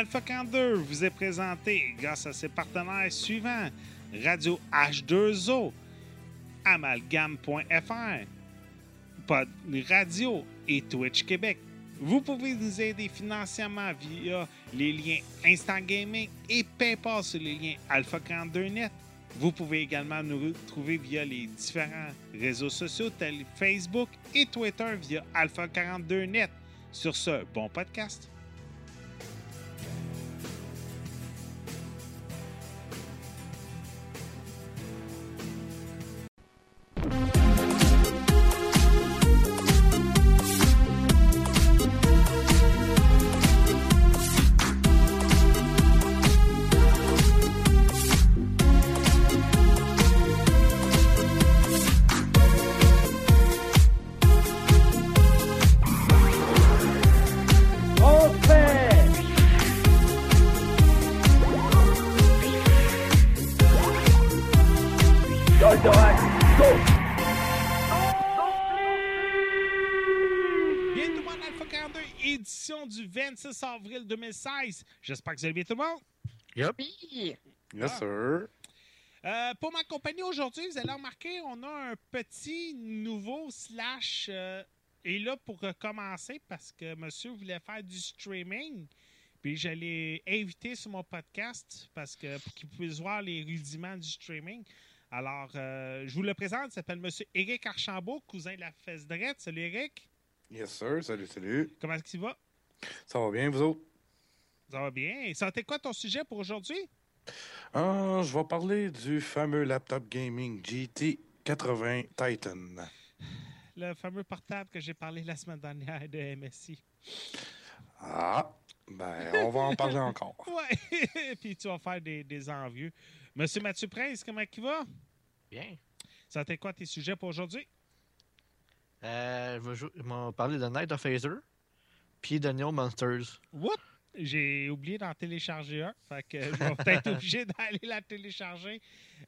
Alpha 0.00 0.22
42 0.22 0.76
vous 0.76 1.04
est 1.04 1.10
présenté 1.10 1.94
grâce 2.00 2.24
à 2.24 2.32
ses 2.32 2.48
partenaires 2.48 3.12
suivants 3.12 3.68
Radio 4.24 4.58
H2O, 4.72 5.72
Amalgam.fr, 6.64 8.24
Pod 9.26 9.48
Radio 9.90 10.42
et 10.66 10.80
Twitch 10.80 11.22
Québec. 11.24 11.58
Vous 12.00 12.22
pouvez 12.22 12.54
nous 12.54 12.80
aider 12.80 13.10
financièrement 13.12 13.92
via 13.92 14.48
les 14.72 14.90
liens 14.90 15.18
Instant 15.44 15.80
Gaming 15.82 16.30
et 16.48 16.64
PayPal 16.78 17.22
sur 17.22 17.38
les 17.38 17.56
liens 17.56 17.74
Alpha 17.90 18.20
42net. 18.20 18.92
Vous 19.36 19.52
pouvez 19.52 19.82
également 19.82 20.22
nous 20.22 20.46
retrouver 20.46 20.96
via 20.96 21.26
les 21.26 21.46
différents 21.46 22.08
réseaux 22.32 22.70
sociaux 22.70 23.10
tels 23.10 23.44
Facebook 23.54 24.08
et 24.34 24.46
Twitter 24.46 24.96
via 24.98 25.22
Alpha 25.34 25.66
42net. 25.66 26.48
Sur 26.90 27.14
ce, 27.14 27.44
bon 27.52 27.68
podcast. 27.68 28.30
26 73.30 73.62
avril 73.62 74.06
2016. 74.06 74.84
J'espère 75.02 75.34
que 75.34 75.40
vous 75.40 75.44
allez 75.46 75.54
bien 75.54 75.64
tout 75.64 75.74
le 75.74 75.78
monde. 75.84 76.00
Yup. 76.56 76.74
Oui. 76.78 77.36
Yes, 77.74 77.90
Ah. 77.92 77.98
sir. 77.98 78.48
Euh, 79.24 79.54
pour 79.60 79.70
ma 79.72 79.84
compagnie 79.84 80.22
aujourd'hui, 80.22 80.66
vous 80.68 80.78
allez 80.78 80.92
remarquer, 80.92 81.40
on 81.42 81.62
a 81.62 81.90
un 81.90 81.94
petit 82.10 82.74
nouveau 82.74 83.50
slash 83.50 84.26
euh, 84.32 84.64
est 85.04 85.18
là 85.18 85.36
pour 85.36 85.60
recommencer 85.60 86.40
parce 86.48 86.72
que 86.72 86.94
monsieur 86.94 87.30
voulait 87.30 87.60
faire 87.60 87.82
du 87.84 87.98
streaming. 87.98 88.86
Puis 89.42 89.56
je 89.56 89.68
l'ai 89.68 90.22
invité 90.26 90.74
sur 90.74 90.90
mon 90.90 91.04
podcast 91.04 91.88
parce 91.94 92.16
que 92.16 92.38
pour 92.38 92.52
qu'il 92.54 92.68
puisse 92.68 92.98
voir 92.98 93.22
les 93.22 93.42
rudiments 93.42 93.96
du 93.96 94.08
streaming. 94.08 94.64
Alors, 95.10 95.50
euh, 95.54 96.04
je 96.06 96.14
vous 96.14 96.22
le 96.22 96.34
présente, 96.34 96.68
il 96.70 96.72
s'appelle 96.72 96.98
monsieur 97.00 97.26
Eric 97.34 97.66
Archambault, 97.66 98.20
cousin 98.26 98.54
de 98.54 98.60
la 98.60 98.72
fesse 98.72 99.06
drette. 99.06 99.40
Salut 99.40 99.60
Eric, 99.62 100.08
Yes, 100.50 100.70
sir. 100.72 101.04
Salut, 101.04 101.26
salut. 101.28 101.70
comment 101.80 101.94
est-ce 101.94 102.02
qu'il 102.04 102.20
va? 102.20 102.36
Ça 103.06 103.18
va 103.18 103.30
bien, 103.30 103.50
vous 103.50 103.62
autres? 103.62 103.80
Ça 104.70 104.80
va 104.80 104.90
bien. 104.90 105.22
Été 105.24 105.62
quoi 105.64 105.78
ton 105.78 105.92
sujet 105.92 106.24
pour 106.24 106.38
aujourd'hui? 106.38 106.88
Ah, 107.74 108.20
je 108.24 108.36
vais 108.36 108.44
parler 108.44 108.90
du 108.90 109.20
fameux 109.20 109.64
laptop 109.64 110.08
gaming 110.08 110.62
GT80 110.62 112.08
Titan. 112.16 112.84
Le 113.76 113.94
fameux 113.94 114.24
portable 114.24 114.70
que 114.70 114.80
j'ai 114.80 114.94
parlé 114.94 115.22
la 115.22 115.36
semaine 115.36 115.60
dernière 115.60 116.08
de 116.08 116.34
MSI. 116.36 116.82
Ah, 118.00 118.50
ben, 118.88 119.30
on 119.34 119.50
va 119.50 119.60
en 119.60 119.74
parler 119.74 119.98
encore. 119.98 120.34
Ouais, 120.46 121.34
puis 121.40 121.54
tu 121.56 121.68
vas 121.68 121.78
faire 121.78 122.00
des, 122.00 122.24
des 122.24 122.48
envieux. 122.50 122.92
Monsieur 123.34 123.60
Mathieu 123.60 123.88
Prince, 123.88 124.24
comment 124.24 124.40
il 124.40 124.62
va? 124.62 124.82
Bien. 125.50 125.76
Ça 126.28 126.42
été 126.42 126.56
quoi 126.58 126.72
tes 126.72 126.86
sujets 126.86 127.16
pour 127.16 127.28
aujourd'hui? 127.28 127.66
Euh, 129.02 129.60
je 129.62 129.68
vais 129.68 129.74
jou- 129.76 129.90
je 129.94 130.02
vais 130.02 130.32
parler 130.32 130.58
de 130.58 130.66
Night 130.68 130.90
of 130.92 131.00
Phaser, 131.00 131.36
puis 132.20 132.40
de 132.40 132.50
Neo 132.52 132.72
Monsters. 132.72 133.40
What? 133.52 133.76
J'ai 134.14 134.68
oublié 134.70 134.98
d'en 134.98 135.14
télécharger 135.14 135.82
un. 135.82 135.94
Fait 136.08 136.22
que 136.24 136.42
je 136.42 136.50
vais 136.50 136.74
peut-être 136.74 137.06
obligé 137.12 137.44
d'aller 137.44 137.78
la 137.82 138.02
télécharger. 138.02 138.80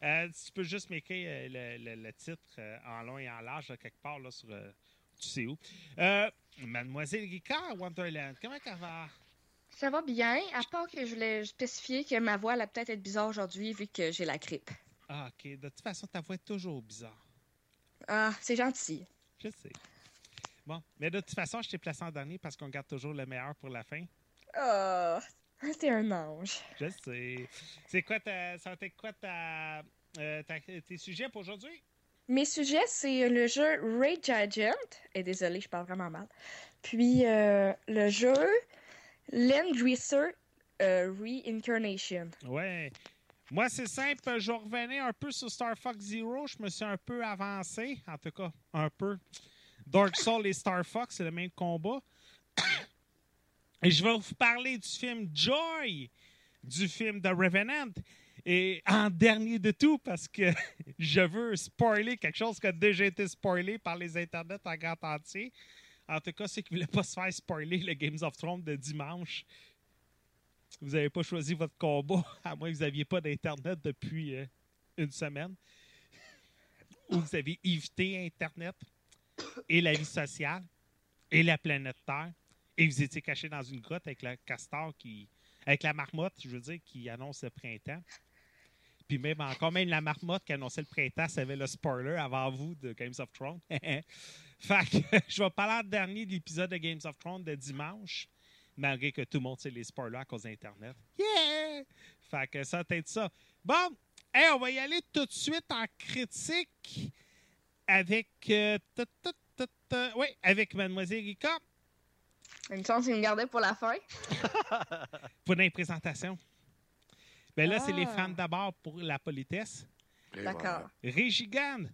Euh, 0.03 0.28
tu 0.28 0.50
peux 0.53 0.64
juste 0.64 0.91
m'écrire 0.91 1.28
euh, 1.30 1.76
le, 1.78 1.84
le- 1.84 2.03
le 2.03 2.12
titre 2.12 2.42
euh, 2.58 2.78
en 2.86 3.03
long 3.03 3.19
et 3.19 3.30
en 3.30 3.41
large, 3.41 3.69
là, 3.69 3.76
quelque 3.76 4.00
part, 4.03 4.19
là, 4.19 4.30
sur. 4.30 4.50
euh, 4.50 4.72
tu 5.20 5.28
sais 5.28 5.47
où. 5.47 5.56
Euh, 5.98 6.28
Mademoiselle 6.58 7.20
Ricard, 7.30 7.76
Wonderland, 7.78 8.34
comment 8.42 8.58
ça 8.64 8.75
va? 8.75 9.06
Ça 9.70 9.88
va 9.88 10.03
bien, 10.03 10.38
à 10.53 10.60
part 10.70 10.88
que 10.91 11.06
je 11.06 11.14
voulais 11.14 11.44
spécifier 11.44 12.04
que 12.04 12.19
ma 12.19 12.36
voix 12.36 12.53
allait 12.54 12.66
peut-être 12.66 12.91
être 12.91 13.03
bizarre 13.03 13.28
aujourd'hui 13.28 13.72
vu 13.72 13.86
que 13.86 14.10
j'ai 14.12 14.24
la 14.24 14.36
grippe. 14.36 14.70
Ah, 15.09 15.28
ok. 15.28 15.59
De 15.59 15.69
toute 15.69 15.80
façon, 15.80 16.06
ta 16.09 16.20
voix 16.20 16.34
est 16.34 16.44
toujours 16.44 16.82
bizarre. 16.82 17.24
Ah, 18.09 18.32
c'est 18.41 18.56
gentil. 18.56 19.06
Je 19.38 19.48
sais. 19.48 19.72
Bon, 20.67 20.83
mais 20.99 21.11
de 21.11 21.21
toute 21.21 21.34
façon, 21.34 21.61
je 21.62 21.71
t'ai 21.71 21.78
placé 21.78 22.05
en 22.05 22.11
dernier 22.11 22.39
parce 22.39 22.56
qu'on 22.56 22.69
garde 22.69 22.87
toujours 22.87 23.12
le 23.15 23.27
meilleur 23.27 23.55
pour 23.56 23.69
la 23.69 23.83
fin. 23.83 24.05
Oh, 24.56 25.19
t'es 25.78 25.91
un 25.91 26.11
ange. 26.11 26.61
Je 26.78 26.89
sais. 26.89 27.49
C'est 27.87 28.03
quoi 28.03 28.21
ta. 28.21 28.59
Ça 28.59 28.77
quoi 28.97 29.12
ta, 29.12 29.83
euh, 30.19 30.43
ta- 30.43 30.61
tes 30.61 30.99
sujets 30.99 31.28
pour 31.28 31.41
aujourd'hui? 31.41 31.83
Mes 32.28 32.45
sujets, 32.45 32.87
c'est 32.87 33.28
le 33.28 33.47
jeu 33.47 33.99
Rage 33.99 34.31
Agent. 34.31 34.72
Et 35.15 35.22
désolé, 35.22 35.61
je 35.61 35.69
parle 35.69 35.87
vraiment 35.87 36.11
mal. 36.11 36.28
Puis 36.83 37.27
euh, 37.27 37.72
le 37.89 38.09
jeu 38.09 38.34
Landreaser 39.33 40.31
euh, 40.81 41.12
Reincarnation. 41.21 42.31
Ouais. 42.45 42.91
Moi, 43.51 43.69
c'est 43.69 43.89
simple. 43.89 44.39
Je 44.39 44.53
revenais 44.53 44.99
un 44.99 45.12
peu 45.12 45.31
sur 45.31 45.51
Star 45.51 45.77
Fox 45.77 45.99
Zero. 45.99 46.47
Je 46.47 46.56
me 46.62 46.69
suis 46.69 46.84
un 46.84 46.97
peu 46.97 47.25
avancé. 47.25 47.99
En 48.06 48.17
tout 48.19 48.31
cas, 48.31 48.51
un 48.72 48.89
peu. 48.91 49.19
Dark 49.92 50.16
Souls 50.16 50.47
et 50.47 50.54
Star 50.54 50.86
Fox, 50.86 51.16
c'est 51.16 51.25
le 51.25 51.30
même 51.30 51.50
combat. 51.50 52.00
Et 53.82 53.91
je 53.91 54.03
vais 54.03 54.14
vous 54.14 54.34
parler 54.36 54.78
du 54.78 54.88
film 54.88 55.28
Joy, 55.34 56.08
du 56.64 56.88
film 56.88 57.20
The 57.20 57.26
Revenant. 57.26 57.92
Et 58.47 58.82
en 58.86 59.10
dernier 59.10 59.58
de 59.58 59.70
tout, 59.70 59.98
parce 59.98 60.26
que 60.26 60.50
je 60.98 61.20
veux 61.20 61.54
spoiler 61.56 62.16
quelque 62.16 62.38
chose 62.38 62.58
qui 62.58 62.66
a 62.69 62.72
déjà 62.72 63.04
été 63.04 63.28
spoilé 63.28 63.76
par 63.76 63.97
les 63.97 64.16
internets 64.16 64.60
en 64.64 64.76
grand 64.76 64.97
entier. 65.03 65.53
En 66.09 66.20
tout 66.20 66.32
cas, 66.32 66.48
ceux 66.48 66.62
qui 66.62 66.72
ne 66.72 66.78
voulaient 66.78 66.91
pas 66.91 67.03
se 67.03 67.12
faire 67.12 67.32
spoiler 67.32 67.78
le 67.78 67.92
Games 67.92 68.19
of 68.22 68.34
Thrones 68.36 68.62
de 68.62 68.76
dimanche, 68.76 69.44
vous 70.80 70.92
n'avez 70.92 71.10
pas 71.10 71.22
choisi 71.22 71.53
votre 71.53 71.76
combat, 71.76 72.24
à 72.44 72.56
moins 72.56 72.70
que 72.70 72.76
vous 72.76 72.82
n'aviez 72.82 73.04
pas 73.04 73.20
d'Internet 73.20 73.78
depuis 73.82 74.36
euh, 74.36 74.47
une 74.97 75.12
semaine. 75.12 75.54
Ou 77.10 77.19
vous 77.20 77.36
avez 77.36 77.60
évité 77.62 78.24
Internet 78.24 78.76
et 79.69 79.81
la 79.81 79.93
vie 79.93 80.05
sociale 80.05 80.63
et 81.31 81.43
la 81.43 81.59
planète 81.59 81.97
Terre. 82.05 82.33
Et 82.77 82.87
vous 82.87 83.03
étiez 83.03 83.21
caché 83.21 83.49
dans 83.49 83.63
une 83.63 83.81
grotte 83.81 84.07
avec 84.07 84.23
le 84.23 84.37
castor 84.47 84.93
qui. 84.99 85.29
avec 85.67 85.83
la 85.83 85.93
marmotte, 85.93 86.35
je 86.43 86.49
veux 86.49 86.61
dire, 86.61 86.79
qui 86.85 87.09
annonce 87.09 87.43
le 87.43 87.51
printemps. 87.51 88.03
Puis 89.09 89.19
même 89.19 89.41
encore, 89.41 89.73
même 89.73 89.89
la 89.89 90.01
marmotte 90.01 90.45
qui 90.45 90.53
annonçait 90.53 90.81
le 90.81 90.87
printemps 90.87 91.29
savait 91.29 91.57
le 91.57 91.67
spoiler 91.67 92.17
avant 92.17 92.51
vous 92.51 92.75
de 92.77 92.93
Games 92.93 93.15
of 93.19 93.31
Thrones. 93.33 93.61
fait 93.71 94.05
que 94.91 95.19
je 95.29 95.43
vais 95.43 95.51
parler 95.51 95.87
en 95.87 95.89
dernier 95.89 96.25
de 96.25 96.33
l'épisode 96.33 96.71
de 96.71 96.77
Games 96.79 97.01
of 97.05 97.19
Thrones 97.19 97.45
de 97.45 97.55
dimanche 97.55 98.29
malgré 98.77 99.13
que 99.13 99.23
tout 99.23 99.39
le 99.39 99.43
monde 99.43 99.59
sait 99.61 99.71
les 99.71 99.84
spoilers 99.84 100.19
à 100.19 100.25
cause 100.25 100.43
d'Internet. 100.43 100.97
Yeah! 101.19 101.84
Fait 102.21 102.47
que 102.47 102.65
ça 102.65 102.83
peut 102.84 102.97
être 102.97 103.09
ça. 103.09 103.31
Bon, 103.65 103.97
hey, 104.33 104.49
on 104.55 104.59
va 104.59 104.71
y 104.71 104.79
aller 104.79 105.01
tout 105.13 105.27
de 105.27 105.33
suite 105.33 105.71
en 105.71 105.84
critique 105.99 107.13
avec. 107.87 108.29
euh, 108.49 108.78
oui, 110.16 110.27
avec 110.43 110.75
Mademoiselle 110.75 111.22
Rika 111.25 111.59
Une 112.71 112.84
chance 112.84 113.04
qu'il 113.04 113.15
me 113.16 113.21
gardait 113.21 113.47
pour 113.47 113.60
la 113.60 113.75
fin. 113.75 113.95
pour 115.45 115.59
une 115.59 115.71
présentation. 115.71 116.39
Ben 117.57 117.69
là, 117.69 117.78
c'est 117.81 117.93
les 117.93 118.07
Ah. 118.07 118.15
femmes 118.16 118.34
d'abord 118.34 118.72
pour 118.75 118.99
la 118.99 119.19
politesse. 119.19 119.87
D'accord. 120.34 120.89
Régigan. 121.04 121.84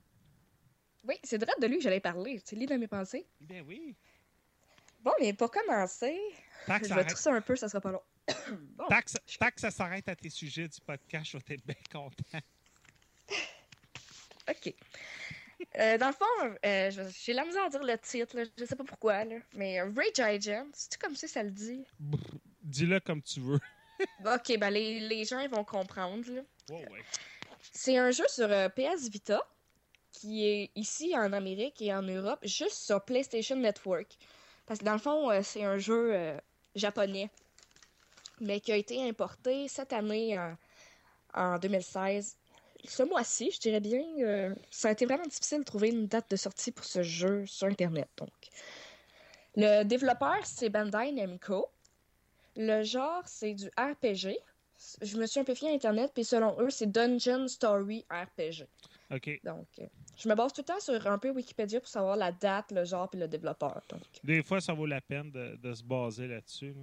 Oui, 1.05 1.16
c'est 1.25 1.38
vrai 1.38 1.52
de 1.60 1.66
lui 1.66 1.78
que 1.78 1.82
j'allais 1.82 2.00
parler. 2.00 2.40
Tu 2.43 2.55
lis 2.55 2.66
dans 2.66 2.78
mes 2.78 2.87
pensées? 2.87 3.26
Ben 3.40 3.64
oui. 3.66 3.96
Bon, 5.00 5.12
mais 5.20 5.32
pour 5.32 5.50
commencer, 5.50 6.19
je 6.69 6.84
ça 6.87 6.94
vais 6.94 7.04
trousser 7.04 7.31
un 7.31 7.40
peu, 7.40 7.56
ça 7.56 7.69
sera 7.69 7.81
pas 7.81 7.93
long. 7.93 8.02
bon, 8.76 8.87
tant 8.88 9.00
que 9.00 9.11
ça- 9.11 9.20
tant 9.40 9.50
que 9.50 9.61
ça 9.61 9.70
s'arrête 9.70 10.08
à 10.08 10.14
tes 10.14 10.31
sujets 10.31 10.69
du 10.69 10.81
podcast, 10.81 11.31
je 11.32 11.38
vais 11.38 11.54
être 11.54 11.66
bien 11.66 11.76
content. 11.90 12.40
OK. 14.49 14.75
Euh, 15.78 15.96
dans 15.98 16.08
le 16.08 16.12
fond, 16.12 16.56
euh, 16.66 16.90
j'ai 17.22 17.32
la 17.32 17.44
misère 17.44 17.64
à 17.64 17.69
dire 17.69 17.82
le 17.84 17.96
titre, 17.98 18.36
là. 18.36 18.44
je 18.58 18.64
sais 18.64 18.75
pas 18.75 18.84
pourquoi, 18.84 19.25
là. 19.25 19.36
mais 19.54 19.80
euh, 19.80 19.92
Rage 19.96 20.19
Agent, 20.19 20.66
c'est-tu 20.72 20.98
comme 20.98 21.14
ça 21.14 21.28
ça 21.28 21.42
le 21.42 21.50
dit? 21.52 21.84
Dis-le 22.62 22.98
comme 23.00 23.22
tu 23.22 23.40
veux. 23.40 23.60
Ok, 24.25 24.56
ben 24.58 24.70
les, 24.70 25.00
les 25.00 25.25
gens 25.25 25.40
ils 25.40 25.50
vont 25.50 25.64
comprendre. 25.64 26.25
Oh, 26.70 26.75
ouais. 26.75 27.04
C'est 27.72 27.96
un 27.98 28.12
jeu 28.12 28.25
sur 28.28 28.48
euh, 28.50 28.69
PS 28.69 29.08
Vita 29.08 29.40
qui 30.12 30.46
est 30.46 30.70
ici 30.76 31.16
en 31.16 31.32
Amérique 31.32 31.82
et 31.82 31.92
en 31.92 32.02
Europe 32.02 32.38
juste 32.44 32.76
sur 32.76 33.04
PlayStation 33.04 33.56
Network. 33.56 34.16
Parce 34.66 34.78
que 34.80 34.84
dans 34.84 34.92
le 34.92 34.98
fond, 34.98 35.30
c'est 35.42 35.64
un 35.64 35.78
jeu 35.78 36.36
japonais. 36.76 37.30
mais 38.40 38.60
qui 38.60 38.72
a 38.72 38.76
été 38.76 39.02
importé 39.08 39.69
cette 39.69 39.92
année 39.92 40.38
en, 40.38 40.56
en 41.34 41.58
2016. 41.58 42.36
Ce 42.84 43.02
mois-ci, 43.02 43.50
je 43.50 43.60
dirais 43.60 43.80
bien, 43.80 44.02
euh, 44.20 44.54
ça 44.70 44.88
a 44.88 44.92
été 44.92 45.04
vraiment 45.04 45.25
difficile 45.26 45.58
de 45.60 45.64
trouver 45.64 45.88
une 45.90 46.06
date 46.06 46.30
de 46.30 46.36
sortie 46.36 46.70
pour 46.72 46.84
ce 46.84 47.02
jeu 47.02 47.44
sur 47.46 47.66
Internet. 47.66 48.08
Donc, 48.16 48.30
le 49.56 49.82
développeur, 49.84 50.38
c'est 50.44 50.69
Bandai 50.70 51.12
Namco. 51.12 51.66
Le 52.56 52.82
genre, 52.82 53.22
c'est 53.26 53.54
du 53.54 53.66
RPG. 53.76 54.36
Je 55.02 55.16
me 55.16 55.26
suis 55.26 55.40
un 55.40 55.44
peu 55.44 55.54
fié 55.54 55.70
à 55.70 55.72
Internet, 55.72 56.12
puis 56.14 56.25
selon 56.25 56.56
eux, 56.60 56.70
c'est 56.70 56.86
Dungeon 56.90 57.48
Story 57.48 58.06
RPG. 58.10 58.66
OK. 59.10 59.40
Donc, 59.42 59.66
euh, 59.80 59.86
je 60.16 60.28
me 60.28 60.34
base 60.36 60.52
tout 60.52 60.60
le 60.60 60.66
temps 60.66 60.78
sur 60.80 61.04
un 61.06 61.19
peu 61.19 61.30
Wikipédia 61.30 61.80
pour 61.80 61.88
savoir 61.88 62.16
la 62.16 62.30
date, 62.30 62.70
le 62.70 62.84
genre, 62.84 63.08
puis 63.10 63.19
le 63.19 63.26
développeur. 63.26 63.80
Donc, 63.88 64.02
Des 64.22 64.42
fois, 64.42 64.60
ça 64.60 64.72
vaut 64.72 64.86
la 64.86 65.00
peine 65.00 65.30
de, 65.32 65.56
de 65.60 65.75
se 65.75 65.82
baser 65.82 66.28
là-dessus. 66.28 66.75
là. 66.75 66.82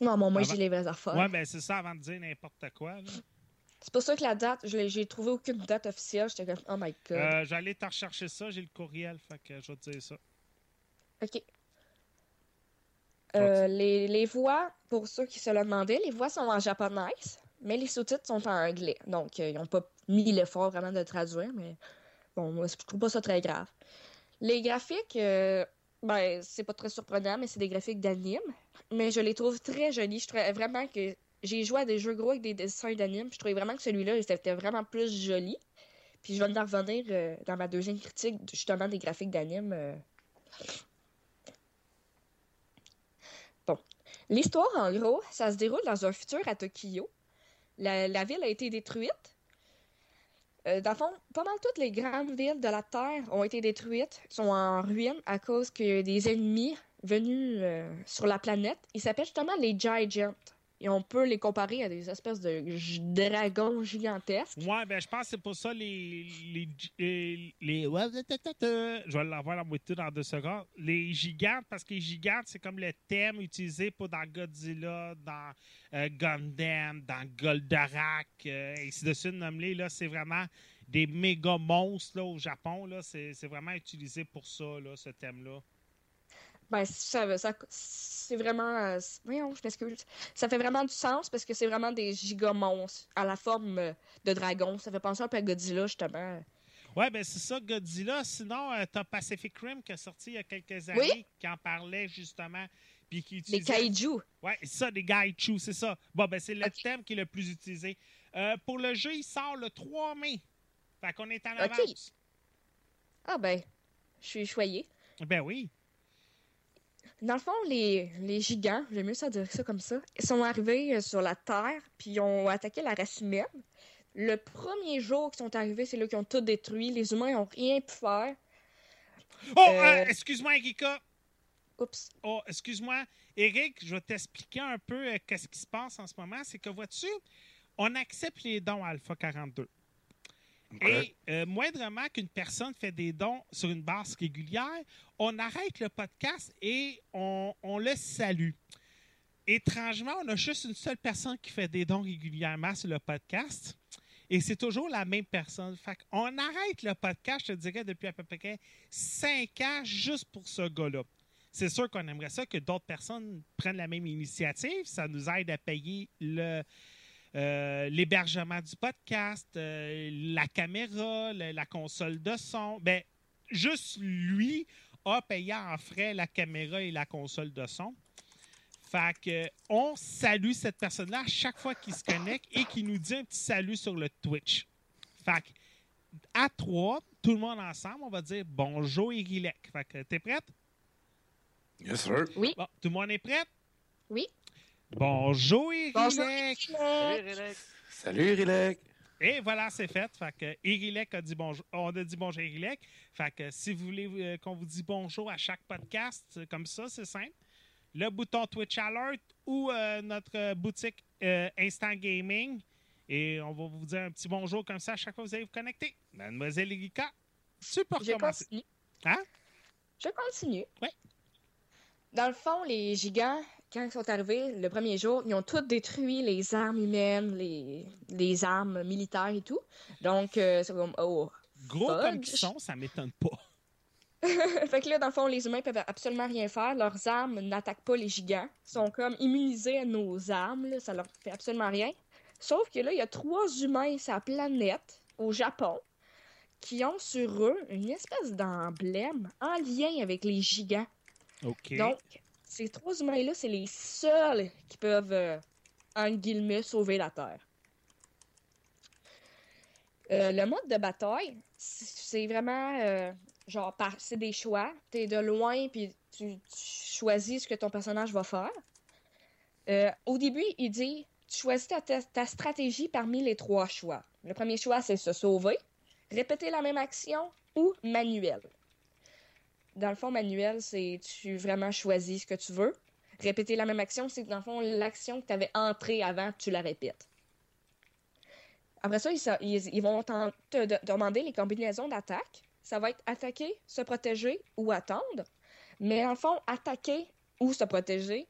non, 0.00 0.16
moi, 0.16 0.30
moi 0.30 0.42
Avant- 0.42 0.50
j'ai 0.52 0.56
les 0.58 0.68
vraies 0.68 0.86
affaires. 0.86 1.16
Ouais, 1.16 1.28
ben 1.28 1.44
c'est 1.44 1.60
ça 1.60 1.78
avant 1.78 1.94
de 1.96 2.00
dire 2.00 2.20
n'importe 2.20 2.64
quoi. 2.76 2.92
là. 2.94 3.10
C'est 3.84 3.92
pour 3.92 4.02
ça 4.02 4.16
que 4.16 4.22
la 4.22 4.34
date, 4.34 4.60
j'ai 4.64 5.04
trouvé 5.04 5.32
aucune 5.32 5.58
date 5.58 5.84
officielle. 5.84 6.30
J'étais 6.30 6.46
comme, 6.46 6.64
oh 6.70 6.76
my 6.78 6.94
god. 7.06 7.18
Euh, 7.18 7.44
J'allais 7.44 7.74
te 7.74 7.84
rechercher 7.84 8.28
ça, 8.28 8.48
j'ai 8.50 8.62
le 8.62 8.68
courriel, 8.74 9.18
fait 9.18 9.38
que 9.44 9.60
je 9.60 9.72
vais 9.72 9.76
te 9.76 9.90
dire 9.90 10.02
ça. 10.02 10.14
Ok. 11.22 11.42
Euh, 13.36 13.66
les, 13.66 14.08
les 14.08 14.24
voix, 14.24 14.72
pour 14.88 15.06
ceux 15.06 15.26
qui 15.26 15.38
se 15.38 15.50
le 15.50 15.58
demandaient, 15.58 16.00
les 16.02 16.12
voix 16.12 16.30
sont 16.30 16.40
en 16.40 16.58
japonais, 16.60 17.12
mais 17.60 17.76
les 17.76 17.86
sous-titres 17.86 18.26
sont 18.26 18.48
en 18.48 18.68
anglais. 18.68 18.96
Donc, 19.06 19.38
euh, 19.38 19.50
ils 19.50 19.54
n'ont 19.54 19.66
pas 19.66 19.86
mis 20.08 20.32
l'effort 20.32 20.70
vraiment 20.70 20.92
de 20.92 21.02
traduire, 21.02 21.50
mais 21.52 21.76
bon, 22.34 22.52
moi, 22.52 22.66
je 22.66 22.76
trouve 22.76 23.00
pas 23.00 23.10
ça 23.10 23.20
très 23.20 23.42
grave. 23.42 23.66
Les 24.40 24.62
graphiques, 24.62 25.16
euh, 25.16 25.66
ben, 26.02 26.40
c'est 26.42 26.64
pas 26.64 26.72
très 26.72 26.88
surprenant, 26.88 27.36
mais 27.36 27.48
c'est 27.48 27.60
des 27.60 27.68
graphiques 27.68 28.00
d'anime. 28.00 28.40
Mais 28.90 29.10
je 29.10 29.20
les 29.20 29.34
trouve 29.34 29.60
très 29.60 29.92
jolis. 29.92 30.20
Je 30.20 30.28
trouvais 30.28 30.52
vraiment 30.52 30.86
que 30.86 31.14
j'ai 31.44 31.62
joué 31.62 31.82
à 31.82 31.84
des 31.84 31.98
jeux 31.98 32.14
gros 32.14 32.30
avec 32.30 32.42
des 32.42 32.54
dessins 32.54 32.94
d'anime. 32.94 33.28
Je 33.30 33.38
trouvais 33.38 33.54
vraiment 33.54 33.76
que 33.76 33.82
celui-là, 33.82 34.16
il 34.16 34.20
était 34.20 34.54
vraiment 34.54 34.82
plus 34.82 35.12
joli. 35.12 35.56
Puis 36.22 36.34
je 36.34 36.42
vais 36.42 36.58
en 36.58 36.62
revenir 36.62 37.04
euh, 37.10 37.36
dans 37.46 37.56
ma 37.56 37.68
deuxième 37.68 38.00
critique, 38.00 38.36
justement, 38.50 38.88
des 38.88 38.98
graphiques 38.98 39.30
d'anime. 39.30 39.72
euh, 39.72 39.94
L'histoire, 44.30 44.70
en 44.76 44.90
gros, 44.90 45.20
ça 45.30 45.52
se 45.52 45.56
déroule 45.58 45.82
dans 45.84 46.06
un 46.06 46.12
futur 46.12 46.40
à 46.46 46.54
Tokyo. 46.54 47.10
La, 47.76 48.24
ville 48.24 48.42
a 48.42 48.46
été 48.46 48.70
détruite. 48.70 49.10
Euh, 50.66 50.80
dans 50.80 50.92
le 50.92 50.96
fond, 50.96 51.10
pas 51.34 51.44
mal 51.44 51.54
toutes 51.60 51.76
les 51.76 51.90
grandes 51.90 52.30
villes 52.34 52.58
de 52.58 52.68
la 52.68 52.82
Terre 52.82 53.22
ont 53.30 53.44
été 53.44 53.60
détruites, 53.60 54.22
sont 54.30 54.44
en 54.44 54.80
ruine 54.80 55.20
à 55.26 55.38
cause 55.38 55.70
que 55.70 56.00
des 56.00 56.30
ennemis 56.30 56.74
venus 57.02 57.62
sur 58.06 58.26
la 58.26 58.38
planète, 58.38 58.78
ils 58.94 59.02
s'appellent 59.02 59.26
justement 59.26 59.54
les 59.60 59.78
Giants. 59.78 60.34
Et 60.80 60.88
on 60.88 61.02
peut 61.02 61.24
les 61.24 61.38
comparer 61.38 61.84
à 61.84 61.88
des 61.88 62.10
espèces 62.10 62.40
de 62.40 62.62
dragons 63.14 63.82
gigantesques. 63.82 64.58
Ouais, 64.58 64.84
ben 64.86 65.00
je 65.00 65.06
pense 65.06 65.22
que 65.22 65.28
c'est 65.28 65.42
pour 65.42 65.54
ça 65.54 65.72
les. 65.72 66.26
les, 66.52 67.54
les, 67.60 67.82
je 67.84 69.16
vais 69.16 69.24
l'avoir 69.24 69.56
la 69.56 69.64
moitié 69.64 69.94
dans 69.94 70.10
deux 70.10 70.22
secondes. 70.22 70.66
Les 70.76 71.12
gigantes, 71.12 71.64
parce 71.68 71.84
que 71.84 71.94
les 71.94 72.00
gigantes, 72.00 72.44
c'est 72.46 72.58
comme 72.58 72.78
le 72.78 72.92
thème 73.06 73.40
utilisé 73.40 73.90
pour 73.90 74.08
dans 74.08 74.24
Godzilla, 74.26 75.14
dans 75.16 75.52
euh, 75.94 76.08
Gundam, 76.10 77.02
dans 77.02 77.24
Goldorak, 77.36 78.28
euh, 78.46 78.74
et 78.76 78.88
ainsi 78.88 79.04
de 79.04 79.12
suite, 79.12 79.34
nommez 79.34 79.74
Là, 79.74 79.88
c'est 79.88 80.06
vraiment 80.06 80.44
des 80.88 81.06
méga 81.06 81.56
monstres 81.58 82.18
là, 82.18 82.24
au 82.24 82.38
Japon. 82.38 82.86
Là, 82.86 83.00
c'est, 83.02 83.32
c'est 83.32 83.48
vraiment 83.48 83.72
utilisé 83.72 84.24
pour 84.24 84.44
ça, 84.44 84.78
là, 84.80 84.96
ce 84.96 85.10
thème-là. 85.10 85.60
Ben, 86.70 86.84
ça, 86.84 87.38
ça- 87.38 87.54
c'est 87.68 88.36
vraiment. 88.36 88.76
euh, 88.76 88.98
voyons, 89.24 89.54
je 89.54 89.60
m'excuse. 89.62 90.04
Ça 90.34 90.48
fait 90.48 90.58
vraiment 90.58 90.82
du 90.84 90.92
sens 90.94 91.28
parce 91.30 91.44
que 91.44 91.52
c'est 91.54 91.66
vraiment 91.66 91.92
des 91.92 92.12
gigamonstres 92.12 93.06
à 93.14 93.24
la 93.24 93.36
forme 93.36 93.78
euh, 93.78 93.92
de 94.24 94.32
dragon. 94.32 94.78
Ça 94.78 94.90
fait 94.90 95.00
penser 95.00 95.22
un 95.22 95.28
peu 95.28 95.36
à 95.36 95.42
Godzilla, 95.42 95.86
justement. 95.86 96.42
Ouais, 96.96 97.10
ben 97.10 97.22
c'est 97.24 97.38
ça, 97.40 97.60
Godzilla. 97.60 98.22
Sinon, 98.24 98.72
euh, 98.72 98.84
t'as 98.90 99.04
Pacific 99.04 99.56
Rim 99.58 99.82
qui 99.82 99.92
est 99.92 99.96
sorti 99.96 100.30
il 100.30 100.34
y 100.34 100.38
a 100.38 100.42
quelques 100.44 100.88
années, 100.88 101.00
Oui. 101.12 101.26
qui 101.38 101.46
en 101.48 101.56
parlait 101.56 102.08
justement, 102.08 102.64
puis 103.10 103.22
qui 103.22 103.34
Les 103.36 103.40
utilisait... 103.58 103.72
kaiju. 103.72 104.08
Ouais, 104.42 104.58
c'est 104.62 104.68
ça, 104.78 104.90
des 104.90 105.02
Gaichu, 105.02 105.58
c'est 105.58 105.72
ça. 105.72 105.98
Bon, 106.14 106.26
ben 106.26 106.38
c'est 106.40 106.54
le 106.54 106.70
thème 106.70 107.02
qui 107.04 107.12
est 107.14 107.16
le 107.16 107.26
plus 107.26 107.50
utilisé. 107.50 107.98
Euh, 108.36 108.56
pour 108.64 108.78
le 108.78 108.94
jeu, 108.94 109.12
il 109.14 109.22
sort 109.24 109.56
le 109.56 109.70
3 109.70 110.14
mai. 110.14 110.40
Fait 111.00 111.12
qu'on 111.12 111.28
est 111.30 111.44
en 111.46 111.56
avance. 111.56 112.12
Ah 113.26 113.38
ben, 113.38 113.60
je 114.20 114.26
suis 114.26 114.46
choyée. 114.46 114.88
Ben 115.26 115.40
oui. 115.40 115.68
Dans 117.22 117.34
le 117.34 117.40
fond, 117.40 117.52
les, 117.68 118.10
les 118.20 118.40
gigants, 118.40 118.84
j'aime 118.90 119.06
mieux 119.06 119.14
ça 119.14 119.30
dire 119.30 119.50
ça 119.50 119.62
comme 119.64 119.80
ça, 119.80 119.96
ils 120.18 120.26
sont 120.26 120.42
arrivés 120.42 120.94
euh, 120.96 121.00
sur 121.00 121.22
la 121.22 121.34
Terre, 121.34 121.80
puis 121.96 122.10
ils 122.12 122.20
ont 122.20 122.48
attaqué 122.48 122.82
la 122.82 122.94
race 122.94 123.20
humaine. 123.20 123.44
Le 124.14 124.36
premier 124.36 125.00
jour 125.00 125.30
qu'ils 125.30 125.38
sont 125.38 125.56
arrivés, 125.56 125.86
c'est 125.86 125.96
là 125.96 126.06
qu'ils 126.06 126.18
ont 126.18 126.24
tout 126.24 126.40
détruit. 126.40 126.90
Les 126.90 127.12
humains 127.12 127.32
n'ont 127.32 127.48
rien 127.50 127.80
pu 127.80 127.92
faire. 127.94 128.36
Oh, 129.56 129.60
Euh, 129.68 129.82
euh, 129.82 130.04
excuse-moi, 130.08 130.56
Erika. 130.56 131.00
Oups. 131.78 132.08
Oh, 132.22 132.40
excuse-moi. 132.46 133.04
Eric, 133.36 133.84
je 133.84 133.94
vais 133.94 134.00
t'expliquer 134.00 134.60
un 134.60 134.78
peu 134.78 135.14
euh, 135.14 135.18
qu'est-ce 135.26 135.48
qui 135.48 135.58
se 135.58 135.66
passe 135.66 135.98
en 135.98 136.06
ce 136.06 136.14
moment. 136.16 136.40
C'est 136.44 136.58
que, 136.58 136.70
vois-tu, 136.70 137.08
on 137.76 137.94
accepte 137.96 138.44
les 138.44 138.60
dons 138.60 138.84
Alpha 138.84 139.16
42. 139.16 139.68
Et 140.80 141.14
euh, 141.30 141.46
moindrement 141.46 142.06
qu'une 142.12 142.28
personne 142.28 142.74
fait 142.74 142.92
des 142.92 143.12
dons 143.12 143.40
sur 143.52 143.70
une 143.70 143.82
base 143.82 144.16
régulière, 144.16 144.80
on 145.18 145.38
arrête 145.38 145.78
le 145.80 145.88
podcast 145.88 146.54
et 146.60 147.00
on, 147.12 147.54
le 147.78 147.94
salue. 147.94 148.50
Étrangement, 149.46 150.14
on 150.24 150.28
a 150.28 150.36
juste 150.36 150.64
une 150.64 150.74
seule 150.74 150.96
personne 150.96 151.38
qui 151.38 151.50
fait 151.50 151.68
des 151.68 151.84
dons 151.84 152.02
régulièrement 152.02 152.74
sur 152.74 152.88
le 152.88 152.98
podcast. 152.98 153.78
Et 154.28 154.40
c'est 154.40 154.56
toujours 154.56 154.88
la 154.88 155.04
même 155.04 155.26
personne. 155.26 155.76
Fait 155.76 155.98
on 156.10 156.36
arrête 156.38 156.82
le 156.82 156.94
podcast, 156.94 157.46
je 157.46 157.52
te 157.52 157.58
dirais, 157.58 157.84
depuis 157.84 158.08
à 158.08 158.12
peu 158.12 158.24
près 158.24 158.58
cinq 158.90 159.60
ans 159.60 159.84
juste 159.84 160.24
pour 160.32 160.48
ce 160.48 160.68
gars-là. 160.68 161.02
C'est 161.52 161.68
sûr 161.68 161.88
qu'on 161.88 162.08
aimerait 162.08 162.30
ça 162.30 162.46
que 162.46 162.58
d'autres 162.58 162.86
personnes 162.86 163.42
prennent 163.56 163.76
la 163.76 163.86
même 163.86 164.06
initiative. 164.06 164.84
Ça 164.86 165.06
nous 165.06 165.28
aide 165.28 165.50
à 165.50 165.58
payer 165.58 166.08
le, 166.20 166.62
euh, 167.36 167.88
l'hébergement 167.88 168.60
du 168.60 168.76
podcast, 168.76 169.48
euh, 169.56 170.10
la 170.34 170.46
caméra, 170.46 171.32
la 171.32 171.66
console 171.66 172.22
de 172.22 172.36
son. 172.36 172.78
Ben, 172.80 173.02
juste 173.50 173.98
lui 174.00 174.66
a 175.04 175.20
payé 175.20 175.54
en 175.54 175.76
frais 175.78 176.14
la 176.14 176.26
caméra 176.26 176.80
et 176.80 176.90
la 176.90 177.06
console 177.06 177.52
de 177.52 177.66
son. 177.66 177.94
Fait 178.90 179.18
que 179.20 179.50
on 179.68 179.96
salue 179.96 180.52
cette 180.52 180.78
personne-là 180.78 181.22
à 181.22 181.26
chaque 181.26 181.58
fois 181.58 181.74
qu'il 181.74 181.94
se 181.94 182.04
connecte 182.04 182.46
et 182.52 182.64
qu'il 182.64 182.86
nous 182.86 182.98
dit 182.98 183.16
un 183.16 183.24
petit 183.24 183.40
salut 183.40 183.76
sur 183.76 183.94
le 183.94 184.08
Twitch. 184.08 184.66
Fait 185.24 185.40
que 185.40 185.48
à 186.32 186.48
trois, 186.48 187.00
tout 187.20 187.32
le 187.32 187.38
monde 187.38 187.58
ensemble, 187.58 188.04
on 188.04 188.10
va 188.10 188.22
dire 188.22 188.44
bonjour 188.46 189.12
Irilek. 189.12 189.70
Fait 189.72 189.84
que 189.84 190.02
t'es 190.02 190.20
prête? 190.20 190.44
Yes, 191.80 192.02
sir. 192.02 192.24
Oui. 192.36 192.54
Bon, 192.56 192.66
tout 192.80 192.88
le 192.88 192.94
monde 192.94 193.10
est 193.10 193.18
prêt? 193.18 193.42
Oui. 194.08 194.26
Bonjour 194.96 195.74
Irilek! 195.74 195.94
Bonjour. 195.94 196.24
Salut, 196.24 197.28
Rilek. 197.28 197.56
Salut, 197.90 198.32
Rilek. 198.34 198.78
Et 199.20 199.40
voilà, 199.40 199.68
c'est 199.70 199.88
fait. 199.88 200.10
Fait 200.16 200.32
que 200.38 200.56
Irilek 200.62 201.14
a 201.14 201.22
dit 201.22 201.34
bonjour. 201.34 201.64
On 201.72 201.88
a 201.88 202.04
dit 202.04 202.16
bonjour 202.16 202.42
Irilek. 202.42 202.80
Fait 203.12 203.30
que 203.32 203.50
si 203.50 203.72
vous 203.72 203.86
voulez 203.86 204.08
euh, 204.08 204.36
qu'on 204.38 204.54
vous 204.54 204.64
dise 204.64 204.84
bonjour 204.84 205.28
à 205.30 205.36
chaque 205.36 205.62
podcast, 205.66 206.24
euh, 206.36 206.46
comme 206.48 206.64
ça, 206.66 206.88
c'est 206.88 207.04
simple. 207.04 207.32
Le 207.92 208.08
bouton 208.08 208.46
Twitch 208.46 208.78
Alert 208.78 209.20
ou 209.46 209.70
euh, 209.70 210.00
notre 210.00 210.54
boutique 210.54 211.04
euh, 211.22 211.48
Instant 211.58 211.94
Gaming. 211.94 212.60
Et 213.08 213.40
on 213.40 213.52
va 213.52 213.66
vous 213.66 213.86
dire 213.86 214.02
un 214.02 214.10
petit 214.12 214.28
bonjour 214.28 214.64
comme 214.64 214.78
ça 214.78 214.92
à 214.92 214.96
chaque 214.96 215.14
fois 215.14 215.24
que 215.24 215.28
vous 215.28 215.34
allez 215.34 215.44
vous 215.44 215.50
connecter. 215.50 215.96
Mademoiselle 216.12 216.72
Erika, 216.72 217.10
tu 217.60 217.84
peux 217.84 217.96
Je 218.02 218.12
continue. 218.12 218.62
Hein? 219.04 219.22
Je 219.98 220.08
continue. 220.08 220.64
Ouais. 220.80 220.90
Dans 222.12 222.28
le 222.28 222.34
fond, 222.34 222.62
les 222.62 222.94
gigants, 222.94 223.42
quand 223.74 223.84
ils 223.84 223.90
sont 223.90 224.08
arrivés 224.08 224.52
le 224.52 224.68
premier 224.70 224.96
jour, 224.96 225.22
ils 225.26 225.34
ont 225.34 225.42
tout 225.42 225.60
détruit 225.60 226.22
les 226.22 226.54
armes 226.54 226.78
humaines, 226.78 227.36
les, 227.36 227.84
les 228.08 228.44
armes 228.44 228.84
militaires 228.84 229.34
et 229.34 229.42
tout. 229.42 229.58
Donc, 230.00 230.36
euh, 230.36 230.62
c'est 230.62 230.72
comme, 230.72 230.94
oh. 230.96 231.28
Gros 231.66 231.88
Fudge. 231.88 232.02
comme 232.02 232.20
ils 232.22 232.38
sont, 232.38 232.58
ça 232.58 232.76
m'étonne 232.76 233.10
pas. 233.12 233.38
fait 234.68 234.80
que 234.80 234.88
là, 234.88 234.98
dans 234.98 235.06
le 235.06 235.12
fond, 235.12 235.26
les 235.26 235.46
humains 235.46 235.60
peuvent 235.60 235.82
absolument 235.86 236.26
rien 236.26 236.46
faire. 236.48 236.74
Leurs 236.74 237.06
armes 237.08 237.40
n'attaquent 237.40 237.82
pas 237.82 237.96
les 237.96 238.08
gigants. 238.08 238.48
Ils 238.66 238.70
sont 238.70 238.90
comme 238.90 239.16
immunisés 239.18 239.78
à 239.78 239.84
nos 239.84 240.30
armes. 240.30 240.66
là. 240.66 240.80
Ça 240.80 240.94
leur 240.94 241.06
fait 241.22 241.30
absolument 241.30 241.70
rien. 241.70 241.90
Sauf 242.38 242.70
que 242.70 242.78
là, 242.80 242.92
il 242.92 242.98
y 242.98 243.02
a 243.02 243.06
trois 243.06 243.48
humains 243.60 243.98
sur 243.98 244.12
la 244.12 244.20
planète, 244.20 245.02
au 245.18 245.32
Japon, 245.32 245.80
qui 246.60 246.84
ont 246.84 246.98
sur 246.98 247.44
eux 247.44 247.58
une 247.68 247.90
espèce 247.90 248.32
d'emblème 248.32 249.30
en 249.40 249.58
lien 249.58 250.02
avec 250.02 250.24
les 250.24 250.40
gigants. 250.40 250.86
OK. 251.44 251.76
Donc, 251.76 251.98
ces 252.54 252.68
trois 252.68 252.94
humains-là, 253.00 253.34
c'est 253.34 253.48
les 253.48 253.66
seuls 253.66 254.48
qui 254.68 254.78
peuvent, 254.78 255.12
euh, 255.12 255.38
guillemets, 256.10 256.62
sauver 256.62 256.98
la 256.98 257.10
Terre. 257.10 257.40
Euh, 260.12 260.30
le 260.30 260.46
mode 260.46 260.68
de 260.70 260.76
bataille, 260.76 261.36
c'est 261.56 262.26
vraiment 262.28 262.78
euh, 262.80 263.12
genre, 263.48 263.76
c'est 263.98 264.18
des 264.18 264.32
choix. 264.32 264.72
T'es 264.90 265.08
de 265.08 265.16
loin, 265.16 265.66
puis 265.68 265.90
tu, 266.12 266.38
tu 266.38 266.94
choisis 266.94 267.42
ce 267.42 267.48
que 267.48 267.54
ton 267.54 267.70
personnage 267.70 268.12
va 268.12 268.22
faire. 268.22 268.52
Euh, 269.68 269.90
au 270.06 270.18
début, 270.18 270.44
il 270.58 270.70
dit 270.70 271.06
tu 271.26 271.38
choisis 271.38 271.66
ta 271.66 272.26
stratégie 272.26 272.88
parmi 272.88 273.20
les 273.22 273.34
trois 273.34 273.66
choix. 273.66 274.04
Le 274.22 274.34
premier 274.34 274.58
choix, 274.58 274.80
c'est 274.80 274.96
se 274.96 275.12
sauver, 275.12 275.58
répéter 276.12 276.50
la 276.50 276.62
même 276.62 276.76
action 276.76 277.32
ou 277.56 277.72
manuel. 277.82 278.40
Dans 279.76 279.90
le 279.90 279.96
fond, 279.96 280.10
manuel, 280.10 280.62
c'est 280.62 281.00
tu 281.02 281.36
vraiment 281.36 281.70
choisis 281.70 282.22
ce 282.22 282.26
que 282.26 282.34
tu 282.34 282.52
veux. 282.52 282.74
Répéter 283.20 283.56
la 283.56 283.66
même 283.66 283.80
action, 283.80 284.08
c'est 284.08 284.24
dans 284.24 284.36
le 284.36 284.42
fond 284.42 284.60
l'action 284.60 285.20
que 285.20 285.26
tu 285.26 285.32
avais 285.32 285.50
entrée 285.54 286.02
avant, 286.02 286.32
tu 286.38 286.50
la 286.50 286.60
répètes. 286.60 287.06
Après 288.82 288.98
ça, 288.98 289.10
ils, 289.40 289.82
vont 289.82 290.02
te 290.02 290.66
de- 290.66 290.78
demander 290.84 291.22
les 291.22 291.32
combinaisons 291.32 291.88
d'attaque. 291.88 292.42
Ça 292.62 292.78
va 292.78 292.90
être 292.90 293.02
attaquer, 293.06 293.54
se 293.66 293.82
protéger 293.82 294.40
ou 294.56 294.72
attendre. 294.72 295.24
Mais 295.80 296.04
le 296.06 296.14
fond, 296.14 296.38
attaquer 296.46 297.06
ou 297.40 297.52
se 297.52 297.64
protéger 297.64 298.26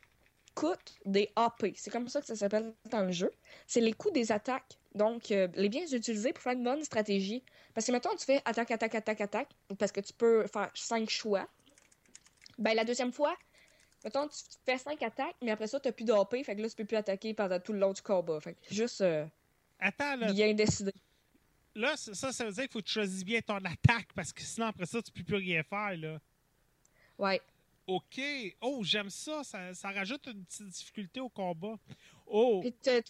coûte 0.55 0.95
des 1.05 1.31
AP. 1.37 1.73
C'est 1.75 1.91
comme 1.91 2.09
ça 2.09 2.21
que 2.21 2.27
ça 2.27 2.37
s'appelle 2.37 2.73
dans 2.91 3.03
le 3.03 3.13
jeu. 3.13 3.31
C'est 3.67 3.81
les 3.81 3.93
coûts 3.93 4.11
des 4.11 4.33
attaques. 4.33 4.79
Donc, 4.95 5.31
euh, 5.31 5.49
les 5.55 5.69
bien 5.69 5.83
utiliser 5.85 6.33
pour 6.33 6.43
faire 6.43 6.53
une 6.53 6.63
bonne 6.65 6.85
stratégie. 6.85 7.43
Parce 7.75 7.87
que, 7.87 7.93
mettons, 7.93 8.15
tu 8.17 8.25
fais 8.25 8.41
attaque, 8.45 8.71
attaque, 8.71 8.95
attaque, 8.95 9.21
attaque, 9.21 9.49
parce 9.79 9.91
que 9.91 10.01
tu 10.01 10.13
peux 10.13 10.47
faire 10.47 10.71
cinq 10.75 11.11
choix. 11.11 11.49
Ben, 12.59 12.75
la 12.75 12.85
deuxième 12.85 13.13
fois, 13.13 13.37
mettons, 14.05 14.29
tu 14.29 14.39
fais 14.65 14.79
cinq 14.79 15.03
attaques, 15.03 15.35
mais 15.43 15.51
après 15.51 15.67
ça, 15.67 15.81
tu 15.81 15.89
n'as 15.89 15.93
plus 15.93 16.05
d'AP, 16.05 16.45
fait 16.45 16.55
que 16.55 16.63
là, 16.63 16.69
tu 16.69 16.77
peux 16.77 16.85
plus 16.85 16.97
attaquer 16.97 17.35
pendant 17.35 17.59
tout 17.59 17.73
le 17.73 17.81
long 17.81 17.93
du 17.93 18.03
combat. 18.03 18.39
Fait 18.41 18.55
que 18.55 18.59
juste 18.73 19.01
euh, 19.01 19.27
Attends, 19.81 20.17
là, 20.17 20.33
bien 20.33 20.55
décidé. 20.55 20.93
là, 21.75 21.97
ça, 21.97 22.31
ça 22.31 22.45
veut 22.45 22.53
dire 22.53 22.63
qu'il 22.63 22.73
faut 22.73 22.79
que 22.79 22.85
tu 22.85 22.93
choisisses 22.93 23.25
bien 23.25 23.41
ton 23.41 23.57
attaque 23.57 24.13
parce 24.15 24.33
que 24.33 24.43
sinon, 24.43 24.67
après 24.67 24.87
ça, 24.87 25.03
tu 25.03 25.11
peux 25.11 25.25
plus 25.25 25.37
rien 25.37 25.65
faire, 25.65 25.97
là. 25.97 26.19
Ouais. 27.19 27.41
OK. 27.87 28.21
Oh, 28.61 28.81
j'aime 28.83 29.11
ça. 29.11 29.43
ça. 29.45 29.75
ça 29.75 29.91
rajoute 29.91 30.27
une 30.27 30.45
petite 30.45 30.69
difficulté 30.69 31.21
au 31.21 31.29
combat. 31.29 31.79
Oh, 32.27 32.61
Puis 32.63 32.73
t'as 32.73 33.03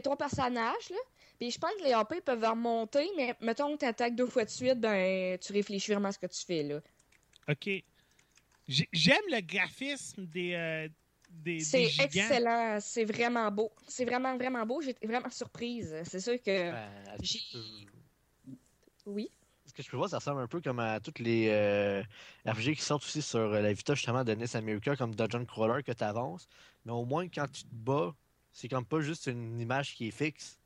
trois, 0.00 0.16
personnages, 0.16 0.90
là. 0.90 0.96
Puis 1.38 1.50
je 1.50 1.58
pense 1.58 1.72
que 1.74 1.82
les 1.84 1.92
AP 1.92 2.20
peuvent 2.24 2.44
remonter, 2.44 3.08
mais 3.16 3.34
mettons 3.40 3.72
que 3.74 3.80
tu 3.80 3.86
attaques 3.86 4.14
deux 4.14 4.28
fois 4.28 4.44
de 4.44 4.50
suite, 4.50 4.78
ben, 4.78 5.36
tu 5.38 5.52
réfléchis 5.52 5.90
vraiment 5.92 6.08
à 6.08 6.12
ce 6.12 6.18
que 6.18 6.26
tu 6.26 6.44
fais, 6.44 6.62
là. 6.62 6.80
OK. 7.48 7.68
J'ai- 8.68 8.88
J'aime 8.92 9.24
le 9.28 9.40
graphisme 9.40 10.24
des, 10.26 10.54
euh, 10.54 10.88
des, 11.28 11.58
C'est 11.60 11.90
excellent, 11.98 12.78
c'est 12.80 13.04
vraiment 13.04 13.50
beau. 13.50 13.72
C'est 13.88 14.04
vraiment, 14.04 14.36
vraiment 14.36 14.64
beau. 14.64 14.80
J'étais 14.80 15.06
vraiment 15.06 15.30
surprise. 15.30 15.92
C'est 16.04 16.20
sûr 16.20 16.40
que. 16.40 16.70
Ben, 16.70 16.88
j'ai- 17.20 17.40
euh, 17.56 18.52
Oui? 19.06 19.28
Ce 19.72 19.76
que 19.78 19.82
je 19.82 19.90
peux 19.90 19.96
voir, 19.96 20.10
ça 20.10 20.18
ressemble 20.18 20.42
un 20.42 20.46
peu 20.46 20.60
comme 20.60 20.80
à 20.80 21.00
toutes 21.00 21.18
les 21.18 21.48
euh, 21.48 22.02
RPG 22.44 22.74
qui 22.76 22.82
sortent 22.82 23.04
aussi 23.04 23.22
sur 23.22 23.40
euh, 23.40 23.62
la 23.62 23.72
Vita 23.72 23.94
justement 23.94 24.22
de 24.22 24.34
NES 24.34 24.54
America, 24.54 24.94
comme 24.96 25.14
Dungeon 25.14 25.46
Crawler 25.46 25.82
que 25.82 25.92
tu 25.92 26.04
avances. 26.04 26.46
Mais 26.84 26.92
au 26.92 27.06
moins, 27.06 27.26
quand 27.28 27.50
tu 27.50 27.62
te 27.62 27.74
bats, 27.74 28.14
c'est 28.52 28.68
comme 28.68 28.84
pas 28.84 29.00
juste 29.00 29.28
une 29.28 29.58
image 29.58 29.94
qui 29.94 30.08
est 30.08 30.10
fixe. 30.10 30.60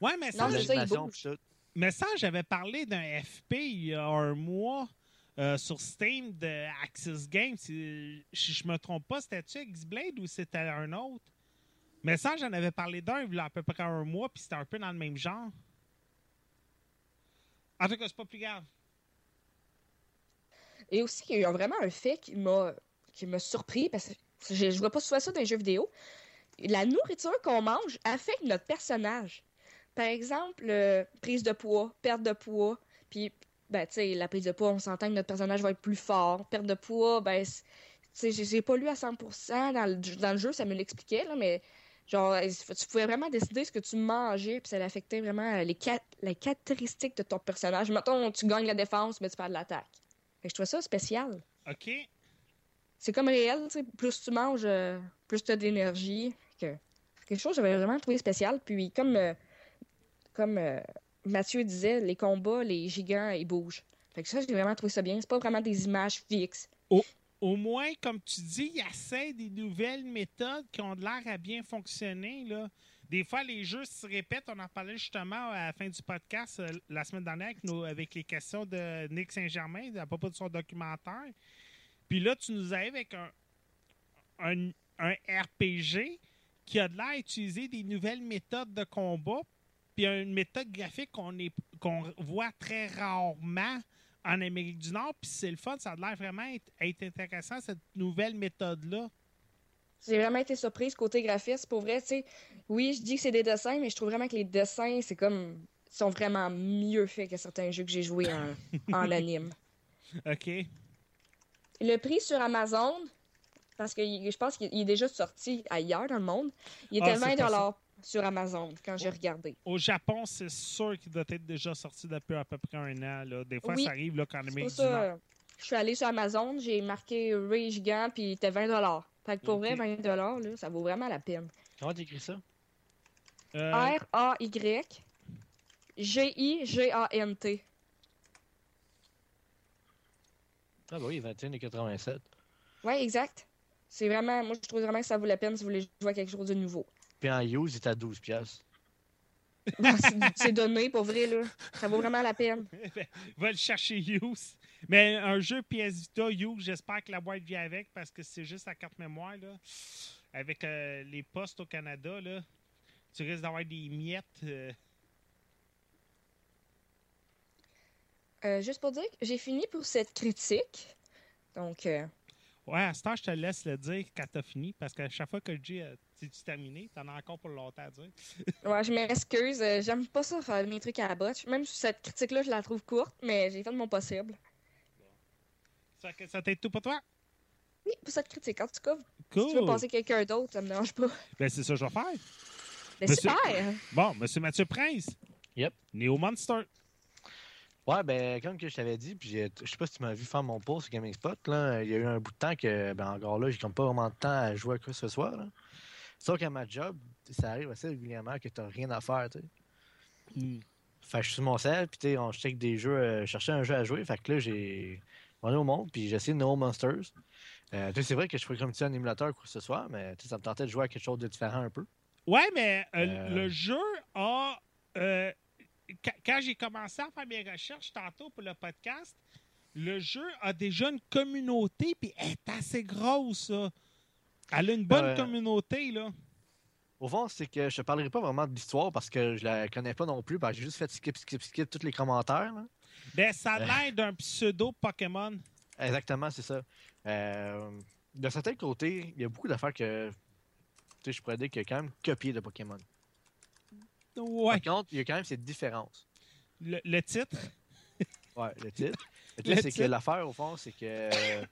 Ouais, 0.00 0.16
mais 0.20 0.30
ça, 0.30 0.48
mais 1.74 1.90
j'avais 2.16 2.44
parlé 2.44 2.86
d'un 2.86 3.20
FP 3.22 3.54
il 3.54 3.84
y 3.86 3.94
a 3.94 4.06
un 4.06 4.34
mois 4.34 4.86
euh, 5.38 5.58
sur 5.58 5.80
Steam 5.80 6.32
de 6.32 6.66
Axis 6.84 7.28
Games. 7.28 7.56
Si 7.56 8.24
si 8.32 8.52
je 8.52 8.68
me 8.68 8.76
trompe 8.78 9.06
pas, 9.08 9.20
c'était-tu 9.20 9.58
X-Blade 9.58 10.20
ou 10.20 10.28
c'était 10.28 10.58
un 10.58 10.92
autre? 10.92 11.24
Mais 12.04 12.16
ça, 12.16 12.36
j'en 12.36 12.52
avais 12.52 12.70
parlé 12.70 13.02
d'un 13.02 13.22
il 13.22 13.34
y 13.34 13.38
a 13.40 13.46
à 13.46 13.50
peu 13.50 13.62
près 13.64 13.82
un 13.82 14.04
mois, 14.04 14.28
puis 14.28 14.44
c'était 14.44 14.54
un 14.54 14.64
peu 14.64 14.78
dans 14.78 14.92
le 14.92 14.98
même 14.98 15.16
genre. 15.16 15.50
En 17.80 17.88
tout 17.88 17.96
cas, 17.96 18.06
c'est 18.06 18.16
pas 18.16 18.24
plus 18.24 18.38
grave. 18.38 18.64
Et 20.90 21.02
aussi, 21.02 21.22
il 21.30 21.40
y 21.40 21.44
a 21.44 21.52
vraiment 21.52 21.76
un 21.80 21.90
fait 21.90 22.18
qui 22.18 22.34
m'a 22.34 22.74
qui 23.12 23.26
m'a 23.26 23.38
surpris 23.38 23.88
parce 23.88 24.08
que 24.08 24.54
je, 24.54 24.70
je 24.70 24.78
vois 24.78 24.90
pas 24.90 25.00
souvent 25.00 25.20
ça 25.20 25.32
dans 25.32 25.40
les 25.40 25.46
jeux 25.46 25.56
vidéo. 25.56 25.90
La 26.60 26.86
nourriture 26.86 27.40
qu'on 27.42 27.62
mange 27.62 27.98
affecte 28.04 28.42
notre 28.42 28.64
personnage. 28.64 29.42
Par 29.94 30.06
exemple, 30.06 30.64
euh, 30.68 31.04
prise 31.20 31.42
de 31.42 31.52
poids, 31.52 31.92
perte 32.02 32.22
de 32.22 32.32
poids, 32.32 32.78
puis 33.10 33.32
ben 33.70 33.86
tu 33.86 34.14
la 34.14 34.28
prise 34.28 34.44
de 34.44 34.52
poids, 34.52 34.70
on 34.70 34.78
s'entend 34.78 35.08
que 35.08 35.14
notre 35.14 35.26
personnage 35.26 35.60
va 35.60 35.72
être 35.72 35.80
plus 35.80 35.96
fort. 35.96 36.46
Perte 36.48 36.66
de 36.66 36.74
poids, 36.74 37.20
ben 37.20 37.44
tu 38.14 38.32
j'ai 38.32 38.62
pas 38.62 38.76
lu 38.76 38.88
à 38.88 38.94
100% 38.94 39.72
dans 39.72 39.86
le, 39.86 40.16
dans 40.16 40.32
le 40.32 40.38
jeu, 40.38 40.52
ça 40.52 40.64
me 40.64 40.74
l'expliquait 40.74 41.24
là, 41.24 41.36
mais 41.36 41.62
genre 42.08 42.40
tu 42.40 42.86
pouvais 42.86 43.06
vraiment 43.06 43.28
décider 43.28 43.64
ce 43.64 43.70
que 43.70 43.78
tu 43.78 43.96
mangeais, 43.96 44.60
puis 44.60 44.68
ça 44.70 44.82
affectait 44.84 45.20
vraiment 45.20 45.58
les, 45.62 45.76
ca- 45.78 46.00
les 46.22 46.34
caractéristiques 46.34 47.16
de 47.16 47.22
ton 47.22 47.38
personnage. 47.38 47.90
Mettons, 47.90 48.30
tu 48.32 48.46
gagnes 48.46 48.66
la 48.66 48.74
défense, 48.74 49.20
mais 49.20 49.28
tu 49.28 49.36
perds 49.36 49.50
l'attaque. 49.50 49.86
Fait 50.40 50.48
que 50.48 50.50
je 50.50 50.54
trouve 50.54 50.66
ça 50.66 50.80
spécial. 50.80 51.40
OK. 51.70 51.90
C'est 52.98 53.12
comme 53.12 53.28
réel, 53.28 53.60
tu 53.64 53.78
sais, 53.78 53.84
plus 53.96 54.20
tu 54.22 54.30
manges, 54.30 54.62
euh, 54.64 54.98
plus 55.28 55.44
tu 55.44 55.52
as 55.52 55.56
d'énergie. 55.56 56.34
Que... 56.60 56.74
Quelque 57.26 57.40
chose 57.40 57.52
que 57.52 57.62
j'avais 57.62 57.76
vraiment 57.76 57.98
trouvé 58.00 58.18
spécial. 58.18 58.58
Puis 58.64 58.90
comme, 58.90 59.14
euh, 59.14 59.34
comme 60.34 60.58
euh, 60.58 60.80
Mathieu 61.24 61.62
disait, 61.62 62.00
les 62.00 62.16
combats, 62.16 62.64
les 62.64 62.88
gigants, 62.88 63.30
ils 63.30 63.44
bougent. 63.44 63.82
Fait 64.14 64.22
que 64.22 64.28
ça, 64.28 64.40
j'ai 64.40 64.52
vraiment 64.52 64.74
trouvé 64.74 64.90
ça 64.90 65.02
bien. 65.02 65.20
C'est 65.20 65.28
pas 65.28 65.38
vraiment 65.38 65.60
des 65.60 65.84
images 65.84 66.22
fixes. 66.28 66.68
Au 66.90 67.04
moins, 67.56 67.90
comme 68.00 68.20
tu 68.20 68.40
dis, 68.40 68.72
il 68.74 68.80
essaie 68.80 69.32
des 69.32 69.50
nouvelles 69.50 70.04
méthodes 70.04 70.66
qui 70.72 70.80
ont 70.80 70.94
l'air 70.94 71.22
à 71.26 71.38
bien 71.38 71.62
fonctionner. 71.62 72.44
Là. 72.44 72.68
Des 73.08 73.24
fois, 73.24 73.42
les 73.42 73.64
jeux 73.64 73.84
se 73.84 74.06
répètent. 74.06 74.48
On 74.48 74.58
en 74.58 74.68
parlait 74.68 74.98
justement 74.98 75.50
à 75.50 75.66
la 75.66 75.72
fin 75.72 75.88
du 75.88 76.02
podcast 76.02 76.60
euh, 76.60 76.68
la 76.88 77.04
semaine 77.04 77.24
dernière 77.24 77.54
avec, 77.86 78.14
les 78.14 78.24
questions 78.24 78.66
de 78.66 79.06
Nick 79.12 79.32
Saint-Germain 79.32 79.94
à 79.96 80.06
propos 80.06 80.28
de 80.28 80.34
son 80.34 80.48
documentaire. 80.48 81.32
Puis 82.08 82.20
là, 82.20 82.34
tu 82.36 82.52
nous 82.52 82.74
arrives 82.74 82.94
avec 82.94 83.14
un, 83.14 84.70
un, 84.98 85.12
RPG 85.28 86.18
qui 86.66 86.80
a 86.80 86.88
de 86.88 86.96
l'air 86.96 87.06
à 87.06 87.18
utiliser 87.18 87.68
des 87.68 87.84
nouvelles 87.84 88.22
méthodes 88.22 88.74
de 88.74 88.84
combat, 88.84 89.40
puis 89.94 90.06
une 90.06 90.32
méthode 90.32 90.70
graphique 90.70 91.10
qu'on 91.12 92.12
voit 92.18 92.52
très 92.58 92.88
rarement 92.88 93.78
en 94.24 94.40
Amérique 94.40 94.78
du 94.78 94.92
Nord. 94.92 95.14
Puis 95.20 95.30
c'est 95.30 95.50
le 95.50 95.56
fun, 95.56 95.76
ça 95.78 95.92
a 95.92 95.96
l'air 95.96 96.16
vraiment 96.16 96.44
être, 96.44 96.70
être 96.80 97.02
intéressant, 97.02 97.60
cette 97.60 97.78
nouvelle 97.94 98.34
méthode-là. 98.34 99.08
J'ai 100.06 100.18
vraiment 100.18 100.38
été 100.38 100.54
surprise 100.54 100.94
côté 100.94 101.22
graphiste. 101.22 101.66
Pour 101.66 101.80
vrai, 101.80 102.00
tu 102.00 102.08
sais, 102.08 102.24
oui, 102.68 102.94
je 102.94 103.02
dis 103.02 103.16
que 103.16 103.20
c'est 103.20 103.32
des 103.32 103.42
dessins, 103.42 103.78
mais 103.80 103.90
je 103.90 103.96
trouve 103.96 104.08
vraiment 104.08 104.28
que 104.28 104.36
les 104.36 104.44
dessins, 104.44 105.00
c'est 105.02 105.16
comme. 105.16 105.64
sont 105.90 106.10
vraiment 106.10 106.50
mieux 106.50 107.06
faits 107.06 107.30
que 107.30 107.36
certains 107.36 107.70
jeux 107.70 107.84
que 107.84 107.90
j'ai 107.90 108.02
joués 108.02 108.28
en, 108.32 108.54
en 108.92 109.10
anime. 109.10 109.50
OK. 110.24 110.50
Le 111.80 111.96
prix 111.96 112.20
sur 112.20 112.40
Amazon, 112.40 112.94
parce 113.76 113.94
que 113.94 114.02
je 114.02 114.36
pense 114.36 114.56
qu'il 114.56 114.68
il 114.72 114.82
est 114.82 114.84
déjà 114.84 115.08
sorti 115.08 115.64
ailleurs 115.70 116.06
dans 116.08 116.18
le 116.18 116.24
monde, 116.24 116.50
il 116.90 116.98
était 116.98 117.10
Ah, 117.10 117.14
c'est 117.16 117.36
20 117.36 117.36
sur 118.02 118.24
Amazon 118.24 118.68
quand 118.84 118.96
j'ai 118.96 119.10
regardé. 119.10 119.56
Au 119.64 119.78
Japon, 119.78 120.24
c'est 120.26 120.48
sûr 120.50 120.96
qu'il 120.98 121.12
doit 121.12 121.24
être 121.28 121.44
déjà 121.44 121.74
sorti 121.74 122.06
depuis 122.08 122.34
à 122.36 122.44
peu 122.44 122.58
près 122.58 122.78
un 122.78 122.96
an. 123.02 123.24
Là. 123.24 123.44
Des 123.44 123.60
fois, 123.60 123.74
Oui. 123.74 123.84
ça 123.84 123.90
arrive 123.90 124.16
là, 124.16 124.26
du 124.26 124.60
Nord. 124.60 124.70
ça, 124.70 125.18
je 125.58 125.64
suis 125.64 125.76
allée 125.76 125.94
sur 125.94 126.06
Amazon, 126.06 126.58
j'ai 126.58 126.80
marqué 126.80 127.34
Ray 127.34 127.70
Gigant, 127.70 128.10
puis 128.12 128.22
il 128.24 128.32
était 128.32 128.50
20 128.50 129.02
Fait 129.26 129.38
que 129.38 129.44
pour 129.44 129.54
Ok. 129.56 129.60
vrai, 129.60 129.74
20 129.74 130.02
là, 130.16 130.38
ça 130.56 130.68
vaut 130.68 130.82
vraiment 130.82 131.08
la 131.08 131.18
peine. 131.18 131.48
Comment 131.78 131.92
t'écris 131.92 132.20
ça? 132.20 132.40
Euh, 133.54 133.96
R-A-Y 134.12 135.04
G-I-G-A-N-T. 135.96 137.64
Ah 140.90 140.98
bah 140.98 141.06
oui, 141.06 141.20
21,87. 141.20 142.18
Ouais, 142.84 143.02
exact. 143.02 143.46
C'est 143.88 144.08
vraiment, 144.08 144.44
moi, 144.44 144.54
je 144.54 144.68
trouve 144.68 144.82
vraiment 144.82 145.00
que 145.00 145.06
ça 145.06 145.18
vaut 145.18 145.26
la 145.26 145.36
peine 145.36 145.56
si 145.56 145.64
vous 145.64 145.70
voulez 145.70 145.88
jouer 146.00 146.10
à 146.10 146.14
quelque 146.14 146.30
chose 146.30 146.48
de 146.48 146.54
nouveau. 146.54 146.86
Puis 147.20 147.30
en 147.30 147.40
use, 147.40 147.74
il 147.74 147.76
est 147.76 147.86
à 147.86 147.94
12 147.94 148.20
piastres. 148.20 148.64
C'est- 150.36 150.52
donné, 150.52 150.88
pour 150.88 151.04
vrai, 151.04 151.26
là. 151.26 151.42
Ça 151.74 151.88
vaut 151.88 151.98
vraiment 151.98 152.22
la 152.22 152.32
peine. 152.32 152.66
va 153.36 153.50
le 153.50 153.56
chercher 153.56 153.98
Hughes. 153.98 154.56
Mais 154.88 155.16
un 155.16 155.40
jeu 155.40 155.60
PS 155.62 156.00
Vita, 156.00 156.30
Hughes, 156.30 156.60
j'espère 156.60 157.02
que 157.02 157.10
la 157.12 157.20
boîte 157.20 157.42
vient 157.42 157.62
avec 157.62 157.92
parce 157.92 158.10
que 158.10 158.22
c'est 158.22 158.44
juste 158.44 158.66
la 158.66 158.74
carte 158.74 158.98
mémoire. 158.98 159.36
Là. 159.36 159.58
Avec 160.32 160.62
euh, 160.64 161.02
les 161.04 161.22
postes 161.22 161.60
au 161.60 161.66
Canada, 161.66 162.20
là, 162.20 162.40
tu 163.12 163.24
risques 163.24 163.42
d'avoir 163.42 163.64
des 163.64 163.88
miettes. 163.88 164.24
euh. 164.44 164.72
Euh, 168.44 168.60
juste 168.62 168.80
pour 168.80 168.92
dire 168.92 169.02
que 169.20 169.26
j'ai 169.26 169.38
fini 169.38 169.66
pour 169.70 169.84
cette 169.84 170.14
critique. 170.14 170.96
Donc, 171.56 171.86
euh, 171.86 172.06
Ouais, 172.68 172.82
à 172.82 172.92
ce 172.92 173.02
temps, 173.02 173.16
je 173.16 173.22
te 173.22 173.30
laisse 173.30 173.64
le 173.64 173.78
dire 173.78 174.04
quand 174.14 174.24
t'as 174.30 174.42
fini 174.42 174.74
parce 174.74 174.92
qu'à 174.92 175.08
chaque 175.08 175.30
fois 175.30 175.40
que 175.40 175.54
je 175.54 175.60
dis 175.60 175.80
c'est-tu 176.20 176.42
terminé, 176.42 176.90
t'en 176.94 177.08
as 177.08 177.14
encore 177.16 177.38
pour 177.38 177.48
longtemps 177.50 177.82
à 177.82 177.90
dire. 177.90 178.10
ouais, 178.64 178.84
je 178.84 178.92
m'excuse. 178.92 179.62
euh, 179.62 179.80
J'aime 179.80 180.06
pas 180.06 180.22
ça 180.22 180.42
faire 180.42 180.66
mes 180.66 180.78
trucs 180.78 180.98
à 180.98 181.08
la 181.08 181.14
botte. 181.14 181.46
Même 181.46 181.64
si 181.64 181.76
cette 181.78 182.02
critique-là, 182.02 182.42
je 182.42 182.50
la 182.50 182.62
trouve 182.62 182.82
courte, 182.82 183.14
mais 183.22 183.50
j'ai 183.50 183.62
fait 183.62 183.70
de 183.70 183.76
mon 183.76 183.88
possible. 183.88 184.34
Ça, 186.00 186.12
que 186.12 186.26
ça 186.26 186.42
t'aide 186.42 186.60
tout 186.60 186.70
pour 186.70 186.82
toi? 186.82 187.00
Oui, 187.86 187.92
pour 188.04 188.12
cette 188.12 188.28
critique. 188.28 188.60
En 188.60 188.66
tout 188.66 188.80
cas, 188.82 188.96
Cool. 189.30 189.42
si 189.48 189.54
tu 189.54 189.60
veux 189.60 189.66
passer 189.66 189.88
quelqu'un 189.88 190.24
d'autre, 190.24 190.52
ça 190.52 190.60
me 190.60 190.68
dérange 190.68 190.92
pas. 190.92 191.08
Ben, 191.38 191.48
c'est 191.48 191.62
ça 191.64 191.72
que 191.72 191.80
je 191.80 191.84
vais 191.86 191.90
faire. 191.90 192.04
Mais 193.00 193.06
Monsieur- 193.06 193.30
super! 193.30 193.74
Bon, 193.92 194.14
Monsieur 194.14 194.40
Mathieu 194.40 194.66
Prince. 194.66 195.06
Yep. 195.56 195.72
Neo 195.94 196.18
Monster. 196.18 196.60
Ouais, 197.88 198.02
ben, 198.02 198.38
comme 198.42 198.58
que 198.58 198.68
je 198.68 198.76
t'avais 198.76 198.98
dit, 198.98 199.14
puis 199.14 199.30
je 199.30 199.66
sais 199.66 199.76
pas 199.78 199.86
si 199.86 199.94
tu 199.94 200.02
m'as 200.02 200.12
vu 200.12 200.26
faire 200.26 200.42
mon 200.42 200.60
post 200.60 200.84
sur 200.86 200.90
Gaming 200.92 201.14
Spot, 201.14 201.38
là, 201.48 201.82
il 201.82 201.88
y 201.88 201.94
a 201.94 201.96
eu 201.96 202.04
un 202.04 202.20
bout 202.20 202.30
de 202.32 202.36
temps 202.36 202.54
que, 202.54 202.92
ben, 202.92 203.12
encore 203.14 203.38
là, 203.38 203.48
j'ai 203.48 203.56
comme 203.56 203.72
pas 203.72 203.86
vraiment 203.86 204.10
de 204.10 204.14
temps 204.14 204.28
à 204.28 204.54
jouer 204.54 204.74
à 204.74 204.78
quoi 204.78 204.92
que 204.92 204.98
ce 204.98 205.08
soit, 205.08 205.30
là. 205.34 205.46
Sauf 206.18 206.38
qu'à 206.38 206.50
ma 206.50 206.66
job, 206.66 206.98
ça 207.30 207.52
arrive 207.52 207.70
assez 207.70 207.88
régulièrement 207.88 208.38
que 208.38 208.50
tu 208.50 208.60
n'as 208.60 208.68
rien 208.68 208.90
à 208.90 209.00
faire. 209.00 209.30
tu 209.30 209.38
sais. 209.38 209.44
Hmm. 210.36 210.60
Fait 211.00 211.18
que 211.18 211.22
je 211.22 211.28
suis 211.28 211.34
sur 211.36 211.44
mon 211.44 211.56
sel, 211.56 211.88
puis 211.88 211.98
tu 211.98 212.18
on 212.18 212.30
check 212.30 212.58
des 212.58 212.76
jeux, 212.76 212.98
euh, 212.98 213.24
cherchais 213.24 213.52
un 213.52 213.62
jeu 213.62 213.74
à 213.74 213.84
jouer. 213.84 214.04
Fait 214.04 214.20
que 214.20 214.32
là, 214.32 214.38
j'ai. 214.38 215.00
On 215.40 215.50
est 215.50 215.56
au 215.56 215.64
monde, 215.64 215.90
puis 215.90 216.08
j'ai 216.08 216.16
essayé 216.16 216.34
No 216.34 216.56
Monsters. 216.56 217.12
Euh, 217.72 217.88
tu 217.92 217.94
sais, 217.94 218.02
c'est 218.02 218.14
vrai 218.14 218.28
que 218.28 218.36
je 218.36 218.44
pourrais 218.44 218.58
comme 218.58 218.72
un 218.78 218.92
émulateur 218.92 219.32
quoi 219.32 219.44
que 219.44 219.48
ce 219.48 219.60
soit, 219.60 219.86
mais 219.88 220.14
tu 220.16 220.24
sais, 220.24 220.28
ça 220.28 220.36
me 220.36 220.42
tentait 220.42 220.64
de 220.64 220.68
jouer 220.68 220.84
à 220.84 220.88
quelque 220.88 221.02
chose 221.02 221.18
de 221.18 221.28
différent 221.28 221.62
un 221.62 221.70
peu. 221.70 221.86
Ouais, 222.26 222.50
mais 222.54 222.84
euh, 222.94 223.06
Euh. 223.06 223.28
le 223.30 223.48
jeu 223.48 223.78
a. 224.14 224.58
quand 226.24 226.40
j'ai 226.40 226.54
commencé 226.54 227.02
à 227.02 227.10
faire 227.10 227.26
mes 227.26 227.42
recherches 227.50 227.92
tantôt 227.92 228.30
pour 228.30 228.42
le 228.42 228.54
podcast, 228.54 229.16
le 229.74 229.98
jeu 229.98 230.24
a 230.40 230.52
déjà 230.52 230.90
une 230.90 231.00
communauté, 231.10 231.94
puis 232.00 232.12
elle 232.16 232.32
est 232.32 232.48
assez 232.48 232.82
grosse, 232.84 233.50
là. 233.50 233.70
Elle 234.50 234.70
a 234.70 234.72
une 234.72 234.86
bonne 234.86 235.14
communauté, 235.16 235.92
là. 235.92 236.10
Au 237.00 237.06
fond, 237.08 237.28
c'est 237.28 237.46
que 237.46 237.68
je 237.70 237.76
te 237.76 237.82
parlerai 237.82 238.10
pas 238.10 238.20
vraiment 238.20 238.46
de 238.46 238.54
l'histoire 238.54 238.90
parce 238.90 239.08
que 239.08 239.36
je 239.36 239.44
la 239.44 239.68
connais 239.68 239.94
pas 239.94 240.04
non 240.04 240.20
plus. 240.22 240.38
que 240.38 240.52
J'ai 240.52 240.62
juste 240.62 240.78
fait 240.78 240.90
skip, 240.90 241.16
skip, 241.16 241.40
skip 241.42 241.70
tous 241.70 241.84
les 241.84 241.92
commentaires. 241.92 242.52
là. 242.52 242.66
Ben, 243.14 243.32
ça 243.32 243.52
a 243.52 243.60
Euh. 243.60 243.66
l'air 243.66 243.92
d'un 243.92 244.14
pseudo 244.14 244.72
Pokémon. 244.72 245.38
Exactement, 245.78 246.28
c'est 246.30 246.42
ça. 246.42 246.60
Euh, 247.06 247.70
de 248.14 248.28
certain 248.30 248.54
côté, 248.56 249.12
il 249.14 249.22
y 249.22 249.24
a 249.24 249.28
beaucoup 249.28 249.46
d'affaires 249.46 249.72
que 249.72 250.10
je 251.06 251.20
pourrais 251.20 251.36
dire 251.36 251.48
qu'il 251.50 251.60
y 251.60 251.64
a 251.64 251.64
quand 251.64 251.82
même 251.82 251.92
copié 252.04 252.32
de 252.32 252.40
Pokémon. 252.40 252.78
Ouais. 254.22 254.60
Par 254.60 254.74
contre, 254.74 254.88
il 254.92 254.98
y 254.98 255.00
a 255.00 255.04
quand 255.04 255.14
même 255.14 255.24
cette 255.24 255.44
différence. 255.44 256.06
Le, 256.60 256.80
le 256.84 257.02
titre? 257.02 257.36
Ouais, 258.36 258.50
le 258.62 258.70
titre. 258.72 258.98
Le 259.38 259.44
titre, 259.44 259.62
c'est 259.62 259.70
que 259.70 259.84
l'affaire, 259.84 260.28
au 260.28 260.32
fond, 260.32 260.56
c'est 260.56 260.72
que 260.72 260.84
euh, 260.84 261.44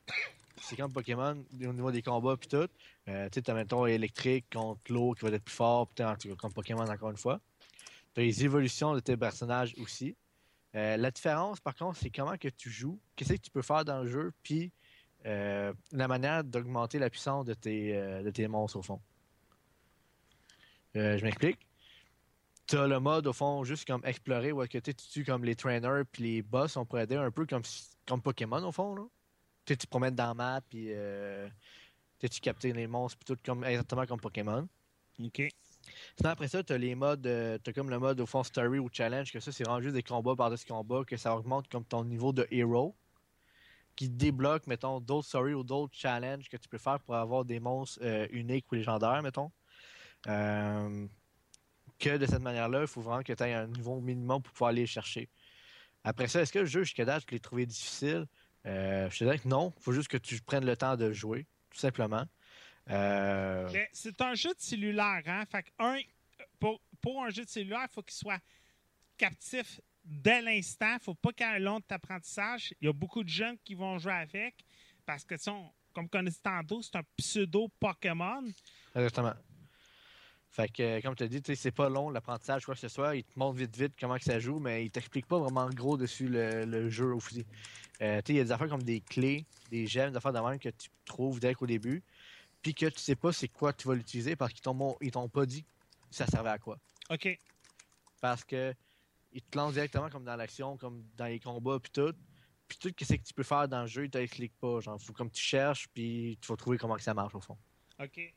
c'est 0.60 0.76
comme 0.76 0.92
Pokémon 0.92 1.44
au 1.52 1.72
niveau 1.72 1.90
des 1.92 2.02
combats 2.02 2.36
puis 2.36 2.48
tout. 2.48 2.68
Euh, 3.08 3.28
tu 3.28 3.34
sais, 3.34 3.42
t'as 3.42 3.54
mettons 3.54 3.86
électrique 3.86 4.46
contre 4.52 4.80
l'eau 4.92 5.14
qui 5.14 5.24
va 5.24 5.30
être 5.30 5.44
plus 5.44 5.54
fort, 5.54 5.86
puis 5.86 6.04
en 6.04 6.16
tout 6.16 6.28
cas, 6.28 6.34
comme 6.34 6.52
Pokémon 6.52 6.88
encore 6.88 7.10
une 7.10 7.16
fois. 7.16 7.40
T'as 8.14 8.22
les 8.22 8.44
évolutions 8.44 8.94
de 8.94 9.00
tes 9.00 9.16
personnages 9.16 9.74
aussi. 9.78 10.16
Euh, 10.74 10.96
la 10.96 11.10
différence, 11.10 11.60
par 11.60 11.74
contre, 11.76 11.98
c'est 11.98 12.10
comment 12.10 12.36
que 12.36 12.48
tu 12.48 12.70
joues, 12.70 12.98
qu'est-ce 13.14 13.34
que 13.34 13.38
tu 13.38 13.50
peux 13.50 13.62
faire 13.62 13.84
dans 13.84 14.02
le 14.02 14.08
jeu, 14.08 14.32
puis 14.42 14.72
euh, 15.26 15.72
la 15.92 16.08
manière 16.08 16.42
d'augmenter 16.44 16.98
la 16.98 17.10
puissance 17.10 17.44
de 17.46 17.54
tes, 17.54 17.92
de 17.94 18.30
tes 18.30 18.48
monstres, 18.48 18.78
au 18.78 18.82
fond. 18.82 19.00
Je 20.94 21.22
m'explique. 21.22 21.65
T'as 22.66 22.86
le 22.86 22.98
mode, 22.98 23.26
au 23.26 23.32
fond, 23.32 23.62
juste 23.64 23.86
comme 23.86 24.04
explorer, 24.04 24.52
où 24.52 24.66
que 24.66 24.78
tu 24.78 24.94
tues 24.94 25.24
comme 25.24 25.44
les 25.44 25.54
trainers, 25.54 26.02
puis 26.10 26.22
les 26.24 26.42
boss, 26.42 26.76
on 26.76 26.84
pourrait 26.84 27.04
aider 27.04 27.16
un 27.16 27.30
peu 27.30 27.46
comme, 27.46 27.62
comme 28.06 28.20
Pokémon, 28.20 28.62
au 28.64 28.72
fond. 28.72 28.94
Là. 28.94 29.04
Tu 29.64 29.76
te 29.76 29.86
promènes 29.86 30.14
dans 30.14 30.28
la 30.28 30.34
map, 30.34 30.60
puis 30.68 30.88
euh, 30.90 31.48
tu 32.20 32.40
captes 32.40 32.64
les 32.64 32.86
monstres, 32.86 33.18
puis 33.18 33.34
tout 33.34 33.40
comme, 33.44 33.64
exactement 33.64 34.06
comme 34.06 34.20
Pokémon. 34.20 34.68
OK. 35.22 35.42
Sinon, 36.16 36.30
après 36.30 36.48
ça, 36.48 36.62
t'as 36.62 36.76
les 36.76 36.94
modes, 36.94 37.26
euh, 37.26 37.58
t'as 37.58 37.72
comme 37.72 37.90
le 37.90 37.98
mode 37.98 38.20
au 38.20 38.26
fond 38.26 38.42
story 38.42 38.78
ou 38.78 38.88
challenge, 38.92 39.32
que 39.32 39.40
ça, 39.40 39.52
c'est 39.52 39.64
vraiment 39.64 39.80
juste 39.80 39.94
des 39.94 40.02
combats 40.02 40.34
par-dessus 40.34 40.66
combats, 40.66 41.04
que 41.04 41.16
ça 41.16 41.34
augmente 41.36 41.68
comme 41.68 41.84
ton 41.84 42.04
niveau 42.04 42.32
de 42.32 42.46
héros, 42.50 42.96
qui 43.94 44.08
débloque, 44.08 44.66
mettons, 44.66 45.00
d'autres 45.00 45.28
story 45.28 45.54
ou 45.54 45.62
d'autres 45.62 45.96
challenges 45.96 46.48
que 46.48 46.56
tu 46.56 46.68
peux 46.68 46.78
faire 46.78 47.00
pour 47.00 47.14
avoir 47.14 47.44
des 47.44 47.60
monstres 47.60 48.00
euh, 48.02 48.26
uniques 48.30 48.70
ou 48.72 48.74
légendaires, 48.74 49.22
mettons. 49.22 49.50
Euh, 50.26 51.06
que 51.98 52.16
de 52.16 52.26
cette 52.26 52.42
manière-là, 52.42 52.82
il 52.82 52.86
faut 52.86 53.00
vraiment 53.00 53.22
que 53.22 53.32
tu 53.32 53.42
aies 53.42 53.54
un 53.54 53.66
niveau 53.66 54.00
minimum 54.00 54.42
pour 54.42 54.52
pouvoir 54.52 54.70
aller 54.70 54.82
les 54.82 54.86
chercher. 54.86 55.28
Après 56.04 56.28
ça, 56.28 56.40
est-ce 56.42 56.52
que 56.52 56.60
le 56.60 56.66
jeu, 56.66 56.84
jusqu'à 56.84 57.04
date, 57.04 57.24
je 57.26 57.32
l'ai 57.34 57.40
trouvé 57.40 57.66
difficile? 57.66 58.26
Euh, 58.66 59.08
je 59.10 59.18
te 59.18 59.24
dirais 59.24 59.38
que 59.38 59.48
non. 59.48 59.72
Il 59.76 59.82
faut 59.82 59.92
juste 59.92 60.08
que 60.08 60.16
tu 60.16 60.40
prennes 60.40 60.64
le 60.66 60.76
temps 60.76 60.96
de 60.96 61.12
jouer, 61.12 61.46
tout 61.70 61.78
simplement. 61.78 62.24
Euh, 62.90 63.68
c'est 63.92 64.20
un 64.20 64.34
jeu 64.34 64.50
de 64.50 64.60
cellulaire, 64.60 65.22
hein? 65.26 65.44
Fait 65.50 65.64
que 65.64 65.70
un, 65.78 65.98
pour, 66.60 66.80
pour 67.00 67.24
un 67.24 67.30
jeu 67.30 67.44
de 67.44 67.48
cellulaire, 67.50 67.86
il 67.90 67.92
faut 67.92 68.02
qu'il 68.02 68.14
soit 68.14 68.40
captif 69.16 69.80
dès 70.04 70.40
l'instant. 70.42 70.96
faut 71.00 71.14
pas 71.14 71.32
qu'il 71.32 71.46
y 71.46 71.48
ait 71.50 71.54
un 71.56 71.58
long 71.58 71.80
apprentissage. 71.90 72.72
Il 72.80 72.86
y 72.86 72.88
a 72.88 72.92
beaucoup 72.92 73.24
de 73.24 73.28
jeunes 73.28 73.56
qui 73.64 73.74
vont 73.74 73.98
jouer 73.98 74.12
avec 74.12 74.54
parce 75.04 75.24
que, 75.24 75.34
on- 75.50 75.72
comme 75.92 76.08
on 76.14 76.22
dit 76.22 76.40
tantôt, 76.42 76.82
c'est 76.82 76.96
un 76.96 77.02
pseudo 77.16 77.68
Pokémon. 77.80 78.44
Exactement. 78.94 79.34
Fait 80.56 80.68
que, 80.68 81.02
comme 81.02 81.14
tu 81.14 81.22
as 81.22 81.28
dit, 81.28 81.42
c'est 81.54 81.70
pas 81.70 81.90
long 81.90 82.08
l'apprentissage, 82.08 82.64
quoi 82.64 82.72
que 82.72 82.80
ce 82.80 82.88
soit. 82.88 83.14
Il 83.14 83.24
te 83.24 83.38
montre 83.38 83.58
vite, 83.58 83.76
vite 83.76 83.92
comment 84.00 84.16
que 84.16 84.24
ça 84.24 84.38
joue, 84.38 84.58
mais 84.58 84.86
il 84.86 84.90
t'explique 84.90 85.26
pas 85.26 85.38
vraiment 85.38 85.68
gros 85.68 85.98
dessus 85.98 86.28
le, 86.28 86.64
le 86.64 86.88
jeu 86.88 87.14
aussi. 87.14 87.44
Euh, 88.00 88.22
il 88.26 88.36
y 88.36 88.40
a 88.40 88.44
des 88.44 88.52
affaires 88.52 88.70
comme 88.70 88.82
des 88.82 89.02
clés, 89.02 89.44
des 89.68 89.86
gemmes, 89.86 90.12
des 90.12 90.16
affaires 90.16 90.32
de 90.32 90.40
même 90.40 90.58
que 90.58 90.70
tu 90.70 90.88
trouves 91.04 91.40
direct 91.40 91.60
au 91.60 91.66
début, 91.66 92.02
puis 92.62 92.72
que 92.72 92.86
tu 92.86 92.98
sais 92.98 93.16
pas 93.16 93.32
c'est 93.34 93.48
quoi 93.48 93.74
tu 93.74 93.86
vas 93.86 93.94
l'utiliser 93.96 94.34
parce 94.34 94.54
qu'ils 94.54 94.62
t'ont 94.62 94.72
mon- 94.72 94.96
ils 95.02 95.10
t'ont 95.10 95.28
pas 95.28 95.44
dit 95.44 95.62
ça 96.10 96.26
servait 96.26 96.48
à 96.48 96.58
quoi. 96.58 96.78
OK. 97.10 97.38
Parce 98.22 98.42
que 98.42 98.72
ils 99.32 99.42
te 99.42 99.58
lancent 99.58 99.74
directement 99.74 100.08
comme 100.08 100.24
dans 100.24 100.36
l'action, 100.36 100.78
comme 100.78 101.04
dans 101.18 101.26
les 101.26 101.38
combats, 101.38 101.78
puis 101.80 101.92
tout. 101.92 102.14
Puis 102.66 102.78
tout 102.78 102.88
ce 102.98 103.12
que 103.14 103.22
tu 103.22 103.34
peux 103.34 103.42
faire 103.42 103.68
dans 103.68 103.82
le 103.82 103.88
jeu, 103.88 104.06
ils 104.06 104.10
t'expliquent 104.10 104.58
pas. 104.58 104.80
Genre, 104.80 104.98
faut 105.02 105.12
comme 105.12 105.30
tu 105.30 105.42
cherches, 105.42 105.86
puis 105.92 106.38
tu 106.40 106.48
vas 106.48 106.56
trouver 106.56 106.78
comment 106.78 106.96
que 106.96 107.02
ça 107.02 107.12
marche 107.12 107.34
au 107.34 107.40
fond. 107.40 107.58
OK. 108.00 108.34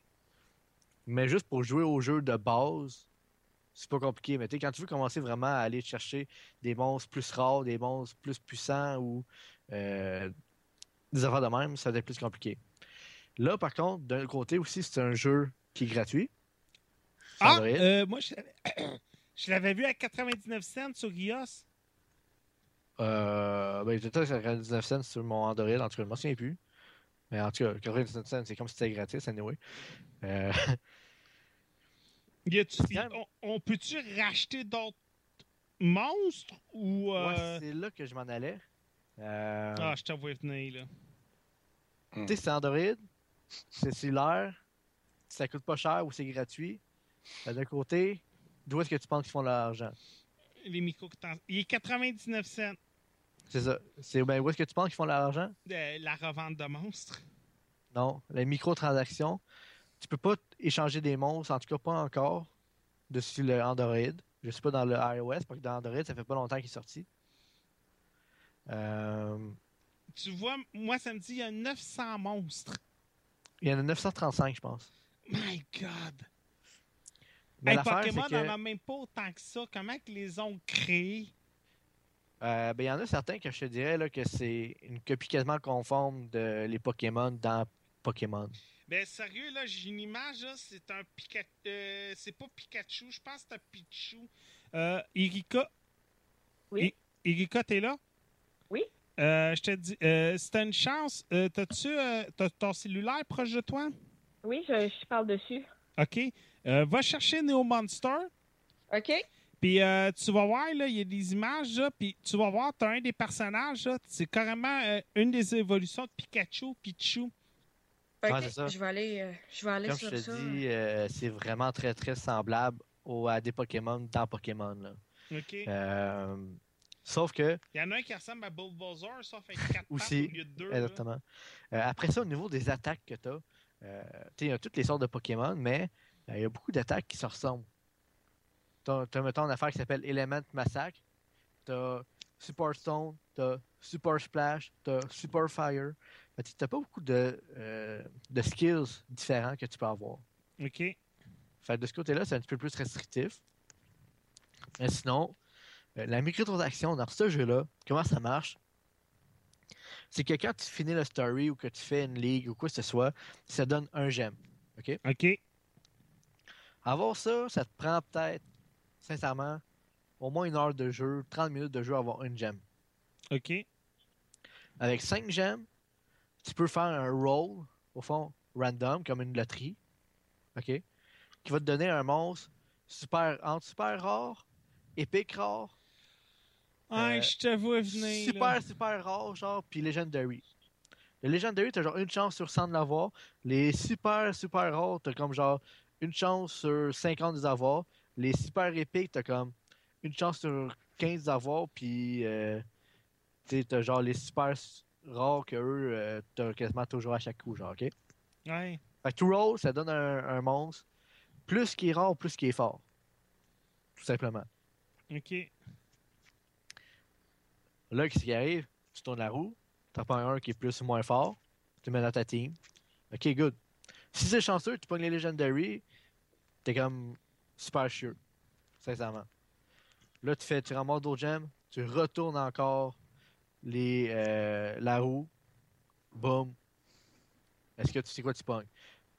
Mais 1.06 1.28
juste 1.28 1.46
pour 1.48 1.62
jouer 1.62 1.82
au 1.82 2.00
jeu 2.00 2.22
de 2.22 2.36
base, 2.36 3.06
c'est 3.74 3.88
pas 3.88 3.98
compliqué. 3.98 4.38
Mais 4.38 4.48
tu 4.48 4.56
sais, 4.56 4.60
quand 4.60 4.72
tu 4.72 4.82
veux 4.82 4.86
commencer 4.86 5.20
vraiment 5.20 5.46
à 5.46 5.60
aller 5.60 5.80
chercher 5.80 6.28
des 6.62 6.74
monstres 6.74 7.08
plus 7.08 7.30
rares, 7.32 7.64
des 7.64 7.78
monstres 7.78 8.16
plus 8.22 8.38
puissants 8.38 8.98
ou 8.98 9.24
euh, 9.72 10.30
des 11.12 11.24
affaires 11.24 11.40
de 11.40 11.48
même, 11.48 11.76
ça 11.76 11.90
va 11.90 11.98
être 11.98 12.04
plus 12.04 12.18
compliqué. 12.18 12.58
Là, 13.38 13.56
par 13.56 13.74
contre, 13.74 14.04
d'un 14.04 14.26
côté 14.26 14.58
aussi, 14.58 14.82
c'est 14.82 15.00
un 15.00 15.14
jeu 15.14 15.50
qui 15.72 15.84
est 15.84 15.86
gratuit. 15.86 16.30
Ah, 17.40 17.58
euh, 17.60 18.04
moi, 18.06 18.20
je, 18.20 18.34
je 19.36 19.50
l'avais 19.50 19.74
vu 19.74 19.84
à 19.84 19.94
99 19.94 20.62
cents 20.62 20.94
sur 20.94 21.10
iOS. 21.12 21.64
Euh, 23.00 23.82
ben, 23.84 23.98
peut-être 23.98 24.28
99 24.28 24.84
cents 24.84 25.02
sur 25.02 25.24
mon 25.24 25.44
Android, 25.44 25.78
en 25.78 25.88
tout 25.88 25.96
cas, 25.96 26.02
je 26.02 26.08
m'en 26.08 26.16
souviens 26.16 26.34
plus. 26.34 26.58
Mais 27.30 27.40
en 27.40 27.50
tout 27.50 27.64
cas, 27.64 27.74
99 27.74 28.26
cents, 28.26 28.44
c'est 28.44 28.56
comme 28.56 28.68
si 28.68 28.74
c'était 28.74 28.90
gratis, 28.90 29.26
anyway. 29.28 29.56
Euh, 30.24 30.52
Y 32.46 32.66
on, 33.12 33.26
on 33.42 33.60
peut-tu 33.60 33.98
racheter 34.16 34.64
d'autres 34.64 34.96
monstres 35.78 36.54
ou. 36.72 37.12
euh, 37.14 37.28
ouais, 37.28 37.58
c'est 37.60 37.72
là 37.74 37.90
que 37.90 38.06
je 38.06 38.14
m'en 38.14 38.22
allais. 38.22 38.58
Euh, 39.18 39.74
Ah, 39.78 39.94
je 39.96 40.02
te 40.02 40.12
vois 40.12 40.32
venir, 40.34 40.74
là. 40.74 40.84
Tu 42.12 42.26
sais, 42.28 42.36
c'est 42.36 42.50
Android, 42.50 42.96
c'est 43.68 43.94
cellulaire, 43.94 44.64
ça 45.28 45.46
coûte 45.46 45.62
pas 45.62 45.76
cher 45.76 46.04
ou 46.04 46.10
c'est 46.10 46.24
gratuit. 46.26 46.80
Euh, 47.46 47.52
D'un 47.52 47.64
côté, 47.64 48.20
d'où 48.66 48.80
est-ce 48.80 48.90
que 48.90 48.96
tu 48.96 49.06
penses 49.06 49.22
qu'ils 49.24 49.30
font 49.32 49.42
leur 49.42 49.66
argent? 49.66 49.92
Les 50.64 50.80
micro 50.80 51.08
Il 51.48 51.58
est 51.58 51.64
99 51.64 52.44
cents 52.46 52.72
C'est 53.50 53.60
ça. 53.62 53.78
C'est 54.00 54.22
ben, 54.24 54.40
où 54.40 54.48
est-ce 54.48 54.56
que 54.56 54.62
tu 54.64 54.72
penses 54.74 54.86
qu'ils 54.86 54.94
font 54.94 55.04
leur 55.04 55.20
argent? 55.22 55.52
de 55.66 56.02
la 56.02 56.14
revente 56.14 56.56
de 56.56 56.64
monstres. 56.66 57.20
Non. 57.94 58.22
Les 58.30 58.44
microtransactions, 58.44 59.40
tu 60.00 60.08
peux 60.08 60.16
pas 60.16 60.36
échanger 60.58 61.00
des 61.00 61.16
monstres, 61.16 61.52
en 61.52 61.58
tout 61.58 61.68
cas 61.68 61.78
pas 61.78 62.00
encore, 62.02 62.46
dessus 63.10 63.42
le 63.42 63.60
Android. 63.62 64.14
Je 64.42 64.50
sais 64.50 64.60
pas 64.62 64.70
dans 64.70 64.84
le 64.86 64.94
iOS, 64.96 65.40
parce 65.46 65.58
que 65.58 65.64
dans 65.64 65.76
Android, 65.76 66.02
ça 66.04 66.14
fait 66.14 66.24
pas 66.24 66.34
longtemps 66.36 66.56
qu'il 66.56 66.64
est 66.66 66.68
sorti. 66.68 67.04
Euh, 68.70 69.50
Tu 70.14 70.30
vois, 70.30 70.56
moi, 70.72 70.98
ça 70.98 71.12
me 71.12 71.18
dit 71.18 71.32
il 71.32 71.38
y 71.38 71.42
a 71.42 71.50
900 71.50 72.18
monstres. 72.18 72.74
il 73.60 73.68
y 73.68 73.74
en 73.74 73.78
a 73.78 73.82
935, 73.82 74.54
je 74.54 74.60
pense. 74.60 74.92
My 75.28 75.62
God! 75.80 75.90
Mais 77.62 77.72
Hey, 77.72 77.78
Pokémon 77.82 78.22
c'est 78.28 78.30
que- 78.36 78.46
n'en 78.46 78.54
a 78.54 78.56
même 78.56 78.78
pas 78.78 78.94
autant 78.94 79.32
que 79.32 79.40
ça. 79.40 79.60
Comment 79.72 79.94
ils 80.06 80.14
les 80.14 80.38
ont 80.38 80.58
créés? 80.66 81.28
Euh, 82.42 82.72
ben, 82.72 82.84
il 82.84 82.86
y 82.86 82.90
en 82.90 82.98
a 82.98 83.06
certains 83.06 83.38
que 83.38 83.50
je 83.50 83.60
te 83.60 83.64
dirais 83.66 83.98
là, 83.98 84.08
que 84.08 84.26
c'est 84.26 84.76
une 84.82 85.00
copie 85.00 85.28
quasiment 85.28 85.58
conforme 85.58 86.28
de 86.30 86.66
les 86.68 86.78
Pokémon 86.78 87.30
dans 87.30 87.66
Pokémon. 88.02 88.48
Ben, 88.88 89.04
sérieux, 89.04 89.50
là, 89.52 89.66
j'ai 89.66 89.90
une 89.90 90.00
image, 90.00 90.42
là, 90.42 90.54
c'est 90.56 90.90
un 90.90 91.02
Pikachu. 91.14 91.46
c'est 92.16 92.32
pas 92.36 92.46
Pikachu, 92.56 93.10
je 93.12 93.20
pense 93.20 93.42
que 93.42 93.48
c'est 93.50 93.54
un 93.54 93.60
Pichu. 93.70 94.28
Euh, 94.74 95.02
Irika. 95.14 95.70
Oui. 96.70 96.94
I- 97.24 97.30
Irika, 97.30 97.62
t'es 97.62 97.80
là? 97.80 97.96
Oui. 98.70 98.84
Euh, 99.18 99.54
je 99.54 99.60
te 99.62 99.70
dis, 99.72 99.96
euh, 100.02 100.38
si 100.38 100.50
t'as 100.50 100.64
une 100.64 100.72
chance, 100.72 101.24
euh, 101.32 101.48
t'as-tu 101.50 101.88
euh, 101.88 102.24
t'as 102.36 102.48
ton 102.48 102.72
cellulaire 102.72 103.22
proche 103.28 103.52
de 103.52 103.60
toi? 103.60 103.90
Oui, 104.42 104.64
je, 104.66 104.88
je 104.88 105.06
parle 105.06 105.26
dessus. 105.26 105.62
OK. 105.98 106.18
Euh, 106.66 106.86
va 106.86 107.02
chercher 107.02 107.42
Neo 107.42 107.62
Monster. 107.62 108.16
OK? 108.92 109.12
Puis 109.60 109.80
euh, 109.80 110.10
tu 110.12 110.32
vas 110.32 110.46
voir, 110.46 110.66
là, 110.74 110.86
il 110.86 110.96
y 110.96 111.00
a 111.00 111.04
des 111.04 111.32
images, 111.32 111.76
là, 111.78 111.90
puis 111.90 112.16
tu 112.22 112.36
vas 112.36 112.48
voir, 112.50 112.72
tu 112.78 112.84
as 112.84 112.88
un 112.90 113.00
des 113.00 113.12
personnages, 113.12 113.84
là, 113.86 113.98
c'est 114.06 114.26
carrément 114.26 114.80
euh, 114.84 115.00
une 115.14 115.30
des 115.30 115.54
évolutions 115.54 116.04
de 116.04 116.10
Pikachu, 116.16 116.74
Pichu. 116.80 117.20
OK, 118.22 118.30
Ouais, 118.30 118.42
c'est 118.42 118.50
ça. 118.50 118.68
je 118.68 118.78
vais 118.78 118.86
aller, 118.86 119.20
euh, 119.20 119.32
je 119.52 119.64
vais 119.64 119.70
aller 119.72 119.88
Comme 119.88 119.98
je 119.98 120.06
sur 120.06 120.10
te 120.10 120.16
ça. 120.16 120.32
dis, 120.36 120.66
euh, 120.66 121.08
c'est 121.08 121.28
vraiment 121.28 121.72
très 121.72 121.92
très 121.94 122.14
semblable 122.14 122.78
au- 123.04 123.28
à 123.28 123.40
des 123.40 123.52
Pokémon 123.52 124.00
dans 124.10 124.26
Pokémon. 124.26 124.74
là. 124.74 124.92
OK. 125.32 125.54
Euh, 125.68 126.36
sauf 127.04 127.32
que, 127.32 127.58
Il 127.74 127.78
y 127.78 127.82
en 127.82 127.90
a 127.90 127.96
un 127.96 128.02
qui 128.02 128.14
ressemble 128.14 128.44
à 128.44 128.50
Bulbasaur, 128.50 129.22
ça 129.24 129.40
fait 129.42 129.54
4 129.54 129.84
Aussi, 129.90 130.22
pattes 130.22 130.30
au 130.32 130.36
lieu 130.36 130.44
de 130.44 130.50
2. 130.50 130.72
exactement. 130.72 131.16
Euh, 131.72 131.80
après 131.82 132.10
ça, 132.10 132.22
au 132.22 132.24
niveau 132.26 132.48
des 132.48 132.68
attaques 132.70 133.02
que 133.06 133.14
tu 133.14 133.28
as, 133.28 133.40
il 134.40 134.46
y 134.48 134.52
a 134.52 134.58
toutes 134.58 134.76
les 134.76 134.84
sortes 134.84 135.00
de 135.02 135.06
Pokémon, 135.06 135.54
mais 135.56 135.90
euh, 136.28 136.36
il 136.36 136.42
y 136.42 136.44
a 136.44 136.48
beaucoup 136.48 136.72
d'attaques 136.72 137.06
qui 137.08 137.16
se 137.16 137.26
ressemblent. 137.26 137.64
T'as, 138.84 139.06
t'as, 139.06 139.22
mettons, 139.22 139.44
une 139.44 139.50
affaire 139.50 139.70
qui 139.70 139.78
s'appelle 139.78 140.04
Element 140.04 140.42
Massacre. 140.52 140.98
T'as 141.64 142.02
Super 142.38 142.74
Stone, 142.74 143.16
t'as 143.34 143.58
Super 143.80 144.20
Splash, 144.20 144.72
t'as 144.82 145.00
Super 145.10 145.50
Fire. 145.50 145.92
Fait 146.36 146.42
que 146.42 146.48
t'as 146.56 146.68
pas 146.68 146.78
beaucoup 146.78 147.00
de, 147.00 147.38
euh, 147.56 148.02
de 148.30 148.42
skills 148.42 149.04
différents 149.08 149.56
que 149.56 149.66
tu 149.66 149.76
peux 149.76 149.86
avoir. 149.86 150.18
OK. 150.58 150.82
Fait 151.62 151.76
de 151.78 151.86
ce 151.86 151.92
côté-là, 151.92 152.24
c'est 152.24 152.34
un 152.34 152.40
petit 152.40 152.48
peu 152.48 152.56
plus 152.56 152.74
restrictif. 152.74 153.40
Mais 154.78 154.88
sinon, 154.88 155.34
euh, 155.98 156.06
la 156.06 156.22
microtransaction 156.22 156.96
dans 156.96 157.06
ce 157.08 157.28
jeu-là, 157.28 157.64
comment 157.86 158.04
ça 158.04 158.20
marche? 158.20 158.58
C'est 160.10 160.24
que 160.24 160.34
quand 160.34 160.54
tu 160.56 160.64
finis 160.66 160.94
le 160.94 161.04
story 161.04 161.50
ou 161.50 161.56
que 161.56 161.68
tu 161.68 161.80
fais 161.80 162.04
une 162.04 162.18
ligue 162.18 162.48
ou 162.48 162.54
quoi 162.54 162.68
que 162.68 162.74
ce 162.74 162.82
soit, 162.82 163.14
ça 163.46 163.66
donne 163.66 163.86
un 163.92 164.08
gemme. 164.08 164.36
OK. 164.78 165.38
Avoir 166.82 167.16
ça, 167.16 167.48
ça 167.48 167.64
te 167.64 167.70
prend 167.76 168.00
peut-être, 168.10 168.42
sincèrement, 169.00 169.60
au 170.18 170.30
moins 170.30 170.44
une 170.44 170.56
heure 170.56 170.74
de 170.74 170.90
jeu, 170.90 171.24
30 171.30 171.50
minutes 171.52 171.72
de 171.72 171.82
jeu 171.82 171.96
avoir 171.96 172.22
une 172.22 172.36
gemme. 172.36 172.58
OK. 173.30 173.52
Avec 174.78 175.00
5 175.02 175.30
gemmes, 175.30 175.64
tu 176.42 176.54
peux 176.54 176.66
faire 176.66 176.82
un 176.82 177.10
roll, 177.10 177.64
au 177.94 178.00
fond, 178.00 178.32
random, 178.54 179.04
comme 179.04 179.22
une 179.22 179.36
loterie. 179.36 179.76
OK? 180.56 180.64
Qui 181.44 181.52
va 181.52 181.58
te 181.58 181.64
donner 181.64 181.88
un 181.88 182.02
monstre 182.02 182.50
super, 182.86 183.38
entre 183.42 183.66
super 183.66 184.00
rare, 184.02 184.46
épique 184.96 185.32
rare, 185.32 185.76
Euh, 186.92 187.20
je 187.22 187.36
te 187.36 187.54
vois 187.56 187.80
venir. 187.82 188.24
super, 188.26 188.54
là. 188.54 188.60
super 188.60 189.04
rare, 189.04 189.34
genre, 189.36 189.62
puis 189.64 189.80
Legendary. 189.80 190.42
Le 191.22 191.28
Legendary, 191.28 191.70
t'as 191.70 191.82
genre 191.82 191.96
une 191.98 192.10
chance 192.10 192.34
sur 192.34 192.50
100 192.50 192.68
de 192.68 192.72
l'avoir. 192.72 193.10
Les 193.44 193.72
super, 193.72 194.34
super 194.34 194.72
rares, 194.74 195.00
t'as 195.02 195.12
comme 195.12 195.32
genre 195.32 195.60
une 196.00 196.12
chance 196.12 196.52
sur 196.52 196.92
50 196.94 197.34
de 197.34 197.40
les 197.40 197.46
avoir. 197.46 197.84
Les 198.16 198.32
super 198.32 198.76
épiques, 198.76 199.12
t'as 199.12 199.22
comme 199.22 199.52
une 200.02 200.12
chance 200.12 200.40
sur 200.40 200.74
15 200.98 201.24
d'avoir, 201.24 201.68
puis 201.70 202.24
euh, 202.24 202.60
t'as 203.46 203.82
genre 203.82 204.02
les 204.02 204.14
super 204.14 204.54
rares 205.06 205.44
que 205.46 205.56
eux, 205.56 205.90
euh, 205.92 206.20
t'as 206.34 206.52
quasiment 206.52 206.86
toujours 206.86 207.14
à 207.14 207.18
chaque 207.18 207.38
coup, 207.42 207.56
genre, 207.56 207.72
ok? 207.72 207.88
Ouais. 208.46 208.80
Fait 209.02 209.10
que 209.10 209.16
tout 209.16 209.28
roll, 209.28 209.58
ça 209.58 209.72
donne 209.72 209.88
un, 209.88 210.24
un 210.28 210.42
monstre. 210.42 210.86
Plus 211.46 211.74
qu'il 211.74 211.88
est 211.88 211.92
rare, 211.92 212.16
plus 212.16 212.36
qu'il 212.36 212.48
est 212.48 212.52
fort. 212.52 212.80
Tout 213.94 214.04
simplement. 214.04 214.44
OK. 215.10 215.34
Là, 217.90 218.08
qu'est-ce 218.08 218.24
qui 218.24 218.32
arrive? 218.32 218.66
Tu 218.94 219.02
tournes 219.02 219.18
la 219.18 219.30
roue, 219.30 219.56
t'en 219.92 220.04
prends 220.04 220.16
un 220.16 220.38
qui 220.38 220.50
est 220.50 220.54
plus 220.54 220.80
ou 220.80 220.84
moins 220.84 221.02
fort, 221.02 221.40
tu 221.82 221.90
le 221.90 221.94
mets 221.94 222.02
dans 222.02 222.12
ta 222.12 222.24
team. 222.24 222.54
Ok, 223.12 223.28
good. 223.34 223.54
Si 224.12 224.26
c'est 224.26 224.40
chanceux, 224.40 224.78
tu 224.78 224.86
pognes 224.86 225.02
les 225.02 225.10
Legendary, 225.10 225.82
t'es 226.62 226.74
comme 226.74 227.16
super 227.60 227.88
chieux. 227.88 228.16
Sincèrement. 228.78 229.24
Là, 230.22 230.34
tu 230.34 230.46
fais, 230.46 230.62
tu 230.62 230.74
ramasses 230.74 231.02
d'autres 231.02 231.20
gemmes, 231.20 231.48
tu 231.70 231.84
retournes 231.84 232.36
encore 232.36 232.94
les, 233.62 234.08
euh, 234.10 234.78
la 234.80 234.98
roue, 234.98 235.28
boum. 236.12 236.54
Est-ce 237.78 237.92
que 237.92 238.00
tu 238.00 238.10
sais 238.10 238.22
quoi 238.22 238.34
tu 238.34 238.44
pognes? 238.44 238.66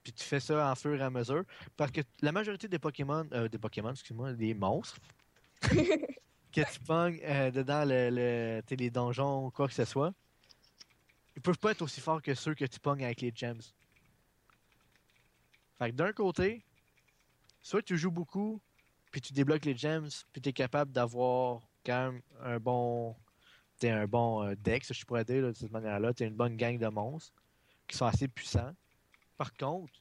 Puis 0.03 0.13
tu 0.13 0.23
fais 0.23 0.39
ça 0.39 0.71
en 0.71 0.75
fur 0.75 0.95
et 0.95 1.03
à 1.03 1.09
mesure. 1.09 1.43
Parce 1.77 1.91
que 1.91 2.01
la 2.21 2.31
majorité 2.31 2.67
des 2.67 2.79
Pokémon, 2.79 3.27
euh, 3.33 3.47
des 3.47 3.57
Pokémon, 3.57 3.91
excuse-moi, 3.91 4.33
des 4.33 4.53
monstres, 4.53 4.99
que 5.61 6.71
tu 6.73 6.79
pognes 6.85 7.19
euh, 7.23 7.51
dedans 7.51 7.85
le, 7.85 8.09
le, 8.09 8.75
les 8.75 8.89
donjons 8.89 9.45
ou 9.47 9.51
quoi 9.51 9.67
que 9.67 9.73
ce 9.73 9.85
soit, 9.85 10.13
ils 11.35 11.41
peuvent 11.41 11.59
pas 11.59 11.71
être 11.71 11.81
aussi 11.81 12.01
forts 12.01 12.21
que 12.21 12.33
ceux 12.33 12.55
que 12.55 12.65
tu 12.65 12.79
pognes 12.79 13.03
avec 13.03 13.21
les 13.21 13.31
gems. 13.33 13.61
Fait 15.77 15.91
que 15.91 15.95
d'un 15.95 16.13
côté, 16.13 16.63
soit 17.61 17.81
tu 17.81 17.97
joues 17.97 18.11
beaucoup, 18.11 18.61
puis 19.11 19.21
tu 19.21 19.33
débloques 19.33 19.65
les 19.65 19.75
gems, 19.75 20.09
puis 20.31 20.41
tu 20.41 20.49
es 20.49 20.53
capable 20.53 20.91
d'avoir 20.91 21.61
quand 21.85 22.11
même 22.11 22.21
un 22.41 22.59
bon, 22.59 23.15
t'sais, 23.77 23.89
un 23.91 24.07
bon 24.07 24.43
euh, 24.43 24.55
deck, 24.55 24.83
si 24.85 24.93
je 24.93 25.05
pourrais 25.05 25.25
dire 25.25 25.41
là, 25.43 25.47
de 25.49 25.53
cette 25.53 25.71
manière-là. 25.71 26.13
Tu 26.13 26.23
une 26.23 26.35
bonne 26.35 26.55
gang 26.55 26.77
de 26.77 26.87
monstres 26.87 27.41
qui 27.87 27.97
sont 27.97 28.05
assez 28.05 28.27
puissants. 28.27 28.73
Par 29.37 29.53
contre, 29.53 29.93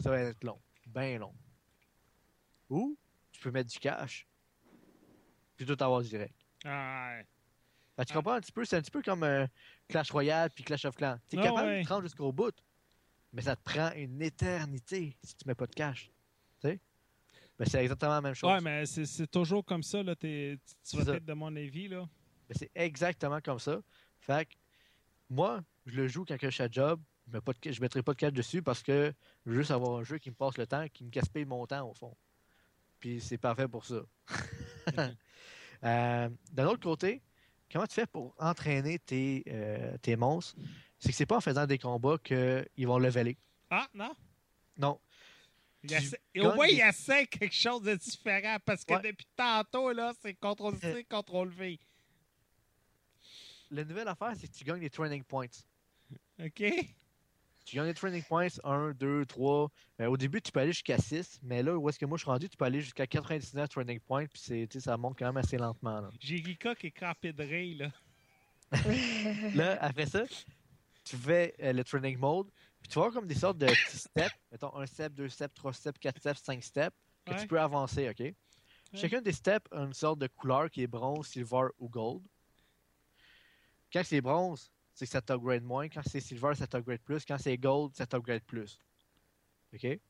ça 0.00 0.10
va 0.10 0.20
être 0.20 0.42
long, 0.44 0.60
bien 0.86 1.18
long. 1.18 1.34
Ou 2.70 2.96
tu 3.32 3.40
peux 3.40 3.50
mettre 3.50 3.70
du 3.70 3.78
cash, 3.78 4.26
puis 5.56 5.66
tout 5.66 5.76
avoir 5.80 6.02
direct. 6.02 6.34
Ah, 6.64 7.18
ouais. 7.18 8.04
Tu 8.04 8.12
comprends 8.12 8.32
un 8.32 8.40
petit 8.40 8.52
peu, 8.52 8.64
c'est 8.64 8.76
un 8.76 8.80
petit 8.80 8.90
peu 8.90 9.02
comme 9.02 9.22
euh, 9.22 9.46
Clash 9.86 10.10
Royale 10.10 10.50
puis 10.50 10.64
Clash 10.64 10.84
of 10.84 10.96
Clans. 10.96 11.18
Tu 11.28 11.36
es 11.36 11.38
Ah 11.40 11.44
capable 11.44 11.68
ouais. 11.68 11.80
de 11.80 11.84
te 11.84 11.92
rendre 11.92 12.02
jusqu'au 12.02 12.32
bout, 12.32 12.54
mais 13.32 13.42
ça 13.42 13.54
te 13.54 13.62
prend 13.62 13.92
une 13.92 14.20
éternité 14.20 15.16
si 15.22 15.36
tu 15.36 15.46
mets 15.46 15.54
pas 15.54 15.66
de 15.66 15.74
cash. 15.74 16.10
Sais? 16.64 16.80
Ben, 17.58 17.66
c'est 17.66 17.82
exactement 17.82 18.12
la 18.12 18.20
même 18.20 18.34
chose. 18.34 18.50
Ouais, 18.50 18.60
mais 18.60 18.86
c'est 18.86 19.26
toujours 19.30 19.64
comme 19.64 19.82
ça. 19.82 20.02
Là. 20.02 20.16
T'es- 20.16 20.58
tu- 20.88 20.96
vas 20.96 21.14
être 21.14 21.24
de 21.24 21.32
mon 21.34 21.54
avis. 21.54 21.88
Là. 21.88 22.08
Ben, 22.48 22.56
c'est 22.58 22.70
exactement 22.74 23.40
comme 23.40 23.58
ça. 23.58 23.80
Fait 24.20 24.46
que 24.46 24.54
moi, 25.30 25.62
je 25.86 25.96
le 25.96 26.08
joue 26.08 26.24
quand 26.24 26.36
que 26.38 26.48
je 26.48 26.54
suis 26.54 26.62
à 26.62 26.68
job. 26.70 27.00
Je 27.26 27.36
ne 27.38 27.80
mettrai 27.80 28.02
pas 28.02 28.12
de 28.12 28.18
cash 28.18 28.32
dessus 28.32 28.62
parce 28.62 28.82
que 28.82 29.12
je 29.46 29.50
veux 29.50 29.58
juste 29.58 29.70
avoir 29.70 29.98
un 29.98 30.04
jeu 30.04 30.18
qui 30.18 30.30
me 30.30 30.34
passe 30.34 30.58
le 30.58 30.66
temps, 30.66 30.86
qui 30.92 31.04
me 31.04 31.10
gaspille 31.10 31.44
mon 31.46 31.66
temps 31.66 31.88
au 31.88 31.94
fond. 31.94 32.14
Puis 33.00 33.20
c'est 33.20 33.38
parfait 33.38 33.68
pour 33.68 33.84
ça. 33.84 34.00
Euh, 35.82 36.30
D'un 36.52 36.66
autre 36.66 36.80
côté, 36.80 37.20
comment 37.70 37.86
tu 37.86 37.94
fais 37.94 38.06
pour 38.06 38.34
entraîner 38.38 38.98
tes, 38.98 39.42
euh, 39.48 39.98
tes 39.98 40.16
monstres? 40.16 40.56
C'est 40.98 41.10
que 41.10 41.14
c'est 41.14 41.26
pas 41.26 41.36
en 41.36 41.40
faisant 41.42 41.66
des 41.66 41.76
combats 41.76 42.16
qu'ils 42.16 42.86
vont 42.86 42.98
leveler. 42.98 43.36
Ah, 43.68 43.86
non? 43.92 44.14
Non. 44.78 44.98
Il 45.82 45.90
Tu 45.90 46.14
gagnes 46.40 46.50
Au 46.52 46.54
moins, 46.54 46.66
il 46.66 46.80
essaie 46.80 47.26
quelque 47.26 47.54
chose 47.54 47.82
de 47.82 47.94
différent 47.94 48.56
parce 48.64 48.84
que 48.84 48.94
Ouais. 48.94 49.02
depuis 49.02 49.26
tantôt, 49.36 49.92
là, 49.92 50.12
c'est 50.20 50.34
CTRL-C, 50.34 51.06
CTRL-V. 51.10 51.78
La 53.70 53.84
nouvelle 53.84 54.08
affaire, 54.08 54.32
c'est 54.38 54.46
que 54.48 54.52
tu 54.52 54.64
gagnes 54.64 54.80
des 54.80 54.90
training 54.90 55.24
points. 55.24 55.46
OK? 56.38 56.62
Tu 57.64 57.76
gagnes 57.76 57.86
des 57.86 57.94
training 57.94 58.22
points 58.22 58.48
1, 58.62 58.92
2, 58.92 59.24
3. 59.24 59.70
Euh, 60.00 60.06
au 60.06 60.16
début, 60.16 60.40
tu 60.42 60.52
peux 60.52 60.60
aller 60.60 60.72
jusqu'à 60.72 60.98
6, 60.98 61.40
mais 61.42 61.62
là, 61.62 61.76
où 61.76 61.88
est-ce 61.88 61.98
que 61.98 62.04
moi 62.04 62.18
je 62.18 62.22
suis 62.22 62.30
rendu, 62.30 62.48
tu 62.48 62.56
peux 62.56 62.66
aller 62.66 62.82
jusqu'à 62.82 63.06
99 63.06 63.68
training 63.70 64.00
points, 64.00 64.26
puis 64.26 64.68
ça 64.80 64.96
monte 64.98 65.18
quand 65.18 65.26
même 65.26 65.38
assez 65.38 65.56
lentement. 65.56 66.08
J'ai 66.20 66.36
Rika 66.36 66.74
qui 66.74 66.88
est 66.88 66.90
crampé 66.90 67.32
de 67.32 67.42
ray, 67.42 67.74
là. 67.74 67.90
Là, 69.54 69.78
après 69.80 70.06
ça, 70.06 70.24
tu 71.04 71.16
fais 71.16 71.54
euh, 71.62 71.72
le 71.72 71.84
training 71.84 72.18
mode, 72.18 72.48
puis 72.84 72.90
tu 72.90 72.98
vas 72.98 73.06
avoir 73.06 73.14
comme 73.14 73.26
des 73.26 73.34
sortes 73.34 73.56
de 73.56 73.64
petits 73.66 73.96
steps, 73.98 74.34
mettons 74.52 74.76
1 74.76 74.84
step, 74.84 75.14
2 75.14 75.26
steps, 75.30 75.54
3 75.54 75.72
steps, 75.72 75.98
4 75.98 76.18
steps, 76.18 76.42
5 76.42 76.62
steps, 76.62 76.96
que 77.24 77.30
Ouais. 77.32 77.40
tu 77.40 77.46
peux 77.46 77.58
avancer, 77.58 78.10
OK? 78.10 78.34
Chacun 78.92 79.22
des 79.22 79.32
steps 79.32 79.66
a 79.72 79.80
une 79.84 79.94
sorte 79.94 80.18
de 80.18 80.26
couleur 80.26 80.70
qui 80.70 80.82
est 80.82 80.86
bronze, 80.86 81.26
silver 81.26 81.68
ou 81.78 81.88
gold. 81.88 82.22
Quand 83.90 84.02
c'est 84.04 84.20
bronze, 84.20 84.70
c'est 84.92 85.06
que 85.06 85.10
ça 85.12 85.22
t'upgrade 85.22 85.62
moins. 85.64 85.88
Quand 85.88 86.02
c'est 86.06 86.20
silver, 86.20 86.54
ça 86.54 86.66
t'upgrade 86.66 87.00
plus. 87.00 87.24
Quand 87.24 87.38
c'est 87.38 87.56
gold, 87.56 87.94
ça 87.96 88.06
t'upgrade 88.06 88.42
plus. 88.44 88.78
OK? 89.72 89.80
Fait 89.80 90.00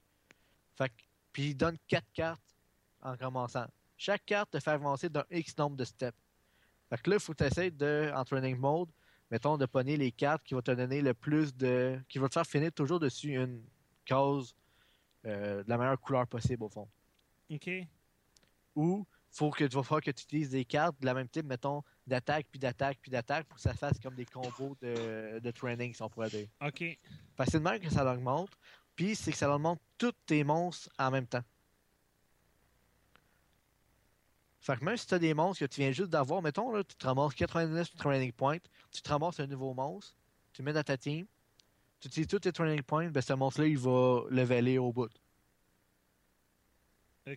que, 0.88 0.94
puis 1.32 1.50
il 1.50 1.54
donne 1.54 1.78
4 1.86 2.04
cartes 2.12 2.42
en 3.00 3.16
commençant. 3.16 3.66
Chaque 3.96 4.26
carte 4.26 4.50
te 4.50 4.58
fait 4.58 4.72
avancer 4.72 5.08
d'un 5.08 5.24
X 5.30 5.56
nombre 5.56 5.76
de 5.76 5.84
steps. 5.84 6.18
Fait 6.90 6.98
que 7.00 7.08
là, 7.10 7.16
il 7.16 7.20
faut 7.22 7.32
que 7.32 7.38
tu 7.38 7.44
essaies 7.44 7.70
de, 7.70 8.12
en 8.14 8.24
training 8.24 8.56
mode, 8.56 8.90
mettons, 9.30 9.56
de 9.56 9.66
pogner 9.66 9.96
les 9.96 10.12
cartes 10.12 10.42
qui 10.44 10.54
vont 10.54 10.62
te 10.62 10.70
donner 10.70 11.00
le 11.00 11.14
plus 11.14 11.54
de. 11.54 12.00
qui 12.08 12.18
vont 12.18 12.28
te 12.28 12.34
faire 12.34 12.46
finir 12.46 12.72
toujours 12.72 13.00
dessus 13.00 13.34
une 13.34 13.62
case 14.04 14.54
euh, 15.26 15.62
de 15.62 15.68
la 15.68 15.78
meilleure 15.78 16.00
couleur 16.00 16.26
possible, 16.26 16.64
au 16.64 16.68
fond 16.68 16.88
OK? 17.50 17.70
ou 18.74 19.06
faut 19.30 19.50
que 19.50 19.64
tu 19.64 19.76
vas 19.76 19.82
falloir 19.82 20.02
que 20.02 20.10
tu 20.12 20.22
utilises 20.22 20.50
des 20.50 20.64
cartes 20.64 21.00
de 21.00 21.06
la 21.06 21.14
même 21.14 21.28
type, 21.28 21.46
mettons, 21.46 21.82
d'attaque, 22.06 22.46
puis 22.50 22.60
d'attaque, 22.60 22.98
puis 23.02 23.10
d'attaque, 23.10 23.46
pour 23.46 23.56
que 23.56 23.62
ça 23.62 23.74
fasse 23.74 23.98
comme 23.98 24.14
des 24.14 24.26
combos 24.26 24.76
de, 24.80 25.40
de 25.40 25.50
training, 25.50 25.92
si 25.92 26.02
on 26.02 26.08
pourrait 26.08 26.30
dire. 26.30 26.46
OK. 26.64 26.80
Même 26.80 27.80
que 27.80 27.90
ça 27.90 28.04
l'augmente, 28.04 28.50
puis 28.94 29.16
c'est 29.16 29.32
que 29.32 29.36
ça 29.36 29.52
augmente 29.52 29.80
tous 29.98 30.12
tes 30.26 30.44
monstres 30.44 30.88
en 30.98 31.10
même 31.10 31.26
temps. 31.26 31.42
Fait 34.64 34.78
que 34.78 34.84
même 34.86 34.96
si 34.96 35.06
tu 35.06 35.12
as 35.12 35.18
des 35.18 35.34
monstres 35.34 35.66
que 35.66 35.70
tu 35.70 35.82
viens 35.82 35.92
juste 35.92 36.08
d'avoir, 36.08 36.40
mettons, 36.40 36.72
là, 36.72 36.82
tu 36.82 36.96
te 36.96 37.06
ramasses 37.06 37.34
99 37.34 37.96
training 37.96 38.32
points, 38.32 38.56
tu 38.90 39.02
te 39.02 39.08
ramasses 39.10 39.38
un 39.38 39.46
nouveau 39.46 39.74
monstre, 39.74 40.16
tu 40.54 40.62
mets 40.62 40.72
dans 40.72 40.82
ta 40.82 40.96
team, 40.96 41.26
tu 42.00 42.08
utilises 42.08 42.28
tous 42.28 42.38
tes 42.38 42.50
training 42.50 42.82
points, 42.82 43.10
ben 43.10 43.20
ce 43.20 43.34
monstre-là, 43.34 43.66
il 43.66 43.76
va 43.76 44.22
leveler 44.30 44.78
au 44.78 44.90
bout. 44.90 45.10
OK. 47.26 47.36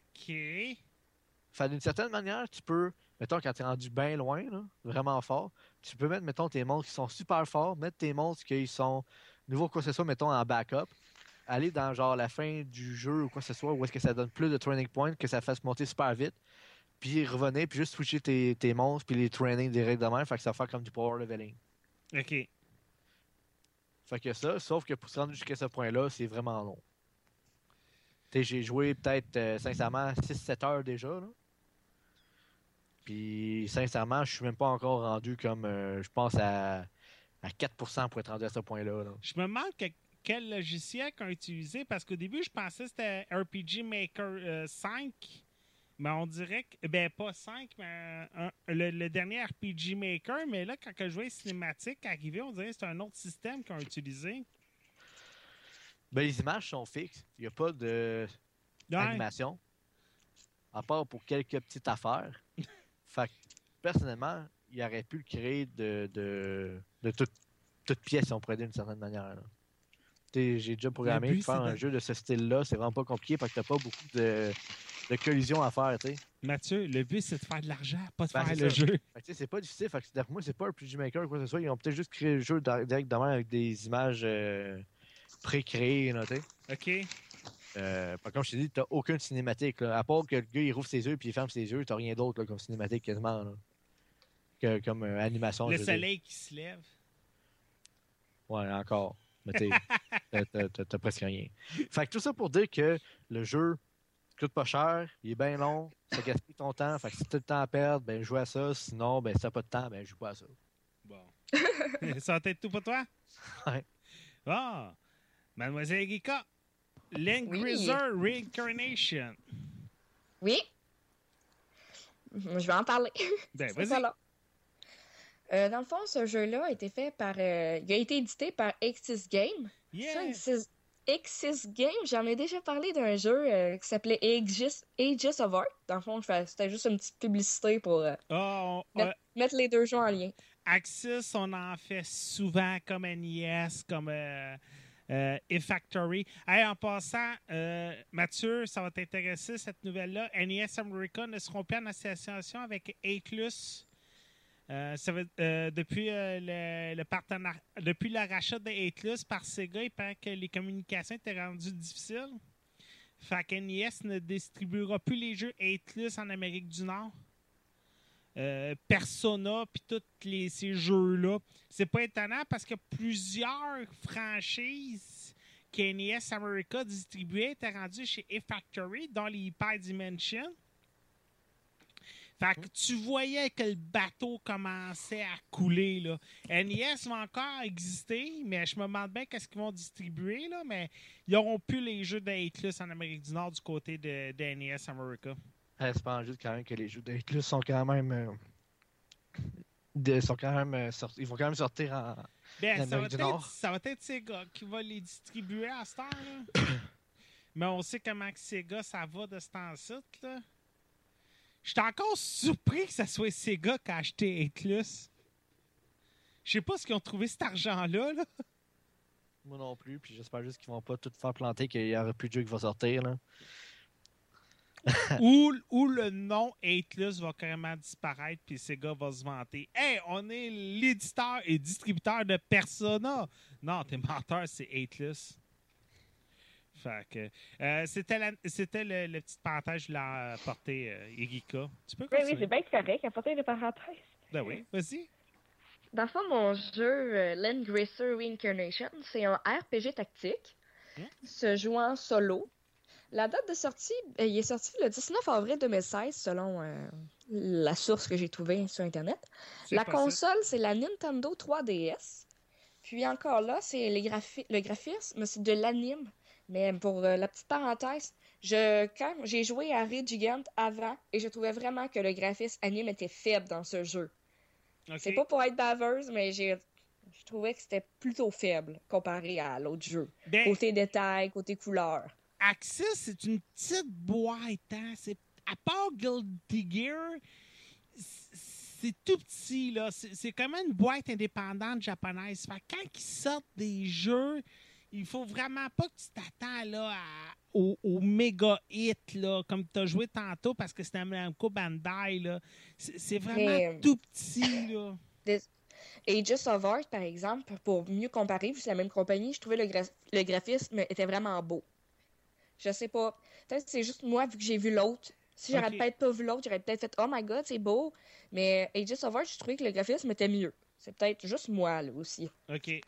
Fait 1.51 1.69
d'une 1.69 1.81
certaine 1.81 2.11
manière, 2.11 2.47
tu 2.47 2.61
peux, 2.61 2.93
mettons, 3.19 3.41
quand 3.41 3.51
tu 3.51 3.61
es 3.61 3.65
rendu 3.65 3.89
bien 3.89 4.15
loin, 4.15 4.49
là, 4.49 4.63
vraiment 4.85 5.19
fort, 5.19 5.51
tu 5.81 5.97
peux 5.97 6.07
mettre, 6.07 6.23
mettons, 6.23 6.47
tes 6.47 6.63
monstres 6.63 6.87
qui 6.87 6.95
sont 6.95 7.09
super 7.09 7.45
forts, 7.45 7.75
mettre 7.75 7.97
tes 7.97 8.13
monstres 8.13 8.45
qui 8.45 8.67
sont 8.67 9.03
nouveaux 9.49 9.67
quoi 9.67 9.81
que 9.81 9.87
ce 9.87 9.91
soit, 9.91 10.05
mettons, 10.05 10.31
en 10.31 10.45
backup, 10.45 10.87
aller 11.45 11.71
dans 11.71 11.93
genre 11.93 12.15
la 12.15 12.29
fin 12.29 12.63
du 12.63 12.95
jeu 12.95 13.23
ou 13.23 13.29
quoi 13.29 13.41
que 13.41 13.47
ce 13.47 13.53
soit, 13.53 13.73
où 13.73 13.83
est-ce 13.83 13.91
que 13.91 13.99
ça 13.99 14.13
donne 14.13 14.29
plus 14.29 14.49
de 14.49 14.55
training 14.55 14.87
points, 14.87 15.13
que 15.13 15.27
ça 15.27 15.41
fasse 15.41 15.61
monter 15.65 15.85
super 15.85 16.15
vite, 16.15 16.35
puis 16.99 17.25
revenir, 17.25 17.67
puis 17.67 17.77
juste 17.79 17.93
switcher 17.95 18.19
tes, 18.19 18.55
tes 18.55 18.73
monstres, 18.73 19.05
puis 19.05 19.15
les 19.15 19.29
training 19.29 19.71
direct 19.71 20.01
de 20.01 20.07
même, 20.07 20.25
fait 20.25 20.35
que 20.35 20.41
ça 20.41 20.49
va 20.51 20.53
faire 20.53 20.67
comme 20.67 20.83
du 20.83 20.91
power 20.91 21.19
leveling. 21.19 21.55
OK. 22.13 22.33
Fait 24.05 24.19
que 24.21 24.33
ça, 24.33 24.59
sauf 24.59 24.85
que 24.85 24.93
pour 24.93 25.09
se 25.09 25.19
rendre 25.19 25.33
jusqu'à 25.33 25.55
ce 25.55 25.65
point-là, 25.65 26.09
c'est 26.09 26.27
vraiment 26.27 26.63
long. 26.63 26.81
Tu 28.31 28.43
j'ai 28.43 28.63
joué 28.63 28.93
peut-être, 28.95 29.35
euh, 29.37 29.57
sincèrement, 29.59 30.11
6-7 30.13 30.65
heures 30.65 30.83
déjà. 30.83 31.07
Là. 31.07 31.27
Puis, 33.05 33.67
sincèrement, 33.69 34.25
je 34.25 34.35
suis 34.35 34.43
même 34.43 34.55
pas 34.55 34.67
encore 34.67 35.01
rendu 35.01 35.37
comme, 35.37 35.63
euh, 35.65 36.01
je 36.03 36.09
pense, 36.13 36.35
à, 36.35 36.85
à 37.41 37.49
4% 37.57 38.09
pour 38.09 38.19
être 38.19 38.31
rendu 38.31 38.43
à 38.45 38.49
ce 38.49 38.59
point-là. 38.59 39.03
là. 39.03 39.11
Je 39.21 39.33
me 39.37 39.43
demande 39.43 39.73
que- 39.77 39.85
quel 40.23 40.49
logiciel 40.49 41.13
qu'on 41.17 41.25
a 41.25 41.31
utilisé 41.31 41.85
parce 41.85 42.03
qu'au 42.03 42.17
début, 42.17 42.43
je 42.43 42.49
pensais 42.49 42.83
que 42.83 42.89
c'était 42.89 43.25
RPG 43.31 43.81
Maker 43.83 44.25
euh, 44.39 44.67
5. 44.67 45.13
Mais 45.99 46.09
on 46.11 46.27
dirait 46.27 46.63
que. 46.63 46.87
Ben, 46.87 47.09
pas 47.09 47.33
5, 47.33 47.71
mais 47.77 48.27
un- 48.35 48.51
le, 48.67 48.91
le 48.91 49.09
dernier 49.09 49.43
RPG 49.43 49.95
Maker. 49.95 50.45
Mais 50.47 50.63
là, 50.65 50.75
quand 50.77 50.91
je 50.97 51.09
jouais 51.09 51.29
cinématique 51.29 52.05
arrivé, 52.05 52.41
on 52.41 52.51
dirait 52.51 52.67
que 52.69 52.73
c'est 52.79 52.85
un 52.85 52.99
autre 52.99 53.15
système 53.17 53.63
qu'ils 53.63 53.75
ont 53.75 53.79
utilisé. 53.79 54.43
Ben, 56.11 56.21
les 56.21 56.39
images 56.39 56.69
sont 56.69 56.85
fixes. 56.85 57.25
Il 57.37 57.41
n'y 57.41 57.47
a 57.47 57.51
pas 57.51 57.71
de 57.71 58.27
Ouais. 58.89 58.95
animation. 58.97 59.59
À 60.71 60.81
part 60.83 61.05
pour 61.07 61.25
quelques 61.25 61.59
petites 61.59 61.87
affaires. 61.87 62.41
fait 63.07 63.27
que, 63.27 63.33
personnellement, 63.81 64.45
il 64.69 64.81
aurait 64.83 65.03
pu 65.03 65.17
le 65.17 65.23
créer 65.23 65.65
de, 65.65 66.09
de, 66.13 66.81
de 67.01 67.11
toute, 67.11 67.31
toute 67.85 67.99
pièce, 68.01 68.25
si 68.25 68.33
on 68.33 68.39
pourrait 68.39 68.57
dire 68.57 68.67
d'une 68.67 68.73
certaine 68.73 68.99
manière. 68.99 69.35
là. 69.35 69.41
J'ai 70.57 70.75
déjà 70.75 70.91
programmé 70.91 71.31
but, 71.31 71.43
faire 71.43 71.61
un 71.61 71.75
jeu 71.75 71.91
de 71.91 71.99
ce 71.99 72.13
style-là. 72.13 72.63
C'est 72.63 72.75
vraiment 72.75 72.91
pas 72.91 73.03
compliqué 73.03 73.37
parce 73.37 73.51
que 73.51 73.59
t'as 73.59 73.67
pas 73.67 73.75
beaucoup 73.77 74.05
de, 74.13 74.51
de 75.09 75.15
collisions 75.17 75.61
à 75.63 75.71
faire. 75.71 75.97
tu 75.99 76.09
sais. 76.09 76.15
Mathieu, 76.43 76.85
le 76.85 77.03
but, 77.03 77.21
c'est 77.21 77.39
de 77.41 77.45
faire 77.45 77.61
de 77.61 77.67
l'argent, 77.67 77.99
pas 78.15 78.27
de 78.27 78.31
Ben, 78.33 78.45
faire 78.45 78.55
le 78.65 78.69
ça. 78.69 78.85
jeu. 78.85 78.97
Sais, 79.23 79.33
c'est 79.33 79.47
pas 79.47 79.59
difficile. 79.61 79.89
Fait 79.89 80.01
que, 80.01 80.05
d'après 80.13 80.31
moi, 80.33 80.41
c'est 80.41 80.55
pas 80.55 80.67
un 80.67 80.71
PG 80.71 80.97
Maker 80.97 81.23
ou 81.23 81.27
quoi 81.27 81.37
que 81.39 81.45
ce 81.45 81.49
soit. 81.49 81.61
Ils 81.61 81.69
ont 81.69 81.77
peut-être 81.77 81.95
juste 81.95 82.11
créé 82.11 82.35
le 82.35 82.41
jeu 82.41 82.61
directement 82.61 83.23
avec 83.25 83.47
des 83.47 83.85
images 83.87 84.21
euh, 84.23 84.79
pré-créées. 85.43 86.13
tu 86.27 86.35
sais. 86.35 86.41
OK. 87.01 87.07
Euh, 87.77 88.17
par 88.17 88.31
contre, 88.33 88.45
je 88.47 88.51
t'ai 88.51 88.57
dit, 88.57 88.69
t'as 88.69 88.85
aucune 88.89 89.19
cinématique. 89.19 89.81
là. 89.81 89.97
À 89.97 90.03
part 90.03 90.25
que 90.25 90.35
le 90.37 90.41
gars 90.41 90.61
il 90.61 90.71
rouvre 90.71 90.87
ses 90.87 91.05
yeux 91.05 91.15
puis 91.17 91.29
il 91.29 91.33
ferme 91.33 91.49
ses 91.49 91.69
yeux, 91.71 91.85
t'as 91.85 91.95
rien 91.95 92.13
d'autre 92.15 92.43
comme 92.43 92.57
cinématique 92.59 93.03
quasiment. 93.03 93.43
là. 93.43 93.51
Que, 94.59 94.79
comme 94.83 95.03
euh, 95.03 95.19
animation. 95.19 95.69
Le 95.69 95.77
soleil 95.77 96.19
qui 96.21 96.33
se 96.33 96.55
lève. 96.55 96.81
Ouais, 98.49 98.67
encore. 98.71 99.15
Mais 99.47 100.45
tu 100.45 100.97
presque 100.99 101.21
rien. 101.21 101.47
Fait 101.91 102.05
que 102.05 102.11
tout 102.11 102.19
ça 102.19 102.33
pour 102.33 102.49
dire 102.49 102.69
que 102.69 102.97
le 103.29 103.43
jeu 103.43 103.77
coûte 104.39 104.51
pas 104.51 104.65
cher, 104.65 105.09
il 105.23 105.31
est 105.31 105.35
bien 105.35 105.57
long, 105.57 105.91
ça 106.11 106.21
gaspille 106.21 106.55
ton 106.55 106.73
temps. 106.73 106.97
Fait 106.99 107.09
que 107.09 107.17
si 107.17 107.25
t'as 107.25 107.37
le 107.37 107.43
temps 107.43 107.61
à 107.61 107.67
perdre, 107.67 108.05
ben 108.05 108.21
joue 108.21 108.37
à 108.37 108.45
ça. 108.45 108.73
Sinon, 108.73 109.21
ben 109.21 109.33
si 109.33 109.41
t'as 109.41 109.51
pas 109.51 109.61
de 109.61 109.67
temps, 109.67 109.89
ben 109.89 110.05
joue 110.05 110.17
pas 110.17 110.29
à 110.29 110.35
ça. 110.35 110.45
Bon. 111.05 111.23
ça 112.19 112.33
va 112.33 112.39
être 112.43 112.59
tout 112.59 112.69
pour 112.69 112.83
toi? 112.83 113.05
Ouais. 113.65 113.83
Ah! 114.45 114.95
Mademoiselle 115.55 116.03
Erika, 116.03 116.45
Langriser 117.11 117.93
Reincarnation. 118.13 119.35
Oui. 120.41 120.61
Je 122.33 122.49
vais 122.49 122.73
en 122.73 122.83
parler. 122.83 123.11
Ben, 123.55 123.71
vas-y. 123.75 124.03
Euh, 125.53 125.69
dans 125.69 125.79
le 125.79 125.85
fond, 125.85 125.95
ce 126.05 126.25
jeu-là 126.25 126.65
a 126.65 126.71
été 126.71 126.89
fait 126.89 127.11
par. 127.15 127.35
euh, 127.37 127.79
il 127.83 127.93
a 127.93 127.95
été 127.95 128.17
édité 128.17 128.51
par 128.51 128.73
Axis 128.81 129.27
Game. 129.29 129.47
Ça, 129.65 129.69
Yeah! 129.93 130.29
Axis, 130.29 130.67
Axis 131.07 131.67
Game, 131.69 131.89
j'en 132.05 132.25
ai 132.25 132.35
déjà 132.35 132.59
parlé 132.59 132.91
d'un 132.91 133.15
jeu 133.15 133.45
euh, 133.49 133.77
qui 133.77 133.87
s'appelait 133.87 134.19
Aegis, 134.21 134.81
Aegis 134.97 135.39
of 135.39 135.53
Art. 135.53 135.63
Dans 135.87 135.95
le 135.95 136.01
fond, 136.01 136.21
c'était 136.21 136.69
juste 136.69 136.85
une 136.85 136.97
petite 136.97 137.17
publicité 137.17 137.79
pour 137.79 137.99
euh, 138.01 138.13
Ah, 138.29 138.81
euh, 138.97 139.11
mettre 139.35 139.55
les 139.55 139.69
deux 139.69 139.85
jeux 139.85 139.97
en 139.97 140.07
lien. 140.11 140.31
Axis, 140.65 141.31
on 141.33 141.53
en 141.53 141.77
fait 141.77 142.03
souvent 142.03 142.77
comme 142.85 143.03
NES, 143.07 143.69
comme 143.87 144.11
E-Factory. 145.09 146.25
Hey, 146.45 146.65
en 146.65 146.75
passant, 146.75 147.35
Mathieu, 148.11 148.65
ça 148.65 148.81
va 148.81 148.91
t'intéresser, 148.91 149.57
cette 149.57 149.81
nouvelle-là. 149.85 150.29
NES 150.35 150.65
America 150.77 151.25
ne 151.25 151.39
seront 151.39 151.63
plus 151.63 151.77
en 151.77 151.85
association 151.85 152.59
avec 152.59 152.97
Atlus. 153.01 153.86
Euh, 154.69 154.97
ça 154.97 155.13
veut- 155.13 155.29
euh, 155.39 155.71
depuis 155.71 156.09
euh, 156.09 156.39
le, 156.41 156.95
le 156.97 157.81
depuis 157.81 158.15
rachat 158.17 158.59
de 158.59 158.69
Atlus 158.87 159.23
par 159.27 159.45
Sega, 159.45 159.81
il 159.83 159.91
paraît 159.91 160.15
que 160.15 160.29
les 160.29 160.49
communications 160.49 161.15
étaient 161.15 161.39
rendues 161.41 161.71
difficiles. 161.71 162.33
Fait 163.19 163.43
que 163.43 163.55
NES 163.55 163.89
ne 164.03 164.19
distribuera 164.19 164.99
plus 164.99 165.15
les 165.15 165.35
jeux 165.35 165.53
Atlus 165.59 166.11
en 166.17 166.29
Amérique 166.29 166.67
du 166.67 166.83
Nord. 166.83 167.11
Euh, 168.35 168.75
Persona 168.87 169.65
puis 169.73 169.81
tous 169.87 170.03
ces 170.49 170.73
jeux-là. 170.73 171.39
C'est 171.69 171.87
pas 171.87 172.03
étonnant 172.03 172.43
parce 172.47 172.65
que 172.65 172.75
plusieurs 172.75 173.83
franchises 174.07 175.33
que 175.71 175.91
NES 175.91 176.19
America 176.31 176.83
distribuait 176.83 177.53
étaient 177.53 177.71
rendues 177.71 178.05
chez 178.05 178.25
E-Factory, 178.31 179.07
dont 179.09 179.25
les 179.25 179.39
Hyper 179.39 179.79
Dimension. 179.79 180.45
Fait 182.39 182.53
que 182.53 182.67
tu 182.67 182.95
voyais 182.97 183.49
que 183.49 183.63
le 183.63 183.73
bateau 183.75 184.39
commençait 184.45 185.23
à 185.23 185.35
couler. 185.49 185.99
Là. 186.01 186.19
NES 186.47 186.95
va 187.07 187.23
encore 187.23 187.61
exister, 187.63 188.43
mais 188.45 188.63
je 188.65 188.75
me 188.79 188.83
demande 188.83 189.11
bien 189.11 189.25
qu'est-ce 189.25 189.47
qu'ils 189.47 189.59
vont 189.59 189.71
distribuer. 189.71 190.47
Là, 190.47 190.61
mais 190.65 190.89
ils 191.27 191.31
n'auront 191.33 191.57
plus 191.59 191.81
les 191.81 192.03
jeux 192.03 192.21
d'Atlus 192.21 192.73
en 192.79 192.89
Amérique 192.91 193.23
du 193.23 193.33
Nord 193.33 193.51
du 193.51 193.61
côté 193.61 193.97
de, 193.97 194.31
de 194.33 194.43
NES 194.55 194.75
America. 194.87 195.33
J'espère 195.79 196.23
juste 196.25 196.39
quand 196.41 196.53
même 196.53 196.63
que 196.63 196.75
les 196.75 196.87
jeux 196.87 197.01
d'Atlus 197.01 197.41
sont 197.41 197.59
quand 197.65 197.85
même. 197.85 198.11
euh, 198.11 198.31
de- 199.95 200.19
sont 200.21 200.35
quand 200.35 200.53
même 200.53 200.73
euh, 200.75 200.91
sortis- 200.91 201.21
ils 201.21 201.27
vont 201.27 201.35
quand 201.35 201.45
même 201.45 201.55
sortir 201.55 201.91
en. 201.93 202.15
Ben, 202.61 202.77
ça 202.87 202.99
va, 202.99 203.07
du 203.07 203.15
être, 203.15 203.19
Nord. 203.21 203.45
ça 203.47 203.71
va 203.71 203.79
être 203.83 204.01
Sega 204.03 204.43
qui 204.53 204.65
va 204.65 204.81
les 204.83 205.01
distribuer 205.01 205.67
à 205.69 205.83
cette 205.85 205.99
heure. 205.99 206.09
là. 206.55 206.61
Mais 207.55 207.65
on 207.65 207.81
sait 207.81 207.99
comment 207.99 208.31
que 208.31 208.39
Sega, 208.39 208.83
ça 208.83 209.05
va 209.07 209.25
de 209.25 209.39
ce 209.39 209.49
temps-ci. 209.49 209.93
Suis 211.71 211.81
encore 211.81 212.17
surpris 212.17 212.85
que 212.85 212.93
ça 212.93 213.05
soit 213.05 213.31
Sega 213.31 213.77
qui 213.77 213.91
a 213.91 213.97
acheté 213.97 214.45
Atlus. 214.45 215.09
Je 216.43 216.51
sais 216.51 216.61
pas 216.61 216.77
ce 216.77 216.85
qu'ils 216.85 216.95
ont 216.95 216.99
trouvé 216.99 217.27
cet 217.27 217.41
argent-là. 217.41 218.13
là. 218.13 218.25
Moi 219.43 219.57
non 219.57 219.75
plus, 219.75 219.99
puis 219.99 220.13
j'espère 220.13 220.43
juste 220.43 220.59
qu'ils 220.59 220.69
vont 220.69 220.81
pas 220.81 220.97
tout 220.97 221.11
faire 221.19 221.33
planter, 221.33 221.67
qu'il 221.67 221.87
y 221.87 221.97
aura 221.97 222.13
plus 222.13 222.29
de 222.29 222.33
jeux 222.33 222.43
qui 222.43 222.49
vont 222.49 222.57
sortir. 222.57 223.01
Là. 223.01 223.17
ou, 225.19 225.53
ou 225.69 225.87
le 225.87 226.09
nom 226.09 226.53
Atlus 226.63 227.19
va 227.19 227.33
carrément 227.33 227.75
disparaître 227.75 228.41
puis 228.45 228.57
Sega 228.57 228.93
va 228.93 229.11
se 229.11 229.23
vanter. 229.23 229.69
Hey, 229.73 229.99
on 230.07 230.29
est 230.29 230.49
l'éditeur 230.49 231.41
et 231.45 231.57
distributeur 231.57 232.25
de 232.25 232.37
Persona. 232.37 233.27
Non, 233.61 233.83
t'es 233.83 233.97
menteur, 233.97 234.43
c'est 234.47 234.69
Atlus. 234.73 235.37
Fait 236.83 237.05
que, 237.09 237.29
euh, 237.63 237.85
c'était 237.85 238.19
la- 238.19 238.31
c'était 238.45 238.83
le, 238.83 239.07
le 239.07 239.21
petit 239.21 239.37
parenthèse 239.43 239.73
que 239.75 239.79
je 239.79 239.87
voulais 239.87 240.33
apporter, 240.33 240.91
euh, 240.91 241.09
Erika. 241.17 241.69
Tu 241.87 241.95
peux 241.95 242.07
Oui, 242.11 242.17
oui, 242.25 242.35
c'est 242.39 242.47
bien 242.47 242.61
correct, 242.61 243.03
apporter 243.05 243.35
des 243.35 243.43
parenthèses. 243.43 243.95
Ben 244.31 244.41
oui, 244.41 244.65
vas-y. 244.71 245.09
Dans 245.93 246.03
le 246.03 246.09
fond, 246.09 246.27
mon 246.29 246.53
jeu 246.53 247.15
euh, 247.15 247.35
Land 247.35 247.61
Gracer 247.63 248.13
Reincarnation, 248.13 248.89
c'est 249.03 249.25
un 249.25 249.35
RPG 249.45 249.93
tactique 249.95 250.55
Hmm. 250.97 251.03
se 251.27 251.55
jouant 251.55 251.95
solo. 251.95 252.49
La 253.11 253.27
date 253.27 253.47
de 253.47 253.53
sortie, 253.53 253.93
euh, 254.19 254.25
il 254.25 254.35
est 254.37 254.41
sorti 254.41 254.71
le 254.83 254.89
19 254.89 255.27
avril 255.29 255.57
2016 255.59 256.15
selon 256.15 256.59
euh, 256.61 256.73
la 257.29 257.75
source 257.75 258.07
que 258.07 258.17
j'ai 258.17 258.29
trouvée 258.29 258.67
sur 258.67 258.83
Internet. 258.83 259.17
La 259.71 259.85
console, 259.85 260.37
c'est 260.41 260.57
la 260.57 260.73
Nintendo 260.73 261.35
3DS. 261.35 262.25
Puis 262.81 263.05
encore 263.05 263.41
là, 263.41 263.59
c'est 263.61 263.89
les 263.89 264.01
graphi- 264.01 264.45
le 264.49 264.59
graphisme, 264.59 265.25
c'est 265.27 265.43
de 265.43 265.51
l'anime. 265.53 266.09
Mais 266.49 266.71
pour 266.73 267.03
euh, 267.03 267.17
la 267.17 267.27
petite 267.27 267.47
parenthèse, 267.47 268.13
je, 268.41 268.87
quand 268.97 269.15
j'ai 269.23 269.43
joué 269.43 269.73
à 269.73 269.83
Red 269.83 270.07
Gigant 270.07 270.43
avant, 270.55 270.97
et 271.11 271.19
je 271.19 271.27
trouvais 271.27 271.51
vraiment 271.51 271.87
que 271.87 271.99
le 271.99 272.13
graphisme 272.13 272.59
anime 272.61 272.87
était 272.89 273.07
faible 273.07 273.47
dans 273.47 273.63
ce 273.63 273.83
jeu. 273.83 274.09
Ok. 274.89 274.95
C'est 274.99 275.11
pas 275.13 275.25
pour 275.25 275.41
être 275.43 275.55
baveuse, 275.55 276.09
mais 276.11 276.31
j'ai 276.31 276.55
je 277.13 277.25
trouvais 277.25 277.53
que 277.53 277.61
c'était 277.61 277.85
plutôt 277.99 278.31
faible 278.31 278.79
comparé 278.87 279.39
à 279.39 279.59
l'autre 279.59 279.83
jeu. 279.85 280.09
Ben, 280.27 280.45
Côté 280.45 280.71
détail, 280.71 281.29
côté 281.31 281.55
couleur. 281.55 282.05
Axis, 282.39 282.83
c'est 282.95 283.23
une 283.23 283.39
petite 283.41 283.87
boîte. 283.87 284.59
Hein? 284.71 284.93
C'est, 284.95 285.17
à 285.45 285.55
part 285.65 285.89
Guilty 285.95 286.67
Gear, 286.69 287.11
c'est 287.97 288.93
tout 289.03 289.17
petit. 289.17 289.71
là. 289.71 289.89
C'est, 289.91 290.13
c'est 290.13 290.31
comme 290.31 290.53
une 290.55 290.73
boîte 290.73 291.09
indépendante 291.09 291.81
japonaise. 291.81 292.45
Fait 292.45 292.61
quand 292.69 292.89
ils 292.93 293.01
sortent 293.01 293.45
des 293.55 293.85
jeux, 293.85 294.41
il 294.91 295.05
faut 295.05 295.25
vraiment 295.25 295.67
pas 295.75 295.85
que 295.87 295.95
tu 295.97 296.07
t'attends 296.13 296.63
là, 296.69 296.91
à- 296.91 297.33
au, 297.53 297.77
au 297.83 297.99
méga 297.99 298.59
hit, 298.69 299.13
là, 299.15 299.41
comme 299.47 299.65
tu 299.73 299.79
as 299.79 299.85
joué 299.85 300.07
tantôt 300.07 300.53
parce 300.53 300.73
que 300.73 300.83
c'était 300.83 300.99
un 300.99 301.05
Namco 301.05 301.49
Bandai. 301.49 302.19
Là. 302.19 302.39
C'est, 302.77 303.19
vraiment 303.19 303.45
Mais- 303.45 303.79
tout 303.81 303.97
petit. 303.97 304.67
Là. 304.73 304.95
Aegis 306.07 306.47
of 306.47 306.65
Art, 306.65 306.87
par 306.89 307.01
exemple, 307.01 307.53
pour 307.63 307.89
mieux 307.89 308.09
comparer, 308.09 308.47
vu 308.47 308.53
que 308.55 308.59
c'est 308.61 308.69
la 308.69 308.75
même 308.75 308.89
compagnie, 308.89 309.33
je 309.33 309.39
trouvais 309.39 309.57
le, 309.57 309.65
le 310.13 310.23
graphisme 310.23 310.79
était 310.79 311.05
vraiment 311.05 311.41
beau. 311.43 311.63
Je 312.59 312.71
sais 312.71 312.87
pas. 312.87 313.15
Peut-être 313.47 313.65
que 313.65 313.71
c'est 313.71 313.83
juste 313.83 314.03
moi, 314.03 314.25
vu 314.25 314.37
que 314.37 314.43
j'ai 314.43 314.57
vu 314.57 314.73
l'autre. 314.73 315.11
Si 315.35 315.51
j'aurais 315.51 315.67
Ok. 315.67 315.77
peut-être 315.77 315.97
pas 315.97 316.09
vu 316.11 316.23
l'autre, 316.25 316.41
j'aurais 316.45 316.59
peut-être 316.59 316.79
fait 316.81 316.95
Oh 316.97 317.05
my 317.07 317.21
god, 317.23 317.43
c'est 317.45 317.59
beau. 317.59 317.93
Mais 318.31 318.69
Aegis 318.73 319.03
of 319.03 319.15
Art, 319.15 319.25
je 319.25 319.37
trouvais 319.37 319.55
que 319.55 319.63
le 319.63 319.71
graphisme 319.71 320.09
était 320.11 320.27
mieux. 320.27 320.53
C'est 320.79 320.95
peut-être 320.95 321.25
juste 321.27 321.49
moi, 321.49 321.81
là 321.83 321.91
aussi. 321.93 322.29
OK. 322.49 322.81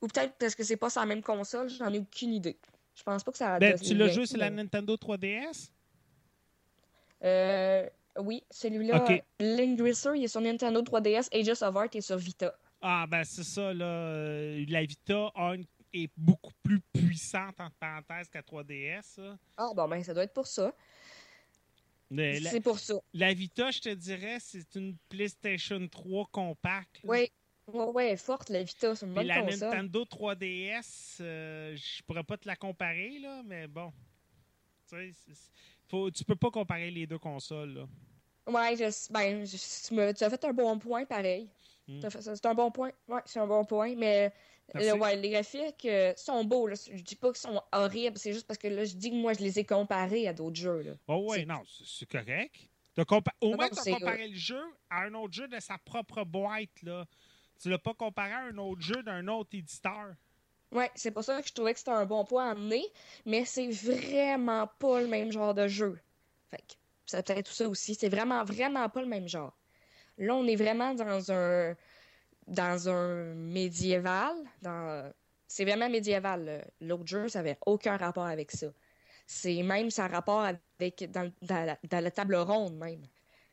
Ou 0.00 0.06
peut-être 0.06 0.34
parce 0.38 0.54
que 0.54 0.62
c'est 0.62 0.76
pas 0.76 0.90
sur 0.90 1.00
la 1.00 1.06
même 1.06 1.22
console, 1.22 1.68
j'en 1.68 1.92
ai 1.92 1.98
aucune 1.98 2.32
idée. 2.34 2.56
Je 2.94 3.02
pense 3.02 3.22
pas 3.24 3.32
que 3.32 3.38
ça 3.38 3.54
a 3.54 3.58
Ben, 3.58 3.78
tu 3.78 3.94
l'as 3.94 4.08
joué 4.08 4.26
sur 4.26 4.38
la 4.38 4.50
Nintendo 4.50 4.96
3DS? 4.96 5.70
Euh, 7.24 7.88
oui, 8.20 8.42
celui-là, 8.50 9.02
Ok. 9.04 9.22
Lingracer, 9.40 10.10
il 10.16 10.24
est 10.24 10.28
sur 10.28 10.40
Nintendo 10.40 10.80
3DS, 10.82 11.28
Aegis 11.32 11.62
of 11.62 11.76
Art 11.76 11.88
est 11.92 12.00
sur 12.00 12.16
Vita. 12.18 12.54
Ah, 12.80 13.06
ben 13.08 13.24
c'est 13.24 13.42
ça, 13.44 13.72
là. 13.74 13.84
euh, 13.84 14.64
La 14.68 14.82
Vita 14.84 15.30
a 15.34 15.54
une- 15.54 15.66
est 15.92 16.10
beaucoup 16.16 16.52
plus 16.62 16.80
puissante, 16.92 17.58
entre 17.58 17.74
parenthèses, 17.76 18.28
qu'à 18.28 18.42
3DS. 18.42 19.16
là. 19.18 19.36
Ah, 19.56 19.70
bon, 19.74 19.88
ben, 19.88 20.02
ça 20.04 20.14
doit 20.14 20.24
être 20.24 20.34
pour 20.34 20.46
ça. 20.46 20.72
C'est 22.10 22.60
pour 22.62 22.78
ça. 22.78 22.94
la 23.12 23.34
Vita, 23.34 23.70
je 23.70 23.80
te 23.80 23.88
dirais, 23.90 24.38
c'est 24.40 24.74
une 24.76 24.96
PlayStation 25.10 25.86
3 25.88 26.26
compacte. 26.32 27.00
Oui. 27.04 27.30
Ouais, 27.72 28.16
forte, 28.16 28.48
la 28.48 28.62
Vita, 28.62 28.94
Puis 28.94 29.06
bonne 29.06 29.26
la 29.26 29.42
console. 29.42 29.68
Nintendo 29.68 30.04
3DS, 30.04 31.18
euh, 31.20 31.76
je 31.76 32.02
pourrais 32.04 32.24
pas 32.24 32.36
te 32.36 32.46
la 32.46 32.56
comparer, 32.56 33.18
là, 33.18 33.42
mais 33.44 33.66
bon. 33.66 33.92
Tu 34.88 35.12
sais, 35.12 35.32
faut, 35.88 36.10
tu 36.10 36.24
peux 36.24 36.36
pas 36.36 36.50
comparer 36.50 36.90
les 36.90 37.06
deux 37.06 37.18
consoles, 37.18 37.74
là. 37.74 37.86
Ouais, 38.46 38.74
je, 38.76 39.12
ben, 39.12 39.44
je- 39.44 39.86
tu, 39.88 39.94
me- 39.94 40.12
tu 40.14 40.24
as 40.24 40.30
fait 40.30 40.42
un 40.46 40.52
bon 40.54 40.78
point, 40.78 41.04
pareil. 41.04 41.50
Hmm. 41.86 42.00
C'est 42.08 42.46
un 42.46 42.54
bon 42.54 42.70
point. 42.70 42.92
Ouais, 43.06 43.20
c'est 43.26 43.38
un 43.40 43.46
bon 43.46 43.64
point. 43.64 43.94
Mais 43.96 44.32
ouais, 44.74 45.16
les 45.16 45.30
graphiques 45.30 45.84
euh, 45.84 46.14
sont 46.16 46.44
beaux. 46.44 46.66
Là. 46.66 46.74
Je 46.74 47.02
dis 47.02 47.16
pas 47.16 47.28
qu'ils 47.28 47.38
sont 47.40 47.62
horribles. 47.72 48.16
C'est 48.18 48.32
juste 48.32 48.46
parce 48.46 48.58
que 48.58 48.68
là, 48.68 48.84
je 48.84 48.94
dis 48.94 49.10
que 49.10 49.14
moi, 49.16 49.32
je 49.34 49.40
les 49.40 49.58
ai 49.58 49.64
comparés 49.64 50.26
à 50.28 50.32
d'autres 50.32 50.56
jeux. 50.56 50.80
Là. 50.82 50.92
Oh, 51.06 51.26
ouais, 51.30 51.44
non, 51.44 51.62
c'est 51.84 52.08
correct. 52.10 52.54
Compa- 52.98 53.30
Au 53.40 53.50
Non, 53.50 53.56
moins, 53.56 53.68
tu 53.68 53.78
as 53.78 53.92
comparé 53.94 54.26
le 54.28 54.34
jeu 54.36 54.60
à 54.90 55.02
un 55.04 55.14
autre 55.14 55.32
jeu 55.32 55.46
de 55.46 55.60
sa 55.60 55.78
propre 55.78 56.24
boîte, 56.24 56.82
là. 56.82 57.04
Tu 57.60 57.70
l'as 57.70 57.78
pas 57.78 57.94
comparé 57.94 58.32
à 58.32 58.40
un 58.44 58.58
autre 58.58 58.80
jeu 58.80 59.02
d'un 59.02 59.26
autre 59.28 59.50
éditeur. 59.52 60.14
Ouais, 60.70 60.90
c'est 60.94 61.10
pour 61.10 61.24
ça 61.24 61.40
que 61.40 61.48
je 61.48 61.54
trouvais 61.54 61.72
que 61.72 61.78
c'était 61.78 61.90
un 61.90 62.06
bon 62.06 62.24
point 62.24 62.48
à 62.48 62.50
amener. 62.52 62.84
Mais 63.26 63.44
c'est 63.44 63.68
vraiment 63.68 64.68
pas 64.78 65.00
le 65.00 65.08
même 65.08 65.32
genre 65.32 65.54
de 65.54 65.66
jeu. 65.66 65.98
Fait 66.50 66.58
que 66.58 66.74
c'est 67.06 67.26
peut-être 67.26 67.46
tout 67.46 67.52
ça 67.52 67.68
aussi. 67.68 67.94
C'est 67.94 68.08
vraiment, 68.08 68.44
vraiment 68.44 68.88
pas 68.88 69.00
le 69.00 69.08
même 69.08 69.28
genre. 69.28 69.56
Là, 70.18 70.34
on 70.34 70.46
est 70.46 70.56
vraiment 70.56 70.94
dans 70.94 71.32
un 71.32 71.74
dans 72.46 72.88
un 72.88 73.34
médiéval. 73.34 74.34
C'est 75.46 75.64
vraiment 75.64 75.88
médiéval. 75.88 76.66
L'autre 76.80 77.06
jeu, 77.06 77.28
ça 77.28 77.40
avait 77.40 77.58
aucun 77.66 77.96
rapport 77.96 78.26
avec 78.26 78.50
ça. 78.50 78.68
C'est 79.26 79.62
même 79.62 79.90
ça 79.90 80.06
rapport 80.08 80.40
avec 80.40 81.10
dans 81.10 81.30
la, 81.42 81.78
dans 81.88 82.02
la 82.02 82.10
table 82.10 82.36
ronde 82.36 82.76
même. 82.76 83.02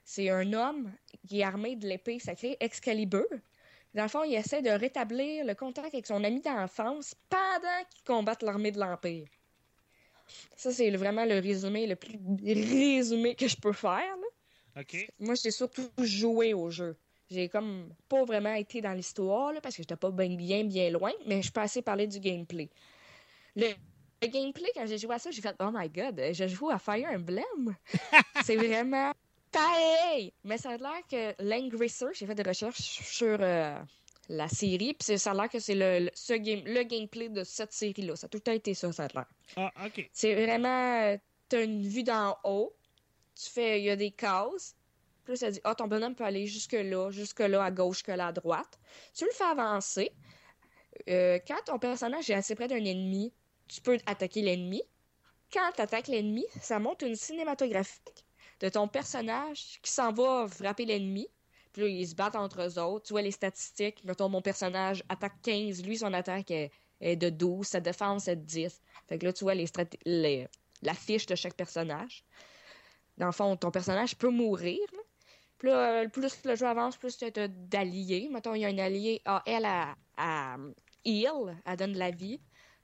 C'est 0.04 0.30
un 0.30 0.54
homme 0.54 0.92
qui 1.28 1.42
est 1.42 1.44
armé 1.44 1.76
de 1.76 1.88
l'épée 1.88 2.20
sacrée 2.20 2.58
Excalibur. 2.60 3.26
Dans 3.96 4.04
le 4.04 4.10
fond, 4.10 4.24
il 4.24 4.36
essaie 4.36 4.62
de 4.62 4.70
rétablir 4.70 5.46
le 5.46 5.56
contact 5.56 5.94
avec 5.94 6.06
son 6.06 6.22
ami 6.26 6.42
d'enfance 6.42 7.16
pendant 7.30 7.84
qu'il 7.90 8.04
combatte 8.04 8.44
l'armée 8.44 8.72
de 8.72 8.80
l'Empire. 8.80 9.28
Ça, 10.58 10.72
c'est 10.72 10.92
vraiment 10.92 11.24
le 11.24 11.40
résumé 11.40 11.88
le 11.88 11.96
plus 11.96 12.20
résumé 12.44 13.36
que 13.36 13.48
je 13.48 13.56
peux 13.56 13.72
faire. 13.72 14.18
là. 14.18 14.28
Moi, 15.18 15.36
j'ai 15.42 15.52
surtout 15.52 15.90
joué 15.98 16.54
au 16.54 16.70
jeu. 16.70 16.98
J'ai 17.30 17.48
comme 17.48 17.90
pas 18.10 18.26
vraiment 18.26 18.54
été 18.54 18.82
dans 18.82 18.92
l'histoire 18.92 19.54
parce 19.64 19.78
que 19.78 19.82
j'étais 19.82 19.96
pas 19.96 20.12
bien, 20.12 20.36
bien, 20.36 20.66
bien 20.66 20.90
loin, 20.90 21.14
mais 21.26 21.42
je 21.42 21.52
peux 21.52 21.62
assez 21.62 21.82
parler 21.82 22.06
du 22.06 22.20
gameplay. 22.20 22.70
Le, 23.56 23.74
le 24.22 24.28
gameplay, 24.28 24.70
quand 24.76 24.86
j'ai 24.86 24.98
joué 24.98 25.16
à 25.16 25.20
ça, 25.20 25.32
j'ai 25.32 25.42
fait 25.42 25.56
Oh 25.62 25.70
my 25.74 25.90
god, 25.90 26.22
je 26.34 26.48
joue 26.48 26.70
à 26.70 26.80
Fire 26.80 27.08
Emblem? 27.10 27.76
c'est 28.44 28.58
vraiment 28.58 29.12
pareil. 29.56 30.34
Mais 30.44 30.58
ça 30.58 30.72
a 30.72 30.78
l'air 30.78 31.02
que 31.10 31.34
Langrisser, 31.44 32.06
j'ai 32.14 32.26
fait 32.26 32.36
des 32.36 32.44
recherches 32.44 32.80
sur 33.04 33.38
euh, 33.40 33.80
la 34.30 34.48
série, 34.48 34.94
puis 34.94 35.04
c'est- 35.06 35.18
ça 35.18 35.32
a 35.32 35.34
l'air 35.34 35.50
que 35.50 35.60
c'est 35.60 35.76
le, 35.76 36.06
le- 36.06 36.12
ce 36.14 36.34
game, 36.34 36.62
le 36.66 36.84
gameplay 36.84 37.30
de 37.30 37.44
cette 37.44 37.74
série-là. 37.74 38.16
Ça 38.16 38.26
a 38.26 38.28
tout 38.30 38.38
le 38.38 38.44
temps 38.44 38.52
été 38.52 38.74
ça, 38.74 38.92
ça 38.92 39.06
a 39.06 39.08
l'air. 39.14 39.26
Ah, 39.58 39.72
OK. 39.86 40.08
C'est 40.14 40.36
vraiment. 40.36 41.02
euh, 41.04 41.18
T'as 41.48 41.64
une 41.64 41.88
vue 41.88 42.04
d'en 42.04 42.36
haut. 42.44 42.76
Tu 43.36 43.50
fais. 43.52 43.80
Il 43.80 43.86
y 43.86 43.90
a 43.92 43.96
des 43.96 44.12
cases. 44.12 44.76
Puis 45.26 45.38
ça 45.38 45.52
dit 45.52 45.60
Ah, 45.64 45.76
ton 45.76 45.88
bonhomme 45.88 46.16
peut 46.16 46.24
aller 46.24 46.46
jusque-là, 46.48 47.12
jusque-là, 47.12 47.64
à 47.64 47.72
gauche, 47.72 48.02
que 48.04 48.12
là, 48.12 48.28
à 48.28 48.32
droite. 48.32 48.80
Tu 49.16 49.26
le 49.26 49.32
fais 49.32 49.44
avancer. 49.44 50.12
Euh, 51.10 51.40
quand 51.48 51.60
ton 51.66 51.78
personnage 51.80 52.30
est 52.30 52.34
assez 52.34 52.56
près 52.56 52.68
d'un 52.68 52.84
ennemi, 52.84 53.34
tu 53.68 53.82
peux 53.82 53.98
attaquer 54.06 54.42
l'ennemi. 54.42 54.82
Quand 55.54 55.72
tu 55.76 55.82
attaques 55.82 56.08
l'ennemi, 56.08 56.46
ça 56.62 56.80
montre 56.80 57.06
une 57.06 57.16
cinématographique 57.16 58.26
de 58.60 58.70
ton 58.70 58.88
personnage 58.88 59.80
qui 59.82 59.92
s'en 59.92 60.12
va 60.12 60.48
frapper 60.48 60.86
l'ennemi. 60.86 61.28
Puis 61.74 61.82
là, 61.82 61.88
ils 61.90 62.08
se 62.08 62.16
battent 62.16 62.36
entre 62.38 62.62
eux 62.62 62.80
autres. 62.80 63.06
Tu 63.08 63.14
vois 63.14 63.22
les 63.22 63.32
statistiques. 63.32 64.04
Mettons, 64.06 64.30
mon 64.30 64.42
personnage 64.42 65.04
attaque 65.10 65.42
15. 65.44 65.84
Lui, 65.84 65.98
son 65.98 66.14
attaque 66.14 66.50
est, 66.52 66.72
est 67.02 67.18
de 67.18 67.30
12. 67.30 67.68
Sa 67.68 67.82
défense 67.82 68.28
est 68.30 68.38
de 68.38 68.46
10. 68.46 68.82
Fait 69.08 69.18
que 69.18 69.26
là, 69.26 69.34
tu 69.34 69.44
vois 69.44 69.56
les 69.56 70.48
la 70.82 70.94
fiche 70.94 71.26
de 71.26 71.36
chaque 71.36 71.56
personnage. 71.56 72.24
Dans 73.18 73.26
le 73.28 73.32
fond, 73.32 73.56
ton 73.58 73.72
personnage 73.72 74.16
peut 74.18 74.30
mourir. 74.30 74.80
là. 74.94 75.00
Puis 75.58 75.70
là, 75.70 76.04
euh, 76.04 76.08
plus 76.10 76.44
le 76.44 76.56
jeu 76.56 76.66
avance, 76.68 76.98
plus 76.98 77.18
tu 77.18 77.26
as 77.26 77.48
d'alliés. 77.48 78.30
Mettons, 78.32 78.54
il 78.56 78.62
y 78.62 78.66
a 78.66 78.68
un 78.70 78.78
allié. 78.78 79.22
Ah, 79.26 79.42
elle, 79.46 79.66
a, 79.66 79.96
a 80.18 80.58
heal, 81.06 81.58
elle 81.66 81.78
donne 81.78 81.94
de 81.94 82.00
la 82.00 82.12
vie. 82.12 82.40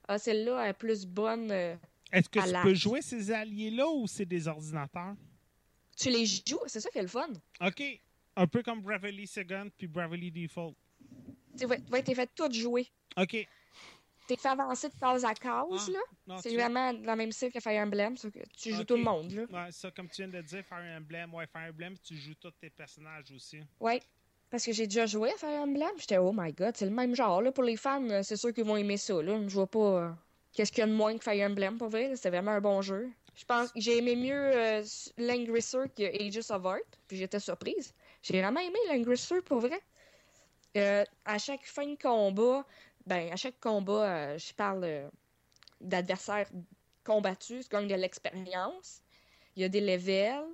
Ah, 0.08 0.18
celle-là 0.18 0.64
elle 0.64 0.70
est 0.70 0.74
plus 0.74 1.06
bonne. 1.06 1.50
euh, 1.50 1.76
Est-ce 2.12 2.28
que 2.28 2.40
tu 2.40 2.50
la- 2.50 2.62
peux 2.62 2.74
jouer 2.74 3.02
ces 3.02 3.30
alliés-là 3.30 3.86
ou 3.88 4.06
c'est 4.06 4.24
des 4.26 4.48
ordinateurs? 4.48 5.14
Tu 5.96 6.10
les 6.10 6.26
joues, 6.26 6.60
c'est 6.66 6.80
ça 6.80 6.90
qui 6.90 6.98
est 6.98 7.02
le 7.02 7.08
fun. 7.08 7.28
OK. 7.60 7.82
Un 8.36 8.46
peu 8.46 8.62
comme 8.62 8.80
Bravely 8.80 9.26
Second 9.26 9.68
puis 9.76 9.86
Bravely 9.86 10.30
Default. 10.30 10.74
Tu 11.58 11.66
vas 11.66 11.76
ouais, 11.90 12.02
t'es 12.02 12.14
fait 12.14 12.30
tout 12.34 12.50
jouer. 12.50 12.88
OK. 13.16 13.46
T'es 14.26 14.36
fait 14.36 14.48
avancer 14.48 14.88
de 14.88 14.94
case 14.98 15.24
à 15.24 15.34
case, 15.34 15.90
Ah, 15.90 15.90
là. 16.28 16.38
C'est 16.38 16.54
vraiment 16.54 16.94
dans 16.94 17.10
le 17.12 17.16
même 17.16 17.32
style 17.32 17.50
que 17.52 17.60
Fire 17.60 17.82
Emblem. 17.82 18.16
que 18.16 18.28
tu 18.56 18.72
joues 18.72 18.84
tout 18.84 18.96
le 18.96 19.02
monde, 19.02 19.30
là. 19.32 19.42
Ouais, 19.64 19.72
ça, 19.72 19.90
comme 19.90 20.08
tu 20.08 20.22
viens 20.22 20.28
de 20.28 20.40
dire, 20.40 20.64
Fire 20.64 20.96
Emblem. 20.96 21.34
Ouais, 21.34 21.46
Fire 21.46 21.68
Emblem, 21.70 21.96
tu 21.98 22.16
joues 22.16 22.36
tous 22.36 22.52
tes 22.52 22.70
personnages 22.70 23.30
aussi. 23.32 23.60
Ouais. 23.80 24.00
Parce 24.48 24.64
que 24.64 24.72
j'ai 24.72 24.86
déjà 24.86 25.06
joué 25.06 25.32
à 25.32 25.36
Fire 25.36 25.60
Emblem. 25.60 25.90
J'étais, 25.98 26.18
oh 26.18 26.32
my 26.32 26.52
god, 26.52 26.76
c'est 26.76 26.84
le 26.84 26.92
même 26.92 27.14
genre. 27.16 27.42
Là, 27.42 27.52
pour 27.52 27.64
les 27.64 27.76
fans, 27.76 28.08
euh, 28.10 28.22
c'est 28.22 28.36
sûr 28.36 28.52
qu'ils 28.52 28.64
vont 28.64 28.76
aimer 28.76 28.96
ça. 28.96 29.20
Là. 29.20 29.40
Je 29.46 29.54
vois 29.54 29.66
pas 29.66 29.78
euh, 29.78 30.10
qu'est-ce 30.52 30.70
qu'il 30.70 30.80
y 30.80 30.84
a 30.84 30.86
de 30.86 30.92
moins 30.92 31.16
que 31.18 31.24
Fire 31.24 31.50
Emblem, 31.50 31.76
pour 31.76 31.88
vrai. 31.88 32.14
C'était 32.14 32.30
vraiment 32.30 32.52
un 32.52 32.60
bon 32.60 32.80
jeu. 32.80 33.10
Je 33.34 33.44
pense 33.44 33.72
que 33.72 33.80
j'ai 33.80 33.98
aimé 33.98 34.14
mieux 34.16 34.50
euh, 34.54 34.84
Langrisser 35.16 35.88
que 35.96 36.02
Aegis 36.02 36.50
of 36.50 36.66
Art. 36.66 36.78
Puis 37.08 37.16
j'étais 37.16 37.40
surprise. 37.40 37.94
J'ai 38.22 38.40
vraiment 38.40 38.60
aimé 38.60 38.78
Langrisser, 38.88 39.40
pour 39.42 39.60
vrai. 39.60 39.80
Euh, 40.76 41.04
à 41.24 41.38
chaque 41.38 41.66
fin 41.66 41.86
de 41.86 41.96
combat, 42.00 42.64
ben, 43.06 43.30
à 43.32 43.36
chaque 43.36 43.60
combat, 43.60 44.32
euh, 44.32 44.38
je 44.38 44.54
parle 44.54 44.84
euh, 44.84 45.08
d'adversaires 45.80 46.48
combattus, 47.04 47.68
tu 47.68 47.76
gagnes 47.76 47.88
de 47.88 47.94
l'expérience. 47.94 49.02
Il 49.56 49.62
y 49.62 49.64
a 49.64 49.68
des 49.68 49.80
levels. 49.80 50.46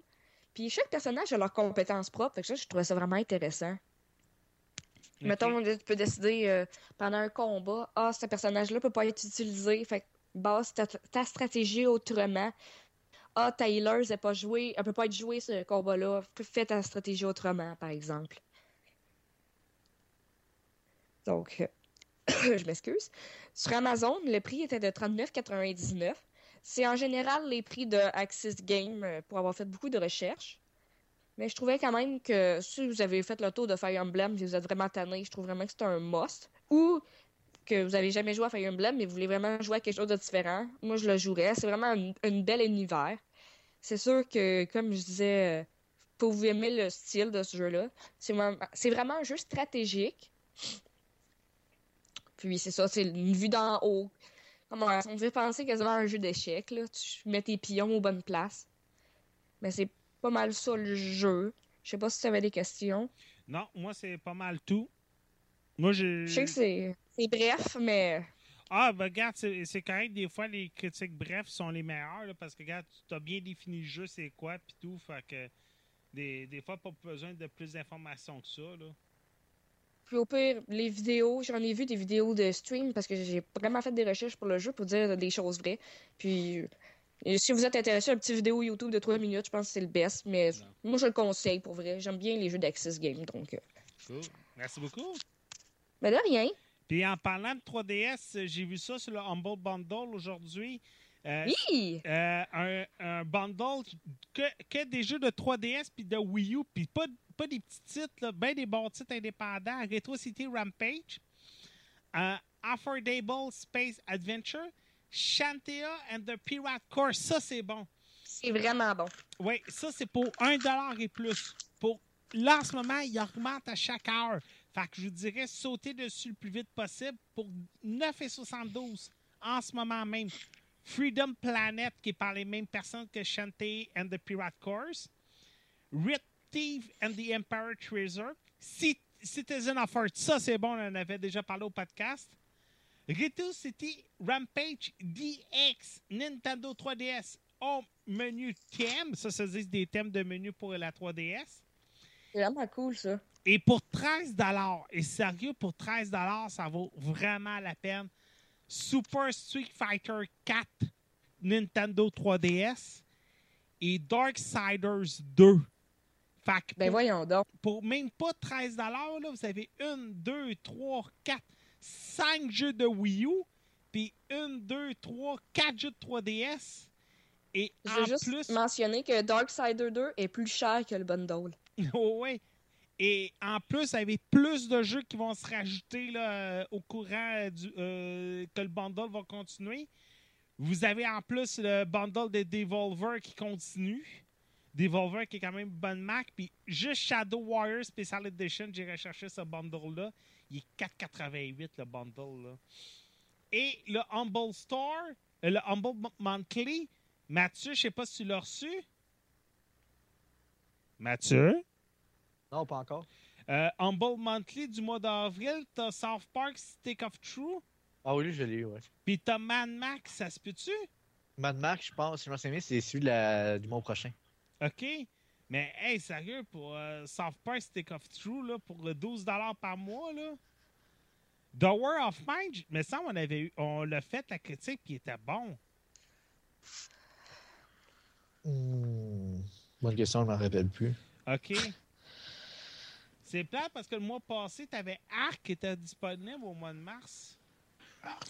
Puis 0.55 0.71
chaque 0.71 0.89
personnage 0.89 1.33
a 1.33 1.39
leurs 1.39 1.53
compétences 1.53 2.11
propres. 2.11 2.35
Fait 2.37 2.41
que 2.41 2.49
ça, 2.49 2.55
je 2.57 2.67
trouvais 2.67 2.85
ça 2.85 2.95
vraiment 2.97 3.17
intéressant. 3.17 3.77
Ok. 5.21 5.27
Mettons, 5.29 5.63
tu 5.63 5.85
peux 5.85 5.95
décider 5.95 6.65
pendant 6.97 7.19
un 7.19 7.29
combat, 7.29 7.91
ah, 7.95 8.13
ce 8.13 8.27
personnage-là 8.27 8.81
peut 8.81 8.91
pas 8.91 9.07
être 9.07 9.23
utilisé. 9.23 9.85
Fait 9.85 10.01
que 10.01 10.07
base 10.39 10.73
ta, 10.75 10.87
ta 10.87 11.25
stratégie 11.25 11.87
autrement. 11.87 12.53
Ah, 13.35 13.53
ta 13.53 13.69
healer 13.69 14.03
n'est 14.09 14.17
pas 14.17 14.33
jouée, 14.33 14.75
elle 14.77 14.85
peut 14.85 14.93
pas 14.93 15.07
être 15.07 15.13
jouée 15.13 15.41
ce 15.41 15.63
combat-là. 15.63 16.23
Fais 16.43 16.67
ta 16.67 16.83
stratégie 16.83 17.25
autrement, 17.25 17.77
par 17.77 17.91
exemple. 17.91 18.41
Donc, 21.25 21.61
euh, 21.61 21.67
je 22.59 22.65
m'excuse. 22.65 23.11
Sur 23.55 23.75
Amazon, 23.75 24.19
le 24.25 24.41
prix 24.41 24.63
était 24.63 24.81
de 24.81 24.89
39,99. 24.89 26.15
C'est 26.63 26.87
en 26.87 26.97
général 26.97 27.49
les 27.49 27.63
prix 27.63 27.87
de 27.87 27.99
Axis 28.13 28.57
Game 28.57 29.05
euh, 29.05 29.21
pour 29.29 29.39
avoir 29.39 29.55
fait 29.55 29.65
beaucoup 29.65 29.89
de 29.89 29.99
recherches. 29.99 30.59
Mais 31.37 31.49
je 31.49 31.55
trouvais 31.55 31.79
quand 31.79 31.93
même 31.93 32.21
que 32.21 32.59
si 32.61 32.89
vous 32.89 33.01
avez 33.01 33.23
fait 33.23 33.41
le 33.41 33.53
tour 33.53 33.67
de 33.69 33.77
Fire 33.77 34.03
Emblem 34.03 34.35
et 34.35 34.45
vous 34.45 34.57
êtes 34.57 34.65
vraiment 34.65 34.89
tanné, 34.89 35.23
je 35.23 35.31
trouve 35.31 35.45
vraiment 35.45 35.65
que 35.65 35.71
c'est 35.71 35.85
un 35.85 36.01
must. 36.01 36.51
Ou 36.71 37.01
que 37.69 37.85
vous 37.85 37.95
avez 37.95 38.11
jamais 38.11 38.35
joué 38.35 38.47
à 38.47 38.51
Fire 38.51 38.73
Emblem 38.73 38.97
mais 38.97 39.05
vous 39.05 39.13
voulez 39.13 39.27
vraiment 39.27 39.61
jouer 39.61 39.77
à 39.77 39.81
quelque 39.81 39.97
chose 39.97 40.09
de 40.09 40.17
différent, 40.17 40.67
moi 40.83 40.97
je 40.97 41.07
le 41.07 41.17
jouerais. 41.17 41.55
C'est 41.55 41.67
vraiment 41.67 41.95
un, 42.23 42.41
bel 42.41 42.63
univers. 42.63 43.19
C'est 43.81 43.97
sûr 43.97 44.29
que, 44.29 44.65
comme 44.73 44.93
je 44.93 45.05
disais, 45.05 45.61
euh, 45.61 45.65
pour 46.17 46.33
vous 46.33 46.47
aimer 46.47 46.71
le 46.75 46.91
style 46.91 47.31
de 47.31 47.43
ce 47.43 47.57
jeu-là, 47.57 47.89
c'est 48.19 48.33
vraiment, 48.33 49.15
un 49.21 49.23
jeu 49.23 49.37
stratégique. 49.37 50.33
Puis 52.39 52.59
c'est 52.59 52.71
ça, 52.71 52.89
c'est 52.89 53.03
une 53.03 53.33
vue 53.35 53.49
d'en 53.49 53.79
haut. 53.83 54.11
On 54.71 55.15
devait 55.15 55.31
penser 55.31 55.65
quasiment 55.65 55.91
à 55.91 55.99
un 55.99 56.07
jeu 56.07 56.19
d'échecs, 56.19 56.71
là. 56.71 56.83
Tu 56.89 57.29
mets 57.29 57.43
tes 57.43 57.57
pions 57.57 57.97
aux 57.97 58.01
bonnes 58.01 58.23
places. 58.23 58.67
Mais 59.63 59.71
c'est 59.71 59.89
pas 60.21 60.31
mal 60.31 60.53
ça 60.53 60.77
le 60.77 60.95
jeu. 60.95 61.53
Je 61.83 61.91
sais 61.91 61.99
pas 61.99 62.11
si 62.11 62.21
tu 62.21 62.27
avais 62.27 62.41
des 62.41 62.51
questions. 62.51 63.09
Non, 63.47 63.67
moi, 63.75 63.95
c'est 63.95 64.19
pas 64.19 64.35
mal 64.35 64.61
tout. 64.61 64.89
Moi, 65.79 65.93
je. 65.93 66.27
Je 66.27 66.33
sais 66.35 66.45
que 66.45 66.51
c'est 66.51 66.97
c'est 67.17 67.29
bref, 67.29 67.77
mais 67.81 68.23
Ah, 68.71 68.93
ben, 68.93 69.05
regarde, 69.05 69.37
c'est 69.37 69.65
c'est 69.65 69.83
correct. 69.83 70.13
Des 70.13 70.29
fois, 70.29 70.47
les 70.49 70.71
critiques 70.71 71.13
brefs 71.15 71.49
sont 71.49 71.71
les 71.71 71.83
meilleures, 71.83 72.27
là, 72.27 72.35
parce 72.35 72.55
que, 72.55 72.63
regarde, 72.63 72.85
tu 73.09 73.15
as 73.15 73.21
bien 73.21 73.41
défini 73.41 73.81
le 73.81 73.87
jeu, 73.87 74.07
c'est 74.07 74.31
quoi, 74.37 74.59
puis 74.59 74.77
tout. 74.81 74.99
Fait 75.07 75.25
que, 75.27 75.49
des, 76.13 76.47
des 76.47 76.61
fois, 76.61 76.77
pas 76.77 76.91
besoin 77.05 77.33
de 77.33 77.47
plus 77.47 77.73
d'informations 77.73 78.41
que 78.41 78.49
ça, 78.49 78.63
là. 78.63 78.93
Puis 80.07 80.17
au 80.17 80.25
pire, 80.25 80.63
les 80.69 80.89
vidéos, 80.89 81.43
j'en 81.43 81.57
ai 81.63 81.75
vu 81.75 81.85
des 81.85 81.97
vidéos 81.97 82.35
de 82.35 82.51
stream 82.51 82.95
parce 82.95 83.07
que 83.07 83.15
j'ai 83.15 83.43
vraiment 83.55 83.83
fait 83.83 83.93
des 83.93 84.05
recherches 84.05 84.37
pour 84.37 84.49
le 84.49 84.57
jeu 84.59 84.73
pour 84.73 84.87
dire 84.87 85.19
des 85.19 85.29
choses 85.29 85.59
vraies. 85.59 85.79
Puis 86.17 86.65
et 87.25 87.37
si 87.37 87.53
vous 87.53 87.65
êtes 87.67 87.77
intéressé 87.77 88.11
à 88.11 88.15
une 88.15 88.21
petite 88.21 88.37
vidéo 88.37 88.63
YouTube 88.63 88.91
de 88.91 88.99
3 88.99 89.19
minutes, 89.19 89.47
je 89.47 89.51
pense 89.51 89.67
que 89.67 89.73
c'est 89.73 89.81
le 89.81 89.87
best. 89.87 90.25
Mais 90.25 90.51
Non. 90.85 90.91
moi, 90.91 90.99
je 90.99 91.07
le 91.07 91.13
conseille 91.13 91.61
pour 91.61 91.75
vrai. 91.75 92.01
J'aime 92.01 92.17
bien 92.17 92.37
les 92.39 92.49
jeux 92.49 92.59
d'Axis 92.59 92.99
Game. 92.99 93.25
Donc, 93.27 93.53
euh, 93.53 93.59
Cool. 94.07 94.21
Merci 94.57 94.81
beaucoup. 94.81 95.15
Ben 96.01 96.13
de 96.13 96.19
rien. 96.29 96.49
Puis 96.87 97.05
en 97.07 97.17
parlant 97.17 97.55
de 97.55 97.61
3DS, 97.61 98.47
j'ai 98.47 98.65
vu 98.65 98.79
ça 98.79 98.99
sur 98.99 99.13
le 99.13 99.19
Humble 99.19 99.57
Bundle 99.59 100.15
aujourd'hui. 100.15 100.81
Euh, 101.27 101.47
Oui! 101.71 102.01
euh, 102.07 102.45
un, 102.53 102.85
un 103.01 103.25
bundle 103.25 103.83
que, 104.33 104.43
que 104.71 104.85
des 104.85 105.03
jeux 105.03 105.19
de 105.19 105.29
3DS 105.29 105.89
puis 105.95 106.05
de 106.05 106.17
Wii 106.17 106.55
U, 106.55 106.63
puis 106.73 106.87
pas, 106.87 107.07
pas 107.37 107.47
des 107.47 107.61
petits 107.61 107.83
titres, 107.85 108.15
là, 108.21 108.33
ben 108.33 108.55
des 108.55 108.65
bons 108.67 108.89
titres 108.89 109.15
indépendants. 109.15 109.81
Retro 109.91 110.17
City 110.17 110.47
Rampage, 110.47 111.21
euh, 112.17 112.37
Affordable 112.63 113.53
Space 113.53 114.01
Adventure, 114.07 114.69
Shantia 115.11 115.91
and 116.13 116.21
the 116.21 116.37
Pirate 116.45 116.83
Core. 116.89 117.15
Ça, 117.15 117.41
c'est 117.41 117.63
bon. 117.63 117.87
C'est 118.25 118.53
vraiment 118.53 118.95
bon. 118.95 119.07
Oui, 119.41 119.61
ça, 119.69 119.91
c'est 119.91 120.07
pour 120.07 120.27
1$ 120.41 121.01
et 121.01 121.09
plus. 121.09 121.55
Pour, 121.81 122.01
là, 122.33 122.59
en 122.59 122.65
ce 122.65 122.77
moment, 122.77 122.99
il 123.01 123.19
augmente 123.19 123.67
à 123.69 123.75
chaque 123.75 124.09
heure. 124.09 124.41
Que 124.87 124.97
je 125.01 125.09
vous 125.09 125.15
dirais 125.15 125.47
sauter 125.47 125.93
dessus 125.95 126.29
le 126.29 126.35
plus 126.35 126.51
vite 126.51 126.69
possible 126.75 127.19
pour 127.35 127.49
9,72$ 127.85 129.11
en 129.43 129.61
ce 129.61 129.75
moment 129.75 130.05
même. 130.07 130.29
Freedom 130.85 131.35
Planet, 131.35 131.93
qui 132.01 132.11
est 132.11 132.13
par 132.15 132.33
les 132.33 132.45
mêmes 132.45 132.67
personnes 132.67 133.07
que 133.09 133.23
Shantae 133.23 133.89
and 133.97 134.09
the 134.09 134.19
Pirate 134.19 134.55
Course. 134.61 135.09
Rip 135.93 136.23
Thief 136.51 136.89
and 137.03 137.11
the 137.15 137.31
Emperor 137.33 137.75
Treasure. 137.77 138.33
Ci- 138.61 138.99
Citizen 139.21 139.77
of 139.79 139.91
ça 140.15 140.39
c'est 140.39 140.57
bon, 140.59 140.75
on 140.79 140.87
en 140.89 140.95
avait 140.95 141.19
déjà 141.19 141.43
parlé 141.43 141.65
au 141.65 141.71
podcast. 141.71 142.31
Retro 143.09 143.53
City 143.53 144.05
Rampage 144.21 144.93
DX 145.01 146.01
Nintendo 146.11 146.73
3DS 146.73 147.37
au 147.61 147.83
menu 148.07 148.55
thème. 148.71 149.15
Ça, 149.15 149.31
ça 149.31 149.47
dit 149.47 149.67
des 149.67 149.87
thèmes 149.87 150.11
de 150.11 150.23
menu 150.23 150.53
pour 150.53 150.73
la 150.75 150.93
3DS. 150.93 151.63
C'est 152.33 152.41
vraiment 152.43 152.67
cool, 152.69 152.97
ça. 152.97 153.19
Et 153.51 153.59
pour 153.59 153.81
13 153.81 154.37
et 154.91 155.03
sérieux, 155.03 155.55
pour 155.55 155.73
13 155.73 156.11
ça 156.51 156.69
vaut 156.71 156.93
vraiment 156.95 157.59
la 157.61 157.75
peine. 157.75 158.07
Super 158.67 159.33
Street 159.33 159.71
Fighter 159.75 160.21
4 160.45 160.67
Nintendo 161.41 162.11
3DS 162.11 163.01
et 163.81 163.99
Darksiders 163.99 165.23
2. 165.35 165.61
Fait 166.45 166.61
que 166.61 166.75
Ben 166.77 166.89
pour, 166.89 166.93
voyons 166.93 167.25
donc. 167.25 167.47
pour 167.63 167.83
même 167.83 168.11
pas 168.11 168.35
13 168.39 168.77
là, 168.77 169.19
vous 169.31 169.47
avez 169.47 169.71
1, 169.81 169.97
2, 169.97 170.55
3, 170.57 171.07
4, 171.25 171.43
5 171.81 172.51
jeux 172.51 172.75
de 172.75 172.85
Wii 172.85 173.25
U, 173.25 173.45
puis 173.91 174.13
1, 174.31 174.59
2, 174.59 174.95
3, 175.01 175.37
4 175.55 175.79
jeux 175.79 175.91
de 175.91 176.07
3DS. 176.07 176.87
Et 177.55 177.73
Je 177.83 177.91
en 177.91 177.95
veux 177.95 178.05
juste 178.05 178.25
plus, 178.25 178.51
mentionner 178.51 179.03
que 179.03 179.23
Darksider 179.23 179.91
2 179.91 180.13
est 180.19 180.29
plus 180.29 180.47
cher 180.47 180.85
que 180.85 180.95
le 180.95 181.05
bundle. 181.05 181.57
Oh, 181.95 182.19
ouais. 182.23 182.43
Et 182.99 183.33
en 183.41 183.61
plus, 183.61 183.95
avec 183.95 184.21
plus 184.31 184.69
de 184.69 184.83
jeux 184.83 185.03
qui 185.03 185.17
vont 185.17 185.33
se 185.35 185.47
rajouter 185.47 186.11
là, 186.11 186.31
euh, 186.33 186.65
au 186.73 186.81
courant 186.81 187.35
euh, 187.37 187.51
euh, 187.77 188.47
que 188.55 188.61
le 188.61 188.69
bundle 188.69 189.09
va 189.11 189.23
continuer. 189.23 189.89
Vous 190.59 190.85
avez 190.85 191.07
en 191.07 191.23
plus 191.23 191.59
le 191.59 191.85
bundle 191.85 192.29
de 192.31 192.43
Devolver 192.43 193.21
qui 193.21 193.35
continue. 193.35 194.05
Devolver 194.75 195.27
qui 195.29 195.37
est 195.37 195.41
quand 195.41 195.53
même 195.53 195.69
une 195.69 195.75
bonne 195.75 196.01
marque. 196.01 196.31
Puis 196.35 196.51
juste 196.67 197.03
Shadow 197.03 197.39
Warrior 197.39 197.85
Special 197.85 198.27
Edition, 198.27 198.69
j'ai 198.73 198.91
recherché 198.91 199.29
ce 199.29 199.43
bundle-là. 199.43 200.11
Il 200.51 200.57
est 200.59 200.67
4,88 200.77 201.71
le 201.79 201.85
bundle. 201.85 202.43
Là. 202.49 202.57
Et 203.53 203.79
le 203.87 204.01
Humble 204.11 204.53
Store, 204.53 205.05
le 205.43 205.59
Humble 205.71 205.95
Mo- 205.95 206.13
Monthly, 206.19 206.89
Mathieu, 207.29 207.75
je 207.75 207.81
sais 207.83 207.91
pas 207.93 208.05
si 208.07 208.23
tu 208.23 208.25
l'as 208.25 208.41
reçu. 208.41 208.71
Mathieu? 210.99 211.63
Non, 212.53 212.65
pas 212.67 212.77
encore. 212.79 213.07
Euh, 213.51 213.69
Humble 213.79 214.17
Monthly 214.19 214.69
du 214.69 214.81
mois 214.83 214.99
d'avril, 214.99 215.65
t'as 215.75 215.91
South 215.91 216.27
Park 216.33 216.57
Stick 216.59 217.03
of 217.03 217.19
True, 217.21 217.61
Ah 218.05 218.15
oui, 218.15 218.33
je 218.33 218.43
l'ai 218.45 218.55
eu, 218.57 218.65
ouais. 218.67 218.81
puis 219.05 219.19
t'as 219.19 219.39
Mad 219.39 219.69
Max, 219.71 220.13
ça 220.15 220.29
se 220.31 220.39
peut-tu? 220.39 220.71
Mad 221.37 221.57
Max, 221.57 221.87
je 221.87 221.95
pense, 221.95 222.21
si 222.21 222.27
je 222.27 222.31
me 222.31 222.37
souviens 222.37 222.61
c'est 222.61 222.81
celui 222.81 223.01
de 223.01 223.07
la- 223.07 223.59
du 223.59 223.69
mois 223.69 223.81
prochain. 223.81 224.11
OK. 224.63 224.85
Mais, 225.51 225.73
hey, 225.79 225.99
sérieux, 225.99 226.43
pour 226.45 226.77
euh, 226.77 227.07
South 227.07 227.35
Park 227.43 227.63
Stick 227.63 227.91
of 227.91 228.07
True, 228.09 228.47
là, 228.47 228.59
pour 228.59 228.83
le 228.83 228.95
12 228.95 229.25
par 229.61 229.77
mois, 229.77 230.13
là. 230.13 230.33
The 231.59 231.65
War 231.65 232.07
of 232.09 232.19
Mine, 232.27 232.63
mais 232.69 232.83
ça, 232.83 233.01
on 233.07 233.17
avait 233.17 233.41
eu, 233.41 233.53
on 233.57 233.85
l'a 233.85 234.03
fait, 234.03 234.27
la 234.31 234.39
critique, 234.39 234.81
puis 234.85 234.95
il 234.95 234.97
était 234.97 235.17
bon. 235.17 235.57
Hmm. 238.45 239.41
Bonne 239.81 239.97
question, 239.97 240.23
je 240.23 240.27
m'en 240.27 240.37
rappelle 240.37 240.69
plus. 240.69 240.95
OK. 241.27 241.53
C'est 243.29 243.45
plate 243.45 243.71
parce 243.75 243.87
que 243.87 243.95
le 243.95 244.01
mois 244.01 244.21
passé, 244.21 244.67
t'avais 244.67 244.99
Arc 245.11 245.43
qui 245.43 245.53
était 245.53 245.77
disponible 245.77 246.43
au 246.45 246.55
mois 246.55 246.73
de 246.73 246.79
mars. 246.79 247.39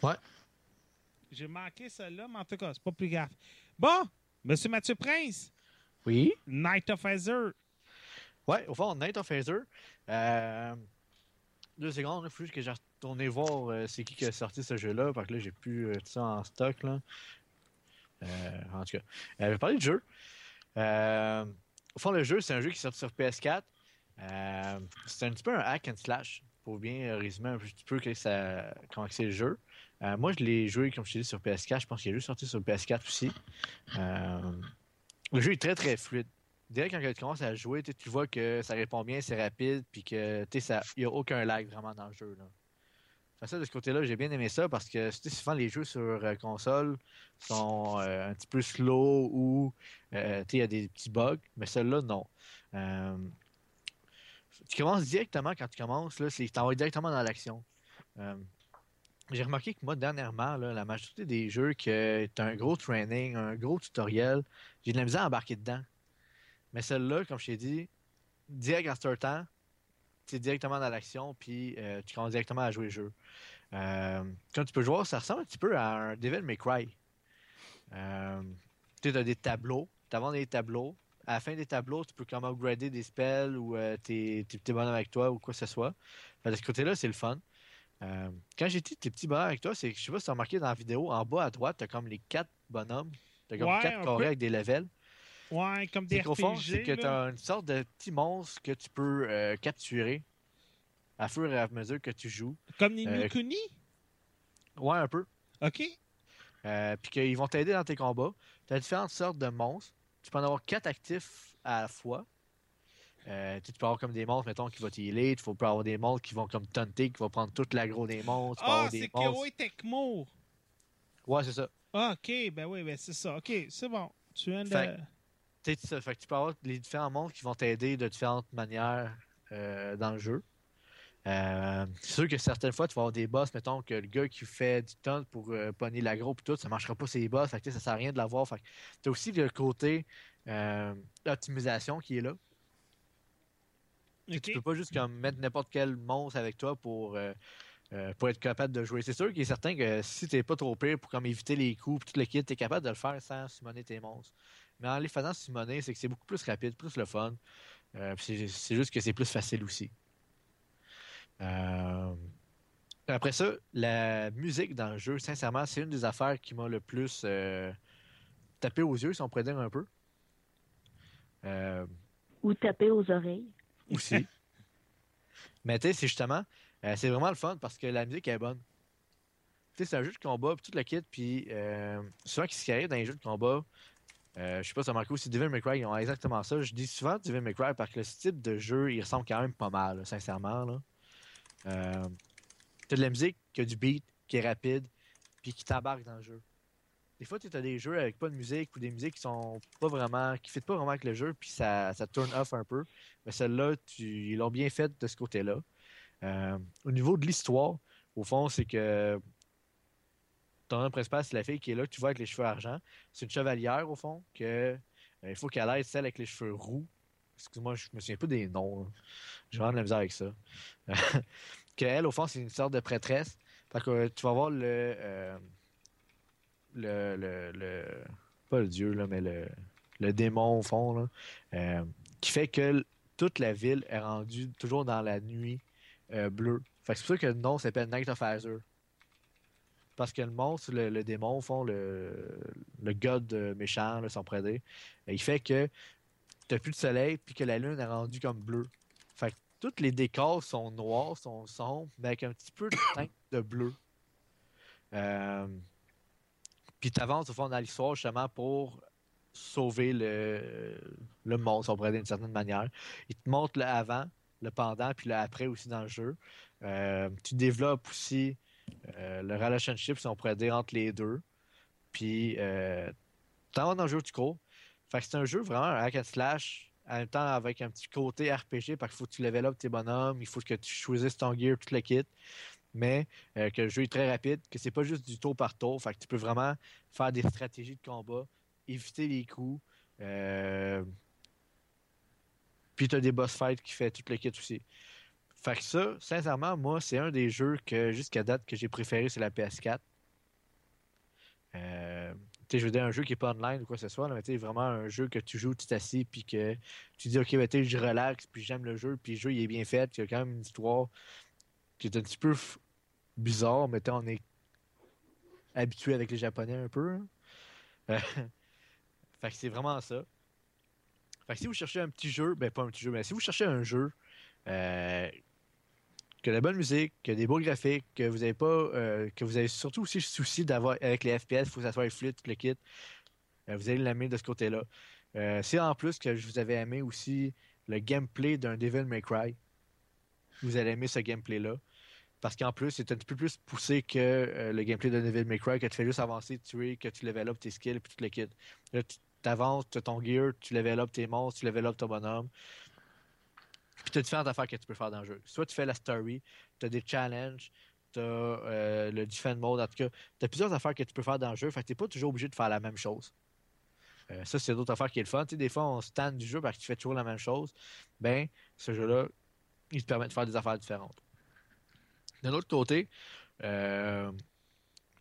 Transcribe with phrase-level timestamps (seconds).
[0.02, 0.14] Ouais.
[1.30, 3.30] J'ai manqué celle-là, mais en tout cas, c'est pas plus grave.
[3.78, 4.08] Bon,
[4.44, 5.52] Monsieur Mathieu Prince,
[6.04, 6.32] Oui?
[6.48, 7.52] Night of Azure.
[8.48, 9.60] Ouais, au fond, Night of Phaser.
[10.08, 10.74] Euh,
[11.76, 14.64] deux secondes, il faut juste que j'ai retourné voir euh, c'est qui qui a sorti
[14.64, 16.82] ce jeu-là, parce que là, j'ai plus euh, tout ça en stock.
[16.82, 17.00] Là.
[18.72, 19.04] En tout cas,
[19.38, 20.02] je vais parler du jeu.
[20.74, 23.62] Au fond, le jeu, c'est un jeu qui est sorti sur PS4.
[24.20, 27.98] Euh, c'est un petit peu un hack and slash, pour bien résumer un petit peu
[27.98, 28.12] que
[28.94, 29.58] comment c'est le jeu.
[30.02, 31.80] Euh, moi, je l'ai joué, comme je t'ai dit, sur PS4.
[31.80, 33.30] Je pense qu'il est juste sorti sur PS4 aussi.
[33.98, 34.52] Euh,
[35.32, 36.26] le jeu est très, très fluide
[36.70, 40.04] dès quand tu commences à jouer, tu vois que ça répond bien, c'est rapide, puis
[40.04, 42.36] que il n'y a aucun lag vraiment dans le jeu.
[42.38, 43.58] Là.
[43.58, 46.98] De ce côté-là, j'ai bien aimé ça parce que souvent les jeux sur console
[47.38, 49.72] sont un petit peu slow ou
[50.12, 52.26] il y a des petits bugs, mais celui-là, non.
[54.68, 57.64] Tu commences directement quand tu commences, là, tu t'envoies directement dans l'action.
[58.18, 58.36] Euh,
[59.30, 63.36] j'ai remarqué que moi, dernièrement, la majorité des jeux que tu as un gros training,
[63.36, 64.42] un gros tutoriel,
[64.82, 65.82] j'ai de la misère à embarquer dedans.
[66.72, 67.88] Mais celle-là, comme je t'ai dit,
[68.48, 69.46] direct en startant,
[70.26, 73.12] tu es directement dans l'action, puis euh, tu commences directement à jouer le jeu.
[73.74, 76.88] Euh, comme tu peux jouer, ça ressemble un petit peu à un Devil May Cry.
[77.92, 78.42] Euh,
[79.02, 80.96] tu as des tableaux, tu avances des tableaux.
[81.28, 84.56] À la fin des tableaux, tu peux comme upgrader des spells ou euh, tes, tes
[84.58, 85.94] petits bonhommes avec toi ou quoi que ce soit.
[86.42, 87.38] Fait de ce côté-là, c'est le fun.
[88.02, 90.24] Euh, quand j'ai dit tes petits bonhommes avec toi, c'est que je sais pas si
[90.24, 92.48] tu as remarqué dans la vidéo, en bas à droite, tu as comme les quatre
[92.70, 93.10] bonhommes.
[93.46, 94.04] Tu as comme Ouais, quatre peu.
[94.06, 94.88] carrés avec des levels.
[95.50, 96.62] Ouais, comme des qu'au fond, RPG.
[96.62, 100.22] c'est que tu as une sorte de petit monstre que tu peux euh, capturer
[101.18, 102.56] à fur et à mesure que tu joues.
[102.78, 103.56] Comme les Nukuni?
[104.78, 105.26] Ouais, un peu.
[105.60, 105.82] OK.
[106.64, 108.32] Euh, puis qu'ils vont t'aider dans tes combats.
[108.66, 109.94] Tu as différentes sortes de monstres.
[110.28, 112.26] Tu peux en avoir quatre actifs à la fois.
[113.28, 115.34] Euh, tu peux avoir comme des monstres, mettons, qui vont t'healer.
[115.34, 118.22] Tu peux avoir des monstres qui vont comme taunter, qui vont prendre toute l'aggro des
[118.22, 119.08] peux Ah, c'est.
[119.08, 120.26] Koei Tecmo.
[121.26, 121.70] Ouais, c'est ça.
[121.94, 123.38] Ah, OK, ben oui, ben c'est ça.
[123.38, 124.10] OK, c'est bon.
[124.34, 124.68] Tu viens de...
[124.68, 124.98] Fait-
[125.62, 125.98] Tu.
[126.02, 129.16] Fait que peux avoir les différents monstres qui vont t'aider de différentes manières
[129.52, 130.42] euh, dans le jeu.
[131.26, 134.28] Euh, c'est sûr que certaines fois, tu vas avoir des boss, mettons que le gars
[134.28, 137.50] qui fait du temps pour euh, pogner l'agro et tout, ça marchera pas ces boss,
[137.50, 138.46] fait que, ça sert à rien de l'avoir.
[138.48, 138.62] Fait
[139.02, 140.06] tu as aussi le côté
[140.46, 140.94] euh,
[141.26, 142.34] optimisation qui est là.
[144.28, 144.42] Tu Ok.
[144.42, 147.34] Tu peux pas juste comme, mettre n'importe quel monstre avec toi pour, euh,
[148.18, 149.02] pour être capable de jouer.
[149.02, 151.74] C'est sûr qu'il est certain que si t'es pas trop pire pour comme éviter les
[151.76, 154.34] coups tout le kit, t'es capable de le faire sans summoner tes monstres.
[154.80, 157.34] Mais en les faisant summoner, c'est que c'est beaucoup plus rapide, plus le fun.
[158.18, 159.90] C'est juste que c'est plus facile aussi.
[161.40, 162.14] Euh,
[163.06, 166.80] Après ça, la musique dans le jeu, sincèrement, c'est une des affaires qui m'a le
[166.80, 167.72] plus euh,
[168.60, 169.86] tapé aux yeux, si on pourrait dire un peu.
[171.44, 171.86] Euh,
[172.42, 173.46] Ou taper aux oreilles.
[173.90, 174.26] aussi.
[175.64, 176.42] Mais tu sais, c'est justement,
[176.82, 178.58] c'est vraiment le fun parce que la musique est bonne.
[179.74, 181.48] Tu sais, c'est un jeu de combat, puis tout le kit, puis
[182.24, 183.64] souvent, ce qui arrive dans les jeux de combat,
[184.38, 186.60] euh, je sais pas si Marco, si Devil May Cry, ils ont exactement ça.
[186.60, 189.40] Je dis souvent Devil May Cry parce que le type de jeu, il ressemble quand
[189.40, 190.64] même pas mal, là, sincèrement.
[190.64, 190.80] Là.
[191.66, 192.08] Euh,
[192.86, 194.86] t'as de la musique qui a du beat, qui est rapide,
[195.42, 196.40] puis qui t'embarque dans le jeu.
[197.18, 199.60] Des fois, tu as des jeux avec pas de musique ou des musiques qui sont
[199.80, 202.64] pas vraiment, qui ne pas vraiment avec le jeu, puis ça, ça turn off un
[202.64, 202.84] peu.
[203.26, 205.58] Mais celle-là, ils l'ont bien faite de ce côté-là.
[206.22, 207.78] Euh, au niveau de l'histoire,
[208.14, 209.20] au fond, c'est que
[210.68, 212.46] ton nom principal, c'est la fille qui est là, que tu vois avec les cheveux
[212.46, 212.78] argent.
[213.12, 214.78] C'est une chevalière, au fond, que euh,
[215.24, 216.86] il faut qu'elle aide celle avec les cheveux roux.
[217.38, 218.90] Excuse-moi, je me souviens pas des noms.
[219.50, 220.34] J'ai vraiment de la misère avec ça.
[221.76, 223.38] Qu'elle, au fond, c'est une sorte de prêtresse.
[223.70, 225.38] Fait que tu vas voir le, euh,
[226.74, 228.04] le, le, le-
[228.50, 229.46] Pas le dieu, là, mais le,
[230.00, 231.08] le démon, au fond, là,
[231.54, 231.84] euh,
[232.20, 232.84] qui fait que
[233.16, 235.60] toute la ville est rendue toujours dans la nuit
[236.12, 236.62] euh, bleue.
[236.82, 238.60] Fait que c'est pour ça que le nom s'appelle Night of Azure.
[239.96, 242.40] Parce que le monstre, le, démon, au fond, le,
[242.82, 244.60] le god méchant, là, si on pourrait dire,
[245.08, 245.68] euh, il fait que
[246.48, 248.66] t'as plus de soleil puis que la lune est rendue comme bleue.
[249.14, 252.76] Fait que tous les décors sont noirs, sont sombres, mais avec un petit peu de
[252.94, 253.74] teinte de bleu.
[254.94, 255.46] Euh,
[256.80, 258.80] puis t'avances au fond dans l'histoire justement pour
[259.32, 262.68] sauver le, monde, si on pourrait dire d'une certaine manière.
[263.08, 264.04] Il te montre le avant,
[264.42, 266.16] le pendant, puis le après aussi dans le jeu.
[266.62, 268.36] Euh, tu développes aussi
[268.96, 271.20] euh, le relationship, si on pourrait dire, entre les deux.
[271.92, 272.90] Puis, euh,
[273.54, 274.36] dans le jeu, tu cours.
[274.90, 277.70] Fait que c'est un jeu vraiment un hack and slash, en même temps avec un
[277.70, 280.54] petit côté RPG, parce qu'il faut que tu level up tes bonhommes, il faut que
[280.54, 282.04] tu choisisses ton gear, tout le kit.
[282.74, 285.54] Mais euh, que le jeu est très rapide, que c'est pas juste du tour par
[285.54, 285.80] tour.
[285.82, 286.54] Fait que tu peux vraiment
[286.90, 288.26] faire des stratégies de combat,
[288.66, 289.60] éviter les coups.
[290.00, 290.84] Euh...
[292.76, 294.62] Puis tu as des boss fights qui fait tout le kit aussi.
[295.42, 299.08] Fait que ça, sincèrement, moi, c'est un des jeux que jusqu'à date que j'ai préféré,
[299.08, 299.78] c'est la PS4.
[301.54, 301.87] Euh,
[302.50, 304.22] je veux dire, un jeu qui est pas online ou quoi que ce soit, mais
[304.22, 306.54] tu vraiment un jeu que tu joues, tu t'assis, puis que
[306.96, 309.46] tu dis, ok, ben, je relaxe, puis j'aime le jeu, puis le jeu, il est
[309.46, 310.88] bien fait, il y a quand même une histoire
[311.78, 312.34] qui est un petit peu
[313.16, 314.22] bizarre, mais on est
[315.54, 316.92] habitué avec les Japonais un peu.
[316.92, 317.06] hein.
[317.90, 317.98] Euh,
[319.20, 320.04] fait que c'est vraiment ça.
[321.26, 323.12] Fait que si vous cherchez un petit jeu, ben pas un petit jeu, mais si
[323.12, 323.92] vous cherchez un jeu
[324.46, 325.10] euh,
[326.28, 329.38] que la bonne musique, que des beaux graphiques, que vous avez pas, euh, que vous
[329.38, 332.16] avez surtout aussi le souci d'avoir avec les FPS, il faut que ça soit fluide,
[332.26, 332.54] le kit.
[333.48, 334.62] euh, vous allez l'aimer de ce côté-là.
[335.16, 337.32] Euh, c'est en plus que je vous avais aimé aussi
[337.66, 339.36] le gameplay d'un Devil May Cry.
[340.42, 341.56] Vous allez aimer ce gameplay-là.
[342.20, 345.38] Parce qu'en plus, c'est un petit peu plus poussé que le gameplay de Devil May
[345.38, 348.04] Cry, que tu fais juste avancer, tuer, que tu level up tes skills, puis tout
[348.04, 348.28] le kit.
[348.74, 351.86] Là, tu avances, tu ton gear, tu level up tes monstres, tu level up ton
[351.86, 352.28] bonhomme.
[353.84, 355.20] Puis tu as différentes affaires que tu peux faire dans le jeu.
[355.24, 356.22] Soit tu fais la story,
[356.58, 357.50] tu as des challenges,
[357.92, 361.02] tu as le defend mode, en tout cas, tu as plusieurs affaires que tu peux
[361.02, 361.50] faire dans le jeu.
[361.50, 363.12] Fait que tu n'es pas toujours obligé de faire la même chose.
[364.10, 365.26] Euh, ça, c'est d'autres affaires qui est le fun.
[365.26, 367.18] Tu des fois, on se tanne du jeu parce que tu fais toujours la même
[367.18, 367.52] chose.
[368.00, 369.06] Ben, ce jeu-là,
[369.70, 371.02] il te permet de faire des affaires différentes.
[372.22, 372.88] D'un autre côté,
[373.44, 374.10] euh,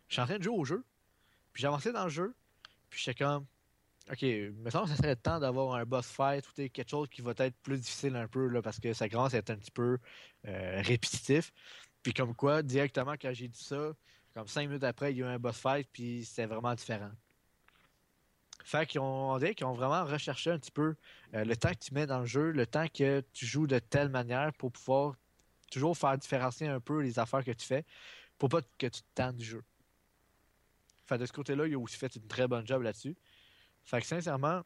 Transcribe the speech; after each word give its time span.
je 0.08 0.14
suis 0.14 0.22
en 0.22 0.26
train 0.26 0.38
de 0.38 0.42
jouer 0.42 0.56
au 0.56 0.64
jeu, 0.64 0.84
puis 1.52 1.66
avancé 1.66 1.90
dans 1.90 2.04
le 2.04 2.10
jeu, 2.10 2.34
puis 2.90 3.00
j'étais 3.02 3.24
comme, 3.24 3.46
ok, 4.10 4.22
me 4.22 4.70
semble 4.70 4.84
que 4.84 4.90
ça 4.90 4.96
serait 4.96 5.10
le 5.10 5.16
temps 5.16 5.38
d'avoir 5.38 5.74
un 5.74 5.84
boss 5.84 6.06
fight 6.06 6.46
ou 6.48 6.52
quelque 6.54 6.88
chose 6.88 7.08
qui 7.08 7.22
va 7.22 7.32
être 7.38 7.56
plus 7.62 7.78
difficile 7.78 8.16
un 8.16 8.28
peu, 8.28 8.46
là, 8.48 8.62
parce 8.62 8.80
que 8.80 8.92
ça 8.92 9.08
commence 9.08 9.34
à 9.34 9.38
être 9.38 9.50
un 9.50 9.56
petit 9.56 9.70
peu 9.70 9.98
euh, 10.46 10.82
répétitif. 10.82 11.52
Puis 12.02 12.14
comme 12.14 12.34
quoi, 12.34 12.62
directement 12.62 13.14
quand 13.20 13.32
j'ai 13.32 13.48
dit 13.48 13.62
ça, 13.62 13.92
comme 14.34 14.46
cinq 14.48 14.68
minutes 14.68 14.84
après, 14.84 15.12
il 15.12 15.18
y 15.18 15.22
a 15.22 15.26
eu 15.26 15.28
un 15.28 15.38
boss 15.38 15.58
fight, 15.58 15.88
puis 15.92 16.24
c'était 16.24 16.46
vraiment 16.46 16.74
différent. 16.74 17.10
Fait 18.64 18.86
qu'ils 18.86 19.00
ont, 19.00 19.32
on 19.32 19.38
dirait 19.38 19.54
qu'ils 19.54 19.66
ont 19.66 19.72
vraiment 19.72 20.04
recherché 20.04 20.50
un 20.50 20.58
petit 20.58 20.70
peu 20.70 20.94
euh, 21.34 21.44
le 21.44 21.56
temps 21.56 21.70
que 21.70 21.78
tu 21.78 21.94
mets 21.94 22.06
dans 22.06 22.20
le 22.20 22.26
jeu, 22.26 22.50
le 22.50 22.66
temps 22.66 22.86
que 22.88 23.22
tu 23.32 23.46
joues 23.46 23.66
de 23.66 23.78
telle 23.78 24.10
manière 24.10 24.52
pour 24.54 24.72
pouvoir 24.72 25.14
toujours 25.70 25.96
faire 25.96 26.16
différencier 26.18 26.66
un 26.68 26.80
peu 26.80 27.00
les 27.00 27.18
affaires 27.18 27.44
que 27.44 27.52
tu 27.52 27.66
fais 27.66 27.84
pour 28.38 28.48
pas 28.48 28.60
que 28.62 28.86
tu 28.86 29.00
te 29.02 29.06
tannes 29.14 29.36
du 29.36 29.44
jeu. 29.44 29.62
Fait 31.06 31.18
de 31.18 31.26
ce 31.26 31.32
côté-là, 31.32 31.66
il 31.66 31.74
a 31.74 31.78
aussi 31.78 31.96
fait 31.96 32.14
une 32.16 32.26
très 32.26 32.46
bonne 32.46 32.66
job 32.66 32.82
là-dessus. 32.82 33.16
Fait 33.84 34.00
que 34.00 34.06
sincèrement, 34.06 34.62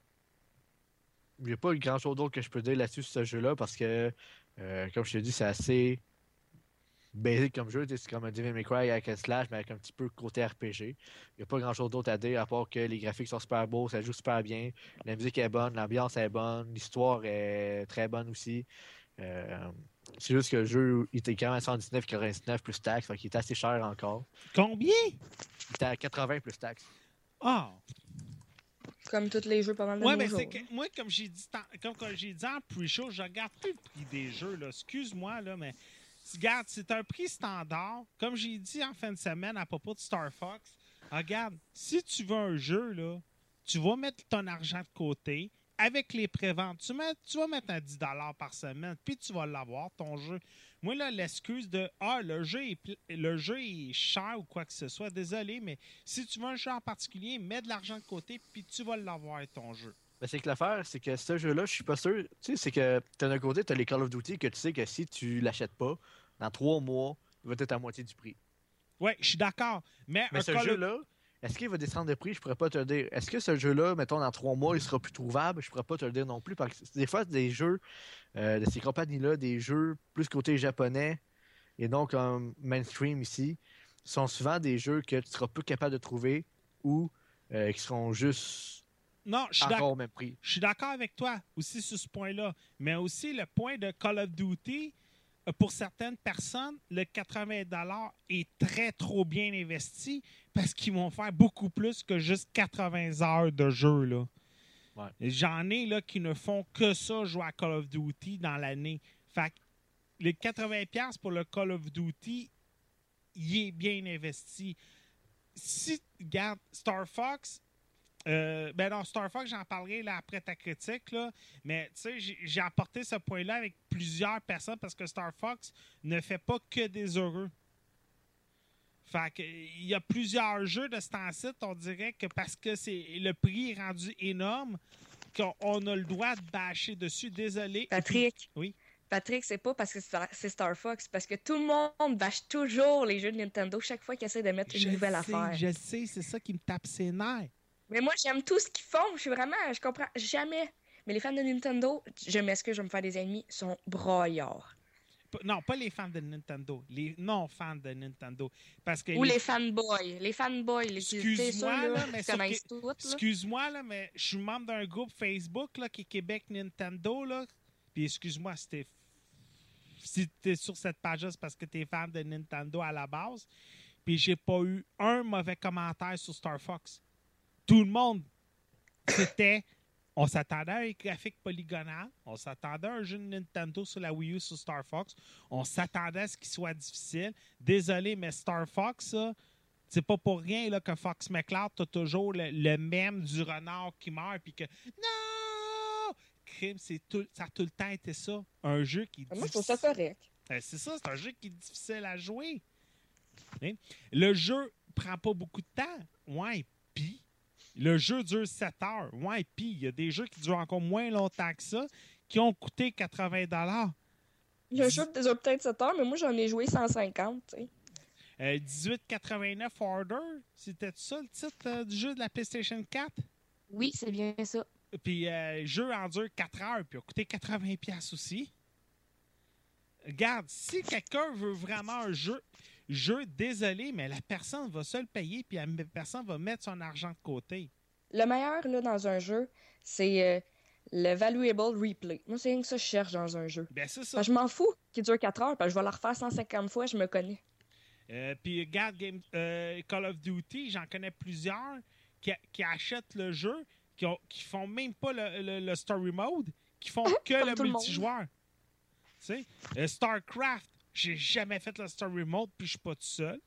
il 1.38 1.46
n'y 1.46 1.52
a 1.52 1.56
pas 1.56 1.74
grand 1.74 1.98
chose 1.98 2.16
d'autre 2.16 2.32
que 2.32 2.42
je 2.42 2.50
peux 2.50 2.62
dire 2.62 2.76
là-dessus 2.76 3.02
sur 3.02 3.12
ce 3.12 3.24
jeu-là 3.24 3.56
parce 3.56 3.76
que, 3.76 4.12
euh, 4.58 4.88
comme 4.94 5.04
je 5.04 5.12
te 5.12 5.18
dis, 5.18 5.32
c'est 5.32 5.44
assez 5.44 6.00
basic 7.14 7.54
comme 7.54 7.70
jeu. 7.70 7.84
C'est 7.88 8.08
comme 8.08 8.24
un 8.24 8.32
Devil 8.32 8.52
May 8.52 8.64
Cry 8.64 8.90
avec 8.90 9.08
un 9.08 9.16
slash, 9.16 9.48
mais 9.50 9.58
avec 9.58 9.70
un 9.70 9.76
petit 9.76 9.92
peu 9.92 10.08
côté 10.08 10.44
RPG. 10.44 10.80
Il 10.80 10.96
n'y 11.38 11.42
a 11.42 11.46
pas 11.46 11.58
grand 11.58 11.72
chose 11.72 11.90
d'autre 11.90 12.10
à 12.10 12.18
dire 12.18 12.40
à 12.40 12.46
part 12.46 12.68
que 12.68 12.80
les 12.80 12.98
graphiques 12.98 13.28
sont 13.28 13.38
super 13.38 13.66
beaux, 13.68 13.88
ça 13.88 14.00
joue 14.00 14.12
super 14.12 14.42
bien, 14.42 14.70
la 15.04 15.16
musique 15.16 15.38
est 15.38 15.48
bonne, 15.48 15.74
l'ambiance 15.74 16.16
est 16.16 16.28
bonne, 16.28 16.72
l'histoire 16.72 17.20
est 17.24 17.86
très 17.86 18.08
bonne 18.08 18.30
aussi. 18.30 18.64
Euh, 19.20 19.70
C'est 20.18 20.34
juste 20.34 20.50
que 20.50 20.56
le 20.56 20.64
jeu, 20.64 21.08
il 21.12 21.18
était 21.18 21.36
quand 21.36 21.46
même 21.46 21.54
à 21.54 21.58
119,99 21.60 22.58
plus 22.60 22.80
taxes, 22.80 23.06
fait 23.06 23.16
qu'il 23.16 23.28
était 23.28 23.38
assez 23.38 23.54
cher 23.54 23.82
encore. 23.84 24.24
Combien? 24.54 24.92
Il 25.06 25.74
était 25.74 25.84
à 25.84 25.96
80 25.96 26.40
plus 26.40 26.58
taxes. 26.58 26.84
Ah! 27.40 27.72
Comme 29.10 29.28
tous 29.28 29.44
les 29.46 29.62
jeux 29.62 29.74
pas 29.74 29.86
mal 29.86 30.00
de 30.00 30.04
Ouais, 30.04 30.12
nos 30.12 30.18
mais 30.18 30.28
jours. 30.28 30.48
que 30.48 30.58
moi, 30.72 30.86
comme 30.96 31.10
j'ai 31.10 31.28
dit, 31.28 31.44
comme, 31.82 31.96
comme 31.96 32.14
j'ai 32.14 32.32
dit 32.32 32.46
en 32.46 32.60
pre-show, 32.68 33.10
je 33.10 33.22
regarde 33.22 33.50
plus 33.60 33.70
le 33.72 33.76
prix 33.76 34.04
des 34.10 34.30
jeux. 34.30 34.54
là. 34.56 34.68
Excuse-moi, 34.68 35.40
là, 35.40 35.56
mais 35.56 35.74
regarde, 36.34 36.66
c'est 36.68 36.90
un 36.90 37.02
prix 37.02 37.28
standard. 37.28 38.04
Comme 38.18 38.36
j'ai 38.36 38.58
dit 38.58 38.82
en 38.84 38.94
fin 38.94 39.12
de 39.12 39.18
semaine 39.18 39.56
à 39.56 39.66
propos 39.66 39.92
de 39.94 39.98
Star 40.00 40.32
Fox, 40.32 40.60
regarde, 41.10 41.54
si 41.72 42.02
tu 42.02 42.24
veux 42.24 42.36
un 42.36 42.56
jeu, 42.56 42.92
là, 42.92 43.18
tu 43.64 43.78
vas 43.78 43.96
mettre 43.96 44.24
ton 44.28 44.46
argent 44.46 44.80
de 44.80 44.88
côté. 44.94 45.50
Avec 45.78 46.12
les 46.12 46.28
préventes, 46.28 46.78
tu, 46.78 46.92
mets- 46.94 47.14
tu 47.26 47.38
vas 47.38 47.48
mettre 47.48 47.70
un 47.70 47.80
10 47.80 47.98
par 48.38 48.54
semaine, 48.54 48.94
puis 49.04 49.16
tu 49.16 49.32
vas 49.32 49.46
l'avoir, 49.46 49.90
ton 49.96 50.16
jeu. 50.16 50.38
Moi, 50.82 50.96
là, 50.96 51.10
l'excuse 51.12 51.68
de 51.70 51.88
Ah, 52.00 52.20
le 52.22 52.42
jeu, 52.42 52.64
est, 52.64 52.98
le 53.08 53.36
jeu 53.36 53.60
est 53.60 53.92
cher 53.92 54.34
ou 54.38 54.42
quoi 54.42 54.64
que 54.64 54.72
ce 54.72 54.88
soit, 54.88 55.10
désolé, 55.10 55.60
mais 55.60 55.78
si 56.04 56.26
tu 56.26 56.40
veux 56.40 56.46
un 56.46 56.56
jeu 56.56 56.72
en 56.72 56.80
particulier, 56.80 57.38
mets 57.38 57.62
de 57.62 57.68
l'argent 57.68 57.98
de 57.98 58.04
côté, 58.04 58.40
puis 58.52 58.64
tu 58.64 58.82
vas 58.82 58.96
l'avoir, 58.96 59.40
ton 59.54 59.72
jeu. 59.72 59.94
Mais 60.20 60.26
c'est 60.26 60.40
que 60.40 60.48
l'affaire, 60.48 60.84
c'est 60.84 61.00
que 61.00 61.14
ce 61.16 61.36
jeu-là, 61.36 61.66
je 61.66 61.72
suis 61.72 61.84
pas 61.84 61.96
sûr. 61.96 62.24
Tu 62.40 62.52
sais, 62.52 62.56
c'est 62.56 62.70
que 62.72 63.00
d'un 63.18 63.38
côté, 63.38 63.64
tu 63.64 63.72
as 63.72 63.76
les 63.76 63.84
Call 63.84 64.02
of 64.02 64.10
Duty 64.10 64.38
que 64.38 64.48
tu 64.48 64.58
sais 64.58 64.72
que 64.72 64.84
si 64.84 65.06
tu 65.06 65.40
l'achètes 65.40 65.74
pas, 65.74 65.96
dans 66.38 66.50
trois 66.50 66.80
mois, 66.80 67.16
il 67.44 67.48
va 67.48 67.54
être 67.58 67.72
à 67.72 67.78
moitié 67.78 68.02
du 68.02 68.14
prix. 68.14 68.36
Oui, 68.98 69.12
je 69.20 69.30
suis 69.30 69.38
d'accord. 69.38 69.82
Mais, 70.06 70.28
ce 70.40 70.56
jeu-là, 70.58 70.98
est-ce 71.42 71.58
qu'il 71.58 71.68
va 71.68 71.76
descendre 71.76 72.06
de 72.06 72.14
prix? 72.14 72.34
Je 72.34 72.40
pourrais 72.40 72.54
pas 72.54 72.70
te 72.70 72.78
le 72.78 72.84
dire. 72.84 73.08
Est-ce 73.10 73.30
que 73.30 73.40
ce 73.40 73.56
jeu-là, 73.56 73.94
mettons, 73.96 74.20
dans 74.20 74.30
trois 74.30 74.54
mois, 74.54 74.76
il 74.76 74.80
sera 74.80 75.00
plus 75.00 75.12
trouvable? 75.12 75.60
Je 75.60 75.68
pourrais 75.70 75.82
pas 75.82 75.96
te 75.96 76.04
le 76.04 76.12
dire 76.12 76.24
non 76.24 76.40
plus. 76.40 76.54
Parce 76.54 76.72
que 76.78 76.84
des 76.94 77.06
fois, 77.06 77.24
des 77.24 77.50
jeux 77.50 77.80
euh, 78.36 78.60
de 78.60 78.70
ces 78.70 78.80
compagnies-là, 78.80 79.36
des 79.36 79.58
jeux 79.58 79.96
plus 80.14 80.28
côté 80.28 80.56
japonais 80.56 81.20
et 81.78 81.88
donc 81.88 82.14
mainstream 82.60 83.22
ici, 83.22 83.58
sont 84.04 84.26
souvent 84.28 84.60
des 84.60 84.78
jeux 84.78 85.02
que 85.02 85.16
tu 85.16 85.30
seras 85.30 85.48
peu 85.48 85.62
capable 85.62 85.92
de 85.92 85.98
trouver 85.98 86.44
ou 86.84 87.10
euh, 87.52 87.72
qui 87.72 87.80
seront 87.80 88.12
juste 88.12 88.84
Non, 89.26 89.46
je 89.50 89.56
suis 89.56 89.64
encore 89.64 89.76
d'accord. 89.76 89.92
au 89.92 89.96
même 89.96 90.10
prix. 90.10 90.36
Je 90.42 90.52
suis 90.52 90.60
d'accord 90.60 90.90
avec 90.90 91.16
toi 91.16 91.40
aussi 91.56 91.82
sur 91.82 91.98
ce 91.98 92.08
point-là. 92.08 92.54
Mais 92.78 92.94
aussi 92.94 93.32
le 93.32 93.46
point 93.46 93.78
de 93.78 93.90
Call 93.90 94.18
of 94.18 94.30
Duty, 94.30 94.94
pour 95.58 95.72
certaines 95.72 96.16
personnes, 96.16 96.78
le 96.90 97.04
80 97.04 97.62
est 98.28 98.48
très 98.58 98.92
trop 98.92 99.24
bien 99.24 99.52
investi 99.52 100.22
parce 100.54 100.72
qu'ils 100.72 100.92
vont 100.92 101.10
faire 101.10 101.32
beaucoup 101.32 101.70
plus 101.70 102.02
que 102.04 102.18
juste 102.18 102.48
80 102.52 103.22
heures 103.22 103.50
de 103.50 103.70
jeu. 103.70 104.04
Là. 104.04 104.26
Ouais. 104.94 105.10
J'en 105.20 105.68
ai 105.70 105.86
là, 105.86 106.00
qui 106.00 106.20
ne 106.20 106.34
font 106.34 106.64
que 106.72 106.94
ça, 106.94 107.24
jouer 107.24 107.44
à 107.44 107.52
Call 107.52 107.72
of 107.72 107.88
Duty 107.88 108.38
dans 108.38 108.56
l'année. 108.56 109.00
Fait 109.34 109.50
que 109.50 109.56
les 110.20 110.32
80$ 110.34 111.18
pour 111.18 111.32
le 111.32 111.44
Call 111.44 111.72
of 111.72 111.90
Duty, 111.90 112.50
il 113.34 113.56
est 113.56 113.72
bien 113.72 114.04
investi. 114.06 114.76
Si, 115.54 116.00
regarde, 116.20 116.60
Star 116.70 117.08
Fox, 117.08 117.60
euh, 118.28 118.72
ben 118.74 118.90
non, 118.90 119.04
Star 119.04 119.30
Fox, 119.30 119.50
j'en 119.50 119.64
parlerai 119.64 120.02
là, 120.02 120.16
après 120.16 120.40
ta 120.40 120.54
critique, 120.54 121.10
là, 121.12 121.30
mais 121.64 121.90
tu 121.94 122.02
sais, 122.02 122.20
j'ai- 122.20 122.60
apporté 122.60 123.02
ce 123.04 123.16
point-là 123.16 123.56
avec 123.56 123.74
plusieurs 123.90 124.40
personnes 124.42 124.78
parce 124.78 124.94
que 124.94 125.06
Star 125.06 125.32
Fox 125.34 125.72
ne 126.04 126.20
fait 126.20 126.38
pas 126.38 126.58
que 126.70 126.86
des 126.86 127.16
heureux. 127.18 127.50
Fait 129.06 129.30
que, 129.34 129.42
il 129.42 129.84
y 129.86 129.94
a 129.94 130.00
plusieurs 130.00 130.64
jeux 130.64 130.88
de 130.88 130.98
ce 131.00 131.08
temps-ci, 131.10 131.48
on 131.60 131.74
dirait 131.74 132.12
que 132.14 132.26
parce 132.26 132.56
que 132.56 132.74
c'est 132.76 133.04
le 133.16 133.32
prix 133.34 133.72
est 133.72 133.74
rendu 133.80 134.14
énorme, 134.18 134.78
qu'on 135.36 135.54
on 135.60 135.86
a 135.86 135.96
le 135.96 136.04
droit 136.04 136.34
de 136.34 136.40
bâcher 136.50 136.94
dessus. 136.96 137.30
Désolé. 137.30 137.86
Patrick. 137.90 138.48
Oui. 138.56 138.74
Patrick, 139.10 139.44
c'est 139.44 139.58
pas 139.58 139.74
parce 139.74 139.92
que 139.92 140.00
c'est 140.32 140.48
Star- 140.48 140.74
Fox, 140.76 141.06
parce 141.08 141.26
que 141.26 141.34
tout 141.34 141.52
le 141.58 141.66
monde 141.66 142.16
bâche 142.16 142.48
toujours 142.48 143.04
les 143.04 143.20
jeux 143.20 143.30
de 143.32 143.36
Nintendo 143.36 143.78
chaque 143.78 144.02
fois 144.02 144.16
qu'ils 144.16 144.24
essaient 144.26 144.42
de 144.42 144.50
mettre 144.52 144.74
Je 144.74 144.86
une 144.86 144.92
nouvelle 144.94 145.10
sais, 145.12 145.16
affaire. 145.34 145.52
Je 145.54 145.72
sais, 145.72 146.06
c'est 146.06 146.22
ça 146.22 146.40
qui 146.40 146.54
me 146.54 146.58
tape 146.58 146.86
ses 146.86 147.12
nerfs. 147.12 147.50
Mais 147.92 148.00
moi, 148.00 148.14
j'aime 148.22 148.42
tout 148.42 148.58
ce 148.58 148.68
qu'ils 148.70 148.84
font. 148.84 149.16
Je 149.16 149.20
suis 149.20 149.30
vraiment. 149.30 149.56
Je 149.72 149.80
comprends 149.80 150.08
jamais. 150.16 150.72
Mais 151.06 151.14
les 151.14 151.20
fans 151.20 151.32
de 151.32 151.42
Nintendo, 151.42 152.02
je 152.26 152.38
m'excuse, 152.38 152.76
je 152.76 152.80
vais 152.80 152.84
me 152.84 152.88
faire 152.88 153.02
des 153.02 153.18
ennemis, 153.18 153.44
sont 153.48 153.76
broyards. 153.86 154.76
Non, 155.44 155.62
pas 155.62 155.76
les 155.76 155.90
fans 155.90 156.08
de 156.08 156.20
Nintendo. 156.20 156.84
Les 156.90 157.14
non-fans 157.16 157.76
de 157.76 157.90
Nintendo. 157.94 158.50
Parce 158.84 159.02
que 159.02 159.12
Ou 159.12 159.24
les 159.24 159.38
fanboys. 159.38 160.18
Les 160.20 160.32
fanboys, 160.32 160.88
les 160.88 160.98
Excuse-moi, 160.98 161.88
là, 161.88 162.06
mais. 162.12 162.50
Excuse-moi, 162.50 163.70
là, 163.70 163.82
mais 163.82 164.10
je 164.14 164.26
suis 164.26 164.36
membre 164.36 164.66
d'un 164.66 164.84
groupe 164.84 165.10
Facebook 165.12 165.78
là, 165.78 165.88
qui 165.88 166.02
est 166.02 166.04
Québec 166.04 166.44
Nintendo. 166.50 167.24
Là. 167.24 167.46
Puis 167.94 168.04
excuse-moi 168.04 168.56
si 168.56 168.68
t'es 168.68 168.86
si 170.04 170.28
t'es 170.40 170.56
sur 170.56 170.76
cette 170.76 170.98
page-là, 170.98 171.30
c'est 171.30 171.40
parce 171.40 171.54
que 171.54 171.64
t'es 171.64 171.86
fan 171.86 172.10
de 172.10 172.22
Nintendo 172.22 172.80
à 172.80 172.92
la 172.92 173.06
base. 173.06 173.46
Puis 174.04 174.18
j'ai 174.18 174.36
pas 174.36 174.60
eu 174.62 174.84
un 174.98 175.22
mauvais 175.22 175.56
commentaire 175.56 176.18
sur 176.18 176.34
Star 176.34 176.60
Fox. 176.60 177.00
Tout 177.66 177.80
le 177.84 177.90
monde, 177.90 178.22
c'était. 179.08 179.64
On 180.14 180.26
s'attendait 180.26 180.72
à 180.72 180.76
un 180.80 180.90
graphique 180.90 181.36
polygonal. 181.42 182.06
On 182.26 182.36
s'attendait 182.36 182.86
à 182.86 182.92
un 182.96 183.02
jeu 183.02 183.16
de 183.16 183.22
Nintendo 183.24 183.82
sur 183.82 183.98
la 184.00 184.12
Wii 184.12 184.32
U 184.32 184.40
sur 184.40 184.58
Star 184.58 184.84
Fox. 184.84 185.14
On 185.50 185.64
s'attendait 185.64 186.20
à 186.20 186.28
ce 186.28 186.36
qu'il 186.36 186.48
soit 186.50 186.74
difficile. 186.74 187.32
Désolé, 187.58 188.14
mais 188.14 188.30
Star 188.30 188.68
Fox, 188.68 189.06
ça, 189.06 189.32
c'est 189.88 190.02
pas 190.02 190.18
pour 190.18 190.40
rien 190.42 190.68
là, 190.68 190.80
que 190.80 190.94
Fox 190.94 191.30
McCloud, 191.30 191.70
t'as 191.74 191.86
toujours 191.86 192.34
le, 192.34 192.50
le 192.50 192.76
même 192.76 193.22
du 193.24 193.40
renard 193.40 193.92
qui 193.98 194.10
meurt, 194.10 194.38
puis 194.42 194.52
que 194.52 194.64
non! 194.98 196.14
Crime, 196.44 196.76
c'est 196.78 197.00
tout, 197.08 197.26
ça 197.32 197.44
a 197.44 197.48
tout 197.48 197.62
le 197.62 197.70
temps 197.70 197.88
été 197.88 198.12
ça. 198.12 198.44
Un 198.62 198.84
jeu 198.84 199.06
qui 199.06 199.22
est 199.22 199.34
Moi, 199.34 199.46
je 199.46 199.52
trouve 199.52 199.64
ça 199.64 199.76
difficile. 199.76 199.94
correct. 199.96 200.20
Euh, 200.50 200.58
C'est 200.60 200.76
ça, 200.78 200.96
c'est 201.02 201.10
un 201.10 201.14
jeu 201.14 201.30
qui 201.40 201.46
est 201.46 201.50
difficile 201.50 202.04
à 202.04 202.18
jouer. 202.18 202.60
Hein? 203.62 203.72
Le 204.12 204.34
jeu 204.34 204.70
prend 204.94 205.16
pas 205.16 205.32
beaucoup 205.32 205.62
de 205.62 205.66
temps. 205.74 205.98
Ouais, 206.26 206.66
puis 206.92 207.21
le 207.74 207.98
jeu 207.98 208.22
dure 208.22 208.46
7 208.46 208.74
heures. 208.82 209.10
Ouais, 209.14 209.44
puis 209.56 209.70
il 209.70 209.78
y 209.78 209.86
a 209.86 209.92
des 209.92 210.10
jeux 210.10 210.26
qui 210.26 210.40
durent 210.40 210.58
encore 210.58 210.80
moins 210.80 211.10
longtemps 211.10 211.52
que 211.54 211.62
ça, 211.62 211.86
qui 212.28 212.38
ont 212.38 212.52
coûté 212.52 212.92
80 212.92 213.44
Le 214.70 214.88
jeu 214.88 215.04
dure 215.20 215.38
peut-être 215.40 215.62
7 215.62 215.82
heures, 215.82 215.94
mais 215.96 216.04
moi, 216.04 216.16
j'en 216.16 216.32
ai 216.32 216.48
joué 216.48 216.66
150. 216.66 217.42
tu 217.46 217.56
sais. 217.56 217.68
Euh, 218.40 218.58
1889 218.58 219.72
Order, 219.80 220.16
c'était 220.56 220.90
ça 220.96 221.20
le 221.20 221.28
titre 221.28 221.66
euh, 221.66 221.84
du 221.84 221.94
jeu 221.94 222.14
de 222.14 222.18
la 222.18 222.28
PlayStation 222.28 222.82
4? 222.90 223.12
Oui, 223.70 223.92
c'est 223.94 224.10
bien 224.10 224.34
ça. 224.44 224.66
Puis 225.02 225.28
euh, 225.28 225.60
le 225.60 225.66
jeu 225.66 225.92
en 225.92 226.08
dure 226.08 226.28
4 226.34 226.62
heures, 226.62 226.84
puis 226.88 226.98
il 226.98 226.98
a 226.98 227.02
coûté 227.02 227.24
80$ 227.24 227.76
piastres 227.78 228.14
aussi. 228.14 228.52
Regarde, 230.04 230.46
si 230.48 230.82
quelqu'un 230.82 231.32
veut 231.34 231.52
vraiment 231.52 232.00
un 232.00 232.12
jeu, 232.12 232.42
jeu, 232.88 233.24
désolé, 233.26 233.92
mais 233.92 234.08
la 234.08 234.20
personne 234.26 234.68
va 234.70 234.82
se 234.84 234.96
le 234.98 235.06
payer, 235.06 235.44
puis 235.44 235.56
la 235.58 235.66
personne 235.92 236.24
va 236.26 236.38
mettre 236.38 236.64
son 236.64 236.80
argent 236.80 237.10
de 237.10 237.16
côté. 237.22 237.70
Le 238.12 238.24
meilleur 238.26 238.66
là, 238.68 238.80
dans 238.80 239.08
un 239.08 239.18
jeu, 239.18 239.48
c'est 239.82 240.22
euh, 240.36 240.40
le 240.92 241.14
valuable 241.14 241.60
replay. 241.60 242.22
Moi, 242.26 242.38
c'est 242.38 242.50
rien 242.50 242.60
que 242.60 242.66
ça 242.66 242.76
que 242.76 242.82
je 242.82 242.86
cherche 242.86 243.12
dans 243.12 243.36
un 243.36 243.48
jeu. 243.48 243.66
Ben, 243.70 243.88
c'est 243.88 244.04
ça. 244.04 244.18
Parce 244.18 244.26
que 244.26 244.32
je 244.32 244.38
m'en 244.38 244.48
fous 244.48 244.74
qu'il 244.92 245.02
dure 245.02 245.18
4 245.18 245.42
heures, 245.42 245.56
parce 245.56 245.68
que 245.68 245.74
je 245.74 245.78
vais 245.78 245.84
la 245.84 245.90
refaire 245.90 246.14
150 246.16 246.70
fois, 246.70 246.86
je 246.86 246.96
me 246.96 247.06
connais. 247.06 247.42
Euh, 248.10 248.34
puis 248.42 248.60
regarde, 248.60 248.96
Game, 248.96 249.20
euh, 249.34 249.80
Call 249.88 250.04
of 250.04 250.18
Duty, 250.18 250.70
j'en 250.70 250.84
connais 250.90 251.10
plusieurs 251.10 251.78
qui, 252.20 252.32
qui 252.52 252.62
achètent 252.62 253.14
le 253.14 253.32
jeu, 253.32 253.64
qui, 253.96 254.04
ont, 254.04 254.18
qui 254.28 254.42
font 254.42 254.66
même 254.66 254.92
pas 254.92 255.12
le, 255.12 255.40
le- 255.42 255.60
le 255.64 255.74
story 255.74 256.12
mode, 256.12 256.50
qui 256.78 256.90
font 256.90 257.04
que 257.24 257.38
Comme 257.54 257.66
le 257.66 257.72
multijoueur. 257.72 258.26
Tu 259.24 259.46
sais, 259.76 259.86
StarCraft, 259.86 260.68
j'ai 260.92 261.16
jamais 261.16 261.58
fait 261.58 261.76
le 261.78 261.88
story 261.88 262.24
mode, 262.24 262.50
puis 262.56 262.66
je 262.66 262.72
suis 262.72 262.78
pas 262.78 262.94
tout 262.94 263.02
seul. 263.02 263.40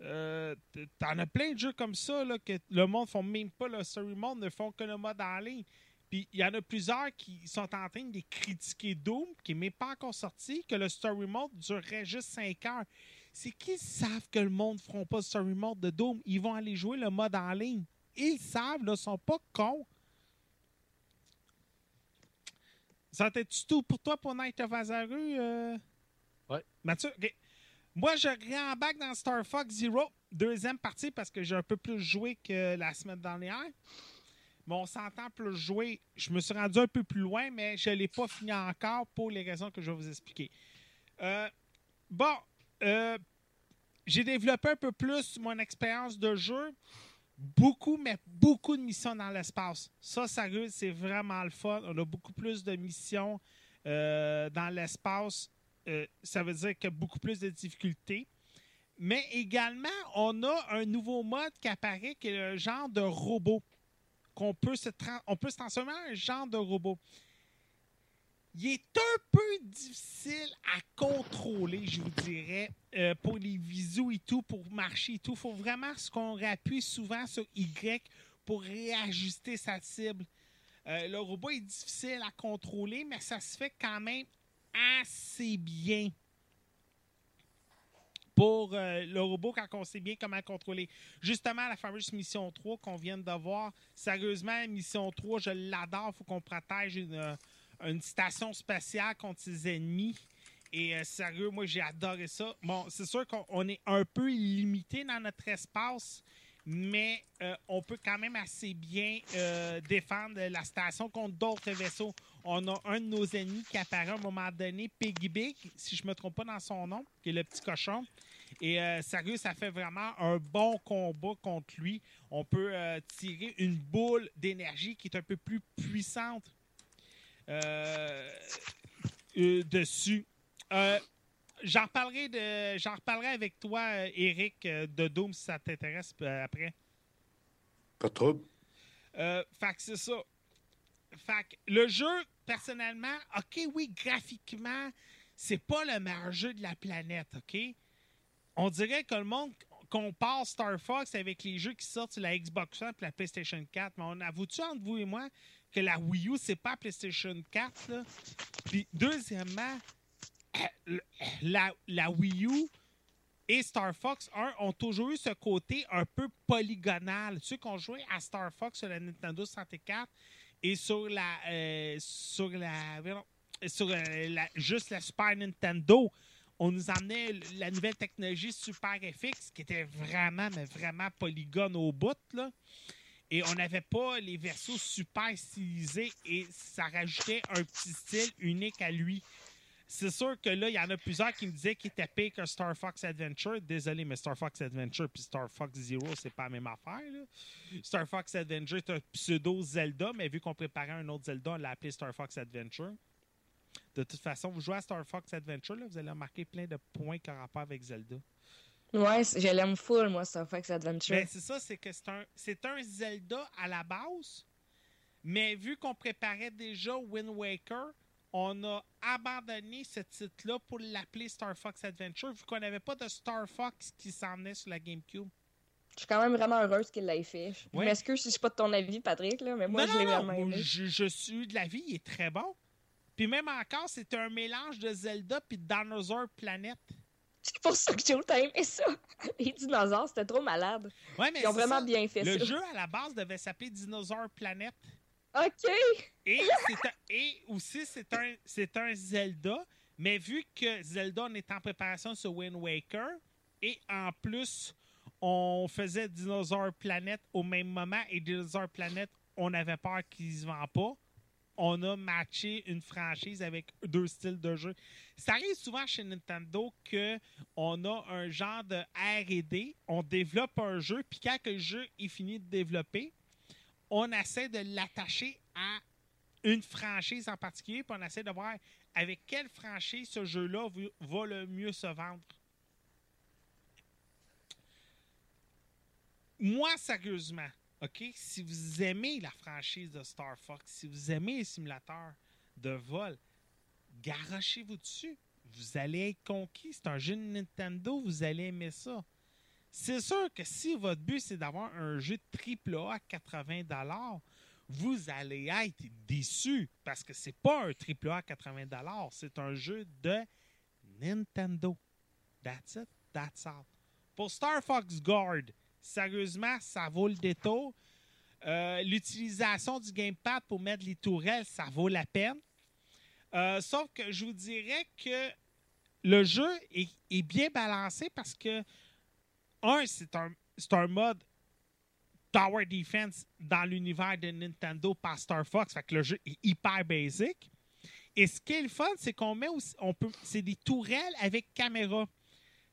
Euh, 0.00 0.54
T'en 0.98 1.18
as 1.18 1.26
plein 1.26 1.52
de 1.52 1.58
jeux 1.58 1.72
comme 1.72 1.94
ça, 1.94 2.24
là, 2.24 2.38
que 2.38 2.58
le 2.70 2.86
monde 2.86 3.08
font 3.08 3.22
même 3.22 3.50
pas 3.50 3.68
le 3.68 3.82
story 3.82 4.14
mode, 4.14 4.38
ne 4.38 4.48
font 4.48 4.70
que 4.72 4.84
le 4.84 4.96
mode 4.96 5.20
en 5.20 5.38
ligne. 5.40 5.64
Puis 6.08 6.26
il 6.32 6.40
y 6.40 6.44
en 6.44 6.54
a 6.54 6.62
plusieurs 6.62 7.14
qui 7.16 7.46
sont 7.46 7.62
en 7.74 7.88
train 7.88 8.04
de 8.04 8.20
critiquer 8.30 8.94
Doom, 8.94 9.26
qui 9.44 9.54
n'est 9.54 9.60
même 9.60 9.72
pas 9.72 9.92
encore 9.92 10.14
sorti, 10.14 10.64
que 10.64 10.74
le 10.74 10.88
story 10.88 11.26
mode 11.26 11.50
durerait 11.52 12.04
juste 12.04 12.30
5 12.30 12.64
heures. 12.66 12.84
C'est 13.32 13.52
qu'ils 13.52 13.78
savent 13.78 14.28
que 14.30 14.38
le 14.38 14.48
monde 14.48 14.76
ne 14.76 14.80
feront 14.82 15.04
pas 15.04 15.18
le 15.18 15.22
story 15.22 15.54
mode 15.54 15.80
de 15.80 15.90
Doom. 15.90 16.20
Ils 16.24 16.40
vont 16.40 16.54
aller 16.54 16.76
jouer 16.76 16.96
le 16.96 17.10
mode 17.10 17.34
en 17.34 17.52
ligne. 17.52 17.84
Ils 18.16 18.38
savent, 18.38 18.82
là, 18.84 18.94
ils 18.94 18.96
sont 18.96 19.18
pas 19.18 19.38
cons. 19.52 19.86
Ça 23.12 23.30
t'es-tu 23.30 23.66
tout 23.66 23.82
pour 23.82 23.98
toi 23.98 24.16
pour 24.16 24.34
Night 24.34 24.60
of 24.60 24.72
Azaru? 24.72 25.38
euh? 25.38 25.76
Ouais. 26.48 26.64
Mathieu, 26.82 27.10
ok. 27.16 27.34
Moi, 27.94 28.16
je 28.16 28.28
réembarque 28.28 28.98
dans 28.98 29.12
Star 29.14 29.44
Fox 29.44 29.74
Zero, 29.74 30.08
deuxième 30.30 30.78
partie, 30.78 31.10
parce 31.10 31.30
que 31.30 31.42
j'ai 31.42 31.56
un 31.56 31.62
peu 31.62 31.76
plus 31.76 32.00
joué 32.00 32.36
que 32.36 32.76
la 32.76 32.94
semaine 32.94 33.20
dernière. 33.20 33.64
Mais 34.66 34.74
on 34.74 34.86
s'entend 34.86 35.30
plus 35.30 35.56
jouer. 35.56 36.00
Je 36.14 36.30
me 36.30 36.40
suis 36.40 36.54
rendu 36.54 36.78
un 36.78 36.86
peu 36.86 37.02
plus 37.02 37.22
loin, 37.22 37.50
mais 37.50 37.76
je 37.76 37.90
ne 37.90 37.96
l'ai 37.96 38.08
pas 38.08 38.28
fini 38.28 38.52
encore 38.52 39.06
pour 39.08 39.30
les 39.30 39.42
raisons 39.42 39.70
que 39.70 39.80
je 39.80 39.90
vais 39.90 39.96
vous 39.96 40.08
expliquer. 40.08 40.50
Euh, 41.20 41.48
bon, 42.10 42.36
euh, 42.82 43.18
j'ai 44.06 44.24
développé 44.24 44.68
un 44.68 44.76
peu 44.76 44.92
plus 44.92 45.38
mon 45.40 45.58
expérience 45.58 46.18
de 46.18 46.36
jeu. 46.36 46.72
Beaucoup, 47.36 47.96
mais 47.96 48.16
beaucoup 48.26 48.76
de 48.76 48.82
missions 48.82 49.14
dans 49.14 49.30
l'espace. 49.30 49.90
Ça, 50.00 50.28
sérieux, 50.28 50.68
c'est 50.70 50.90
vraiment 50.90 51.42
le 51.44 51.50
fun. 51.50 51.80
On 51.84 51.96
a 51.96 52.04
beaucoup 52.04 52.32
plus 52.32 52.62
de 52.62 52.76
missions 52.76 53.40
euh, 53.86 54.50
dans 54.50 54.68
l'espace, 54.68 55.50
euh, 55.88 56.06
ça 56.22 56.42
veut 56.42 56.54
dire 56.54 56.76
qu'il 56.76 56.84
y 56.84 56.86
a 56.88 56.90
beaucoup 56.90 57.18
plus 57.18 57.40
de 57.40 57.48
difficultés. 57.48 58.26
Mais 58.98 59.24
également, 59.32 59.88
on 60.14 60.42
a 60.42 60.66
un 60.70 60.84
nouveau 60.84 61.22
mode 61.22 61.52
qui 61.60 61.68
apparaît 61.68 62.16
qui 62.18 62.28
est 62.28 62.52
le 62.52 62.56
genre 62.56 62.88
de 62.88 63.00
robot. 63.00 63.62
Qu'on 64.34 64.54
peut 64.54 64.76
se 64.76 64.90
on 65.26 65.36
peut 65.36 65.50
se 65.50 65.56
transformer 65.56 65.92
en 65.92 66.10
un 66.10 66.14
genre 66.14 66.46
de 66.46 66.56
robot. 66.56 66.98
Il 68.54 68.66
est 68.66 68.96
un 68.96 69.22
peu 69.30 69.58
difficile 69.62 70.48
à 70.74 70.80
contrôler, 70.96 71.86
je 71.86 72.00
vous 72.00 72.10
dirais, 72.10 72.70
euh, 72.96 73.14
pour 73.22 73.38
les 73.38 73.56
visous 73.56 74.10
et 74.10 74.18
tout, 74.18 74.42
pour 74.42 74.68
marcher 74.72 75.14
et 75.14 75.18
tout. 75.18 75.32
Il 75.32 75.38
faut 75.38 75.52
vraiment 75.52 75.92
qu'on 76.12 76.36
appuie 76.42 76.82
souvent 76.82 77.26
sur 77.26 77.44
Y 77.54 78.02
pour 78.44 78.62
réajuster 78.62 79.56
sa 79.56 79.80
cible. 79.80 80.24
Euh, 80.86 81.06
le 81.06 81.20
robot 81.20 81.50
est 81.50 81.60
difficile 81.60 82.20
à 82.26 82.30
contrôler, 82.32 83.04
mais 83.04 83.20
ça 83.20 83.38
se 83.40 83.56
fait 83.56 83.72
quand 83.80 84.00
même 84.00 84.24
assez 85.00 85.56
bien 85.56 86.10
pour 88.38 88.72
euh, 88.72 89.04
le 89.04 89.20
robot 89.20 89.52
quand 89.52 89.66
on 89.72 89.82
sait 89.82 89.98
bien 89.98 90.14
comment 90.14 90.36
le 90.36 90.42
contrôler. 90.42 90.88
Justement, 91.20 91.66
la 91.66 91.74
fameuse 91.74 92.12
mission 92.12 92.52
3 92.52 92.78
qu'on 92.78 92.94
vient 92.94 93.18
de 93.18 93.32
voir, 93.32 93.72
sérieusement, 93.96 94.64
mission 94.68 95.10
3, 95.10 95.40
je 95.40 95.50
l'adore. 95.50 96.12
Il 96.14 96.18
faut 96.18 96.22
qu'on 96.22 96.40
protège 96.40 96.98
une, 96.98 97.14
euh, 97.14 97.34
une 97.84 98.00
station 98.00 98.52
spatiale 98.52 99.16
contre 99.16 99.40
ses 99.40 99.74
ennemis. 99.74 100.16
Et 100.72 100.94
euh, 100.94 101.02
sérieux, 101.02 101.50
moi, 101.50 101.66
j'ai 101.66 101.80
adoré 101.80 102.28
ça. 102.28 102.54
Bon, 102.62 102.86
c'est 102.88 103.06
sûr 103.06 103.26
qu'on 103.26 103.44
on 103.48 103.66
est 103.66 103.80
un 103.86 104.04
peu 104.04 104.28
limité 104.28 105.02
dans 105.02 105.18
notre 105.18 105.48
espace, 105.48 106.22
mais 106.64 107.24
on 107.66 107.82
peut 107.82 107.98
quand 108.04 108.18
même 108.18 108.36
assez 108.36 108.74
bien 108.74 109.18
défendre 109.88 110.38
la 110.48 110.62
station 110.62 111.08
contre 111.08 111.34
d'autres 111.34 111.72
vaisseaux. 111.72 112.14
On 112.44 112.66
a 112.68 112.80
un 112.84 113.00
de 113.00 113.06
nos 113.06 113.24
ennemis 113.26 113.64
qui 113.68 113.76
apparaît 113.76 114.10
à 114.10 114.14
un 114.14 114.18
moment 114.18 114.48
donné, 114.52 114.88
Piggy 114.98 115.28
Big, 115.28 115.56
si 115.76 115.96
je 115.96 116.06
me 116.06 116.14
trompe 116.14 116.36
pas 116.36 116.44
dans 116.44 116.60
son 116.60 116.86
nom, 116.86 117.04
qui 117.22 117.30
est 117.30 117.32
le 117.32 117.44
petit 117.44 117.60
cochon. 117.60 118.04
Et 118.60 118.80
euh, 118.80 119.02
sérieux, 119.02 119.36
ça 119.36 119.54
fait 119.54 119.70
vraiment 119.70 120.18
un 120.18 120.38
bon 120.38 120.78
combat 120.78 121.34
contre 121.42 121.74
lui. 121.78 122.00
On 122.30 122.44
peut 122.44 122.70
euh, 122.72 123.00
tirer 123.18 123.54
une 123.58 123.76
boule 123.76 124.28
d'énergie 124.36 124.96
qui 124.96 125.08
est 125.08 125.16
un 125.16 125.22
peu 125.22 125.36
plus 125.36 125.60
puissante 125.76 126.44
euh, 127.48 128.30
euh, 129.36 129.62
dessus. 129.64 130.26
J'en 131.62 131.82
reparlerai, 131.82 132.28
de, 132.28 132.78
j'en 132.78 132.94
reparlerai 132.94 133.28
avec 133.28 133.58
toi, 133.58 134.06
Eric, 134.14 134.62
de 134.62 135.08
Doom, 135.08 135.32
si 135.32 135.42
ça 135.42 135.58
t'intéresse 135.58 136.14
après. 136.20 136.72
Pas 137.98 138.08
de 138.08 138.14
trouble. 138.14 138.44
Fait 139.12 139.74
que 139.74 139.82
c'est 139.82 139.96
ça. 139.96 140.12
Fait 141.18 141.44
que 141.44 141.56
le 141.66 141.88
jeu, 141.88 142.24
personnellement, 142.46 143.16
OK, 143.36 143.68
oui, 143.74 143.90
graphiquement, 144.04 144.90
c'est 145.36 145.58
pas 145.58 145.84
le 145.84 146.00
meilleur 146.00 146.32
jeu 146.32 146.54
de 146.54 146.62
la 146.62 146.74
planète, 146.74 147.28
OK? 147.36 147.58
On 148.56 148.70
dirait 148.70 149.04
que 149.04 149.14
le 149.14 149.24
monde 149.24 149.52
compare 149.88 150.46
Star 150.46 150.80
Fox 150.80 151.14
avec 151.14 151.42
les 151.44 151.58
jeux 151.58 151.74
qui 151.74 151.86
sortent 151.86 152.12
sur 152.12 152.22
la 152.22 152.36
Xbox 152.36 152.82
One 152.82 152.92
et 153.00 153.04
la 153.04 153.12
PlayStation 153.12 153.64
4. 153.70 153.94
Mais 153.96 154.04
on 154.04 154.20
avoue-tu 154.20 154.60
entre 154.62 154.82
vous 154.82 154.98
et 154.98 155.04
moi 155.04 155.28
que 155.70 155.80
la 155.80 155.98
Wii 155.98 156.28
U, 156.28 156.38
c'est 156.38 156.56
pas 156.56 156.70
la 156.70 156.76
PlayStation 156.76 157.34
4, 157.50 157.88
là? 157.88 158.02
Puis, 158.64 158.86
deuxièmement, 158.92 159.78
la, 161.42 161.72
la 161.86 162.10
Wii 162.10 162.46
U 162.46 162.68
et 163.48 163.62
Star 163.62 163.94
Fox 163.94 164.28
1 164.34 164.54
ont 164.58 164.72
toujours 164.72 165.10
eu 165.10 165.16
ce 165.16 165.30
côté 165.30 165.86
un 165.90 166.04
peu 166.04 166.28
polygonal. 166.46 167.38
Ceux 167.40 167.56
qui 167.56 167.66
ont 167.66 167.78
joué 167.78 168.04
à 168.10 168.20
Star 168.20 168.52
Fox 168.52 168.78
sur 168.78 168.88
la 168.88 169.00
Nintendo 169.00 169.44
64 169.44 170.10
et 170.62 170.76
sur 170.76 171.08
la 171.08 171.38
euh, 171.48 171.96
sur 171.98 172.50
la 172.50 173.00
sur 173.66 173.90
euh, 173.90 174.36
juste 174.54 174.90
la 174.90 175.00
Super 175.00 175.36
Nintendo, 175.36 176.10
on 176.58 176.70
nous 176.70 176.90
amenait 176.90 177.32
la 177.56 177.70
nouvelle 177.70 177.96
technologie 177.96 178.52
Super 178.52 178.96
FX 179.00 179.50
qui 179.54 179.62
était 179.62 179.84
vraiment 179.84 180.48
mais 180.54 180.64
vraiment 180.64 181.08
polygone 181.18 181.76
au 181.76 181.92
bout 181.92 182.16
là. 182.32 182.50
Et 183.30 183.42
on 183.44 183.54
n'avait 183.54 183.82
pas 183.82 184.20
les 184.20 184.38
versos 184.38 184.78
super 184.78 185.36
stylisés 185.36 186.10
et 186.24 186.46
ça 186.50 186.84
rajoutait 186.84 187.42
un 187.50 187.62
petit 187.62 187.92
style 187.92 188.30
unique 188.38 188.80
à 188.80 188.90
lui. 188.90 189.22
C'est 189.90 190.10
sûr 190.10 190.38
que 190.38 190.50
là, 190.50 190.68
il 190.68 190.74
y 190.74 190.78
en 190.78 190.90
a 190.90 190.98
plusieurs 190.98 191.32
qui 191.32 191.46
me 191.46 191.52
disaient 191.52 191.74
qu'il 191.74 191.90
était 191.90 192.06
pire 192.06 192.30
que 192.34 192.44
Star 192.44 192.76
Fox 192.76 193.02
Adventure. 193.04 193.58
Désolé, 193.62 194.04
mais 194.04 194.16
Star 194.16 194.36
Fox 194.36 194.60
Adventure 194.60 195.08
puis 195.08 195.22
Star 195.22 195.50
Fox 195.50 195.78
Zero, 195.78 196.06
c'est 196.14 196.28
pas 196.28 196.42
la 196.44 196.50
même 196.50 196.66
affaire. 196.66 197.00
là. 197.10 197.24
Star 197.82 198.06
Fox 198.06 198.34
Adventure 198.34 198.76
est 198.76 198.90
un 198.90 198.98
pseudo 199.12 199.62
Zelda, 199.62 200.12
mais 200.14 200.28
vu 200.28 200.40
qu'on 200.40 200.54
préparait 200.54 200.90
un 200.92 201.08
autre 201.08 201.24
Zelda, 201.24 201.52
on 201.52 201.56
l'a 201.56 201.70
appelé 201.70 201.90
Star 201.90 202.14
Fox 202.14 202.36
Adventure. 202.36 202.92
De 203.94 204.02
toute 204.02 204.20
façon, 204.20 204.50
vous 204.50 204.60
jouez 204.60 204.76
à 204.76 204.82
Star 204.82 205.06
Fox 205.06 205.32
Adventure, 205.32 205.74
là, 205.76 205.86
vous 205.88 205.96
allez 205.96 206.10
remarquer 206.10 206.44
plein 206.44 206.66
de 206.66 206.76
points 206.92 207.18
qui 207.18 207.30
ont 207.30 207.38
rapport 207.38 207.62
avec 207.62 207.80
Zelda. 207.82 208.16
Ouais, 208.92 209.22
je 209.24 209.54
l'aime 209.54 209.74
full, 209.74 210.10
moi, 210.10 210.26
Star 210.26 210.46
Fox 210.46 210.68
Adventure. 210.68 211.16
Ben, 211.16 211.26
c'est 211.26 211.40
ça, 211.40 211.58
c'est 211.60 211.78
que 211.78 211.92
c'est 211.92 212.08
un, 212.08 212.24
c'est 212.34 212.62
un 212.66 212.82
Zelda 212.82 213.50
à 213.56 213.66
la 213.66 213.82
base, 213.84 214.44
mais 215.24 215.54
vu 215.54 215.78
qu'on 215.78 215.94
préparait 215.94 216.50
déjà 216.50 216.94
Wind 216.94 217.30
Waker, 217.30 217.86
on 218.32 218.62
a 218.64 218.84
abandonné 219.00 219.84
ce 219.84 220.00
titre-là 220.00 220.58
pour 220.68 220.78
l'appeler 220.80 221.28
Star 221.28 221.56
Fox 221.56 221.82
Adventure, 221.84 222.32
vu 222.32 222.42
qu'on 222.44 222.58
n'avait 222.60 222.80
pas 222.80 222.94
de 222.94 223.08
Star 223.08 223.48
Fox 223.48 223.92
qui 223.96 224.12
s'en 224.12 224.36
venait 224.36 224.54
sur 224.54 224.70
la 224.70 224.78
GameCube. 224.78 225.28
Je 225.94 226.00
suis 226.00 226.06
quand 226.06 226.20
même 226.20 226.36
vraiment 226.36 226.60
heureuse 226.60 226.90
qu'il 226.90 227.06
l'ait 227.06 227.22
fait. 227.24 227.52
Je 227.52 227.76
Ouais. 227.76 227.84
m'excuse 227.86 228.20
si 228.20 228.28
je 228.28 228.32
suis 228.32 228.40
pas 228.40 228.50
de 228.50 228.54
ton 228.54 228.72
avis, 228.72 229.00
Patrick, 229.00 229.40
là, 229.40 229.56
mais 229.56 229.66
moi, 229.66 229.86
non, 229.86 229.92
je 229.92 229.98
l'ai 229.98 230.04
vraiment 230.04 230.32
aimé. 230.32 230.58
je, 230.58 230.84
je 230.86 231.04
suis 231.06 231.46
de 231.46 231.54
la 231.54 231.66
vie, 231.66 231.82
il 231.88 231.94
est 231.96 232.04
très 232.04 232.30
bon. 232.30 232.54
Puis 233.16 233.26
même 233.26 233.48
encore, 233.48 233.88
c'est 233.88 234.12
un 234.14 234.28
mélange 234.28 234.78
de 234.78 234.92
Zelda 234.92 235.40
puis 235.40 235.58
de 235.58 235.64
Dinosaur 235.66 236.28
Planet. 236.36 236.78
C'est 237.42 237.58
pour 237.60 237.74
ça 237.74 237.94
que 237.94 238.04
Joe 238.04 238.24
t'a 238.26 238.38
aimé 238.38 238.62
ça. 238.62 238.84
Les 239.40 239.52
dinosaures, 239.52 240.06
c'était 240.08 240.24
trop 240.24 240.42
malade. 240.42 240.92
Ouais, 241.18 241.30
mais 241.32 241.40
Ils 241.40 241.46
ont 241.48 241.52
vraiment 241.52 241.78
ça. 241.78 241.84
bien 241.84 242.06
fait 242.06 242.22
Le 242.22 242.38
ça. 242.38 242.44
jeu 242.44 242.58
à 242.70 242.74
la 242.74 242.86
base 242.86 243.14
devait 243.14 243.38
s'appeler 243.38 243.70
Dinosaur 243.70 244.28
Planet. 244.36 244.74
OK! 245.34 245.70
Et, 246.26 246.40
aussi, 247.48 247.86
c'est 247.86 248.76
un, 248.76 248.94
Zelda, 248.94 249.64
mais 249.96 250.18
vu 250.18 250.44
que 250.54 250.82
Zelda 250.82 251.24
on 251.24 251.34
est 251.34 251.50
en 251.50 251.60
préparation 251.60 252.14
sur 252.14 252.34
Wind 252.34 252.56
Waker, 252.56 253.08
et 253.60 253.80
en 253.88 254.10
plus, 254.22 254.74
on 255.20 255.66
faisait 255.68 256.08
Dinosaur 256.08 256.72
Planet 256.74 257.20
au 257.32 257.42
même 257.42 257.68
moment, 257.68 258.02
et 258.10 258.20
Dinosaur 258.20 258.68
Planet, 258.68 259.10
on 259.36 259.52
avait 259.54 259.76
peur 259.76 260.00
qu'il 260.10 260.32
se 260.32 260.46
vend 260.46 260.66
pas. 260.72 260.92
On 261.60 261.82
a 261.82 261.96
matché 261.96 262.62
une 262.70 262.80
franchise 262.80 263.42
avec 263.42 263.72
deux 263.84 264.06
styles 264.06 264.38
de 264.38 264.54
jeu. 264.54 264.74
Ça 265.16 265.32
arrive 265.32 265.56
souvent 265.56 265.84
chez 265.86 266.04
Nintendo 266.04 266.72
que 266.84 267.18
on 267.56 267.84
a 267.84 268.04
un 268.10 268.30
genre 268.30 268.62
de 268.62 268.76
R&D, 268.94 269.74
on 269.88 270.04
développe 270.04 270.56
un 270.58 270.78
jeu, 270.78 271.02
puis 271.10 271.18
quand 271.18 271.36
le 271.44 271.58
jeu 271.58 271.84
est 271.98 272.06
fini 272.06 272.38
de 272.38 272.44
développer, 272.44 273.12
on 273.90 274.10
essaie 274.12 274.48
de 274.48 274.58
l'attacher 274.74 275.38
à 275.54 275.78
une 276.44 276.62
franchise 276.62 277.28
en 277.28 277.36
particulier, 277.36 277.82
puis 277.82 277.96
on 277.98 278.02
essaie 278.04 278.22
de 278.22 278.30
voir 278.30 278.54
avec 278.94 279.20
quelle 279.26 279.48
franchise 279.48 280.08
ce 280.08 280.24
jeu-là 280.24 280.68
va- 281.00 281.26
le 281.26 281.46
mieux 281.46 281.72
se 281.72 281.86
vendre. 281.86 282.22
Moi, 286.38 286.76
sérieusement, 286.76 287.48
OK, 287.82 288.04
si 288.14 288.42
vous 288.42 288.82
aimez 288.82 289.20
la 289.20 289.30
franchise 289.30 289.90
de 289.90 290.02
Star 290.02 290.38
Fox, 290.38 290.62
si 290.70 290.86
vous 290.86 291.10
aimez 291.10 291.38
les 291.38 291.44
simulateurs 291.44 292.12
de 292.56 292.70
vol, 292.70 293.16
garochez-vous 294.02 294.76
dessus. 294.76 295.16
Vous 295.54 295.76
allez 295.78 296.10
être 296.10 296.22
conquis. 296.24 296.72
C'est 296.72 296.86
un 296.86 296.98
jeu 296.98 297.16
de 297.16 297.20
Nintendo, 297.22 298.00
vous 298.02 298.22
allez 298.22 298.44
aimer 298.44 298.70
ça. 298.70 299.04
C'est 299.70 300.00
sûr 300.00 300.28
que 300.34 300.44
si 300.44 300.74
votre 300.74 301.00
but 301.00 301.20
c'est 301.20 301.36
d'avoir 301.36 301.74
un 301.74 301.98
jeu 301.98 302.18
AAA 302.34 302.94
à 302.94 302.98
80 302.98 303.62
vous 304.68 305.08
allez 305.08 305.46
être 305.46 305.84
déçu 306.06 306.68
parce 306.84 307.02
que 307.02 307.12
c'est 307.12 307.32
pas 307.32 307.66
un 307.66 307.70
AAA 307.70 308.16
à 308.16 308.22
80 308.22 309.08
c'est 309.10 309.38
un 309.38 309.54
jeu 309.54 309.86
de 310.02 310.18
Nintendo. 311.00 311.76
That's 312.42 312.76
it, 312.76 312.88
that's 313.12 313.46
all. 313.46 313.64
Pour 314.14 314.30
Star 314.30 314.62
Fox 314.62 315.00
Guard, 315.00 315.44
sérieusement, 315.80 316.58
ça 316.60 316.88
vaut 316.88 317.08
le 317.08 317.14
détour. 317.14 317.72
Euh, 318.46 318.82
L'utilisation 318.82 319.80
du 319.80 319.92
gamepad 319.92 320.42
pour 320.48 320.60
mettre 320.60 320.84
les 320.84 320.94
tourelles, 320.94 321.44
ça 321.44 321.66
vaut 321.70 321.88
la 321.88 322.04
peine. 322.06 322.38
Euh, 323.34 323.60
sauf 323.60 323.88
que 323.92 324.10
je 324.10 324.24
vous 324.24 324.32
dirais 324.32 324.86
que 324.96 325.30
le 326.04 326.24
jeu 326.24 326.48
est 326.72 327.22
bien 327.22 327.48
balancé 327.48 328.08
parce 328.14 328.34
que, 328.34 328.62
un, 329.62 329.86
c'est 329.86 330.14
un, 330.14 330.32
un 330.72 330.86
mode 330.86 331.22
Tower 332.32 332.66
Defense 332.66 333.26
dans 333.38 333.64
l'univers 333.64 334.18
de 334.18 334.30
Nintendo 334.30 334.94
par 334.94 335.18
Star 335.18 335.46
Fox. 335.46 335.72
Fait 335.72 335.82
que 335.82 335.94
le 335.94 336.02
jeu 336.02 336.18
est 336.26 336.38
hyper 336.42 336.84
basic. 336.84 337.50
Et 338.14 338.26
ce 338.26 338.40
qui 338.40 338.52
est 338.54 338.62
le 338.62 338.68
fun, 338.68 338.88
c'est 338.96 339.12
qu'on 339.12 339.34
met 339.34 339.48
aussi, 339.48 339.74
on 339.78 339.94
c'est 340.22 340.42
des 340.42 340.56
tourelles 340.56 341.14
avec 341.20 341.52
caméra. 341.54 342.06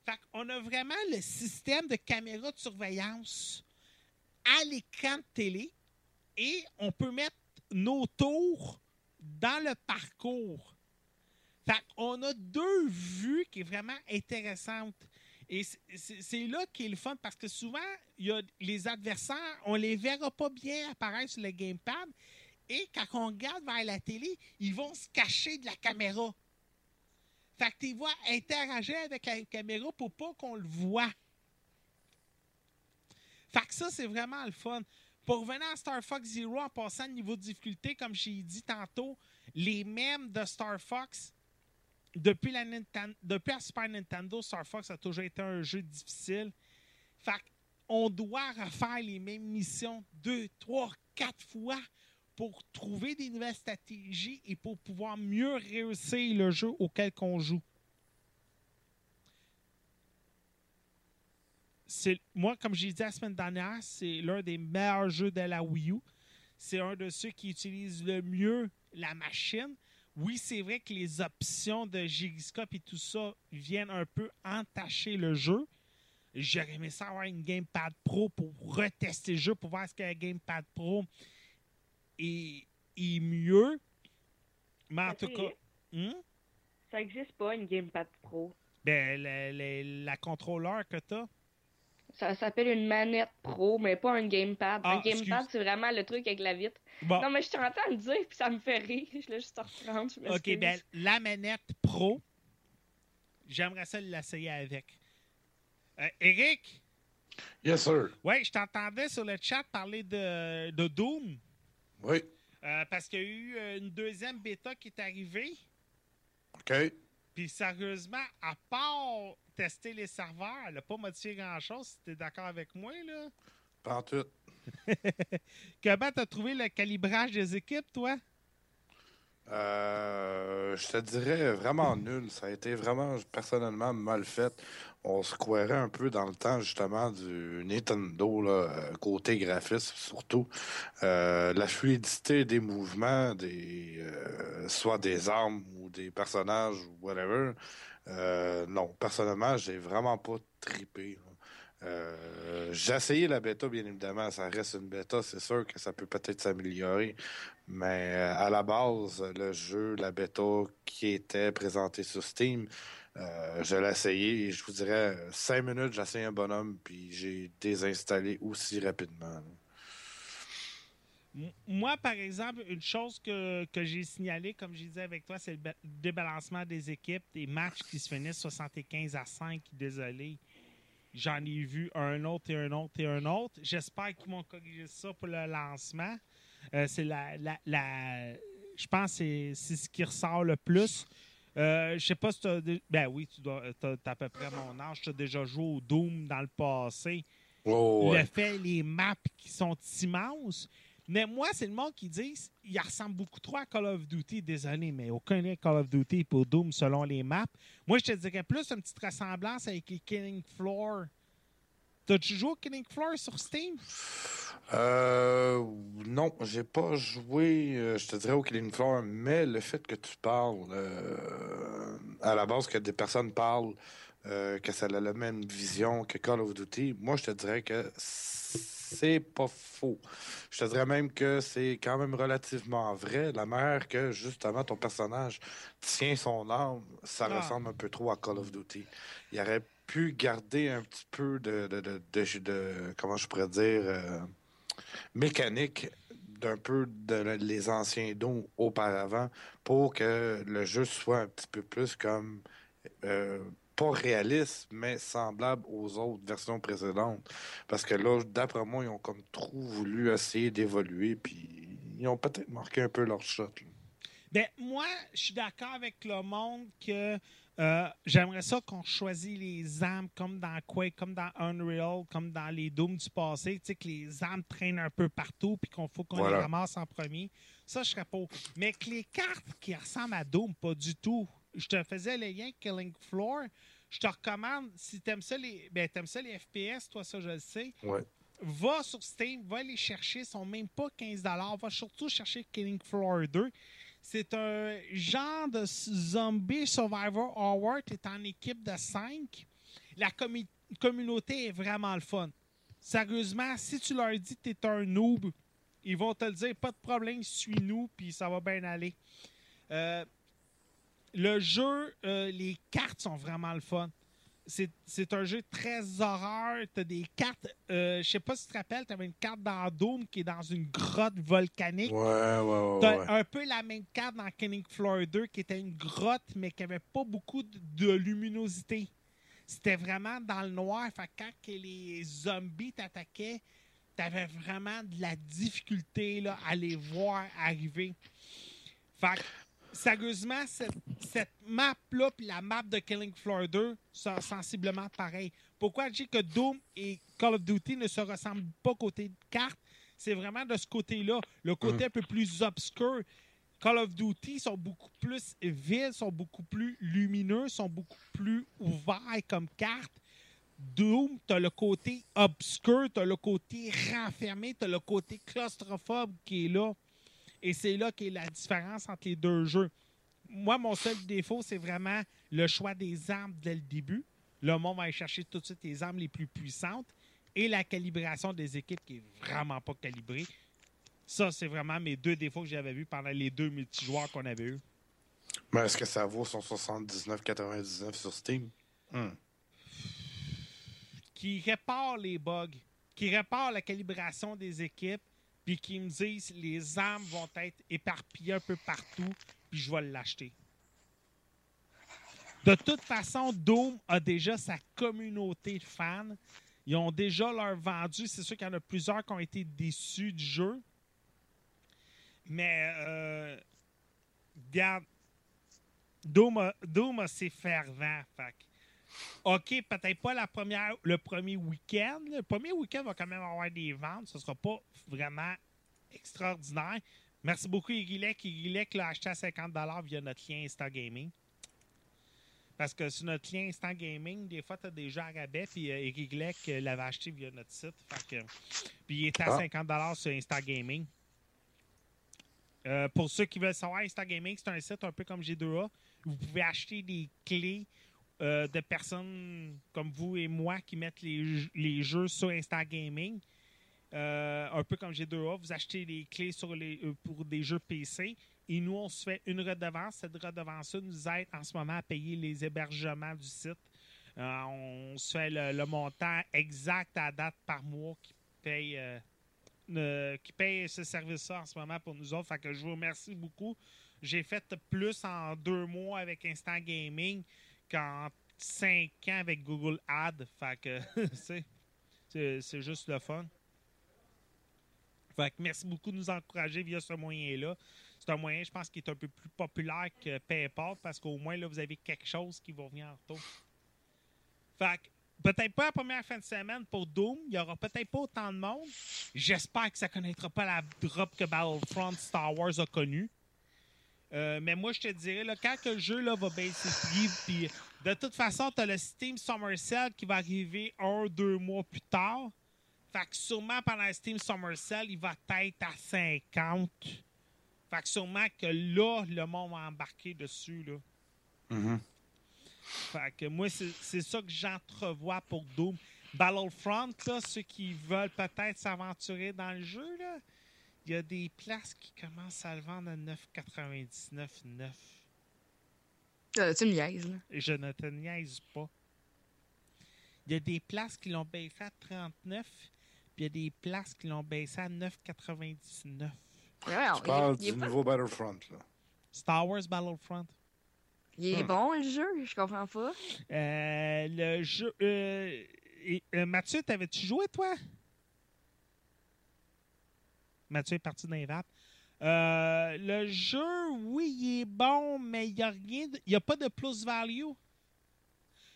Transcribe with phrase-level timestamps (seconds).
[0.06, 3.64] Fait qu'on a vraiment le système de caméra de surveillance
[4.44, 5.72] à l'écran de télé
[6.38, 7.36] et on peut mettre
[7.72, 8.80] nos tours
[9.20, 10.76] dans le parcours.
[11.66, 14.96] Fait on a deux vues qui est vraiment intéressantes.
[15.50, 17.80] Et c'est- là qui est le fun parce que souvent,
[18.18, 22.10] y a les adversaires, on les verra pas bien apparaître sur le gamepad.
[22.68, 26.34] Et quand on regarde vers la télé, ils vont se cacher de la caméra.
[27.58, 31.12] Fait que tu vois interagir avec la caméra pour pas qu'on le voit.
[33.54, 34.82] Fait que ça, c'est vraiment le fun.
[35.26, 38.62] Pour revenir à Star Fox Zero, en passant au niveau de difficulté, comme j'ai dit
[38.62, 39.18] tantôt,
[39.54, 41.34] les mêmes de Star Fox,
[42.16, 42.64] depuis la,
[43.60, 46.52] Super Nintendo, Star Fox a toujours été un jeu difficile.
[47.20, 47.32] Fait
[47.88, 51.80] on doit refaire les mêmes missions deux, trois, quatre fois
[52.36, 57.62] pour trouver des nouvelles stratégies et pour pouvoir mieux réussir le jeu auquel on joue.
[62.34, 65.92] Moi, comme j'ai dit la semaine dernière, c'est l'un des meilleurs jeux de la Wii
[65.92, 66.00] U.
[66.58, 69.76] C'est un de ceux qui utilisent le mieux la machine.
[70.16, 75.18] Oui, c'est vrai que les options de gyroscope et tout ça viennent un peu entacher
[75.18, 75.68] le jeu.
[76.34, 80.04] J'aurais aimé ça avoir une Gamepad Pro pour retester le jeu, pour voir ce que
[80.04, 81.06] la Gamepad Pro
[82.18, 82.66] est,
[82.98, 83.80] est mieux.
[84.90, 85.50] Mais en tout cas,
[85.92, 86.12] hmm?
[86.92, 88.56] Ça existe pas, une Gamepad Pro.
[88.86, 91.28] ben, la, la- la contrôleur que tu as,
[92.16, 94.82] Ça s'appelle une manette pro, mais pas un gamepad.
[94.84, 95.48] Ah, un gamepad, excuse.
[95.50, 96.80] c'est vraiment le truc avec la vitre.
[97.02, 99.06] bon, Non, mais je t'entends le dire, puis ça me fait rire.
[99.12, 100.10] Je l'ai juste reprendre.
[100.10, 102.22] je OK, ben, la manette Pro,
[103.48, 104.98] j'aimerais ça l'essayer avec.
[106.00, 106.82] Euh, Eric,
[107.64, 108.10] Yes, sir.
[108.24, 111.38] ouais, je t'entendais sur le chat parler de, de Doom,
[112.04, 112.22] Oui.
[112.64, 115.52] euh, parce qu'il y a eu une deuxième bêta qui est arrivée.
[116.54, 116.74] OK.
[117.36, 122.16] Puis sérieusement, à part tester les serveurs, elle n'a pas modifié grand-chose, si tu es
[122.16, 123.28] d'accord avec moi, là.
[123.84, 124.24] Pas en tout.
[125.84, 128.16] Comment t'as trouvé le calibrage des équipes, toi?
[129.52, 132.32] Euh, je te dirais vraiment nul.
[132.32, 134.54] Ça a été vraiment personnellement mal fait.
[135.08, 138.68] On se croirait un peu dans le temps justement du Nintendo,
[139.00, 140.48] côté graphisme surtout.
[141.04, 147.52] Euh, la fluidité des mouvements, des euh, soit des armes ou des personnages ou whatever.
[148.08, 151.20] Euh, non, personnellement, j'ai vraiment pas trippé.
[152.72, 154.32] j'ai essayé la bêta, bien évidemment.
[154.32, 157.16] Ça reste une bêta, c'est sûr que ça peut peut-être s'améliorer.
[157.68, 162.68] Mais à la base, le jeu, la bêta qui était présentée sur Steam,
[163.18, 167.12] euh, je l'ai essayé et je vous dirais, cinq minutes, j'ai essayé un bonhomme, puis
[167.12, 169.42] j'ai désinstallé aussi rapidement.
[171.68, 175.52] Moi, par exemple, une chose que, que j'ai signalé, comme j'ai dit avec toi, c'est
[175.52, 179.62] le ba- débalancement des équipes, des matchs qui se finissent 75 à 5.
[179.74, 180.38] Désolé.
[181.14, 183.60] J'en ai vu un autre et un autre et un autre.
[183.62, 186.16] J'espère qu'ils vont corriger ça pour le lancement.
[186.74, 188.34] Euh, c'est la, la, la-
[188.78, 191.06] Je pense que c'est ce qui ressort le plus.
[191.58, 192.60] Euh, je sais pas si tu as.
[192.90, 195.02] Ben oui, tu dois, as, à peu près mon âge.
[195.02, 197.24] Tu as déjà joué au Doom dans le passé
[197.68, 198.20] Oh, ouais.
[198.22, 200.70] le fait, les maps qui sont immenses.
[201.08, 202.34] Mais moi, c'est le monde qui dit
[202.64, 204.42] il ressemble beaucoup trop à Call of Duty.
[204.42, 207.46] Désolé, mais aucun lien Call of Duty pour Doom selon les maps.
[207.88, 211.06] Moi, je te dirais plus une petite ressemblance avec les Killing Floor.
[212.06, 213.76] T'as-tu joué au Killing Floor sur Steam?
[214.74, 215.64] Euh,
[216.08, 219.96] non, j'ai pas joué, euh, je te dirais, au Killing Floor, mais le fait que
[219.96, 223.74] tu parles, euh, à la base, que des personnes parlent,
[224.26, 227.62] euh, que ça a la même vision que Call of Duty, moi, je te dirais
[227.62, 230.00] que c'est pas faux.
[230.50, 233.32] Je te dirais même que c'est quand même relativement vrai.
[233.34, 235.40] La manière que, justement, ton personnage
[235.82, 237.40] tient son arme, ça Ah.
[237.42, 238.84] ressemble un peu trop à Call of Duty.
[239.32, 243.48] Il aurait pu garder un petit peu de, de, de, de- de- comment je pourrais
[243.48, 243.84] dire,
[245.14, 245.90] mécanique
[246.40, 249.30] d'un peu de le- les anciens dons auparavant
[249.64, 252.42] pour que le jeu soit un petit peu plus comme
[253.04, 253.44] euh,
[253.76, 257.28] pas réaliste, mais semblable aux autres versions précédentes.
[257.68, 262.18] Parce que là, d'après moi, ils ont comme trop voulu essayer d'évoluer, puis ils ont
[262.18, 263.44] peut-être marqué un peu leur shot.
[263.62, 263.68] là.
[264.32, 267.18] Ben, moi, je suis d'accord avec le monde que
[267.60, 272.50] euh, j'aimerais ça qu'on choisisse les armes comme dans Quake, comme dans Unreal, comme dans
[272.50, 275.88] les Dooms du passé, tu sais, que les armes traînent un peu partout puis qu'on
[275.88, 276.38] faut qu'on Voilà.
[276.38, 277.32] les ramasse en premier.
[277.66, 278.18] Ça, je serais pas.
[278.58, 281.28] Mais que les cartes qui ressemblent à Doom, pas du tout.
[281.54, 283.44] Je te faisais le lien Killing Floor.
[283.90, 285.70] Je te recommande, si t'aimes ça les.
[285.72, 287.74] Ben, t'aimes ça les FPS, toi, ça, je le sais.
[287.84, 288.04] Ouais.
[288.42, 292.82] Va sur Steam, va les chercher, ils sont même pas 15 Va surtout chercher Killing
[292.84, 293.50] Floor 2.
[294.08, 297.80] C'est un genre de zombie survivor horror.
[297.84, 299.48] Tu es en équipe de 5.
[299.98, 300.46] La commu-
[300.80, 302.30] communauté est vraiment le fun.
[302.80, 305.32] Sérieusement, si tu leur dis que tu es un noob,
[305.84, 308.94] ils vont te le dire, pas de problème, suis-nous, puis ça va bien aller.
[309.72, 310.06] Euh,
[311.16, 313.90] Le jeu, euh, les cartes sont vraiment le fun.
[314.48, 316.64] C'est c'est un jeu très horreur.
[316.74, 317.48] T'as des cartes.
[317.72, 320.24] euh, Je sais pas si tu te rappelles, t'avais une carte dans Doom qui est
[320.24, 321.92] dans une grotte volcanique.
[321.92, 322.80] Ouais, ouais, ouais.
[322.80, 323.06] T'as ouais.
[323.10, 326.62] un peu la même carte dans Killing Floor 2 qui était une grotte, mais qui
[326.64, 328.88] avait pas beaucoup de, de luminosité.
[329.48, 330.90] C'était vraiment dans le noir.
[330.96, 333.42] Fait que quand que les zombies t'attaquaient,
[333.96, 337.96] t'avais vraiment de la difficulté là, à les voir arriver.
[339.00, 339.22] Fait que,
[339.76, 340.74] sérieusement, cette,
[341.08, 345.32] cette map-là, puis la map de Killing Floor 2, sont sensiblement pareilles.
[345.60, 349.16] Pourquoi je dis que Doom et Call of Duty ne se ressemblent pas côté de
[349.30, 349.60] carte?
[349.98, 353.02] C'est vraiment de ce côté-là, le côté un peu plus obscur.
[353.62, 359.22] Call of Duty sont beaucoup plus vides, sont beaucoup plus lumineux, sont beaucoup plus ouverts
[359.28, 359.94] comme carte.
[360.58, 366.50] Doom, t'as le côté obscur, t'as le côté renfermé, t'as le côté claustrophobe qui est
[366.50, 366.74] là.
[367.46, 369.70] Et c'est là qu'est la différence entre les deux jeux.
[370.28, 374.04] Moi, mon seul défaut, c'est vraiment le choix des armes dès le début.
[374.42, 376.88] Le monde va aller chercher tout de suite les armes les plus puissantes
[377.36, 380.26] et la calibration des équipes qui est vraiment pas calibrée.
[381.06, 384.46] Ça, c'est vraiment mes deux défauts que j'avais vus pendant les deux multijoueurs qu'on avait
[384.46, 384.60] eus.
[385.54, 388.50] Mais est-ce que ça vaut son 79,99 sur Steam?
[388.92, 389.10] Hmm.
[391.14, 392.48] Qui répare les bugs,
[392.96, 395.04] qui répare la calibration des équipes,
[395.46, 399.14] puis qui me disent les armes vont être éparpillées un peu partout,
[399.50, 400.34] puis je vais l'acheter.
[402.44, 406.16] De toute façon, Doom a déjà sa communauté de fans.
[406.66, 408.08] Ils ont déjà leur vendu.
[408.08, 410.62] C'est sûr qu'il y en a plusieurs qui ont été déçus du jeu.
[412.28, 413.40] Mais, euh,
[414.48, 414.84] regarde,
[416.04, 418.04] Doom a, Doom a ses fervents.
[419.24, 422.00] OK, peut-être pas la première, le premier week-end.
[422.10, 424.08] Le premier week-end va quand même avoir des ventes.
[424.08, 425.34] Ce sera pas vraiment
[425.94, 426.80] extraordinaire.
[427.24, 428.24] Merci beaucoup, Igilek.
[428.24, 429.52] Igilek l'a acheté à 50
[429.86, 431.10] via notre lien Insta Gaming.
[432.58, 435.46] Parce que sur notre lien Instant Gaming, des fois, tu as des jeux à rabais,
[435.46, 436.14] puis euh, Eric
[436.48, 437.76] euh, l'avait acheté via notre site.
[437.90, 438.26] Fait que,
[438.88, 439.38] puis il était à Ah.
[439.38, 440.86] 50 sur Instant Gaming.
[442.66, 445.70] Euh, pour ceux qui veulent savoir, Instant Gaming, c'est un site un peu comme G2A.
[446.06, 447.66] Vous pouvez acheter des clés
[448.22, 453.20] euh, de personnes comme vous et moi qui mettent les, les jeux sur Instant Gaming.
[453.94, 458.18] Euh, un peu comme G2A, vous achetez des clés les, euh, pour des jeux PC
[458.48, 459.96] et nous, on se fait une redevance.
[459.96, 463.58] Cette redevance-là nous aide en ce moment à payer les hébergements du site.
[464.18, 468.78] Euh, on se fait le, montant exact à date par mois qui paye,
[469.76, 472.34] euh, qui paye ce service-là en ce moment pour nous autres.
[472.44, 473.58] Je vous remercie beaucoup.
[474.02, 477.24] J'ai fait plus en deux mois avec Instant Gaming
[477.70, 478.08] qu'en
[478.38, 480.26] cinq ans avec Google Ads.
[480.40, 480.80] Fait que
[482.10, 483.26] c'est- juste le fun.
[485.16, 487.56] Fait que merci beaucoup de nous encourager via ce moyen-là.
[488.00, 491.18] C'est un moyen, je pense, qui est un peu plus populaire que PayPal parce qu'au
[491.18, 493.20] moins, là, vous avez quelque chose qui va venir en retour.
[494.60, 494.90] Fait que,
[495.24, 497.18] peut-être pas la première fin de semaine pour Doom.
[497.30, 498.68] Il y aura peut-être pas autant de monde.
[499.14, 503.10] J'espère que ça connaîtra pas la drop que Battlefront Star Wars a connue.
[504.14, 507.08] Euh, mais moi, je te dirais, là, quand que le jeu là, va baisser de
[507.08, 507.50] prix, puis
[507.84, 511.64] de toute façon, tu as le Steam Summer Sale qui va arriver un, deux mois
[511.64, 512.30] plus tard.
[512.92, 516.70] Fait que sûrement pendant le Steam Summer Sale, il va être à 50.
[516.82, 520.64] Fait que sûrement que là, le monde va embarquer dessus.
[520.64, 520.78] Là.
[521.50, 521.80] Mhm.
[522.92, 525.76] Fait que moi, c'est c'est ça que j'entrevois pour Doom.
[526.14, 530.18] Battlefront, là, ceux qui veulent peut-être s'aventurer dans le jeu, là,
[530.86, 534.70] il y a des places qui commencent à le vendre à 9,99,9.
[536.38, 537.16] Euh, tu me niaises, là.
[537.32, 538.70] Et je ne te niaise pas.
[540.28, 542.70] Il y a des places qui l'ont baissé à 39, puis
[543.18, 546.10] il y a des places qui l'ont baissé à 9,99.
[546.68, 548.58] Ouais, Tu parles du pas- nouveau Battlefront, là.
[549.12, 550.26] Star Wars Battlefront.
[551.18, 551.48] il est Hmm.
[551.48, 552.92] bon, le jeu, je comprends pas.
[553.32, 554.74] Euh, le jeu.
[554.82, 555.44] euh,
[555.86, 557.56] et- euh, Mathieu, t'avais-tu joué, toi?
[560.56, 561.46] Mathieu est parti les vapes.
[562.02, 565.88] Euh, le jeu, oui, il est bon, mais il n'y a rien.
[566.14, 567.26] a pas de plus-value.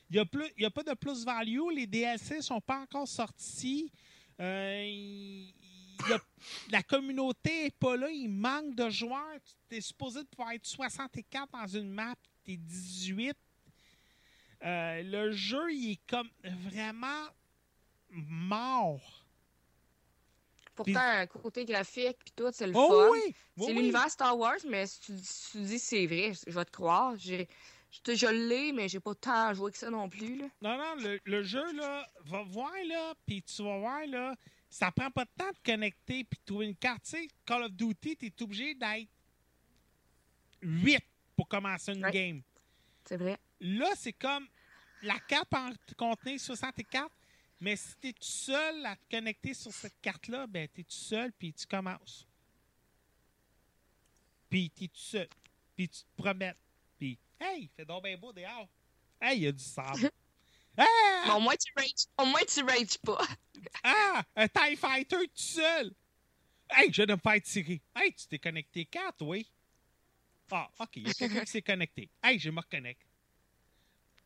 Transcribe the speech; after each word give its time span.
Il 0.09 0.13
n'y 0.13 0.19
a, 0.19 0.67
a 0.67 0.69
pas 0.69 0.83
de 0.83 0.93
plus-value. 0.93 1.75
Les 1.75 1.85
DLC 1.85 2.37
ne 2.37 2.41
sont 2.41 2.61
pas 2.61 2.79
encore 2.79 3.05
sortis. 3.05 3.91
Euh, 4.39 5.43
la 6.71 6.83
communauté 6.83 7.65
n'est 7.65 7.71
pas 7.71 7.97
là. 7.97 8.09
Il 8.09 8.29
manque 8.29 8.75
de 8.75 8.89
joueurs. 8.89 9.39
Tu 9.69 9.75
es 9.75 9.81
supposé 9.81 10.23
pouvoir 10.23 10.53
être 10.53 10.65
64 10.65 11.51
dans 11.51 11.67
une 11.67 11.91
map. 11.91 12.15
Tu 12.45 12.53
es 12.53 12.57
18. 12.57 13.37
Euh, 14.63 15.03
le 15.03 15.31
jeu, 15.31 15.69
il 15.73 15.91
est 15.91 16.01
comme 16.07 16.29
vraiment 16.43 17.27
mort. 18.09 19.18
Pourtant, 20.83 21.27
côté 21.27 21.65
graphique, 21.65 22.17
puis 22.23 22.33
tout, 22.35 22.49
c'est 22.53 22.67
le 22.67 22.73
Oh 22.75 22.87
fun. 22.89 23.09
oui! 23.11 23.19
oui, 23.25 23.35
c'est 23.57 23.65
oui. 23.67 23.73
l'univers 23.79 24.09
Star 24.09 24.37
Wars, 24.37 24.55
mais 24.67 24.87
si 24.87 24.99
tu, 25.01 25.13
si 25.21 25.51
tu 25.51 25.57
dis 25.61 25.79
c'est 25.79 26.05
vrai, 26.07 26.31
je 26.47 26.51
vais 26.51 26.65
te 26.65 26.71
croire. 26.71 27.15
J'ai, 27.17 27.47
je, 27.91 28.15
je 28.15 28.27
l'ai, 28.27 28.71
mais 28.71 28.87
j'ai 28.87 28.99
pas 28.99 29.15
tant 29.15 29.53
joué 29.53 29.71
que 29.71 29.77
ça 29.77 29.89
non 29.89 30.07
plus. 30.09 30.37
Là. 30.37 30.45
Non, 30.61 30.77
non, 30.77 30.95
le, 30.95 31.19
le 31.25 31.43
jeu, 31.43 31.71
là, 31.73 32.07
va 32.25 32.43
voir, 32.43 32.71
là, 32.85 33.13
puis 33.25 33.41
tu 33.43 33.63
vas 33.63 33.77
voir, 33.79 34.05
là, 34.07 34.35
ça 34.69 34.91
prend 34.91 35.09
pas 35.11 35.25
de 35.25 35.31
temps 35.37 35.49
de 35.49 35.71
connecter 35.71 36.23
puis 36.23 36.39
de 36.39 36.45
trouver 36.45 36.65
une 36.67 36.75
carte. 36.75 37.03
Tu 37.03 37.09
sais, 37.11 37.27
Call 37.45 37.63
of 37.63 37.71
Duty, 37.71 38.15
tu 38.17 38.25
es 38.27 38.43
obligé 38.43 38.73
d'être 38.75 39.09
8 40.61 41.03
pour 41.35 41.47
commencer 41.47 41.93
une 41.93 42.03
Ouais. 42.05 42.11
game. 42.11 42.41
C'est 43.05 43.17
vrai. 43.17 43.37
Là, 43.59 43.89
c'est 43.95 44.13
comme 44.13 44.47
la 45.01 45.17
carte 45.19 45.53
en 45.53 45.71
contenait 45.97 46.37
64, 46.37 47.09
mais 47.59 47.75
si 47.75 47.95
tu 47.99 48.07
es 48.09 48.13
tout 48.13 48.23
seul 48.23 48.85
à 48.85 48.95
te 48.95 49.15
connecter 49.15 49.53
sur 49.53 49.71
cette 49.71 49.99
carte-là, 50.01 50.47
ben 50.47 50.67
tu 50.73 50.81
es 50.81 50.83
tout 50.83 50.91
seul, 50.91 51.31
puis 51.33 51.53
tu 51.53 51.65
commences. 51.65 52.27
Puis 54.49 54.71
tu 54.71 54.85
es 54.85 54.87
tout 54.87 54.99
seul. 54.99 55.27
Puis 55.75 55.89
tu 55.89 56.01
te 56.01 56.21
promets. 56.21 56.55
Puis, 56.97 57.17
hey, 57.39 57.63
il 57.63 57.69
fait 57.69 57.85
donc 57.85 58.03
bien 58.03 58.17
beau 58.17 58.31
dehors. 58.33 58.69
Hey, 59.21 59.37
il 59.37 59.43
y 59.43 59.47
a 59.47 59.51
du 59.51 59.63
sable. 59.63 60.09
Mais 60.77 60.85
ah! 61.27 61.35
au 61.35 61.39
moins, 61.41 61.55
tu 61.55 61.71
rages, 61.75 62.07
au 62.17 62.25
moins, 62.25 62.45
tu 62.47 62.63
rages 62.63 62.97
pas. 62.99 63.25
Ah! 63.83 64.23
Un 64.37 64.47
TIE 64.47 64.77
Fighter 64.77 65.17
tout 65.17 65.31
seul! 65.35 65.93
Hey, 66.69 66.87
je 66.91 66.95
viens 66.95 67.07
de 67.07 67.13
me 67.13 67.19
faire 67.19 67.41
tirer. 67.41 67.81
Hey, 67.93 68.13
tu 68.13 68.25
t'es 68.27 68.39
connecté 68.39 68.85
quand, 68.85 69.11
oui? 69.21 69.45
Ah, 70.51 70.69
OK, 70.79 70.95
il 70.95 71.07
y 71.07 71.09
a 71.09 71.13
quelqu'un 71.13 71.41
qui 71.41 71.51
s'est 71.51 71.61
connecté. 71.61 72.09
Hey, 72.23 72.39
je 72.39 72.49
me 72.49 72.59
reconnecte. 72.59 73.05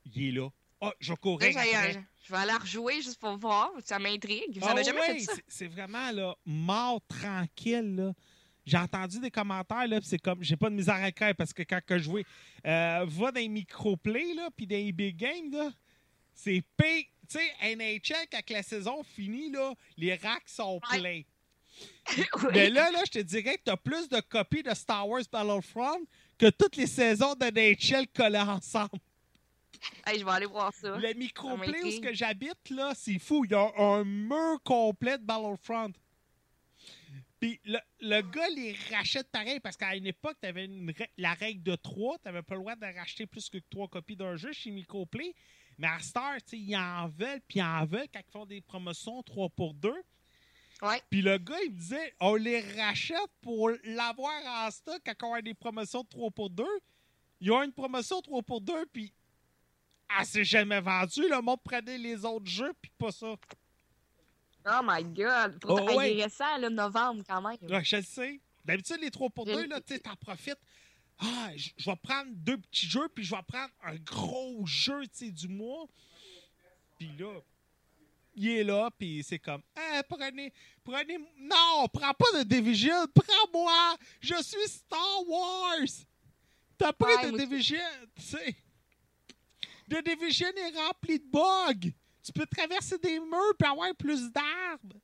Il 0.06 0.24
est 0.24 0.32
là. 0.32 0.50
Ah, 0.86 0.94
je 1.00 1.14
vais 1.14 1.18
Là, 1.24 1.62
après. 1.62 2.04
je 2.26 2.32
vais 2.34 2.38
aller 2.40 2.54
rejouer 2.54 3.02
juste 3.02 3.20
pour 3.20 3.38
voir. 3.38 3.72
Ça 3.84 4.00
m'intrigue. 4.00 4.60
Ah 4.62 4.68
J'avais 4.70 4.84
jamais 4.84 5.00
ouais, 5.00 5.14
fait 5.14 5.20
ça. 5.20 5.34
c'est- 5.48 5.68
vraiment 5.68 6.12
là, 6.12 6.36
mort 6.46 7.00
tranquille. 7.08 7.96
Là. 7.96 8.14
J'ai 8.66 8.78
entendu 8.78 9.20
des 9.20 9.32
commentaires, 9.32 9.88
là, 9.88 10.00
c'est 10.02 10.20
comme, 10.20 10.42
j'ai 10.44 10.56
pas 10.56 10.70
de 10.70 10.76
misère 10.76 10.96
à 10.96 11.10
écrire 11.10 11.36
parce 11.36 11.52
que 11.54 11.64
quand 11.64 11.80
que 11.86 11.98
je 11.98 12.04
jouais, 12.04 12.26
euh, 12.66 13.06
va 13.08 13.32
dans 13.32 13.40
les 13.40 13.50
micro-plays, 13.50 14.34
là, 14.36 14.50
puis 14.56 14.66
dans 14.68 14.76
les 14.78 14.92
big 14.92 15.18
games, 15.18 15.52
là, 15.52 15.70
c'est 16.34 16.62
P. 16.78 17.10
Tu 17.30 17.38
sais, 17.40 17.76
NHL, 17.76 18.28
quand 18.32 18.50
la 18.50 18.64
saison 18.64 19.04
finit, 19.04 19.50
là, 19.52 19.74
les 19.98 20.16
racks 20.16 20.48
sont 20.50 20.80
Ouais. 20.92 21.00
pleins. 21.00 21.22
Oui. 22.18 22.50
Mais 22.54 22.70
là, 22.70 22.92
là, 22.92 23.00
je 23.06 23.12
te 23.12 23.20
dirais 23.20 23.58
que 23.58 23.64
t'as 23.66 23.78
plus 23.78 24.08
de 24.08 24.20
copies 24.20 24.62
de 24.64 24.74
Star 24.76 25.08
Wars 25.10 25.24
Battlefront 25.32 26.06
que 26.38 26.50
toutes 26.50 26.76
les 26.76 26.86
saisons 26.88 27.34
de 27.34 27.46
NHL 27.46 28.08
collées 28.16 28.38
ensemble. 28.38 29.00
Hey, 30.06 30.20
je 30.20 30.26
vais 30.26 30.32
aller 30.32 30.46
voir 30.46 30.74
ça. 30.74 30.98
Le 30.98 31.14
microplay 31.14 31.84
où 31.84 32.02
que 32.02 32.14
j'habite, 32.14 32.70
là, 32.70 32.94
c'est 32.96 33.20
fou. 33.20 33.46
Il 33.46 33.52
y 33.52 33.56
a 33.56 33.72
un 33.78 34.04
mur 34.04 34.62
complet 34.64 35.18
de 35.18 35.24
Battlefront. 35.24 35.94
Puis 37.40 37.60
le, 37.66 37.80
le 38.00 38.22
gars 38.22 38.50
les 38.50 38.76
rachète 38.92 39.30
pareil 39.30 39.60
parce 39.60 39.76
qu'à 39.76 39.96
une 39.96 40.08
époque, 40.08 40.38
tu 40.42 40.48
avais 40.48 40.70
la 41.18 41.34
règle 41.34 41.64
de 41.64 41.76
3. 41.76 42.18
Tu 42.18 42.22
n'avais 42.26 42.42
pas 42.42 42.56
le 42.56 42.62
droit 42.62 42.76
de 42.76 42.86
racheter 42.86 43.26
plus 43.26 43.50
que 43.50 43.58
3 43.70 43.88
copies 43.88 44.16
d'un 44.16 44.36
jeu 44.36 44.54
chez 44.54 44.72
Microplay. 44.72 45.34
Mais 45.78 45.88
à 45.88 46.00
Star, 46.00 46.36
ils 46.52 46.76
en 46.76 47.08
veulent, 47.08 47.42
puis 47.48 47.60
ils 47.60 47.64
en 47.64 47.86
veulent 47.86 48.08
quand 48.14 48.22
ils 48.26 48.32
font 48.32 48.46
des 48.46 48.62
promotions 48.62 49.22
3 49.24 49.50
pour 49.50 49.74
2. 49.74 49.94
Ouais. 50.82 51.02
Puis 51.10 51.22
le 51.22 51.38
gars, 51.38 51.62
il 51.66 51.72
me 51.72 51.78
disait, 51.78 52.14
on 52.20 52.36
les 52.36 52.62
rachète 52.76 53.18
pour 53.42 53.72
l'avoir 53.86 54.66
en 54.66 54.72
stock 54.72 55.02
quand 55.06 55.30
on 55.30 55.34
a 55.34 55.42
des 55.42 55.54
promotions 55.54 56.04
de 56.04 56.10
3 56.10 56.32
pour 56.32 56.50
2. 56.50 56.64
Il 57.40 57.48
y 57.48 57.52
a 57.52 57.64
une 57.64 57.74
promotion 57.74 58.22
3 58.22 58.42
pour 58.44 58.62
2, 58.62 58.86
puis 58.92 59.14
elle 60.20 60.26
s'est 60.26 60.44
jamais 60.44 60.80
vendue. 60.82 61.28
Le 61.30 61.42
monde 61.42 61.60
prenait 61.64 61.98
les 61.98 62.24
autres 62.26 62.48
jeux, 62.48 62.74
puis 62.82 62.92
pas 62.98 63.12
ça. 63.12 63.36
Oh 64.66 64.80
my 64.84 65.04
god. 65.04 65.60
Oh, 65.66 65.80
ouais. 65.98 66.22
récent, 66.24 66.58
là, 66.58 66.70
novembre 66.70 67.24
quand 67.28 67.42
même. 67.42 67.58
Ouais, 67.70 67.84
je 67.84 67.98
le 67.98 68.02
sais. 68.04 68.40
D'habitude, 68.64 68.98
les 69.02 69.12
3 69.12 69.30
pour 69.30 69.46
2, 69.46 69.64
Je- 69.64 69.68
là, 69.68 69.82
tu 69.82 69.94
sais, 69.94 70.00
t'en 70.00 70.16
profites. 70.16 70.60
Ah, 71.20 71.50
je 71.56 71.86
vais 71.86 71.96
prendre 71.98 72.30
deux 72.32 72.58
petits 72.58 72.88
jeux, 72.88 73.08
puis 73.14 73.24
je 73.24 73.36
vais 73.36 73.42
prendre 73.48 73.72
un 73.84 73.96
gros 73.98 74.66
jeu, 74.66 75.02
tu 75.04 75.10
sais, 75.26 75.32
du 75.32 75.48
mois. 75.48 75.86
Puis 76.98 77.12
là, 77.20 77.40
il 78.36 78.48
est 78.50 78.64
là, 78.64 78.90
puis 78.98 79.22
c'est 79.24 79.38
comme, 79.40 79.62
ah, 79.76 80.02
prenez, 80.08 80.52
prenez, 80.84 81.18
non, 81.38 81.88
prends 81.94 82.14
pas 82.14 82.40
de 82.40 82.44
Division, 82.44 83.06
prends-moi, 83.14 83.96
je 84.22 84.42
suis 84.42 84.68
Star 84.68 85.28
Wars. 85.28 85.78
T'as 86.78 86.94
pris 86.94 87.14
Ouais, 87.16 87.32
de. 87.32 87.38
Division, 87.38 87.78
tu 88.16 88.22
sais. 88.22 88.56
The 89.94 90.04
Division 90.04 90.48
est 90.48 90.78
rempli 90.78 91.20
de 91.20 91.26
bugs. 91.26 91.92
Tu 92.24 92.32
peux 92.34 92.46
traverser 92.46 92.98
des 92.98 93.20
murs 93.20 93.54
puis 93.60 93.70
avoir 93.70 93.94
plus 93.96 94.32
d'arbres. 94.32 94.96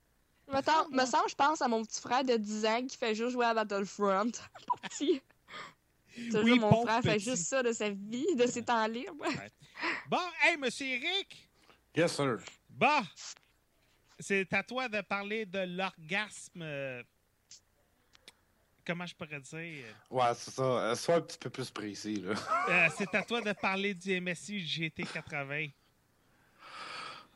Me, 0.47 0.61
semble- 0.63 0.95
me 0.95 1.05
semble, 1.05 1.29
je 1.29 1.35
pense 1.35 1.61
à 1.61 1.67
mon 1.67 1.83
petit 1.85 2.01
frère 2.01 2.23
de 2.23 2.35
10 2.37 2.65
ans 2.65 2.87
qui 2.87 2.97
fait 2.97 3.13
juste 3.13 3.31
jouer 3.31 3.45
à 3.45 3.53
Battlefront. 3.53 4.31
Petit. 4.83 5.21
Toujours 6.31 6.43
Oui, 6.43 6.57
mon 6.59 6.85
frère 6.85 7.01
fait 7.03 7.19
juste 7.19 7.43
ça 7.45 7.61
de 7.61 7.71
sa 7.71 7.89
vie, 7.89 8.35
de 8.35 8.47
ses 8.47 8.63
temps 8.65 8.87
libres. 8.87 9.25
Bon, 10.09 10.17
hey, 10.43 10.57
monsieur 10.57 10.87
Eric. 10.87 11.49
Yes, 11.95 12.15
sir. 12.15 12.37
Bah, 12.69 13.03
c'est 14.19 14.51
à 14.53 14.63
toi 14.63 14.89
de 14.89 15.01
parler 15.01 15.45
de 15.45 15.59
l'orgasme. 15.59 16.63
Comment 18.89 19.05
je 19.05 19.13
pourrais 19.13 19.39
dire? 19.39 19.85
Ouais, 20.09 20.33
c'est 20.33 20.49
ça. 20.49 20.63
Euh, 20.63 20.95
Sois 20.95 21.17
un 21.17 21.21
petit 21.21 21.37
peu 21.37 21.51
plus 21.51 21.69
précis, 21.69 22.23
là. 22.25 22.33
Euh, 22.69 22.87
c'est 22.97 23.13
à 23.13 23.21
toi 23.21 23.39
de 23.39 23.53
parler 23.53 23.93
du 23.93 24.19
MSI 24.19 24.57
GT80. 24.65 25.71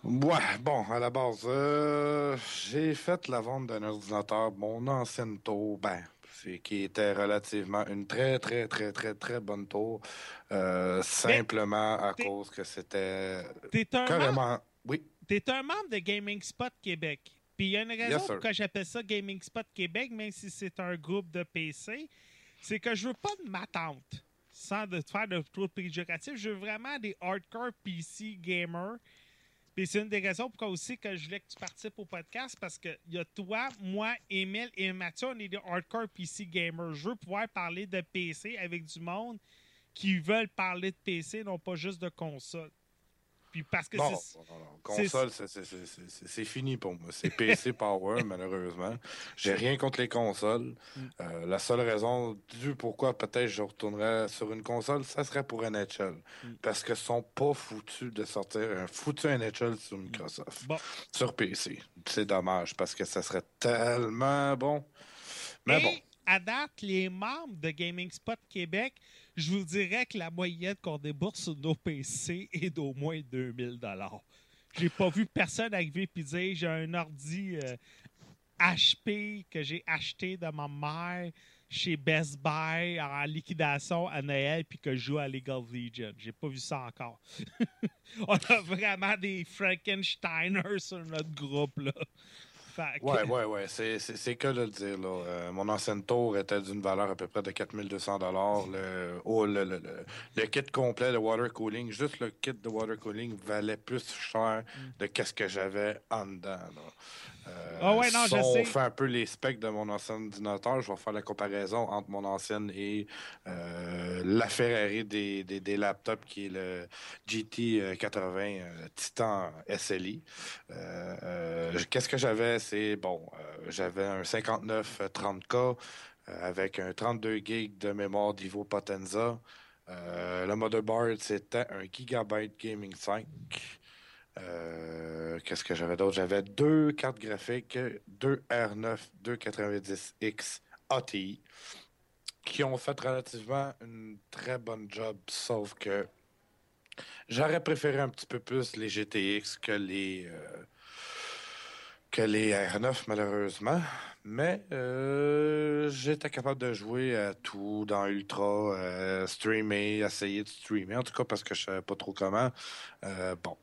Ouais, 0.04 0.58
bon, 0.62 0.84
à 0.92 0.98
la 0.98 1.12
base, 1.12 1.44
euh, 1.46 2.36
j'ai 2.66 2.96
fait 2.96 3.28
la 3.28 3.40
vente 3.40 3.68
d'un 3.68 3.84
ordinateur, 3.84 4.52
mon 4.54 4.88
ancienne 4.88 5.38
tour, 5.42 5.78
ben, 5.78 6.04
qui 6.64 6.86
était 6.86 7.14
relativement 7.14 7.86
une 7.86 8.08
très, 8.08 8.40
très, 8.40 8.68
très, 8.68 8.92
très, 8.92 9.14
très 9.14 9.40
bonne 9.40 9.68
tour, 9.68 10.02
euh, 10.52 11.04
simplement 11.04 12.00
à 12.00 12.16
cause 12.16 12.50
que 12.50 12.64
c'était 12.64 13.44
carrément... 14.08 14.58
Oui, 14.86 15.06
t'es 15.28 15.48
un 15.52 15.62
membre 15.62 15.90
de 15.92 16.00
Gaming 16.00 16.42
Spot 16.42 16.74
Québec. 16.82 17.32
Puis 17.56 17.68
il 17.68 17.72
y 17.72 17.78
a 17.78 17.84
une 17.84 17.90
raison 17.90 18.18
Yes, 18.18 18.28
pourquoi 18.28 18.52
j'appelle 18.52 18.86
ça 18.86 19.04
Gaming 19.04 19.42
Spot 19.42 19.66
Québec, 19.74 20.12
même 20.12 20.32
si 20.32 20.50
c'est 20.50 20.80
un 20.80 20.96
groupe 20.96 21.30
de 21.30 21.44
PC. 21.44 22.10
C'est 22.62 22.80
que 22.80 22.96
je 22.96 23.10
veux 23.10 23.14
pas 23.14 23.34
de 23.44 23.50
ma 23.50 23.68
tante, 23.68 24.26
sans 24.52 24.88
de 24.88 25.02
faire 25.02 25.28
de 25.28 25.42
trop 25.52 25.68
de 25.68 25.72
péjoratif. 25.72 26.36
Je 26.36 26.50
veux 26.50 26.56
vraiment 26.56 26.98
des 26.98 27.16
hardcore 27.22 27.72
PC 27.84 28.38
gamers. 28.42 28.98
Puis 29.76 29.88
c'est 29.88 30.02
une 30.02 30.10
des 30.10 30.20
raisons 30.20 30.50
pourquoi 30.50 30.70
aussi 30.70 30.98
que 30.98 31.16
je 31.16 31.26
voulais 31.26 31.40
que 31.40 31.48
tu 31.48 31.60
participes 31.60 31.98
au 31.98 32.06
podcast 32.06 32.56
parce 32.60 32.78
que 32.78 32.90
il 33.08 33.16
y 33.16 33.18
a 33.18 33.26
toi, 33.26 33.70
moi, 33.80 34.16
Emile 34.30 34.70
et 34.76 34.94
Mathieu, 34.94 35.30
on 35.30 35.40
est 35.40 35.48
des 35.48 35.60
hardcore 35.66 36.08
PC 36.10 36.46
gamers. 36.46 36.94
Je 36.94 37.10
veux 37.10 37.16
pouvoir 37.16 37.50
parler 37.50 37.88
de 37.88 38.02
PC 38.02 38.56
avec 38.58 38.86
du 38.86 39.00
monde 39.00 39.40
qui 39.94 40.20
veulent 40.20 40.50
parler 40.50 40.92
de 40.92 40.98
PC, 41.04 41.44
non 41.44 41.58
pas 41.58 41.76
juste 41.76 42.02
de 42.02 42.10
console. 42.10 42.72
Puis 43.54 43.62
parce 43.62 43.88
que 43.88 43.98
non, 43.98 44.10
non, 44.10 44.18
non, 44.50 44.80
console, 44.82 45.30
c'est- 45.30 46.44
fini 46.44 46.76
pour 46.76 46.96
moi. 46.96 47.12
C'est 47.12 47.30
PC 47.30 47.72
Power, 47.74 48.24
malheureusement. 48.24 48.98
J'ai 49.38 49.54
rien 49.54 49.78
contre 49.78 50.02
les 50.02 50.10
consoles. 50.10 50.74
Mm. 50.96 51.02
Euh, 51.22 51.46
la 51.46 51.60
seule 51.60 51.82
raison 51.82 52.34
du 52.60 52.74
pourquoi 52.74 53.16
peut-être 53.16 53.46
je 53.46 53.62
retournerais 53.62 54.28
sur 54.28 54.52
une 54.52 54.64
console, 54.64 55.04
ça 55.04 55.24
serait 55.24 55.44
pour 55.44 55.62
NHL. 55.62 56.16
Mm. 56.44 56.54
Parce 56.64 56.84
qu'ils 56.84 56.96
sont 56.96 57.22
pas 57.22 57.54
foutus 57.54 58.12
de 58.12 58.26
sortir 58.26 58.62
un 58.76 58.88
foutu 58.88 59.28
NHL 59.28 59.78
sur 59.78 60.00
Microsoft. 60.00 60.66
Bon. 60.66 60.78
Sur 61.16 61.36
PC. 61.36 61.80
C'est 62.08 62.26
dommage 62.26 62.76
parce 62.76 62.96
que 62.96 63.06
ça 63.06 63.22
serait 63.22 63.44
tellement 63.60 64.58
bon. 64.58 64.84
Mais 65.68 65.80
Et 65.80 65.84
bon. 65.84 65.94
à 66.26 66.40
date, 66.40 66.82
les 66.82 67.08
membres 67.08 67.56
de 67.56 67.70
Gaming 67.70 68.10
Spot 68.10 68.40
Québec, 68.50 68.96
je 69.36 69.52
vous 69.52 69.64
dirais 69.64 70.06
que 70.06 70.18
la 70.18 70.30
moyenne 70.30 70.76
qu'on 70.82 70.98
débourse 70.98 71.42
sur 71.42 71.56
nos 71.56 71.76
PC 71.76 72.50
est 72.52 72.70
d'au 72.70 72.94
moins 72.94 73.22
2000 73.22 73.80
J'ai 74.78 74.90
pas 74.90 75.10
vu 75.10 75.26
personne 75.26 75.74
arriver 75.74 76.10
et 76.16 76.24
dire 76.24 76.56
j'ai 76.56 76.68
un 76.68 76.94
ordi 76.94 77.58
euh, 77.58 77.76
HP 78.60 79.46
que 79.50 79.64
j'ai 79.64 79.84
acheté 79.88 80.38
de 80.38 80.48
ma 80.48 80.68
mère 80.68 81.32
chez 81.70 81.98
Best 81.98 82.38
Buy 82.38 83.02
en 83.02 83.24
liquidation 83.24 84.08
à 84.08 84.22
Noël 84.22 84.64
puis 84.66 84.78
que 84.78 84.96
je 84.96 85.02
joue 85.02 85.18
à 85.18 85.28
League 85.28 85.50
of 85.50 85.72
Legends. 85.72 86.14
J'ai 86.18 86.32
pas 86.32 86.48
vu 86.48 86.60
ça 86.60 86.82
encore. 86.82 87.20
On 88.28 88.36
a 88.36 88.62
vraiment 88.62 89.18
des 89.18 89.44
Frankensteiners 89.44 90.80
sur 90.80 91.04
notre 91.06 91.34
groupe 91.34 91.78
là. 91.80 91.94
Que- 93.00 93.04
Ouais, 93.06 93.24
ouais, 93.24 93.44
ouais. 93.46 93.66
C'est, 93.68 94.00
c'est, 94.00 94.18
c'est 94.18 94.36
que 94.36 94.48
de 94.48 94.62
le 94.62 94.68
dire. 94.68 94.98
Là. 94.98 95.08
Euh, 95.28 95.52
mon 95.52 95.68
ancienne 95.70 96.04
tour 96.04 96.38
était 96.38 96.62
d'une 96.62 96.82
valeur 96.82 97.10
à 97.12 97.16
peu 97.16 97.28
près 97.28 97.42
de 97.42 97.52
4200 97.52 98.20
le, 98.72 99.22
oh, 99.26 99.46
le, 99.46 99.64
le, 99.64 99.78
le, 99.78 100.06
le 100.36 100.46
kit 100.48 100.64
complet 100.72 101.12
de 101.12 101.18
water 101.18 101.52
cooling, 101.54 101.92
juste 101.92 102.20
le 102.20 102.30
kit 102.32 102.54
de 102.54 102.70
water 102.70 102.98
cooling 103.00 103.36
valait 103.46 103.78
plus 103.78 104.04
cher 104.14 104.64
de 105.00 105.06
qu'est-ce 105.06 105.34
que 105.34 105.48
j'avais 105.48 106.00
en 106.10 106.26
dedans. 106.26 106.50
Là. 106.50 106.82
Euh, 107.48 107.82
Ah 107.82 107.96
ouais, 107.96 108.10
non, 108.12 108.28
si 108.28 108.30
je 108.30 108.38
on 108.38 108.42
sais. 108.42 108.64
fait 108.64 108.80
un 108.80 108.92
peu 108.92 109.06
les 109.06 109.26
specs 109.26 109.60
de 109.60 109.68
mon 109.70 109.90
ancien 109.90 110.16
ordinateur, 110.16 110.82
je 110.82 110.92
vais 110.92 110.98
faire 110.98 111.12
la 111.14 111.22
comparaison 111.22 111.80
entre 111.90 112.10
mon 112.10 112.24
ancienne 112.24 112.72
et 112.74 113.08
euh, 113.48 114.22
la 114.26 114.48
Ferrari 114.48 115.04
des, 115.04 115.44
des, 115.44 115.60
des 115.60 115.78
laptops 115.78 116.26
qui 116.26 116.46
est 116.46 116.50
le 116.50 116.88
GT 117.28 117.98
80 118.00 118.40
euh, 118.62 118.88
Titan 118.96 119.52
SLI. 119.68 120.24
Euh, 120.72 121.16
euh, 121.24 121.80
Qu'est-ce 121.90 122.08
que 122.10 122.18
j'avais? 122.18 122.60
C'est 122.60 122.96
bon, 122.96 123.26
euh, 123.40 123.66
j'avais 123.70 124.06
un 124.06 124.24
59 124.24 125.02
30K 125.14 125.78
euh, 126.30 126.48
avec 126.50 126.80
un 126.80 126.94
32 126.94 127.38
GB 127.44 127.70
de 127.78 127.92
mémoire 127.92 128.34
d'Ivo 128.34 128.64
Potenza. 128.64 129.40
Euh, 129.90 130.46
le 130.46 130.56
motherboard, 130.56 131.18
c'était 131.20 131.66
un 131.70 131.84
Gigabyte 131.92 132.58
Gaming 132.58 132.96
5. 132.96 133.26
Euh, 134.40 135.40
Qu'est-ce 135.44 135.64
que 135.64 135.76
j'avais 135.76 135.98
d'autre? 135.98 136.14
J'avais 136.14 136.42
deux 136.42 136.92
cartes 136.92 137.20
graphiques, 137.20 137.78
deux 138.08 138.44
R9 138.50 138.98
290X 139.24 140.62
ATI, 140.90 141.42
qui 142.46 142.64
ont 142.64 142.78
fait 142.78 143.00
relativement 143.00 143.74
une 143.82 144.18
très 144.32 144.58
bonne 144.58 144.88
job, 144.90 145.18
sauf 145.28 145.74
que 145.76 146.08
J'aurais 147.28 147.64
préféré 147.64 148.00
un 148.00 148.10
petit 148.10 148.28
peu 148.28 148.40
plus 148.40 148.76
les 148.76 148.88
GTX 148.88 149.58
que 149.60 149.72
les 149.72 150.28
euh, 150.28 150.66
que 152.12 152.22
les 152.22 152.52
R9 152.52 153.06
malheureusement, 153.08 153.82
mais 154.24 154.64
euh, 154.72 155.90
j'étais 155.90 156.30
capable 156.30 156.62
de 156.62 156.72
jouer 156.72 157.18
à 157.18 157.34
tout 157.34 157.86
dans 157.88 158.06
Ultra, 158.06 159.26
streamer, 159.26 160.02
essayer 160.02 160.44
de 160.44 160.50
streamer, 160.50 160.98
en 160.98 161.02
tout 161.02 161.14
cas 161.14 161.24
parce 161.24 161.44
que 161.44 161.56
je 161.56 161.64
savais 161.64 161.82
pas 161.82 161.96
trop 161.96 162.14
comment. 162.14 162.52
Bon. 163.42 163.58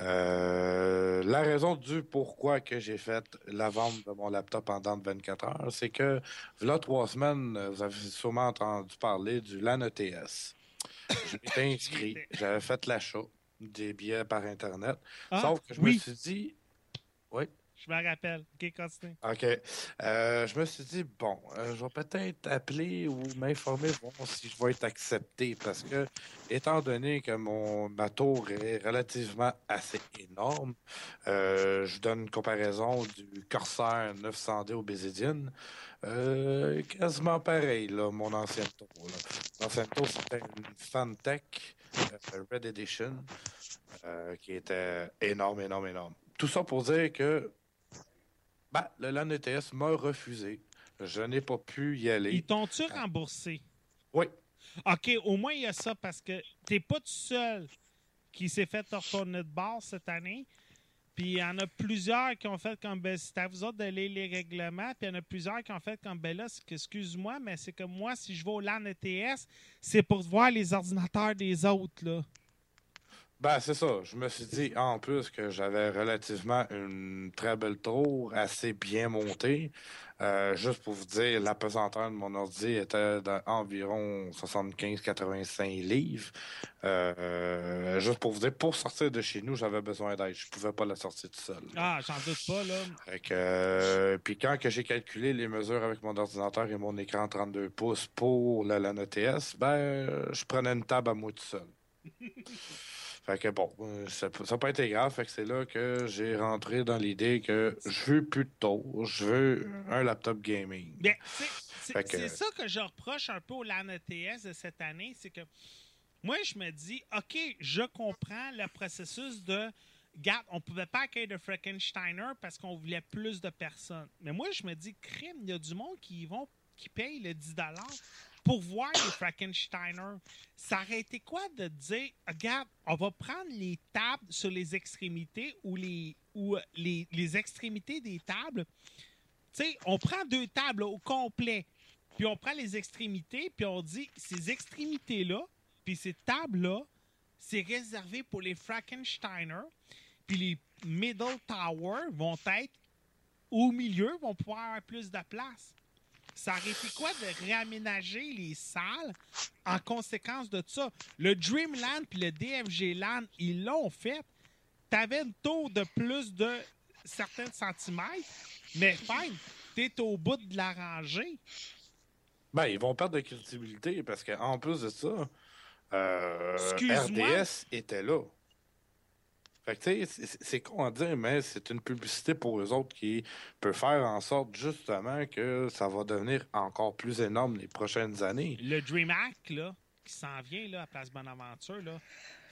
Euh, 0.00 1.22
la 1.24 1.40
raison 1.42 1.74
du 1.74 2.02
pourquoi 2.04 2.60
que 2.60 2.78
j'ai 2.78 2.98
fait 2.98 3.24
la 3.46 3.68
vente 3.68 4.04
de 4.06 4.12
mon 4.12 4.28
laptop 4.30 4.64
pendant 4.64 4.96
24 4.96 5.44
heures, 5.44 5.72
c'est 5.72 5.90
que, 5.90 6.20
voilà 6.60 6.78
trois 6.78 7.08
semaines, 7.08 7.58
vous 7.68 7.82
avez 7.82 7.94
sûrement 7.94 8.46
entendu 8.48 8.96
parler 8.96 9.40
du 9.40 9.58
LAN 9.60 9.80
ETS. 9.80 10.54
Je 11.26 11.36
m'étais 11.42 11.62
inscrit, 11.74 12.16
j'avais 12.30 12.60
fait 12.60 12.86
l'achat 12.86 13.22
des 13.60 13.92
billets 13.92 14.24
par 14.24 14.44
Internet, 14.44 14.98
Ah, 15.32 15.40
sauf 15.40 15.60
que 15.62 15.74
je 15.74 15.80
oui. 15.80 15.94
me 15.94 15.98
suis 15.98 16.12
dit, 16.12 16.56
oui, 17.32 17.44
Je 17.78 17.92
me 17.92 18.02
rappelle. 18.02 18.40
OK, 18.54 18.72
continue. 18.76 19.14
OK. 19.22 19.46
Euh, 20.02 20.46
je 20.48 20.58
me 20.58 20.64
suis 20.64 20.84
dit, 20.84 21.04
bon, 21.04 21.38
euh, 21.56 21.76
je 21.76 21.84
vais 21.84 21.90
peut-être 21.90 22.48
appeler 22.48 23.06
ou 23.06 23.22
m'informer 23.36 23.88
voir 24.02 24.12
si 24.24 24.48
je 24.48 24.64
vais 24.64 24.72
être 24.72 24.82
accepté 24.82 25.54
parce 25.54 25.84
que, 25.84 26.06
étant 26.50 26.80
donné 26.80 27.20
que 27.20 27.32
mon, 27.32 27.88
ma 27.88 28.10
tour 28.10 28.50
est 28.50 28.84
relativement 28.84 29.52
assez 29.68 30.00
énorme, 30.18 30.74
euh, 31.28 31.86
je 31.86 32.00
donne 32.00 32.22
une 32.22 32.30
comparaison 32.30 33.04
du 33.04 33.46
Corsair 33.48 34.12
900D 34.16 34.72
au 34.72 34.82
Bézédine. 34.82 35.52
Euh, 36.04 36.82
quasiment 36.82 37.38
pareil, 37.38 37.88
là, 37.88 38.10
mon 38.10 38.32
ancienne 38.32 38.66
tour. 38.76 38.88
ancienne 39.64 39.86
tour, 39.88 40.08
c'était 40.08 40.40
une 40.40 40.64
Fantech 40.76 41.76
Red 42.50 42.64
Edition 42.66 43.24
qui 44.40 44.54
était 44.54 45.10
énorme, 45.20 45.60
énorme, 45.60 45.88
énorme. 45.88 46.14
Tout 46.38 46.46
ça 46.46 46.62
pour 46.62 46.82
dire 46.84 47.12
que 47.12 47.52
ben, 48.72 48.86
le 48.98 49.10
LAN 49.10 49.30
ETS 49.30 49.72
m'a 49.72 49.90
refusé. 49.90 50.60
Je 51.00 51.22
n'ai 51.22 51.40
pas 51.40 51.58
pu 51.58 51.98
y 51.98 52.10
aller. 52.10 52.32
Ils 52.32 52.42
t'ont-tu 52.42 52.84
remboursé? 52.84 53.60
Oui. 54.12 54.26
OK, 54.84 55.10
au 55.24 55.36
moins, 55.36 55.52
il 55.52 55.62
y 55.62 55.66
a 55.66 55.72
ça 55.72 55.94
parce 55.94 56.20
que 56.20 56.42
t'es 56.66 56.80
pas 56.80 56.96
tout 56.96 57.06
seul 57.06 57.68
qui 58.32 58.48
s'est 58.48 58.66
fait 58.66 58.86
retourner 58.90 59.38
de 59.38 59.42
bord 59.42 59.82
cette 59.82 60.08
année. 60.08 60.46
Puis 61.14 61.32
il 61.32 61.38
y 61.38 61.42
en 61.42 61.58
a 61.58 61.66
plusieurs 61.66 62.36
qui 62.38 62.46
ont 62.46 62.58
fait 62.58 62.78
comme 62.80 63.00
ben, 63.00 63.18
c'est 63.18 63.36
à 63.38 63.48
vous 63.48 63.64
autres 63.64 63.78
de 63.78 63.84
lire 63.84 64.10
les 64.10 64.28
règlements. 64.28 64.92
Puis 64.94 65.02
il 65.02 65.06
y 65.08 65.10
en 65.10 65.14
a 65.14 65.22
plusieurs 65.22 65.62
qui 65.64 65.72
ont 65.72 65.80
fait 65.80 66.00
comme 66.00 66.18
ben 66.18 66.36
là, 66.36 66.46
excuse-moi, 66.68 67.40
mais 67.40 67.56
c'est 67.56 67.72
que 67.72 67.82
moi, 67.82 68.14
si 68.14 68.36
je 68.36 68.44
vais 68.44 68.50
au 68.52 68.60
LAN 68.60 68.84
ETS, 68.84 69.46
c'est 69.80 70.02
pour 70.02 70.22
voir 70.22 70.50
les 70.50 70.72
ordinateurs 70.72 71.34
des 71.34 71.64
autres, 71.64 72.04
là. 72.04 72.22
Ben, 73.40 73.60
c'est 73.60 73.74
ça. 73.74 74.00
Je 74.02 74.16
me 74.16 74.28
suis 74.28 74.46
dit, 74.46 74.72
en 74.74 74.98
plus, 74.98 75.30
que 75.30 75.48
j'avais 75.48 75.90
relativement 75.90 76.66
une 76.70 77.30
très 77.36 77.56
belle 77.56 77.78
tour, 77.78 78.32
assez 78.34 78.72
bien 78.72 79.08
montée. 79.08 79.70
Euh, 80.20 80.56
juste 80.56 80.82
pour 80.82 80.94
vous 80.94 81.04
dire, 81.04 81.40
la 81.40 81.54
pesanteur 81.54 82.10
de 82.10 82.16
mon 82.16 82.34
ordi 82.34 82.72
était 82.72 83.20
d'environ 83.20 84.28
75-85 84.32 85.82
livres. 85.84 86.32
Euh, 86.82 88.00
juste 88.00 88.18
pour 88.18 88.32
vous 88.32 88.40
dire, 88.40 88.52
pour 88.52 88.74
sortir 88.74 89.12
de 89.12 89.20
chez 89.20 89.40
nous, 89.42 89.54
j'avais 89.54 89.82
besoin 89.82 90.16
d'aide. 90.16 90.34
Je 90.34 90.48
pouvais 90.50 90.72
pas 90.72 90.84
la 90.84 90.96
sortir 90.96 91.30
tout 91.30 91.40
seul. 91.40 91.62
Ah, 91.76 92.00
j'en 92.04 92.14
doute 92.26 92.44
pas, 92.44 92.64
là. 92.64 92.74
Euh, 93.30 94.18
puis 94.18 94.36
quand 94.36 94.58
que 94.58 94.68
j'ai 94.68 94.82
calculé 94.82 95.32
les 95.32 95.46
mesures 95.46 95.84
avec 95.84 96.02
mon 96.02 96.16
ordinateur 96.16 96.68
et 96.68 96.76
mon 96.76 96.96
écran 96.96 97.28
32 97.28 97.70
pouces 97.70 98.08
pour 98.08 98.64
la 98.64 98.80
LAN 98.80 98.96
ETS, 98.96 99.56
ben, 99.56 99.68
euh, 99.68 100.26
je 100.32 100.44
prenais 100.44 100.72
une 100.72 100.84
table 100.84 101.10
à 101.10 101.14
moi 101.14 101.30
tout 101.30 101.44
seul. 101.44 101.66
fait 103.28 103.38
que 103.38 103.48
bon, 103.48 103.70
euh, 103.80 104.08
ça 104.08 104.30
n'a 104.50 104.58
pas 104.58 104.70
été 104.70 104.88
grave. 104.88 105.12
Fait 105.14 105.24
que 105.26 105.30
c'est 105.30 105.44
là 105.44 105.66
que 105.66 106.06
j'ai 106.06 106.34
rentré 106.36 106.82
dans 106.82 106.96
l'idée 106.96 107.40
que 107.42 107.78
je 107.84 108.12
veux 108.12 108.24
plus 108.24 108.44
de 108.46 108.50
tour, 108.58 109.04
je 109.04 109.24
veux 109.26 109.70
un 109.90 110.02
laptop 110.02 110.40
gaming. 110.40 110.96
Bien, 110.96 111.14
c'est- 111.24 111.44
c'est 111.82 111.92
Fait 111.92 112.04
que- 112.04 112.16
c'est 112.16 112.28
ça 112.28 112.46
que 112.56 112.66
je 112.66 112.80
reproche 112.80 113.28
un 113.28 113.40
peu 113.42 113.54
au 113.54 113.62
LAN 113.64 113.88
ETS 113.90 114.44
de 114.44 114.52
cette 114.54 114.80
année, 114.80 115.14
c'est 115.18 115.30
que 115.30 115.42
moi, 116.22 116.36
je 116.42 116.58
me 116.58 116.70
dis, 116.70 117.02
OK, 117.16 117.36
je 117.60 117.82
comprends 117.82 118.50
le 118.52 118.66
processus 118.68 119.44
de. 119.44 119.68
Regarde, 120.16 120.44
on 120.50 120.60
pouvait 120.60 120.86
pas 120.86 121.00
accueillir 121.02 121.28
de 121.28 121.36
Frankensteiner 121.38 122.32
parce 122.40 122.56
qu'on 122.58 122.74
voulait 122.76 123.02
plus 123.02 123.40
de 123.40 123.50
personnes. 123.50 124.08
Mais 124.22 124.32
moi, 124.32 124.48
je 124.52 124.66
me 124.66 124.74
dis, 124.74 124.96
crime, 125.00 125.36
il 125.42 125.50
y 125.50 125.52
a 125.52 125.58
du 125.58 125.74
monde 125.74 126.00
qui 126.00 126.22
y 126.22 126.26
vont, 126.26 126.48
qui 126.76 126.88
paye 126.88 127.20
le 127.20 127.34
10 127.34 127.54
pour 128.48 128.62
voir 128.62 128.90
les 128.94 129.10
Frankensteiner. 129.10 130.16
Ça 130.56 130.80
aurait 130.80 131.00
été 131.00 131.20
quoi 131.20 131.46
de 131.54 131.68
dire, 131.68 132.10
regarde, 132.26 132.66
on 132.86 132.94
va 132.94 133.10
prendre 133.10 133.50
les 133.50 133.78
tables 133.92 134.24
sur 134.30 134.50
les 134.50 134.74
extrémités 134.74 135.54
ou 135.62 135.76
les, 135.76 136.16
les 136.74 137.36
extrémités 137.36 138.00
des 138.00 138.18
tables. 138.20 138.64
Tu 139.52 139.64
sais, 139.64 139.78
on 139.84 139.98
prend 139.98 140.24
deux 140.24 140.46
tables 140.46 140.84
au 140.84 140.96
complet, 140.96 141.66
puis 142.16 142.24
on 142.24 142.38
prend 142.38 142.54
les 142.54 142.74
extrémités, 142.74 143.50
puis 143.54 143.66
on 143.66 143.82
dit 143.82 144.08
ces 144.16 144.50
extrémités-là, 144.50 145.42
puis 145.84 145.94
ces 145.94 146.14
tables-là, 146.14 146.80
c'est 147.38 147.60
réservé 147.60 148.22
pour 148.22 148.40
les 148.40 148.54
Frankensteiner, 148.54 149.60
puis 150.26 150.38
les 150.38 150.58
Middle 150.86 151.36
Tower 151.46 152.00
vont 152.12 152.38
être 152.46 152.80
au 153.50 153.72
milieu, 153.72 154.16
vont 154.22 154.34
pouvoir 154.34 154.64
avoir 154.64 154.82
plus 154.82 155.10
de 155.10 155.20
place. 155.28 155.74
Ça 156.38 156.52
aurait 156.52 156.70
été 156.70 156.88
quoi 156.94 157.10
de 157.14 157.44
réaménager 157.44 158.32
les 158.32 158.54
salles 158.54 159.12
en 159.66 159.80
conséquence 159.80 160.48
de 160.48 160.62
ça? 160.64 160.88
Le 161.18 161.34
Dreamland 161.34 162.04
puis 162.08 162.20
le 162.20 162.30
DFG 162.30 162.94
Land, 162.96 163.24
ils 163.40 163.64
l'ont 163.64 163.90
fait. 163.90 164.20
T'avais 164.88 165.22
une 165.22 165.34
tour 165.42 165.68
de 165.68 165.82
plus 165.96 166.32
de 166.32 166.48
certains 167.04 167.50
centimètres, 167.52 168.28
mais 168.76 168.92
fine, 168.92 169.36
t'es 169.74 169.92
au 170.00 170.16
bout 170.16 170.36
de 170.36 170.56
la 170.56 170.72
rangée. 170.72 171.40
Ben, 172.54 172.68
ils 172.68 172.78
vont 172.78 172.94
perdre 172.94 173.16
de 173.16 173.20
crédibilité 173.20 174.04
parce 174.04 174.22
qu'en 174.22 174.60
plus 174.60 174.82
de 174.82 174.90
ça, 174.90 175.28
euh. 175.92 176.56
RDS 176.56 177.66
était 177.72 178.04
là. 178.04 178.22
Fait 179.68 179.76
que, 179.76 180.06
c'est 180.40 180.60
con 180.62 180.82
à 180.82 180.90
dire, 180.90 181.14
mais 181.14 181.42
c'est 181.42 181.68
une 181.68 181.82
publicité 181.82 182.34
pour 182.34 182.58
eux 182.58 182.72
autres 182.72 182.96
qui 182.96 183.22
peut 183.60 183.74
faire 183.74 184.02
en 184.06 184.18
sorte 184.22 184.56
justement 184.56 185.26
que 185.26 185.68
ça 185.70 185.88
va 185.88 186.04
devenir 186.04 186.46
encore 186.54 186.96
plus 186.96 187.20
énorme 187.20 187.58
les 187.58 187.68
prochaines 187.68 188.22
années. 188.22 188.56
Le 188.62 188.80
DreamHack, 188.80 189.50
là, 189.50 189.74
qui 190.06 190.14
s'en 190.14 190.40
vient 190.40 190.68
là, 190.68 190.82
à 190.82 190.86
Place 190.86 191.10
Bonaventure, 191.10 191.82
là, 191.82 192.00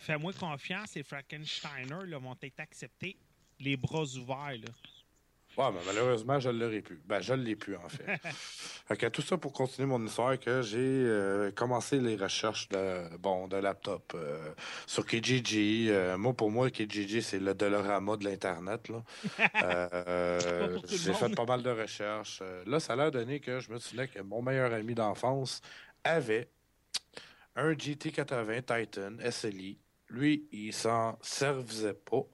fais-moi 0.01 0.35
confiance, 0.35 0.95
les 0.95 1.05
Frankensteiner 1.05 2.05
là, 2.07 2.19
vont 2.19 2.37
être 2.43 2.61
acceptés 2.61 3.17
les 3.61 3.79
bras 3.79 4.05
ouverts. 4.05 4.59
Là. 4.59 4.73
Ouais, 5.57 5.73
mais 5.73 5.81
malheureusement, 5.87 6.39
je 6.39 6.51
ne 6.51 6.59
l'aurais 6.59 6.83
plus. 6.83 7.01
Ben, 7.07 7.21
je 7.21 7.33
ne 7.33 7.43
l'ai 7.43 7.57
plus, 7.57 7.77
en 7.77 7.89
fait. 7.89 8.21
fait 8.87 8.97
que 8.97 9.07
tout 9.07 9.23
ça 9.23 9.39
pour 9.39 9.53
continuer 9.53 9.89
mon 9.89 10.05
histoire, 10.05 10.39
que 10.39 10.61
j'ai 10.61 10.79
euh, 10.79 11.51
commencé 11.51 11.99
les 11.99 12.17
recherches 12.17 12.69
de, 12.69 13.17
bon, 13.17 13.49
de 13.49 13.57
laptop 13.57 14.13
euh, 14.15 14.53
sur 14.87 15.07
Kijiji. 15.07 15.89
Euh, 15.91 16.19
moi, 16.19 16.35
pour 16.35 16.51
moi, 16.51 16.71
Kijiji, 16.71 17.23
c'est 17.23 17.39
le 17.39 17.55
Dolorama 17.55 18.19
de 18.19 18.25
l'Internet. 18.25 18.87
j'ai 20.89 21.15
fait 21.15 21.35
pas 21.35 21.47
mal 21.47 21.63
de 21.63 21.71
recherches. 21.71 22.43
Là, 22.67 22.79
ça 22.79 22.93
a 22.93 22.97
l'air 22.97 23.11
donné 23.11 23.41
que 23.41 23.59
je 23.59 23.71
me 23.71 23.79
souvenais 23.79 24.09
que 24.09 24.21
mon 24.21 24.43
meilleur 24.43 24.75
ami 24.75 24.95
d'enfance 24.95 25.63
avait 26.05 26.51
un 27.57 27.73
GT80 27.73 28.63
Titan 28.63 29.31
SLI. 29.31 29.79
Lui, 30.09 30.47
il 30.53 30.73
s'en 30.73 31.19
servait 31.23 31.95
pas. 31.95 32.25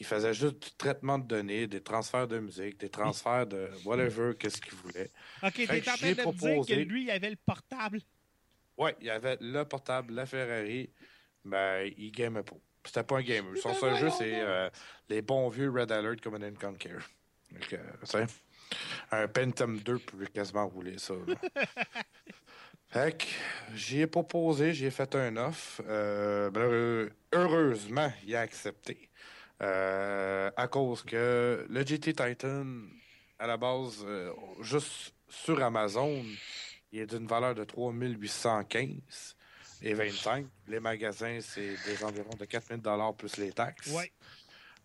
Il 0.00 0.06
faisait 0.06 0.34
juste 0.34 0.60
du 0.62 0.70
traitement 0.76 1.18
de 1.18 1.26
données, 1.26 1.66
des 1.66 1.80
transferts 1.80 2.26
de 2.26 2.38
musique, 2.40 2.78
des 2.80 2.88
transferts 2.88 3.46
de 3.46 3.70
whatever, 3.84 4.32
qu'est-ce 4.38 4.60
qu'il 4.60 4.74
voulait. 4.74 5.10
OK, 5.42 5.52
t'es 5.54 5.62
en 5.62 5.66
train 5.80 5.94
j'ai 5.96 6.14
de 6.14 6.20
me 6.20 6.24
dire 6.24 6.24
que 6.24 6.30
proposé- 6.30 6.84
lui, 6.84 7.04
il 7.04 7.10
avait 7.10 7.30
le 7.30 7.36
portable. 7.36 8.00
Ouais, 8.76 8.96
il 9.00 9.08
avait 9.08 9.38
le 9.40 9.62
portable, 9.64 10.14
la 10.14 10.26
Ferrari, 10.26 10.90
mais 11.44 11.94
il 11.96 12.10
gamait 12.10 12.42
pas. 12.42 12.56
C'était 12.84 13.04
pas 13.04 13.18
un 13.18 13.22
gamer. 13.22 13.56
Son 13.56 13.70
Ben 13.70 13.74
seul 13.76 13.96
jeu, 13.96 14.10
c'est 14.10 14.40
euh, 14.40 14.68
les 15.08 15.22
bons 15.22 15.48
vieux 15.48 15.70
Red 15.70 15.92
Alert 15.92 16.20
Command 16.20 16.42
and 16.42 16.54
Conquer. 16.60 16.96
Donc, 17.52 17.72
euh, 17.72 18.26
un 19.12 19.28
Pentium 19.28 19.78
2 19.78 19.98
peut 20.00 20.26
quasiment 20.26 20.68
rouler 20.68 20.98
ça. 20.98 21.14
fait 22.88 23.16
que 23.16 23.24
j'y 23.74 24.00
ai 24.00 24.06
proposé, 24.06 24.74
j'y 24.74 24.86
ai 24.86 24.90
fait 24.90 25.14
un 25.14 25.36
offre. 25.36 25.82
Euh, 25.86 26.50
ben, 26.50 26.60
euh, 26.60 27.10
heureusement, 27.32 28.12
il 28.26 28.34
a 28.34 28.40
accepté. 28.40 29.08
Euh, 29.62 30.50
à 30.56 30.68
cause 30.68 31.02
que 31.02 31.66
le 31.68 31.86
GT 31.86 32.12
Titan, 32.12 32.66
à 33.38 33.46
la 33.46 33.56
base, 33.56 34.04
euh, 34.04 34.32
juste 34.60 35.14
sur 35.28 35.62
Amazon, 35.62 36.24
il 36.92 37.00
est 37.00 37.06
d'une 37.06 37.26
valeur 37.26 37.54
de 37.54 37.64
3815 37.64 39.36
et 39.82 39.94
25. 39.94 40.46
Les 40.68 40.80
magasins, 40.80 41.38
c'est 41.40 41.76
des 41.86 42.04
environs 42.04 42.36
de 42.38 42.44
4000 42.44 42.80
dollars 42.80 43.14
plus 43.14 43.36
les 43.36 43.52
taxes. 43.52 43.90
Ouais. 43.90 44.10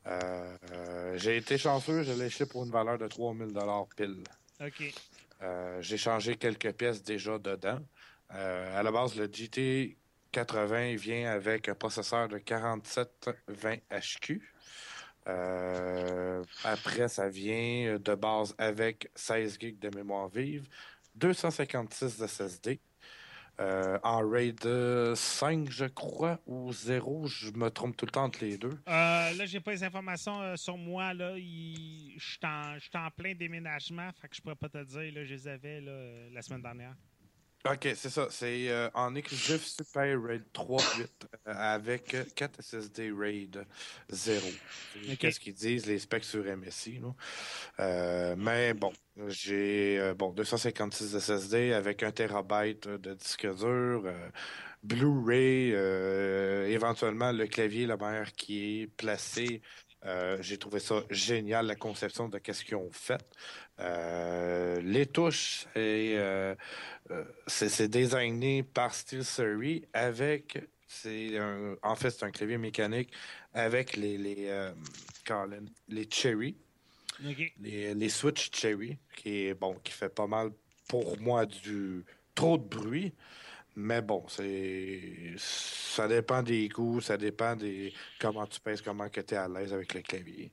Euh, 0.07 0.57
euh, 0.71 1.17
j'ai 1.17 1.37
été 1.37 1.57
chanceux, 1.57 2.03
je 2.03 2.11
l'ai 2.13 2.25
acheté 2.25 2.45
pour 2.45 2.63
une 2.63 2.71
valeur 2.71 2.97
de 2.97 3.07
3000 3.07 3.53
dollars 3.53 3.87
pile. 3.95 4.23
OK. 4.61 4.93
Euh, 5.41 5.81
j'ai 5.81 5.97
changé 5.97 6.35
quelques 6.35 6.73
pièces 6.73 7.03
déjà 7.03 7.37
dedans. 7.37 7.79
À 8.29 8.83
la 8.83 8.91
base, 8.91 9.15
le 9.15 9.27
GT 9.31 9.97
80 10.31 10.95
vient 10.95 11.31
avec 11.31 11.67
un 11.67 11.73
processeur 11.73 12.27
de 12.27 12.37
4720 12.37 13.77
HQ. 13.89 14.41
Euh, 15.29 16.43
après, 16.63 17.07
ça 17.07 17.29
vient 17.29 17.97
de 17.99 18.15
base 18.15 18.55
avec 18.57 19.09
16 19.15 19.57
GB 19.59 19.77
de 19.79 19.95
mémoire 19.95 20.29
vive, 20.29 20.67
256 21.15 22.17
de 22.19 22.27
SSD. 22.27 22.79
Euh, 23.59 23.99
en 24.03 24.27
RAID 24.29 25.15
5, 25.15 25.69
je 25.69 25.83
crois, 25.85 26.39
ou 26.45 26.71
0, 26.71 27.27
je 27.27 27.51
me 27.51 27.69
trompe 27.69 27.97
tout 27.97 28.05
le 28.05 28.11
temps 28.11 28.23
entre 28.23 28.45
les 28.45 28.57
deux. 28.57 28.69
Euh, 28.69 29.33
là, 29.33 29.45
j'ai 29.45 29.59
pas 29.59 29.71
les 29.71 29.83
informations 29.83 30.41
euh, 30.41 30.55
sur 30.55 30.77
moi. 30.77 31.13
Là, 31.13 31.35
je 31.35 32.19
suis 32.19 32.39
en, 32.45 33.11
plein 33.11 33.35
déménagement, 33.35 34.09
fait 34.21 34.29
que 34.29 34.35
je 34.35 34.41
pourrais 34.41 34.55
pas 34.55 34.69
te 34.69 34.81
dire. 34.83 35.25
Je 35.25 35.33
les 35.33 35.47
avais 35.47 35.81
euh, 35.85 36.29
la 36.31 36.41
semaine 36.41 36.61
dernière. 36.61 36.95
Ok, 37.65 37.89
c'est 37.95 38.09
ça. 38.09 38.27
C'est 38.29 38.69
euh, 38.69 38.89
en 38.93 39.15
exclusif 39.15 39.65
Super 39.65 40.21
RAID 40.21 40.43
3.8 40.53 41.07
euh, 41.45 41.53
avec 41.53 42.15
4 42.33 42.61
SSD 42.61 43.11
RAID 43.11 43.65
0. 44.09 44.39
C'est 44.93 45.11
Ok. 45.11 45.17
Qu'est-ce 45.17 45.39
qu'ils 45.41 45.53
disent, 45.53 45.85
les 45.85 45.99
specs 45.99 46.23
sur 46.23 46.45
MSI. 46.45 46.99
là. 46.99 47.13
Euh, 47.81 48.35
mais 48.37 48.73
bon, 48.73 48.93
j'ai 49.27 49.99
euh, 49.99 50.13
bon 50.13 50.31
256 50.31 51.17
SSD 51.19 51.73
avec 51.73 52.01
1 52.01 52.11
TB 52.11 52.79
de 52.97 53.13
disque 53.15 53.53
dur, 53.55 54.03
Blu-ray, 54.81 55.71
éventuellement 56.71 57.33
le 57.33 57.45
clavier, 57.47 57.85
la 57.85 57.97
manière 57.97 58.31
qui 58.31 58.83
est 58.83 58.87
placé. 58.87 59.61
Euh, 60.05 60.37
j'ai 60.41 60.57
trouvé 60.57 60.79
ça 60.79 61.03
génial, 61.09 61.65
la 61.65 61.75
conception 61.75 62.29
de 62.29 62.37
qu'est-ce 62.37 62.63
qu'ils 62.63 62.77
ont 62.77 62.91
fait. 62.91 63.21
Euh, 63.79 64.81
les 64.81 65.05
touches, 65.05 65.65
et, 65.75 66.15
euh, 66.17 66.55
euh, 67.11 67.23
c'est 67.47 67.87
designé 67.87 68.63
par 68.63 68.93
SteelSeries 68.93 69.85
avec, 69.93 70.59
c'est 70.87 71.37
un- 71.37 71.75
en 71.83 71.95
fait, 71.95 72.09
c'est 72.11 72.25
un 72.25 72.31
clavier 72.31 72.57
mécanique 72.57 73.11
avec 73.53 73.95
les, 73.95 74.17
les, 74.17 74.47
euh, 74.49 74.71
les 75.87 76.07
Cherry, 76.09 76.55
les, 77.57 77.93
les 77.93 78.09
Switch 78.09 78.49
Cherry, 78.55 78.97
qui 79.15 79.47
est 79.47 79.53
bon, 79.53 79.75
qui 79.83 79.91
fait 79.91 80.09
pas 80.09 80.27
mal 80.27 80.51
pour 80.87 81.19
moi 81.19 81.45
du 81.45 82.05
trop 82.35 82.57
de 82.57 82.63
bruit. 82.63 83.13
Mais 83.75 84.01
bon, 84.01 84.25
c'est 84.27 85.33
ça 85.37 86.07
dépend 86.07 86.41
des 86.43 86.67
goûts, 86.67 86.99
ça 87.01 87.17
dépend 87.17 87.55
des 87.55 87.93
comment 88.19 88.45
tu 88.45 88.59
pèses, 88.59 88.81
comment 88.81 89.07
que 89.09 89.21
tu 89.21 89.33
es 89.33 89.37
à 89.37 89.47
l'aise 89.47 89.73
avec 89.73 89.93
le 89.93 90.01
clavier. 90.01 90.51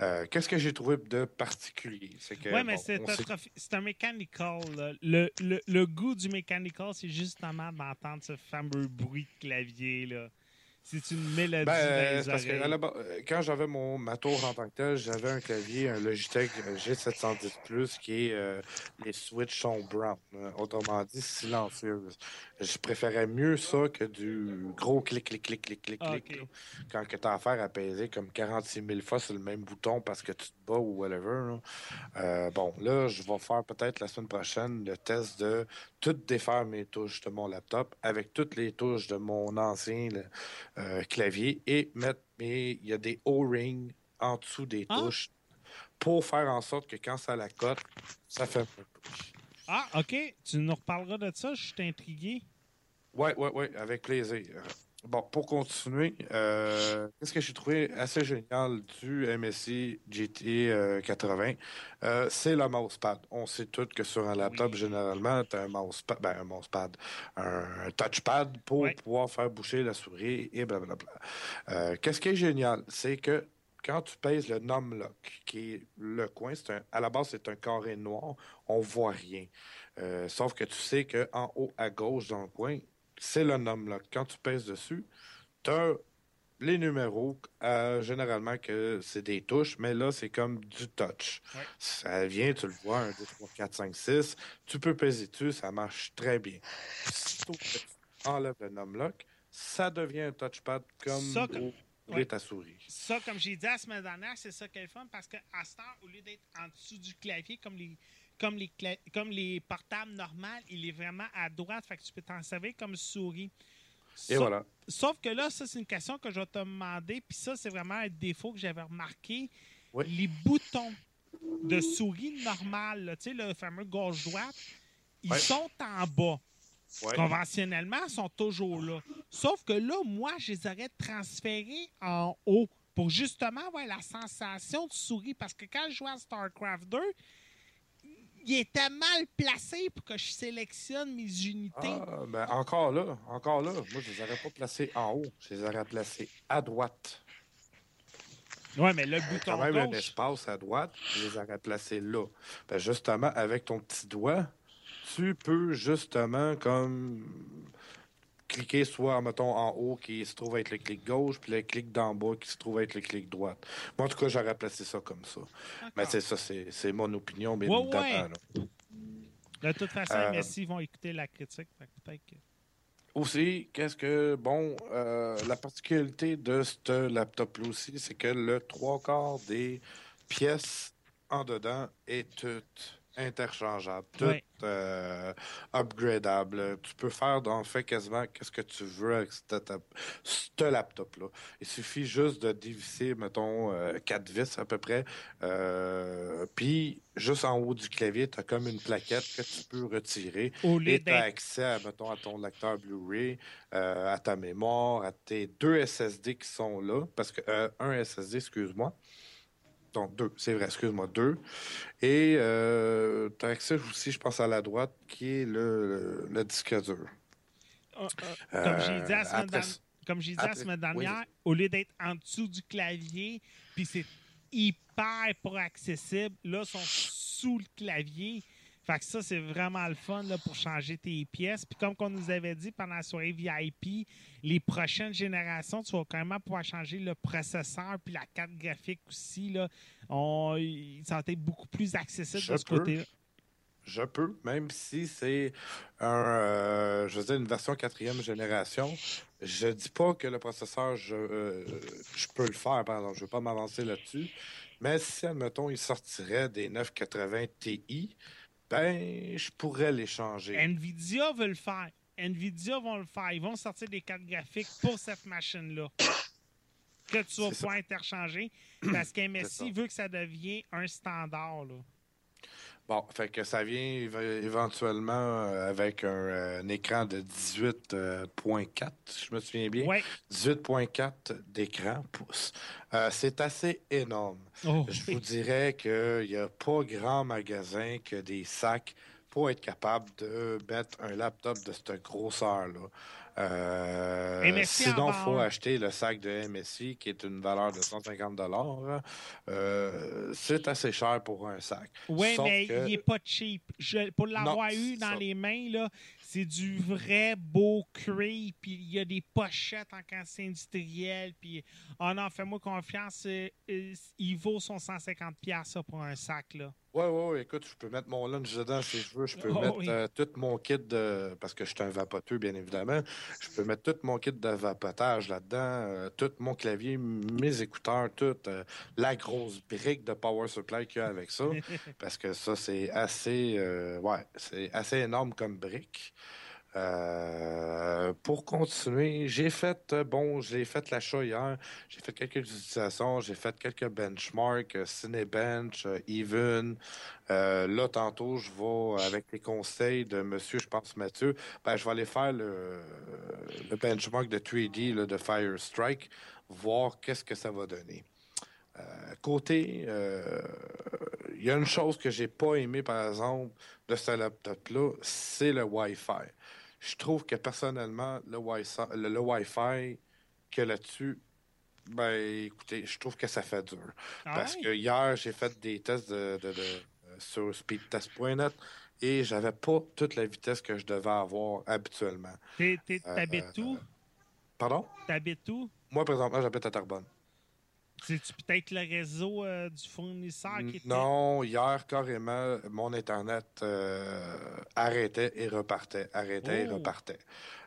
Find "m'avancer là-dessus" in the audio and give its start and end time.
253.40-254.30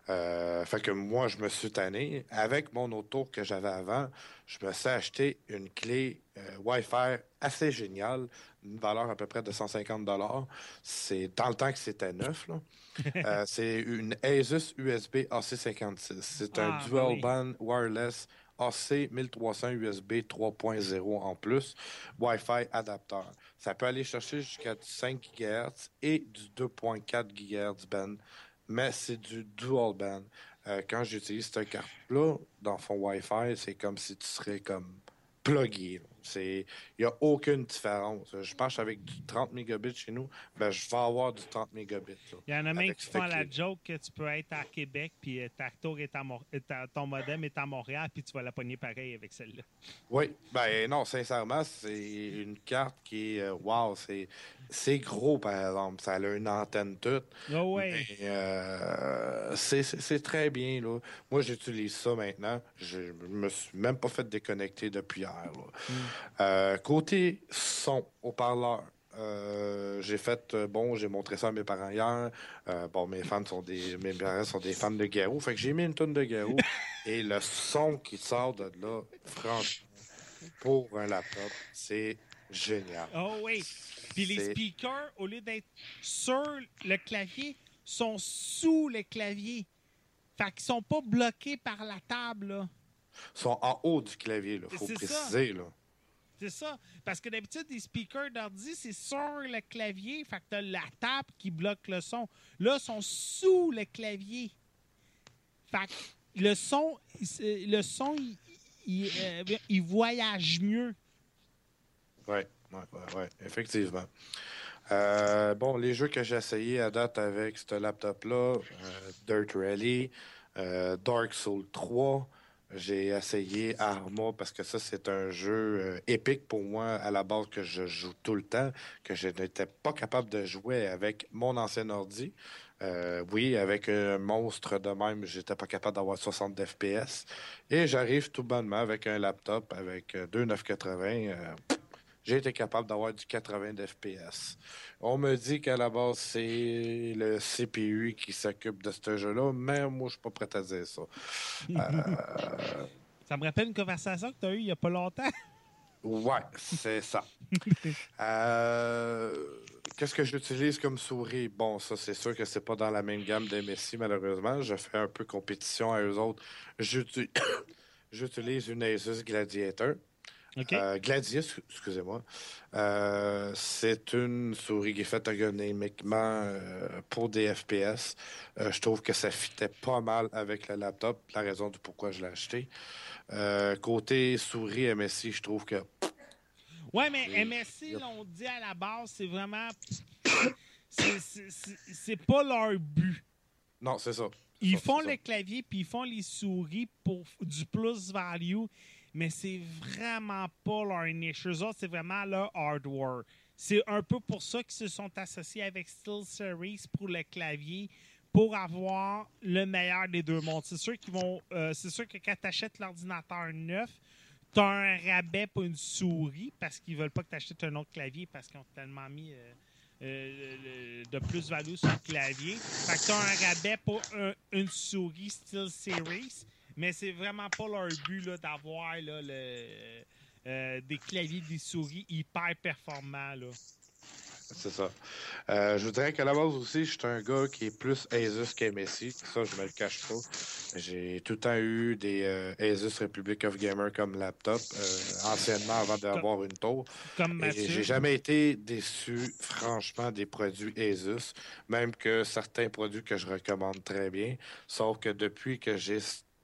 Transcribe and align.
Euh, 0.10 0.66
fait 0.66 0.82
que 0.82 0.92
moi, 0.92 1.28
je 1.28 1.38
me 1.38 1.48
suis 1.50 1.72
tanné. 1.72 2.26
Avec 2.32 2.74
mon 2.74 2.92
auto 2.92 3.26
que 3.26 3.44
j'avais 3.44 3.70
avant, 3.70 4.10
je 4.46 4.58
me 4.66 4.72
suis 4.74 4.90
acheté 4.90 5.38
une 5.48 5.70
clé 5.70 6.22
Wi-Fi 6.64 7.18
assez 7.40 7.72
géniale, 7.72 8.28
une 8.64 8.78
valeur 8.78 9.10
à 9.10 9.16
peu 9.16 9.28
près 9.28 9.44
de 9.44 9.52
150 9.52 10.08
C'est 10.82 11.36
dans 11.38 11.50
le 11.50 11.56
temps 11.56 11.72
que 11.72 11.78
c'était 11.78 12.14
neuf. 12.14 12.48
c'est 13.46 13.80
une 13.80 14.16
Asus 14.24 14.74
USB 14.78 15.18
AC56. 15.30 16.18
C'est 16.22 16.58
un 16.60 16.78
Ah, 16.80 16.86
dual 16.88 17.08
oui. 17.14 17.22
band 17.22 17.54
wireless 17.60 18.28
AC 18.62 19.10
1300 19.12 19.72
USB 19.72 20.14
3.0 20.22 21.02
en 21.02 21.36
plus, 21.36 21.76
Wi-Fi 22.20 22.68
adapteur. 22.72 23.32
Ça 23.58 23.74
peut 23.74 23.88
aller 23.88 24.04
chercher 24.04 24.42
jusqu'à 24.42 24.76
du 24.76 24.86
5 24.86 25.30
GHz 25.36 25.90
et 26.02 26.20
du 26.20 26.44
2.4 26.56 27.34
GHz 27.34 27.88
band, 27.88 28.16
mais 28.68 28.92
c'est 28.92 29.18
du 29.18 29.44
dual 29.44 29.94
band. 29.94 30.24
Euh, 30.68 30.82
quand 30.88 31.04
j'utilise 31.04 31.50
cette 31.52 31.70
carte-là, 31.70 32.36
dans 32.62 32.78
fond 32.78 32.96
Wi-Fi, 32.96 33.58
c'est 33.58 33.74
comme 33.74 33.98
si 33.98 34.16
tu 34.16 34.28
serais 34.28 34.60
comme 34.60 35.00
plugué. 35.44 36.02
Il 36.36 36.66
n'y 37.00 37.06
a 37.06 37.14
aucune 37.22 37.66
différence. 37.66 38.36
Je 38.42 38.54
pense 38.54 38.78
avec 38.80 39.04
du 39.04 39.22
30 39.24 39.54
mégabits 39.54 39.96
chez 39.96 40.12
nous, 40.12 40.30
ben, 40.58 40.72
je 40.72 40.90
vais 40.90 40.98
avoir 40.98 41.34
du 41.34 41.42
30 41.44 41.74
mégabits. 41.74 42.14
Il 42.48 42.54
y 42.54 42.58
en 42.58 42.66
a 42.66 42.74
même 42.74 42.94
qui 42.96 43.06
font 43.08 43.24
la 43.24 43.50
joke 43.50 43.80
que 43.84 43.98
tu 43.98 44.12
peux 44.12 44.28
être 44.28 44.52
à 44.54 44.64
Québec, 44.64 45.14
puis 45.22 45.42
euh, 45.42 45.50
ta 45.58 45.70
tour 45.82 46.00
est 46.00 46.14
à 46.16 46.24
Mor- 46.24 46.46
ta- 46.68 46.88
ton 46.94 47.06
modem 47.08 47.44
est 47.44 47.58
à 47.58 47.66
Montréal, 47.66 48.10
puis 48.14 48.24
tu 48.24 48.32
vas 48.34 48.42
la 48.42 48.52
pogner 48.52 48.78
pareil 48.78 49.14
avec 49.16 49.32
celle-là. 49.34 49.64
Oui, 50.10 50.34
ben 50.54 50.90
non, 50.90 51.06
sincèrement, 51.06 51.64
c'est 51.64 52.28
une 52.30 52.58
carte 52.60 52.96
qui 53.04 53.38
est. 53.38 53.42
euh, 53.42 53.54
Wow, 53.62 53.96
c'est, 53.96 54.28
c'est 54.70 55.00
gros, 55.00 55.38
par 55.38 55.54
exemple. 55.54 56.02
Ça 56.02 56.14
a 56.16 56.20
une 56.20 56.48
antenne 56.48 56.98
toute. 56.98 57.26
Ouais. 57.50 58.06
Euh, 58.22 59.56
c'est, 59.56 59.84
c'est- 59.84 60.00
c'est 60.02 60.20
très 60.22 60.50
bien, 60.50 60.82
là. 60.82 61.00
Moi, 61.30 61.42
j'utilise 61.42 61.94
ça 61.96 62.16
maintenant. 62.16 62.62
Je 62.78 63.00
me 63.30 63.50
suis 63.50 63.78
même 63.78 63.98
pas 63.98 64.10
fait 64.10 64.28
déconnecter 64.28 64.90
depuis 64.90 65.22
hier, 65.22 65.32
là. 65.54 65.64
Mm. 65.90 65.94
Euh, 66.40 66.78
côté 66.78 67.42
son, 67.50 68.06
haut-parleur. 68.22 68.84
euh, 69.18 70.02
j'ai 70.02 70.18
fait 70.18 70.54
euh, 70.54 70.68
bon, 70.68 70.96
j'ai 70.96 71.08
montré 71.08 71.38
ça 71.38 71.50
à 71.50 71.52
mes 71.52 71.64
parents 71.64 71.90
hier. 71.90 72.32
Euh, 72.68 72.88
bon, 72.88 73.08
mes 73.08 73.24
fans 73.24 73.46
sont 73.46 73.62
des 73.62 73.98
mes 73.98 74.14
parents 74.14 74.44
sont 74.46 74.60
des 74.60 74.74
fans 74.74 74.92
de 74.92 75.06
Garou, 75.06 75.40
fait 75.40 75.54
que 75.54 75.60
j'ai 75.60 75.74
mis 75.74 75.84
une 75.84 75.94
tonne 75.94 76.14
de 76.14 76.24
Garou 76.24 76.56
et 77.06 77.22
le 77.22 77.40
son 77.42 77.98
qui 77.98 78.18
sort 78.18 78.54
de 78.54 78.72
là, 78.82 79.02
franchement, 79.26 79.88
pour 80.62 80.88
un 80.98 81.08
laptop, 81.08 81.52
c'est 81.74 82.18
génial. 82.50 83.08
Oh 83.16 83.38
oui. 83.44 83.64
Puis 84.14 84.26
les 84.26 84.52
speakers, 84.52 85.12
au 85.18 85.28
lieu 85.28 85.42
d'être 85.42 85.68
sur 86.02 86.44
le 86.86 86.98
clavier, 86.98 87.56
sont 87.84 88.18
sous 88.18 88.90
le 88.90 89.04
clavier. 89.04 89.66
Fait 90.38 90.52
qu'ils 90.52 90.64
sont 90.64 90.82
pas 90.82 91.02
bloqués 91.06 91.58
par 91.58 91.84
la 91.84 92.00
table, 92.08 92.48
là. 92.48 92.70
Ils 93.36 93.40
sont 93.40 93.60
en 93.62 93.80
haut 93.84 94.02
du 94.02 94.16
clavier, 94.16 94.62
il 94.72 94.78
faut 94.78 94.88
ça. 94.88 94.94
préciser. 94.94 95.54
Là. 95.54 95.64
C'est 96.42 96.50
ça. 96.50 96.80
Parce 97.06 97.22
que 97.22 97.30
d'habitude, 97.30 97.68
les 97.70 97.80
speakers 97.80 98.32
d'ordi, 98.32 98.74
c'est 98.74 98.94
sur 98.94 99.42
le 99.42 99.62
clavier. 99.70 100.26
Fait 100.26 100.38
que 100.38 100.46
t'as 100.50 100.62
la 100.62 100.82
table 101.00 101.30
qui 101.38 101.52
bloque 101.52 101.88
le 101.88 102.02
son. 102.02 102.28
Là, 102.60 102.78
ils 102.80 102.84
sont 102.84 103.00
sous 103.00 103.70
le 103.70 103.86
clavier. 103.86 104.50
Fait 105.70 105.86
que 105.86 106.42
le 106.42 106.56
son, 106.56 106.98
le 107.40 107.82
son, 107.84 108.16
il, 108.88 109.12
euh, 109.20 109.44
il 109.70 109.84
voyage 109.84 110.60
mieux. 110.62 110.96
Oui, 112.28 112.38
ouais, 112.38 112.46
ouais, 112.74 113.16
ouais, 113.16 113.30
effectivement. 113.46 114.06
Euh, 114.92 115.54
bon, 115.54 115.78
les 115.78 115.94
jeux 115.94 116.08
que 116.08 116.24
j'ai 116.24 116.38
essayés 116.38 116.82
à 116.82 116.90
date 116.90 117.20
avec 117.20 117.56
ce 117.60 117.76
laptop-là, 117.76 118.56
euh, 118.56 119.12
Dirt 119.28 119.54
Rally, 119.54 120.10
Dark 120.56 121.36
Souls 121.36 121.68
3, 121.72 122.28
j'ai 122.76 123.08
essayé 123.08 123.76
Arma 123.80 124.32
parce 124.38 124.52
que 124.52 124.64
ça, 124.64 124.80
c'est 124.80 125.10
un 125.10 125.30
jeu 125.30 125.80
euh, 125.82 126.00
épique 126.08 126.48
pour 126.48 126.62
moi 126.62 126.88
à 126.96 127.12
la 127.12 127.24
base 127.24 127.48
que 127.50 127.64
je 127.64 127.86
joue 127.86 128.14
tout 128.24 128.36
le 128.36 128.44
temps, 128.44 128.72
que 129.04 129.16
je 129.16 129.28
n'étais 129.28 129.66
pas 129.66 129.94
capable 129.94 130.30
de 130.30 130.46
jouer 130.46 130.88
avec 130.88 131.28
mon 131.32 131.58
ancien 131.58 131.90
ordi. 131.90 132.34
Euh, 132.82 133.24
oui, 133.32 133.56
avec 133.58 133.90
un 133.90 134.18
monstre 134.18 134.80
de 134.80 134.90
même, 134.90 135.26
j'étais 135.26 135.56
pas 135.56 135.68
capable 135.68 135.96
d'avoir 135.96 136.18
60 136.18 136.66
FPS. 136.66 137.26
Et 137.70 137.86
j'arrive 137.88 138.32
tout 138.32 138.44
bonnement 138.44 138.78
avec 138.78 139.06
un 139.08 139.20
laptop 139.20 139.74
avec 139.78 140.16
euh, 140.16 140.26
deux 140.28 140.46
980. 140.46 141.06
euh, 141.06 141.56
j'ai 142.24 142.38
été 142.38 142.54
capable 142.54 142.88
d'avoir 142.88 143.14
du 143.14 143.26
80 143.26 143.74
FPS. 143.88 144.58
On 145.00 145.18
me 145.18 145.36
dit 145.36 145.60
qu'à 145.62 145.76
la 145.78 145.90
base, 145.90 146.18
c'est 146.20 147.14
le 147.16 147.40
CPU 147.40 148.16
qui 148.18 148.32
s'occupe 148.34 148.84
de 148.84 148.92
ce 148.92 149.18
jeu-là, 149.18 149.52
mais 149.54 149.90
moi, 149.90 150.08
je 150.08 150.14
suis 150.14 150.22
pas 150.22 150.30
prêt 150.30 150.50
à 150.56 150.62
dire 150.62 150.86
ça. 150.86 151.02
Euh, 151.70 152.86
Ça 153.28 153.38
me 153.38 153.44
rappelle 153.46 153.70
une 153.70 153.74
conversation 153.74 154.32
que 154.32 154.38
tu 154.40 154.46
as 154.46 154.54
eue 154.54 154.60
il 154.60 154.66
n'y 154.66 154.72
a 154.72 154.76
pas 154.76 154.90
longtemps. 154.90 155.30
Ouais, 156.04 156.42
c'est 156.58 157.00
ça. 157.02 157.24
Euh, 158.20 159.34
Qu'est-ce 159.98 160.16
que 160.16 160.24
j'utilise 160.24 160.80
comme 160.80 160.98
souris? 160.98 161.48
Bon, 161.48 161.78
ça, 161.78 161.96
c'est 161.96 162.14
sûr 162.16 162.36
que 162.36 162.44
c'est 162.46 162.66
pas 162.66 162.76
dans 162.76 162.90
la 162.90 163.04
même 163.04 163.24
gamme 163.24 163.48
des 163.48 163.62
Messi, 163.62 163.98
malheureusement. 163.98 164.62
Je 164.62 164.76
fais 164.76 164.98
un 164.98 165.08
peu 165.08 165.26
compétition 165.26 165.92
à 165.94 166.02
eux 166.02 166.18
autres. 166.18 166.42
J'uti- 166.80 167.30
J'utilise 168.12 168.68
une 168.70 168.82
Asus 168.84 169.24
Gladiator. 169.24 169.94
OK? 170.58 170.74
Euh, 170.74 171.00
Gladius, 171.00 171.60
excusez-moi. 171.70 172.24
Euh, 172.74 173.52
c'est 173.56 174.14
une 174.14 174.54
souris 174.54 174.94
qui 174.94 175.02
est 175.02 175.06
faite 175.06 175.28
ergonomiquement 175.28 176.42
euh, 176.44 177.02
pour 177.10 177.30
des 177.30 177.54
FPS. 177.56 178.16
Je 178.58 178.80
trouve 178.82 179.02
que 179.02 179.14
ça 179.14 179.32
fitait 179.32 179.70
pas 179.70 180.02
mal 180.02 180.28
avec 180.34 180.68
le 180.68 180.76
laptop, 180.76 181.22
la 181.34 181.42
raison 181.42 181.70
du 181.70 181.80
pourquoi 181.80 182.12
je 182.12 182.22
l'ai 182.22 182.28
acheté. 182.28 182.68
Côté 183.82 184.38
souris 184.38 184.94
MSI, 184.94 185.32
je 185.32 185.42
trouve 185.42 185.64
que 185.66 185.84
Ouais, 186.94 187.10
mais 187.10 187.30
MSC, 187.46 187.84
Yep. 187.92 188.02
l'on 188.02 188.26
dit 188.26 188.46
à 188.46 188.60
la 188.60 188.74
base, 188.74 189.14
c'est 189.16 189.28
vraiment. 189.28 189.70
c'est- 190.90 192.18
pas 192.26 192.44
leur 192.44 192.78
but. 192.78 193.24
non, 193.82 193.98
c'est 193.98 194.14
ça. 194.14 194.26
Ils 194.60 194.74
Ça, 194.78 194.82
font 194.82 195.00
c'est 195.00 195.06
le 195.06 195.12
ça. 195.12 195.18
clavier 195.18 195.64
puis 195.64 195.80
ils 195.80 195.86
font 195.86 196.04
les 196.04 196.22
souris 196.22 196.88
pour 197.04 197.24
du 197.40 197.66
plus 197.66 198.12
value, 198.12 198.66
mais 199.14 199.30
c'est 199.30 199.60
vraiment 199.80 200.48
pas 200.64 200.84
leur 200.86 201.06
niche. 201.14 201.46
C'est 201.78 201.88
vraiment 201.88 202.24
leur 202.26 202.52
hardware. 202.56 203.24
C'est 203.56 203.82
un 203.88 204.02
peu 204.02 204.20
pour 204.20 204.42
ça 204.42 204.64
qu'ils 204.64 204.72
se 204.74 204.88
sont 204.88 205.12
associés 205.18 205.64
avec 205.64 205.88
SteelSeries 205.90 206.86
pour 206.98 207.08
le 207.10 207.22
clavier, 207.24 207.90
pour 208.34 208.56
avoir 208.56 209.30
le 209.42 209.66
meilleur 209.66 210.08
des 210.08 210.24
deux 210.24 210.42
mondes. 210.42 210.64
C'est 210.66 210.78
sûr 210.78 210.96
vont. 211.10 211.42
euh, 211.52 211.74
c'est 211.74 211.90
sûr 211.90 212.08
que 212.08 212.18
quand 212.18 212.36
tu 212.42 212.48
achètes 212.48 212.80
l'ordinateur 212.80 213.52
neuf, 213.54 213.90
tu 214.54 214.60
as 214.60 214.64
un 214.66 214.98
rabais 214.98 215.48
pour 215.48 215.64
une 215.64 215.76
souris 215.76 216.52
parce 216.60 216.80
qu'ils 216.80 216.98
veulent 216.98 217.12
pas 217.12 217.24
que 217.24 217.30
tu 217.30 217.36
achètes 217.36 217.64
un 217.64 217.76
autre 217.76 217.92
clavier 217.92 218.26
parce 218.26 218.48
qu'ils 218.48 218.60
ont 218.60 218.66
tellement 218.74 219.10
mis. 219.10 219.34
euh, 219.34 219.54
euh, 220.04 221.04
le- 221.04 221.12
de 221.12 221.20
plus-value 221.28 221.76
sur 221.76 221.88
le 221.88 222.12
clavier. 222.12 222.56
Fait 222.56 222.98
que 222.98 223.06
t'as 223.06 223.16
un 223.20 223.48
rabais 223.50 223.78
pour 223.86 224.02
un- 224.16 224.34
une 224.52 224.68
souris 224.68 225.30
Steel 225.30 225.70
Series, 225.70 226.46
mais 226.82 226.94
c'est 226.94 227.12
vraiment 227.12 227.48
pas 227.56 227.68
leur 227.68 227.90
but 228.08 228.28
d'avoir 228.42 228.96
le, 229.00 229.22
euh, 230.48 230.82
des 230.82 230.98
claviers, 230.98 231.44
des 231.48 231.60
souris 231.60 232.08
hyper 232.10 232.56
performants. 232.60 233.36
Là. 233.36 233.48
C'est 234.56 234.72
ça. 234.72 234.90
Euh, 235.50 235.78
je 235.78 235.86
vous 235.86 235.92
dirais 235.92 236.12
qu'à 236.12 236.26
la 236.26 236.34
base 236.34 236.56
aussi, 236.56 236.84
je 236.84 236.92
suis 236.92 237.00
un 237.04 237.22
gars 237.22 237.46
qui 237.48 237.68
est 237.68 237.78
plus 237.78 238.08
Asus 238.12 238.54
qu'MSI. 238.56 239.12
Ça, 239.12 239.44
je 239.44 239.56
me 239.58 239.64
le 239.64 239.72
cache 239.72 240.02
pas. 240.08 240.16
J'ai 240.76 241.22
tout 241.22 241.34
le 241.34 241.40
temps 241.40 241.56
eu 241.56 241.96
des 241.96 242.24
euh, 242.24 242.54
Asus 242.60 243.00
Republic 243.00 243.44
of 243.44 243.58
Gamer 243.58 243.92
comme 243.94 244.18
laptop, 244.18 244.60
euh, 244.76 245.32
anciennement 245.32 245.80
avant 245.82 245.98
d'avoir 246.00 246.44
une 246.44 246.54
tour. 246.54 246.86
Comme. 247.16 247.46
J'ai 247.52 247.84
jamais 247.84 248.16
été 248.16 248.56
déçu, 248.56 249.20
franchement, 249.40 250.12
des 250.12 250.26
produits 250.26 250.74
Asus, 250.82 251.34
même 251.70 251.96
que 251.96 252.24
certains 252.24 252.70
produits 252.70 253.04
que 253.04 253.18
je 253.18 253.28
recommande 253.28 253.84
très 253.84 254.10
bien. 254.10 254.36
Sauf 254.68 255.00
que 255.00 255.10
depuis 255.10 255.60
que 255.60 255.78
j'ai 255.78 256.00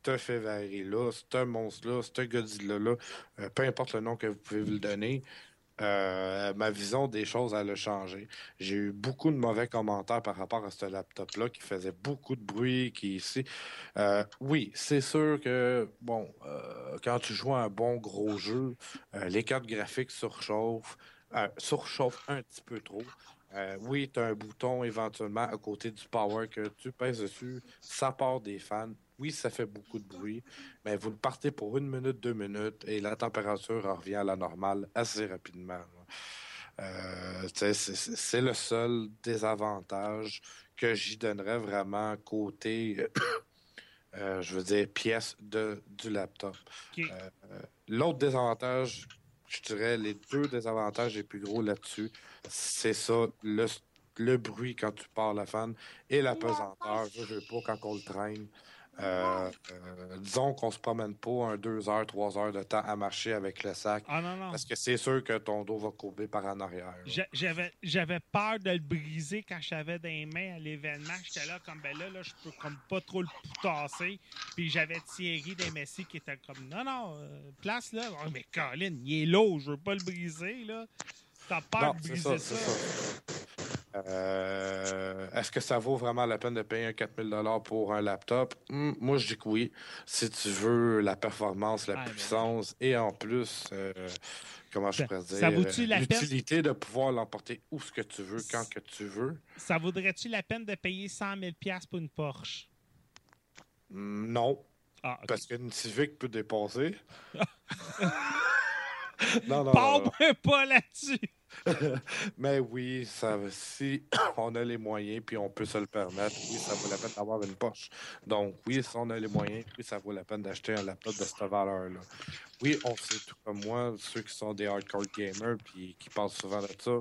ce 0.05 0.17
Ferrari-là, 0.17 1.11
ce 1.11 1.43
monstre-là, 1.43 2.01
ce 2.01 2.21
Godzilla-là, 2.21 2.95
euh, 3.39 3.49
peu 3.49 3.63
importe 3.63 3.93
le 3.93 4.01
nom 4.01 4.15
que 4.15 4.27
vous 4.27 4.35
pouvez 4.37 4.61
vous 4.61 4.71
le 4.71 4.79
donner, 4.79 5.23
euh, 5.81 6.53
ma 6.55 6.71
vision 6.71 7.07
des 7.07 7.25
choses, 7.25 7.53
a 7.53 7.75
changé. 7.75 8.27
J'ai 8.59 8.75
eu 8.75 8.91
beaucoup 8.91 9.31
de 9.31 9.37
mauvais 9.37 9.67
commentaires 9.67 10.21
par 10.23 10.35
rapport 10.35 10.65
à 10.65 10.71
ce 10.71 10.85
laptop-là 10.85 11.49
qui 11.49 11.61
faisait 11.61 11.91
beaucoup 11.91 12.35
de 12.35 12.41
bruit, 12.41 12.91
qui 12.93 13.15
ici. 13.17 13.43
Euh, 13.97 14.23
oui, 14.39 14.71
c'est 14.73 15.01
sûr 15.01 15.39
que, 15.41 15.89
bon, 16.01 16.33
quand 17.03 17.19
tu 17.19 17.33
joues 17.33 17.53
à 17.53 17.63
un 17.63 17.69
bon 17.69 17.97
gros 17.97 18.37
jeu, 18.37 18.75
les 19.27 19.43
cartes 19.43 19.67
graphiques 19.67 20.11
surchauffent, 20.11 20.97
surchauffent 21.57 22.23
un 22.27 22.41
petit 22.41 22.61
peu 22.61 22.81
trop. 22.81 23.03
Euh, 23.53 23.77
oui, 23.81 24.09
tu 24.13 24.19
as 24.19 24.25
un 24.25 24.33
bouton 24.33 24.83
éventuellement 24.83 25.43
à 25.43 25.57
côté 25.57 25.91
du 25.91 26.07
power 26.09 26.47
que 26.47 26.67
tu 26.77 26.91
pèses 26.91 27.19
dessus, 27.19 27.61
ça 27.79 28.11
part 28.11 28.41
des 28.41 28.59
fans. 28.59 28.91
Oui, 29.19 29.31
ça 29.31 29.49
fait 29.49 29.65
beaucoup 29.65 29.97
de 29.99 30.03
bruit, 30.03 30.43
mais 30.85 30.95
vous 30.97 31.09
le 31.09 31.15
partez 31.15 31.49
pour 31.49 31.77
une 31.77 31.87
minute, 31.89 32.19
deux 32.19 32.33
minutes 32.33 32.83
et 32.87 32.99
la 32.99 33.15
température 33.15 33.83
revient 33.83 34.15
à 34.15 34.23
la 34.23 34.35
normale 34.35 34.87
assez 34.93 35.25
rapidement. 35.25 35.81
Euh, 36.79 37.47
c'est 37.53 38.41
le 38.41 38.53
seul 38.53 39.07
désavantage 39.23 40.41
que 40.75 40.93
j'y 40.93 41.17
donnerais 41.17 41.57
vraiment 41.57 42.15
côté, 42.17 43.07
euh, 44.15 44.41
je 44.43 44.55
veux 44.55 44.63
dire, 44.63 44.87
pièce 44.87 45.35
de, 45.39 45.81
du 45.87 46.11
laptop. 46.11 46.55
L'autre 47.87 48.19
désavantage, 48.19 49.07
je 49.47 49.61
dirais 49.61 49.97
les 49.97 50.13
deux 50.31 50.47
désavantages 50.47 51.15
les 51.15 51.23
plus 51.23 51.39
gros 51.39 51.61
là-dessus, 51.61 52.11
c'est 52.49 52.93
ça, 52.93 53.27
le, 53.43 53.65
le 54.17 54.37
bruit 54.37 54.75
quand 54.75 54.91
tu 54.93 55.07
pars 55.09 55.33
la 55.33 55.45
fan 55.45 55.73
et 56.09 56.21
la 56.21 56.35
pesanteur. 56.35 57.07
Je 57.13 57.21
veux 57.23 57.41
pas 57.41 57.61
quand 57.65 57.85
on 57.85 57.95
le 57.95 58.01
traîne. 58.01 58.47
Euh, 58.99 59.51
euh, 59.71 60.17
disons 60.17 60.53
qu'on 60.53 60.71
se 60.71 60.79
promène 60.79 61.13
pas 61.13 61.49
un 61.49 61.57
deux 61.57 61.87
heures, 61.87 62.05
trois 62.07 62.37
heures 62.37 62.51
de 62.51 62.63
temps 62.63 62.81
à 62.81 62.95
marcher 62.95 63.33
avec 63.33 63.63
le 63.63 63.73
sac. 63.73 64.03
Ah 64.07 64.21
non, 64.21 64.35
non. 64.35 64.49
Parce 64.49 64.65
que 64.65 64.75
c'est 64.75 64.97
sûr 64.97 65.23
que 65.23 65.37
ton 65.37 65.63
dos 65.63 65.77
va 65.77 65.91
courber 65.91 66.27
par 66.27 66.45
en 66.45 66.59
arrière. 66.59 66.95
J'avais, 67.31 67.71
j'avais 67.83 68.19
peur 68.19 68.59
de 68.59 68.71
le 68.71 68.79
briser 68.79 69.43
quand 69.43 69.59
dans 69.69 69.99
les 70.03 70.25
mains 70.25 70.55
à 70.55 70.59
l'événement. 70.59 71.13
J'étais 71.23 71.45
là 71.45 71.59
comme 71.63 71.79
ben 71.81 71.97
là, 71.97 72.09
là, 72.09 72.21
je 72.23 72.31
peux 72.43 72.55
comme 72.59 72.77
pas 72.89 73.01
trop 73.01 73.21
le 73.21 73.27
tasser. 73.61 74.19
Puis 74.55 74.69
j'avais 74.69 74.99
Thierry 75.15 75.55
des 75.55 75.71
Messi 75.71 76.05
qui 76.05 76.17
était 76.17 76.37
comme 76.37 76.67
non, 76.67 76.83
non, 76.83 77.15
euh, 77.19 77.51
place 77.61 77.93
là. 77.93 78.03
Oh, 78.11 78.29
mais 78.33 78.45
Colin, 78.51 78.95
il 79.03 79.23
est 79.23 79.25
lourd, 79.25 79.59
je 79.59 79.71
veux 79.71 79.77
pas 79.77 79.93
le 79.93 80.03
briser 80.03 80.63
là. 80.65 80.85
T'as 81.47 81.61
peur 81.61 81.81
Non, 81.81 81.93
de 81.93 82.07
briser 82.07 82.37
ça, 82.37 82.55
ça. 82.55 83.45
Euh, 84.05 85.27
Est-ce 85.33 85.51
que 85.51 85.59
ça 85.59 85.79
vaut 85.79 85.95
vraiment 85.95 86.25
la 86.25 86.37
peine 86.37 86.53
de 86.53 86.61
payer 86.61 86.87
un 86.87 86.93
4000 86.93 87.61
pour 87.63 87.93
un 87.93 88.01
laptop? 88.01 88.55
Hmm, 88.69 88.93
moi, 88.99 89.17
je 89.17 89.27
dis 89.27 89.37
que 89.37 89.49
oui. 89.49 89.71
Si 90.05 90.29
tu 90.29 90.49
veux 90.49 90.99
la 91.01 91.15
performance, 91.15 91.87
la 91.87 91.95
Ah, 91.95 92.05
ben 92.05 92.11
puissance 92.11 92.75
et 92.79 92.95
en 92.95 93.11
plus, 93.11 93.65
euh, 93.71 93.93
comment 94.71 94.91
je 94.91 94.99
Ça- 94.99 95.07
pourrais 95.07 95.23
dire, 95.23 95.97
l'utilité 95.99 96.61
de 96.61 96.71
pouvoir 96.71 97.11
l'emporter 97.11 97.61
où 97.71 97.79
ce 97.79 97.91
que 97.91 98.01
tu 98.01 98.23
veux, 98.23 98.41
quand 98.51 98.67
que 98.69 98.79
tu 98.79 99.05
veux? 99.05 99.39
Ça 99.57 99.77
vaudrait-tu 99.77 100.29
la 100.29 100.43
peine 100.43 100.65
de 100.65 100.75
payer 100.75 101.07
100 101.07 101.35
000 101.37 101.51
pour 101.89 101.99
une 101.99 102.09
Porsche? 102.09 102.69
Hmm, 103.89 104.31
Non, 104.31 104.63
Ah, 105.03 105.19
parce 105.27 105.45
qu'une 105.45 105.71
Civic 105.71 106.19
peut 106.19 106.27
dépasser. 106.27 106.95
non, 109.47 109.63
non, 109.63 109.73
non, 109.73 110.11
pas 110.43 110.65
là-dessus! 110.65 111.19
Mais 112.37 112.59
oui, 112.59 113.05
ça, 113.05 113.37
si 113.49 114.03
on 114.37 114.55
a 114.55 114.63
les 114.63 114.77
moyens 114.77 115.23
puis 115.25 115.37
on 115.37 115.49
peut 115.49 115.65
se 115.65 115.77
le 115.77 115.87
permettre, 115.87 116.35
oui, 116.49 116.57
ça 116.57 116.73
vaut 116.73 116.89
la 116.89 116.97
peine 116.97 117.11
d'avoir 117.15 117.41
une 117.43 117.55
poche. 117.55 117.89
Donc, 118.25 118.55
oui, 118.65 118.83
si 118.83 118.95
on 118.95 119.09
a 119.09 119.19
les 119.19 119.27
moyens, 119.27 119.65
oui, 119.77 119.83
ça 119.83 119.97
vaut 119.97 120.11
la 120.11 120.23
peine 120.23 120.41
d'acheter 120.41 120.73
un 120.73 120.83
laptop 120.83 121.17
de 121.17 121.23
cette 121.23 121.49
valeur-là. 121.49 121.99
Oui, 122.61 122.77
on 122.85 122.95
sait 122.95 123.19
tout 123.25 123.35
comme 123.43 123.63
moi, 123.65 123.95
ceux 123.97 124.21
qui 124.21 124.33
sont 124.33 124.53
des 124.53 124.67
hardcore 124.67 125.03
gamers 125.15 125.57
puis 125.63 125.95
qui 125.99 126.09
parlent 126.09 126.29
souvent 126.29 126.61
de 126.61 126.67
ça, 126.79 126.99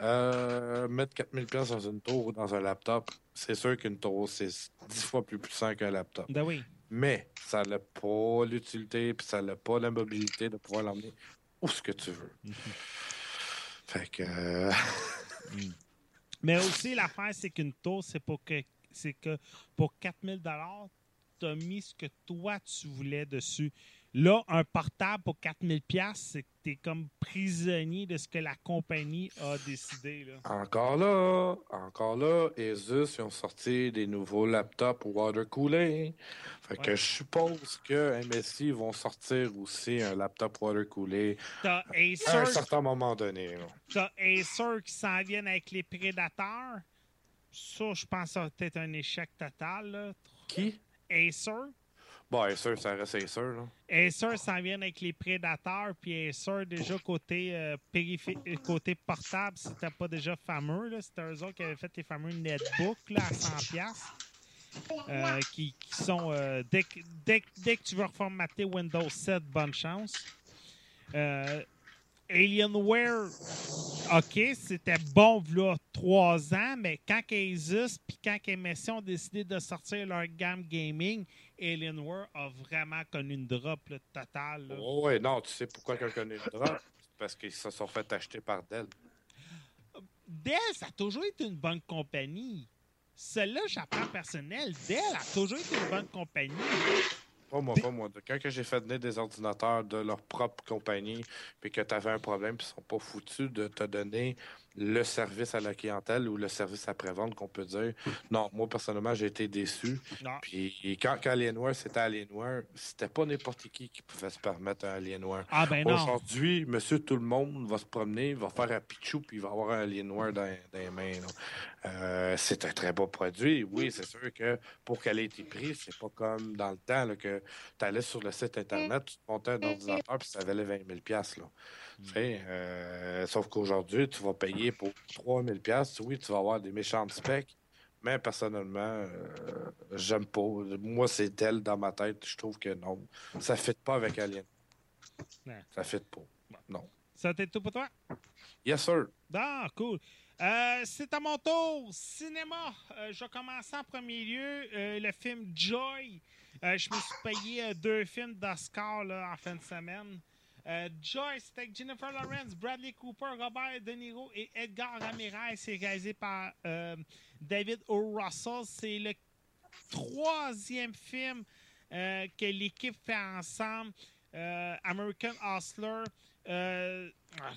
euh, 0.00 0.88
mettre 0.88 1.14
4000 1.14 1.46
pièces 1.46 1.68
dans 1.68 1.80
une 1.80 2.00
tour 2.00 2.26
ou 2.26 2.32
dans 2.32 2.52
un 2.54 2.60
laptop, 2.60 3.10
c'est 3.32 3.54
sûr 3.54 3.76
qu'une 3.76 3.98
tour, 3.98 4.28
c'est 4.28 4.48
10 4.88 5.02
fois 5.04 5.24
plus 5.24 5.38
puissant 5.38 5.74
qu'un 5.74 5.90
laptop. 5.90 6.26
Ben 6.30 6.42
oui. 6.42 6.62
Mais 6.90 7.28
ça 7.46 7.62
n'a 7.62 7.78
pas 7.78 8.44
l'utilité 8.44 9.14
puis 9.14 9.26
ça 9.26 9.40
n'a 9.40 9.56
pas 9.56 9.78
la 9.78 9.90
mobilité 9.90 10.48
de 10.48 10.56
pouvoir 10.56 10.82
l'emmener 10.84 11.14
où 11.60 11.68
ce 11.68 11.80
que 11.80 11.92
tu 11.92 12.10
veux. 12.10 12.32
Fait 13.86 14.08
que... 14.10 14.22
euh, 14.22 14.72
Mais 16.42 16.58
aussi, 16.58 16.94
l'affaire, 16.94 17.30
c'est 17.32 17.50
qu'une 17.50 17.72
tour, 17.72 18.04
c'est 18.04 18.20
pour 18.20 18.42
que 18.44 18.62
c'est 18.92 19.14
que 19.14 19.38
pour 19.74 19.98
4000 19.98 20.40
tu 21.40 21.46
as 21.46 21.54
mis 21.56 21.82
ce 21.82 21.94
que 21.94 22.06
toi 22.26 22.60
tu 22.60 22.86
voulais 22.86 23.26
dessus. 23.26 23.72
Là, 24.16 24.44
un 24.46 24.62
portable 24.62 25.24
pour 25.24 25.40
4000 25.40 25.82
pièces, 25.82 26.30
c'est 26.32 26.42
que 26.44 26.48
t'es 26.62 26.76
comme 26.76 27.08
prisonnier 27.18 28.06
de 28.06 28.16
ce 28.16 28.28
que 28.28 28.38
la 28.38 28.54
compagnie 28.62 29.28
a 29.40 29.58
décidé. 29.66 30.24
Là. 30.24 30.34
Encore 30.44 30.96
là, 30.96 31.56
encore 31.70 32.16
là, 32.16 32.48
Asus, 32.56 33.16
ils 33.18 33.22
ont 33.22 33.30
sorti 33.30 33.90
des 33.90 34.06
nouveaux 34.06 34.46
laptops 34.46 35.04
water 35.04 35.48
coolés. 35.48 36.14
Fait 36.62 36.76
que 36.76 36.94
je 36.94 37.02
suppose 37.04 37.80
que 37.84 38.24
MSI 38.28 38.70
vont 38.70 38.92
sortir 38.92 39.50
aussi 39.58 40.00
un 40.00 40.14
laptop 40.14 40.58
water 40.60 40.88
coolé 40.88 41.36
T'as 41.60 41.78
à 41.78 41.84
un 41.96 42.12
Acer, 42.12 42.46
certain 42.52 42.80
moment 42.80 43.16
donné. 43.16 43.58
t'as 43.92 44.12
Acer 44.16 44.80
qui 44.84 44.92
s'en 44.92 45.22
viennent 45.22 45.48
avec 45.48 45.72
les 45.72 45.82
prédateurs. 45.82 46.78
Ça, 47.50 47.92
je 47.92 48.06
pense 48.06 48.28
que 48.28 48.32
ça 48.34 48.40
va 48.42 48.50
être 48.60 48.76
un 48.76 48.92
échec 48.92 49.28
total. 49.36 49.90
Là. 49.90 50.12
Qui? 50.46 50.80
Acer? 51.10 51.50
Bon, 52.30 52.42
Acer, 52.42 52.76
ça 52.76 52.94
reste 52.94 53.14
Acer. 53.14 53.40
Là. 53.40 53.66
Acer 53.88 54.36
s'en 54.36 54.60
vient 54.60 54.80
avec 54.80 55.00
les 55.00 55.12
prédateurs, 55.12 55.94
puis 56.00 56.28
Acer, 56.28 56.64
déjà 56.66 56.98
côté, 56.98 57.54
euh, 57.54 57.76
côté 58.64 58.94
portable, 58.94 59.56
c'était 59.56 59.90
pas 59.90 60.08
déjà 60.08 60.34
fameux. 60.36 61.00
C'était 61.00 61.22
eux 61.22 61.42
autres 61.44 61.52
qui 61.54 61.62
avaient 61.62 61.76
fait 61.76 61.92
les 61.96 62.02
fameux 62.02 62.32
netbooks 62.32 63.10
là, 63.10 63.20
à 63.24 63.32
100$. 63.32 63.92
euh, 65.08 65.40
qui, 65.52 65.72
qui 65.78 66.02
sont. 66.02 66.32
euh, 66.32 66.64
dès, 66.68 66.82
que, 66.82 66.98
dès, 67.24 67.42
dès 67.58 67.76
que 67.76 67.82
tu 67.84 67.94
veux 67.94 68.04
reformater 68.06 68.64
Windows 68.64 69.08
7, 69.08 69.42
bonne 69.44 69.72
chance. 69.74 70.14
Euh, 71.14 71.62
Alienware, 72.28 73.26
OK, 74.12 74.40
c'était 74.54 74.96
bon 75.14 75.44
là 75.54 75.76
trois 75.92 76.52
ans, 76.54 76.74
mais 76.76 76.98
quand 77.06 77.20
Asus 77.30 77.98
puis 78.06 78.18
quand 78.24 78.38
MSI 78.48 78.90
ont 78.90 79.02
décidé 79.02 79.44
de 79.44 79.58
sortir 79.58 80.06
leur 80.06 80.26
gamme 80.26 80.62
gaming, 80.62 81.24
Alienware 81.60 82.28
a 82.34 82.48
vraiment 82.48 83.02
connu 83.10 83.34
une 83.34 83.46
drop 83.46 83.88
là, 83.88 83.98
totale. 84.12 84.68
là. 84.68 84.76
Oh, 84.78 85.02
ouais, 85.04 85.18
non, 85.18 85.40
tu 85.40 85.50
sais 85.50 85.66
pourquoi 85.66 85.96
quelqu'un 85.96 86.22
connaît 86.22 86.36
le 86.36 86.50
drop? 86.50 86.78
C'est 86.78 87.18
Parce 87.18 87.34
qu'ils 87.36 87.52
se 87.52 87.70
sont 87.70 87.86
fait 87.86 88.12
acheter 88.12 88.40
par 88.40 88.62
Dell. 88.64 88.86
Dell, 90.26 90.58
ça 90.74 90.86
a 90.86 90.90
toujours 90.92 91.24
été 91.24 91.44
une 91.44 91.56
bonne 91.56 91.80
compagnie. 91.82 92.68
Celle-là, 93.14 93.60
j'apprends 93.68 94.06
personnel. 94.06 94.72
Dell 94.88 94.98
a 95.14 95.24
toujours 95.32 95.58
été 95.58 95.76
une 95.76 95.90
bonne 95.90 96.08
compagnie. 96.08 96.54
Pas 97.50 97.60
moi, 97.60 97.74
pas 97.80 97.90
moi. 97.90 98.08
Quand 98.26 98.38
j'ai 98.42 98.64
fait 98.64 98.80
venir 98.80 98.98
des 98.98 99.16
ordinateurs 99.16 99.84
de 99.84 99.98
leur 99.98 100.20
propre 100.22 100.64
compagnie, 100.64 101.24
puis 101.60 101.70
que 101.70 101.80
tu 101.80 101.94
avais 101.94 102.10
un 102.10 102.18
problème, 102.18 102.56
puis 102.56 102.66
ils 102.66 102.74
sont 102.74 102.82
pas 102.82 102.98
foutus 102.98 103.50
de 103.50 103.68
te 103.68 103.84
donner 103.84 104.36
le 104.76 105.04
service 105.04 105.54
à 105.54 105.60
la 105.60 105.74
clientèle 105.74 106.28
ou 106.28 106.36
le 106.36 106.48
service 106.48 106.88
après-vente 106.88 107.34
qu'on 107.34 107.48
peut 107.48 107.64
dire. 107.64 107.92
Non, 108.30 108.50
moi, 108.52 108.68
personnellement, 108.68 109.14
j'ai 109.14 109.26
été 109.26 109.46
déçu. 109.48 110.00
Non. 110.22 110.38
Puis 110.42 110.98
quand, 111.00 111.16
quand 111.22 111.30
Alienware, 111.30 111.74
c'était 111.74 112.00
Alienware, 112.00 112.62
c'était 112.74 113.08
pas 113.08 113.24
n'importe 113.24 113.68
qui 113.68 113.88
qui 113.88 114.02
pouvait 114.02 114.30
se 114.30 114.38
permettre 114.38 114.86
un 114.86 114.94
Alienware. 114.94 115.44
Ah 115.50 115.66
ben. 115.66 115.86
Aujourd'hui, 115.86 116.64
monsieur 116.66 116.98
tout 116.98 117.16
le 117.16 117.22
monde 117.22 117.68
va 117.68 117.78
se 117.78 117.84
promener, 117.84 118.34
va 118.34 118.48
faire 118.50 118.72
un 118.72 118.80
pitchou, 118.80 119.20
puis 119.20 119.36
il 119.36 119.42
va 119.42 119.50
avoir 119.50 119.70
un 119.70 119.82
Alienware 119.82 120.32
dans, 120.32 120.56
dans 120.72 120.78
les 120.78 120.90
mains. 120.90 121.12
Euh, 121.86 122.34
c'est 122.36 122.64
un 122.64 122.72
très 122.72 122.92
beau 122.92 123.06
produit. 123.06 123.62
Oui, 123.64 123.92
c'est 123.92 124.06
sûr 124.06 124.32
que 124.32 124.58
pour 124.84 125.02
qu'elle 125.02 125.18
ait 125.18 125.26
été 125.26 125.44
prise, 125.44 125.82
c'est 125.84 125.98
pas 125.98 126.08
comme 126.14 126.56
dans 126.56 126.70
le 126.70 126.78
temps 126.78 127.04
là, 127.04 127.16
que 127.16 127.42
tu 127.78 127.84
allais 127.84 128.02
sur 128.02 128.20
le 128.20 128.32
site 128.32 128.58
Internet, 128.58 129.04
tu 129.04 129.16
te 129.16 129.22
montais 129.28 129.52
un 129.52 129.62
ordinateur, 129.62 130.18
puis 130.18 130.28
ça 130.28 130.40
valait 130.44 130.64
20 130.64 130.86
000 130.86 131.00
piastres, 131.00 131.40
là. 131.40 131.50
Euh, 132.16 133.26
sauf 133.26 133.48
qu'aujourd'hui, 133.48 134.08
tu 134.08 134.22
vas 134.22 134.34
payer 134.34 134.72
pour 134.72 134.90
3 135.14 135.42
000 135.44 135.58
piastres. 135.58 136.02
Oui, 136.04 136.18
tu 136.18 136.30
vas 136.32 136.38
avoir 136.38 136.60
des 136.60 136.72
méchantes 136.72 137.12
specs, 137.12 137.56
mais 138.02 138.18
personnellement, 138.18 138.80
euh, 139.06 139.70
j'aime 139.92 140.26
pas. 140.26 140.40
Moi, 140.80 141.08
c'est 141.08 141.30
Dell 141.30 141.60
dans 141.62 141.76
ma 141.76 141.92
tête. 141.92 142.24
Je 142.26 142.36
trouve 142.36 142.58
que 142.58 142.74
non. 142.74 143.06
Ça 143.40 143.54
ne 143.54 143.58
fit 143.58 143.74
pas 143.84 143.94
avec 143.96 144.18
Alien. 144.18 144.44
Ça 145.70 145.80
ne 145.80 145.84
fit 145.84 145.98
pas. 146.10 146.22
Non. 146.68 146.88
Ça 147.14 147.32
t'est 147.32 147.46
tout 147.46 147.60
pour 147.60 147.72
toi? 147.72 147.88
Yes, 148.64 148.82
sir. 148.82 149.06
Ah, 149.32 149.66
cool. 149.74 149.98
Euh, 150.40 150.82
c'est 150.84 151.12
à 151.14 151.20
mon 151.20 151.38
tour. 151.38 151.88
Cinéma. 151.92 152.74
Euh, 152.98 153.12
je 153.12 153.24
vais 153.24 153.30
commencer 153.30 153.76
en 153.76 153.84
premier 153.84 154.24
lieu. 154.24 154.68
euh, 154.74 155.00
le 155.00 155.12
film 155.12 155.52
Joy. 155.54 156.20
Je 156.62 156.88
me 156.88 156.96
suis 156.98 157.14
payé 157.22 157.74
deux 157.74 158.04
films 158.06 158.34
d'Oscar 158.34 159.00
en 159.02 159.36
fin 159.36 159.54
de 159.54 159.62
semaine. 159.62 160.18
Euh, 160.66 160.88
Joy, 161.02 161.38
c'est 161.40 161.58
avec 161.58 161.76
Jennifer 161.76 162.10
Lawrence, 162.10 162.54
Bradley 162.54 162.92
Cooper, 162.92 163.36
Robert 163.38 163.80
De 163.82 163.92
Niro 163.92 164.30
et 164.34 164.50
Edgar 164.54 164.98
Ramirez. 164.98 165.56
C'est 165.56 165.76
réalisé 165.76 166.14
par 166.14 166.52
euh, 166.66 166.96
David 167.40 167.80
O. 167.86 168.14
Russell. 168.14 168.62
C'est 168.64 168.98
le 168.98 169.12
troisième 169.90 170.94
film 170.94 171.44
euh, 171.92 172.26
que 172.38 172.46
l'équipe 172.46 172.96
fait 173.04 173.16
ensemble. 173.16 173.92
American 174.32 175.34
Hustler. 175.44 176.02
Euh, 176.48 177.08
ah, 177.40 177.52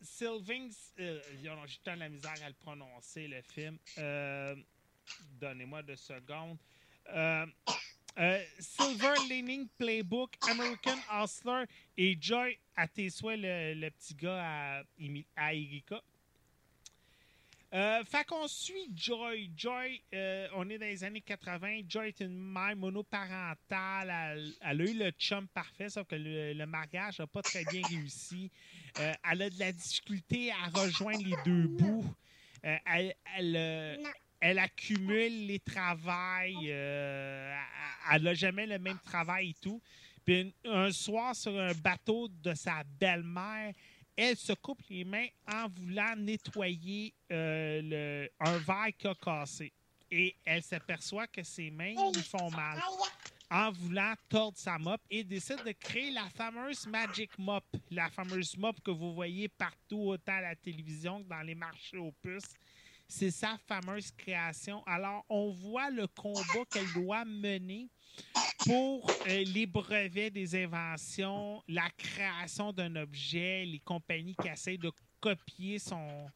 Sylvain, 0.00 0.68
j'ai 0.96 1.78
tant 1.84 1.94
de 1.94 2.00
la 2.00 2.08
misère 2.08 2.34
à 2.42 2.48
le 2.48 2.54
prononcer, 2.54 3.28
le 3.28 3.42
film. 3.42 3.78
Donnez-moi 5.38 5.82
deux 5.82 5.96
secondes. 5.96 6.56
Euh, 8.16 8.40
Silver 8.60 9.14
Lining 9.28 9.66
Playbook, 9.76 10.30
American 10.48 10.96
Hustler 11.12 11.64
et 11.96 12.16
Joy 12.20 12.56
à 12.76 12.86
tes 12.86 13.10
souhaits, 13.10 13.40
le, 13.40 13.88
petit 13.90 14.14
gars 14.14 14.84
à, 15.36 15.54
Erika. 15.54 16.00
Euh, 17.72 18.04
fait 18.04 18.24
qu'on 18.24 18.46
suit 18.46 18.88
Joy. 18.94 19.50
Joy, 19.56 20.00
euh, 20.14 20.46
on 20.54 20.70
est 20.70 20.78
dans 20.78 20.86
les 20.86 21.02
années 21.02 21.22
80. 21.22 21.80
Joy 21.88 22.08
est 22.08 22.20
une 22.20 22.38
mère 22.38 22.76
monoparentale. 22.76 24.54
Elle, 24.60 24.80
a 24.80 24.84
eu 24.84 24.94
le 24.94 25.10
chum 25.10 25.48
parfait, 25.48 25.88
sauf 25.88 26.06
que 26.06 26.14
le, 26.14 26.66
mariage 26.66 27.18
n'a 27.18 27.26
pas 27.26 27.42
très 27.42 27.64
bien 27.64 27.82
réussi. 27.88 28.48
Euh, 29.00 29.12
elle 29.28 29.42
a 29.42 29.50
de 29.50 29.58
la 29.58 29.72
difficulté 29.72 30.52
à 30.52 30.68
rejoindre 30.68 31.24
les 31.24 31.34
deux 31.44 31.66
bouts. 31.66 32.04
Elle, 32.62 33.12
elle 34.44 34.58
accumule 34.58 35.46
les 35.46 35.58
travails. 35.58 36.70
euh, 36.70 37.56
elle 38.12 38.22
n'a 38.22 38.34
jamais 38.34 38.66
le 38.66 38.78
même 38.78 38.98
travail 38.98 39.50
et 39.50 39.54
tout. 39.54 39.80
Puis 40.22 40.54
un, 40.66 40.92
soir, 40.92 41.34
sur 41.34 41.58
un 41.58 41.72
bateau 41.72 42.28
de 42.28 42.52
sa 42.52 42.84
belle-mère, 42.84 43.72
elle 44.14 44.36
se 44.36 44.52
coupe 44.52 44.82
les 44.90 45.02
mains 45.02 45.28
en 45.50 45.66
voulant 45.68 46.14
nettoyer 46.16 47.14
euh, 47.32 48.28
un 48.38 48.58
verre 48.58 48.92
qui 48.98 49.06
a 49.06 49.14
cassé. 49.14 49.72
Et 50.10 50.36
elle 50.44 50.62
s'aperçoit 50.62 51.26
que 51.26 51.42
ses 51.42 51.70
mains 51.70 51.94
lui 52.12 52.22
font 52.22 52.50
mal 52.50 52.78
en 53.50 53.70
voulant 53.70 54.12
tordre 54.28 54.58
sa 54.58 54.76
mop 54.78 55.00
et 55.10 55.24
décide 55.24 55.64
de 55.64 55.72
créer 55.72 56.10
la 56.10 56.28
fameuse 56.28 56.86
Magic 56.86 57.30
Mop. 57.38 57.64
La 57.90 58.10
fameuse 58.10 58.58
mop 58.58 58.78
que 58.82 58.90
vous 58.90 59.14
voyez 59.14 59.48
partout, 59.48 60.08
autant 60.08 60.32
à 60.36 60.42
la 60.42 60.54
télévision 60.54 61.22
que 61.22 61.28
dans 61.30 61.42
les 61.42 61.54
marchés 61.54 61.96
aux 61.96 62.12
puces. 62.12 62.54
C'est 63.08 63.30
sa 63.30 63.58
fameuse 63.66 64.10
création. 64.12 64.82
Alors, 64.86 65.24
on 65.28 65.50
voit 65.50 65.90
le 65.90 66.06
combat 66.06 66.64
qu'elle 66.70 66.92
doit 66.94 67.24
mener 67.24 67.88
pour 68.66 69.10
euh, 69.28 69.44
les 69.44 69.66
brevets 69.66 70.30
des 70.30 70.64
inventions, 70.64 71.62
la 71.68 71.88
création 71.90 72.72
d'un 72.72 72.96
objet, 72.96 73.64
les 73.64 73.80
compagnies 73.80 74.34
qui 74.40 74.48
essayent 74.48 74.78
de 74.78 74.90
copier 75.20 75.78
son, 75.78 76.28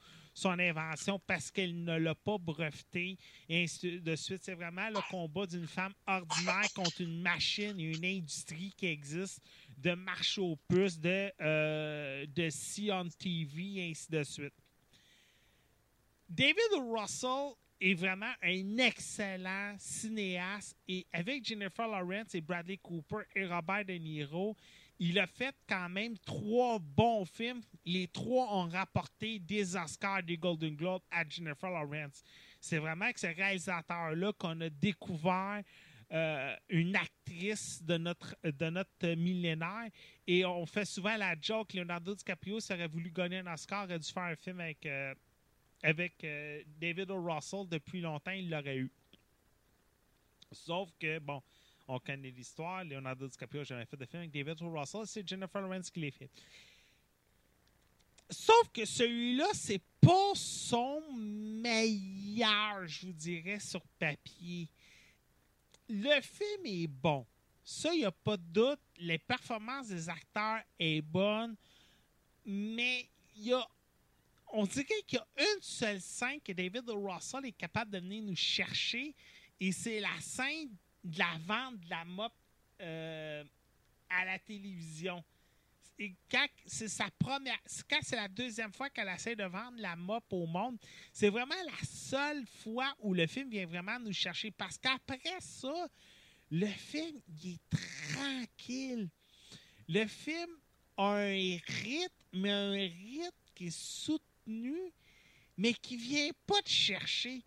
invention 0.45 1.19
parce 1.27 1.51
qu'elle 1.51 1.83
ne 1.83 1.99
l'a 1.99 2.15
pas 2.15 2.39
breveté, 2.39 3.19
et 3.49 3.65
ainsi 3.65 4.01
de 4.01 4.15
suite. 4.15 4.43
C'est 4.45 4.55
vraiment 4.55 4.89
le 4.89 5.01
combat 5.11 5.47
d'une 5.47 5.67
femme 5.67 5.93
ordinaire 6.07 6.73
contre 6.75 7.01
une 7.01 7.21
machine 7.21 7.79
et 7.81 7.97
une 7.97 8.05
industrie 8.05 8.73
qui 8.77 8.87
existe 8.87 9.41
de 9.77 9.93
marche 9.93 10.39
aux 10.39 10.57
puces, 10.69 11.01
de, 11.01 11.33
euh, 11.41 12.27
de 12.27 12.51
see 12.51 12.91
on 12.93 13.09
TV, 13.09 13.79
et 13.79 13.91
ainsi 13.91 14.11
de 14.11 14.23
suite. 14.23 14.55
David 16.29 16.73
Russell 16.91 17.55
est 17.81 17.95
vraiment 17.95 18.33
un 18.43 18.79
excellent 18.79 19.77
cinéaste 19.79 20.77
et 20.87 21.07
avec 21.13 21.45
Jennifer 21.45 21.89
Lawrence 21.89 22.35
et 22.35 22.41
Bradley 22.41 22.77
Cooper 22.77 23.23
et 23.35 23.47
Robert 23.47 23.85
De 23.85 23.95
Niro, 23.95 24.57
il 24.99 25.19
a 25.19 25.27
fait 25.27 25.55
quand 25.69 25.89
même 25.89 26.19
trois 26.19 26.79
bons 26.81 27.25
films. 27.25 27.61
Les 27.85 28.09
trois 28.09 28.53
ont 28.53 28.69
rapporté 28.69 29.39
des 29.39 29.77
Oscars, 29.77 30.23
des 30.23 30.37
Golden 30.37 30.75
Globes 30.75 31.03
à 31.11 31.27
Jennifer 31.27 31.71
Lawrence. 31.71 32.23
C'est 32.61 32.79
vraiment 32.79 33.05
avec 33.05 33.19
ce 33.19 33.29
réalisateur-là 33.29 34.33
qu'on 34.33 34.61
a 34.61 34.69
découvert 34.69 35.63
euh, 36.11 36.57
une 36.69 36.97
actrice 36.97 37.83
de 37.83 37.97
notre, 37.97 38.37
de 38.43 39.15
millénaire. 39.15 39.89
Et 40.27 40.45
on 40.45 40.67
fait 40.67 40.85
souvent 40.85 41.17
la 41.17 41.37
joke, 41.41 41.75
Leonardo 41.75 42.15
DiCaprio, 42.15 42.61
s'il 42.61 42.75
aurait 42.75 42.89
voulu 42.89 43.11
gagner 43.11 43.39
un 43.39 43.53
Oscar, 43.53 43.85
aurait 43.85 43.99
dû 43.99 44.11
faire 44.11 44.25
un 44.25 44.37
film 44.37 44.61
avec, 44.61 44.85
euh, 44.87 45.15
avec 45.83 46.25
euh, 46.25 46.63
David 46.81 47.11
O. 47.11 47.23
Russell. 47.23 47.69
Depuis 47.69 48.01
longtemps, 48.01 48.33
il 48.33 48.51
l'aurait 48.51 48.79
eu. 48.79 48.91
Sauf 50.53 50.91
que, 50.99 51.19
bon, 51.19 51.43
on 51.87 51.99
connaît 51.99 52.31
l'histoire. 52.31 52.85
Leonardo 52.85 53.27
DiCaprio 53.29 53.61
n'a 53.61 53.65
jamais 53.65 53.85
fait 53.87 53.97
de 53.97 54.05
film 54.05 54.23
avec 54.23 54.33
David 54.33 54.63
O. 54.63 54.71
Russell. 54.71 55.07
C'est 55.07 55.27
Jennifer 55.27 55.61
Lawrence 55.61 55.91
qui 55.91 56.01
l'a 56.01 56.11
fait. 56.11 56.31
Sauf 58.31 58.69
que 58.73 58.85
celui-là, 58.85 59.47
c'est 59.55 59.81
pas 60.01 60.33
son 60.35 61.03
meilleur, 61.13 62.87
je 62.87 63.07
vous 63.07 63.13
dirais, 63.13 63.59
sur 63.59 63.81
papier. 63.99 64.69
Le 65.89 66.21
film 66.21 66.67
est 66.67 66.87
bon. 66.87 67.27
Ça, 67.65 67.93
il 67.95 68.01
n'y 68.01 68.05
a 68.05 68.13
pas 68.13 68.37
de 68.37 68.43
doute. 68.43 68.81
Les 68.99 69.19
performances 69.19 69.89
des 69.89 70.09
acteurs 70.09 70.61
est 70.79 71.01
bonne, 71.01 71.57
mais 72.45 73.09
il 73.37 73.45
y 73.45 73.53
a 73.53 73.67
on 74.53 74.67
dirait 74.67 74.87
qu'il 75.07 75.19
y 75.19 75.43
a 75.43 75.55
une 75.55 75.63
seule 75.63 76.01
scène 76.01 76.41
que 76.41 76.53
David. 76.53 76.89
Russell 76.89 77.45
est 77.47 77.53
capable 77.53 77.91
de 77.91 77.99
venir 77.99 78.23
nous 78.23 78.37
chercher, 78.37 79.15
et 79.61 79.73
c'est 79.73 80.01
la 80.01 80.21
scène 80.21 80.71
de 81.05 81.19
la 81.19 81.39
vente 81.47 81.81
de 81.81 81.91
la 81.91 82.05
mop 82.05 82.33
euh, 82.81 83.45
à 84.09 84.25
la 84.25 84.39
télévision. 84.39 85.25
Et 86.01 86.15
quand 86.31 86.47
c'est 86.65 86.89
sa 86.89 87.11
première, 87.19 87.59
quand 87.91 87.99
c'est 88.03 88.17
la 88.17 88.29
deuxième 88.29 88.73
fois 88.73 88.89
qu'elle 88.89 89.09
essaie 89.09 89.35
de 89.35 89.45
vendre 89.45 89.79
la 89.79 89.97
mop 89.97 90.25
au 90.31 90.47
monde, 90.47 90.79
c'est 91.13 91.29
vraiment 91.29 91.57
la 91.67 91.87
seule 91.87 92.47
fois 92.63 92.95
où 93.01 93.15
le 93.15 93.27
film 93.27 93.51
vient 93.51 93.67
vraiment 93.67 93.99
nous 93.99 94.13
chercher. 94.13 94.53
Parce 94.53 94.79
qu'après 94.79 95.19
ça, 95.41 95.89
le 96.51 96.67
film, 96.67 97.21
il 97.43 97.55
est 97.55 97.61
tranquille. 98.15 99.11
Le 99.89 100.07
film 100.07 100.51
a 100.97 101.15
un 101.15 101.59
rythme, 101.67 102.13
mais 102.33 102.51
un 102.51 102.73
rythme 102.73 103.33
qui 103.55 103.67
est 103.67 103.77
soutenu, 103.77 104.28
mais 105.57 105.75
qui 105.75 105.97
vient 105.97 106.31
pas 106.47 106.63
te 106.63 106.69
chercher. 106.69 107.45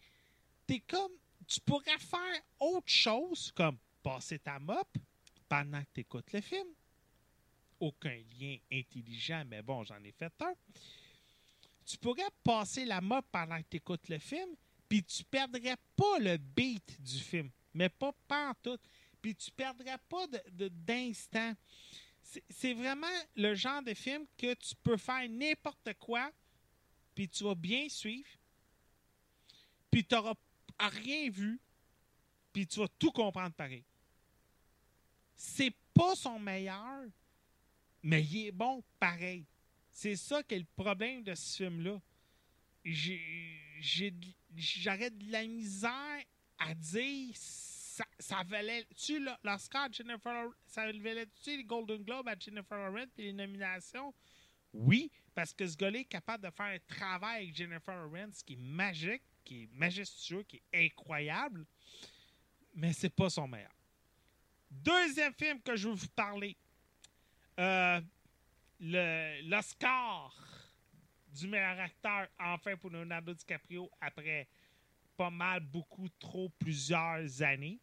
T'es 0.68 0.80
comme, 0.82 1.11
tu 1.48 1.60
pourrais 1.61 1.98
faire 1.98 2.41
autre 2.60 2.91
chose, 2.91 3.52
comme 3.56 3.78
passer 4.03 4.40
ta 4.40 4.60
mop 4.60 4.88
pendant 5.48 5.82
que 5.82 5.90
tu 5.94 6.02
écoutes 6.02 6.32
le 6.34 6.41
film. 6.41 6.68
Aucun 7.80 8.22
lien 8.40 8.57
intelligent, 8.72 9.44
mais 9.48 9.61
bon, 9.61 9.84
j'en 9.84 10.03
ai 10.03 10.11
fait 10.11 10.34
un. 10.41 10.53
Tu 11.86 11.98
pourrais 11.98 12.30
passer 12.44 12.86
la 12.86 13.02
mop 13.02 13.26
pendant 13.32 13.57
que 13.57 13.68
tu 13.69 13.78
écoutes 13.78 14.07
le 14.10 14.19
film, 14.19 14.56
puis 14.88 15.03
tu 15.03 15.23
perdrais 15.23 15.78
pas 15.95 16.19
le 16.19 16.38
beat 16.38 17.02
du 17.02 17.18
film, 17.18 17.49
mais 17.73 17.90
pas 17.90 18.14
partout. 18.28 18.78
Puis 19.22 19.36
tu 19.36 19.52
perdrais 19.52 19.98
pas 20.10 20.26
d'instant. 20.52 21.53
C'est 22.49 22.73
vraiment 22.73 23.07
le 23.36 23.56
genre 23.56 23.82
de 23.82 23.94
film 23.94 24.26
que 24.38 24.53
tu 24.53 24.76
peux 24.84 24.98
faire 24.98 25.28
n'importe 25.28 25.94
quoi, 25.99 26.32
puis 27.13 27.27
tu 27.29 27.43
vas 27.43 27.55
bien 27.55 27.89
suivre, 27.89 28.29
puis 29.89 30.05
tu 30.05 30.15
n'auras 30.15 30.35
rien 30.79 31.29
vu, 31.29 31.59
puis 32.53 32.65
tu 32.65 32.79
vas 32.79 32.88
tout 32.99 33.11
comprendre 33.11 33.53
pareil. 33.53 33.83
C'est 35.35 35.73
pas 35.93 36.15
son 36.15 36.39
meilleur, 36.39 37.05
mais 38.03 38.23
il 38.23 38.47
est 38.47 38.51
bon 38.51 38.83
pareil. 38.99 39.45
C'est 39.91 40.15
ça 40.15 40.41
qui 40.43 40.55
est 40.55 40.59
le 40.59 40.65
problème 40.75 41.23
de 41.23 41.35
ce 41.35 41.57
film-là. 41.57 42.01
J'aurais 44.55 45.09
de 45.09 45.31
la 45.31 45.45
misère 45.45 46.23
à 46.57 46.73
dire 46.73 47.33
ça, 47.35 48.05
ça 48.17 48.43
valait-tu 48.43 49.23
Jennifer? 49.91 50.49
Ça 50.65 50.85
valait-tu 50.91 51.57
les 51.57 51.63
Golden 51.63 52.03
Globes 52.03 52.27
à 52.27 52.35
Jennifer 52.39 52.77
Lawrence 52.77 53.09
et 53.17 53.23
les 53.23 53.33
nominations? 53.33 54.13
Oui, 54.73 55.11
parce 55.34 55.53
que 55.53 55.68
ce 55.68 55.76
gars-là 55.76 55.99
est 55.99 56.06
capable 56.06 56.45
de 56.45 56.52
faire 56.52 56.68
un 56.68 56.80
travail 56.88 57.43
avec 57.43 57.56
Jennifer 57.56 57.95
Lawrence 57.95 58.41
qui 58.43 58.53
est 58.53 58.60
magique, 58.60 59.23
qui 59.43 59.64
est 59.64 59.69
majestueux, 59.73 60.43
qui 60.43 60.61
est 60.72 60.85
incroyable, 60.85 61.65
mais 62.73 62.93
c'est 62.93 63.10
pas 63.10 63.30
son 63.30 63.48
meilleur. 63.48 63.73
Deuxième 64.69 65.34
film 65.34 65.61
que 65.61 65.76
je 65.76 65.89
veux 65.89 65.95
vous 65.95 66.07
parler, 66.15 66.56
euh, 67.60 68.02
l'Oscar 68.80 70.34
du 71.34 71.48
meilleur 71.48 71.80
acteur, 71.80 72.27
enfin 72.39 72.76
pour 72.77 72.89
Leonardo 72.89 73.34
DiCaprio, 73.34 73.89
après 73.99 74.48
pas 75.18 75.30
mal, 75.30 75.60
beaucoup, 75.60 76.07
trop, 76.19 76.49
plusieurs 76.57 77.41
années 77.41 77.80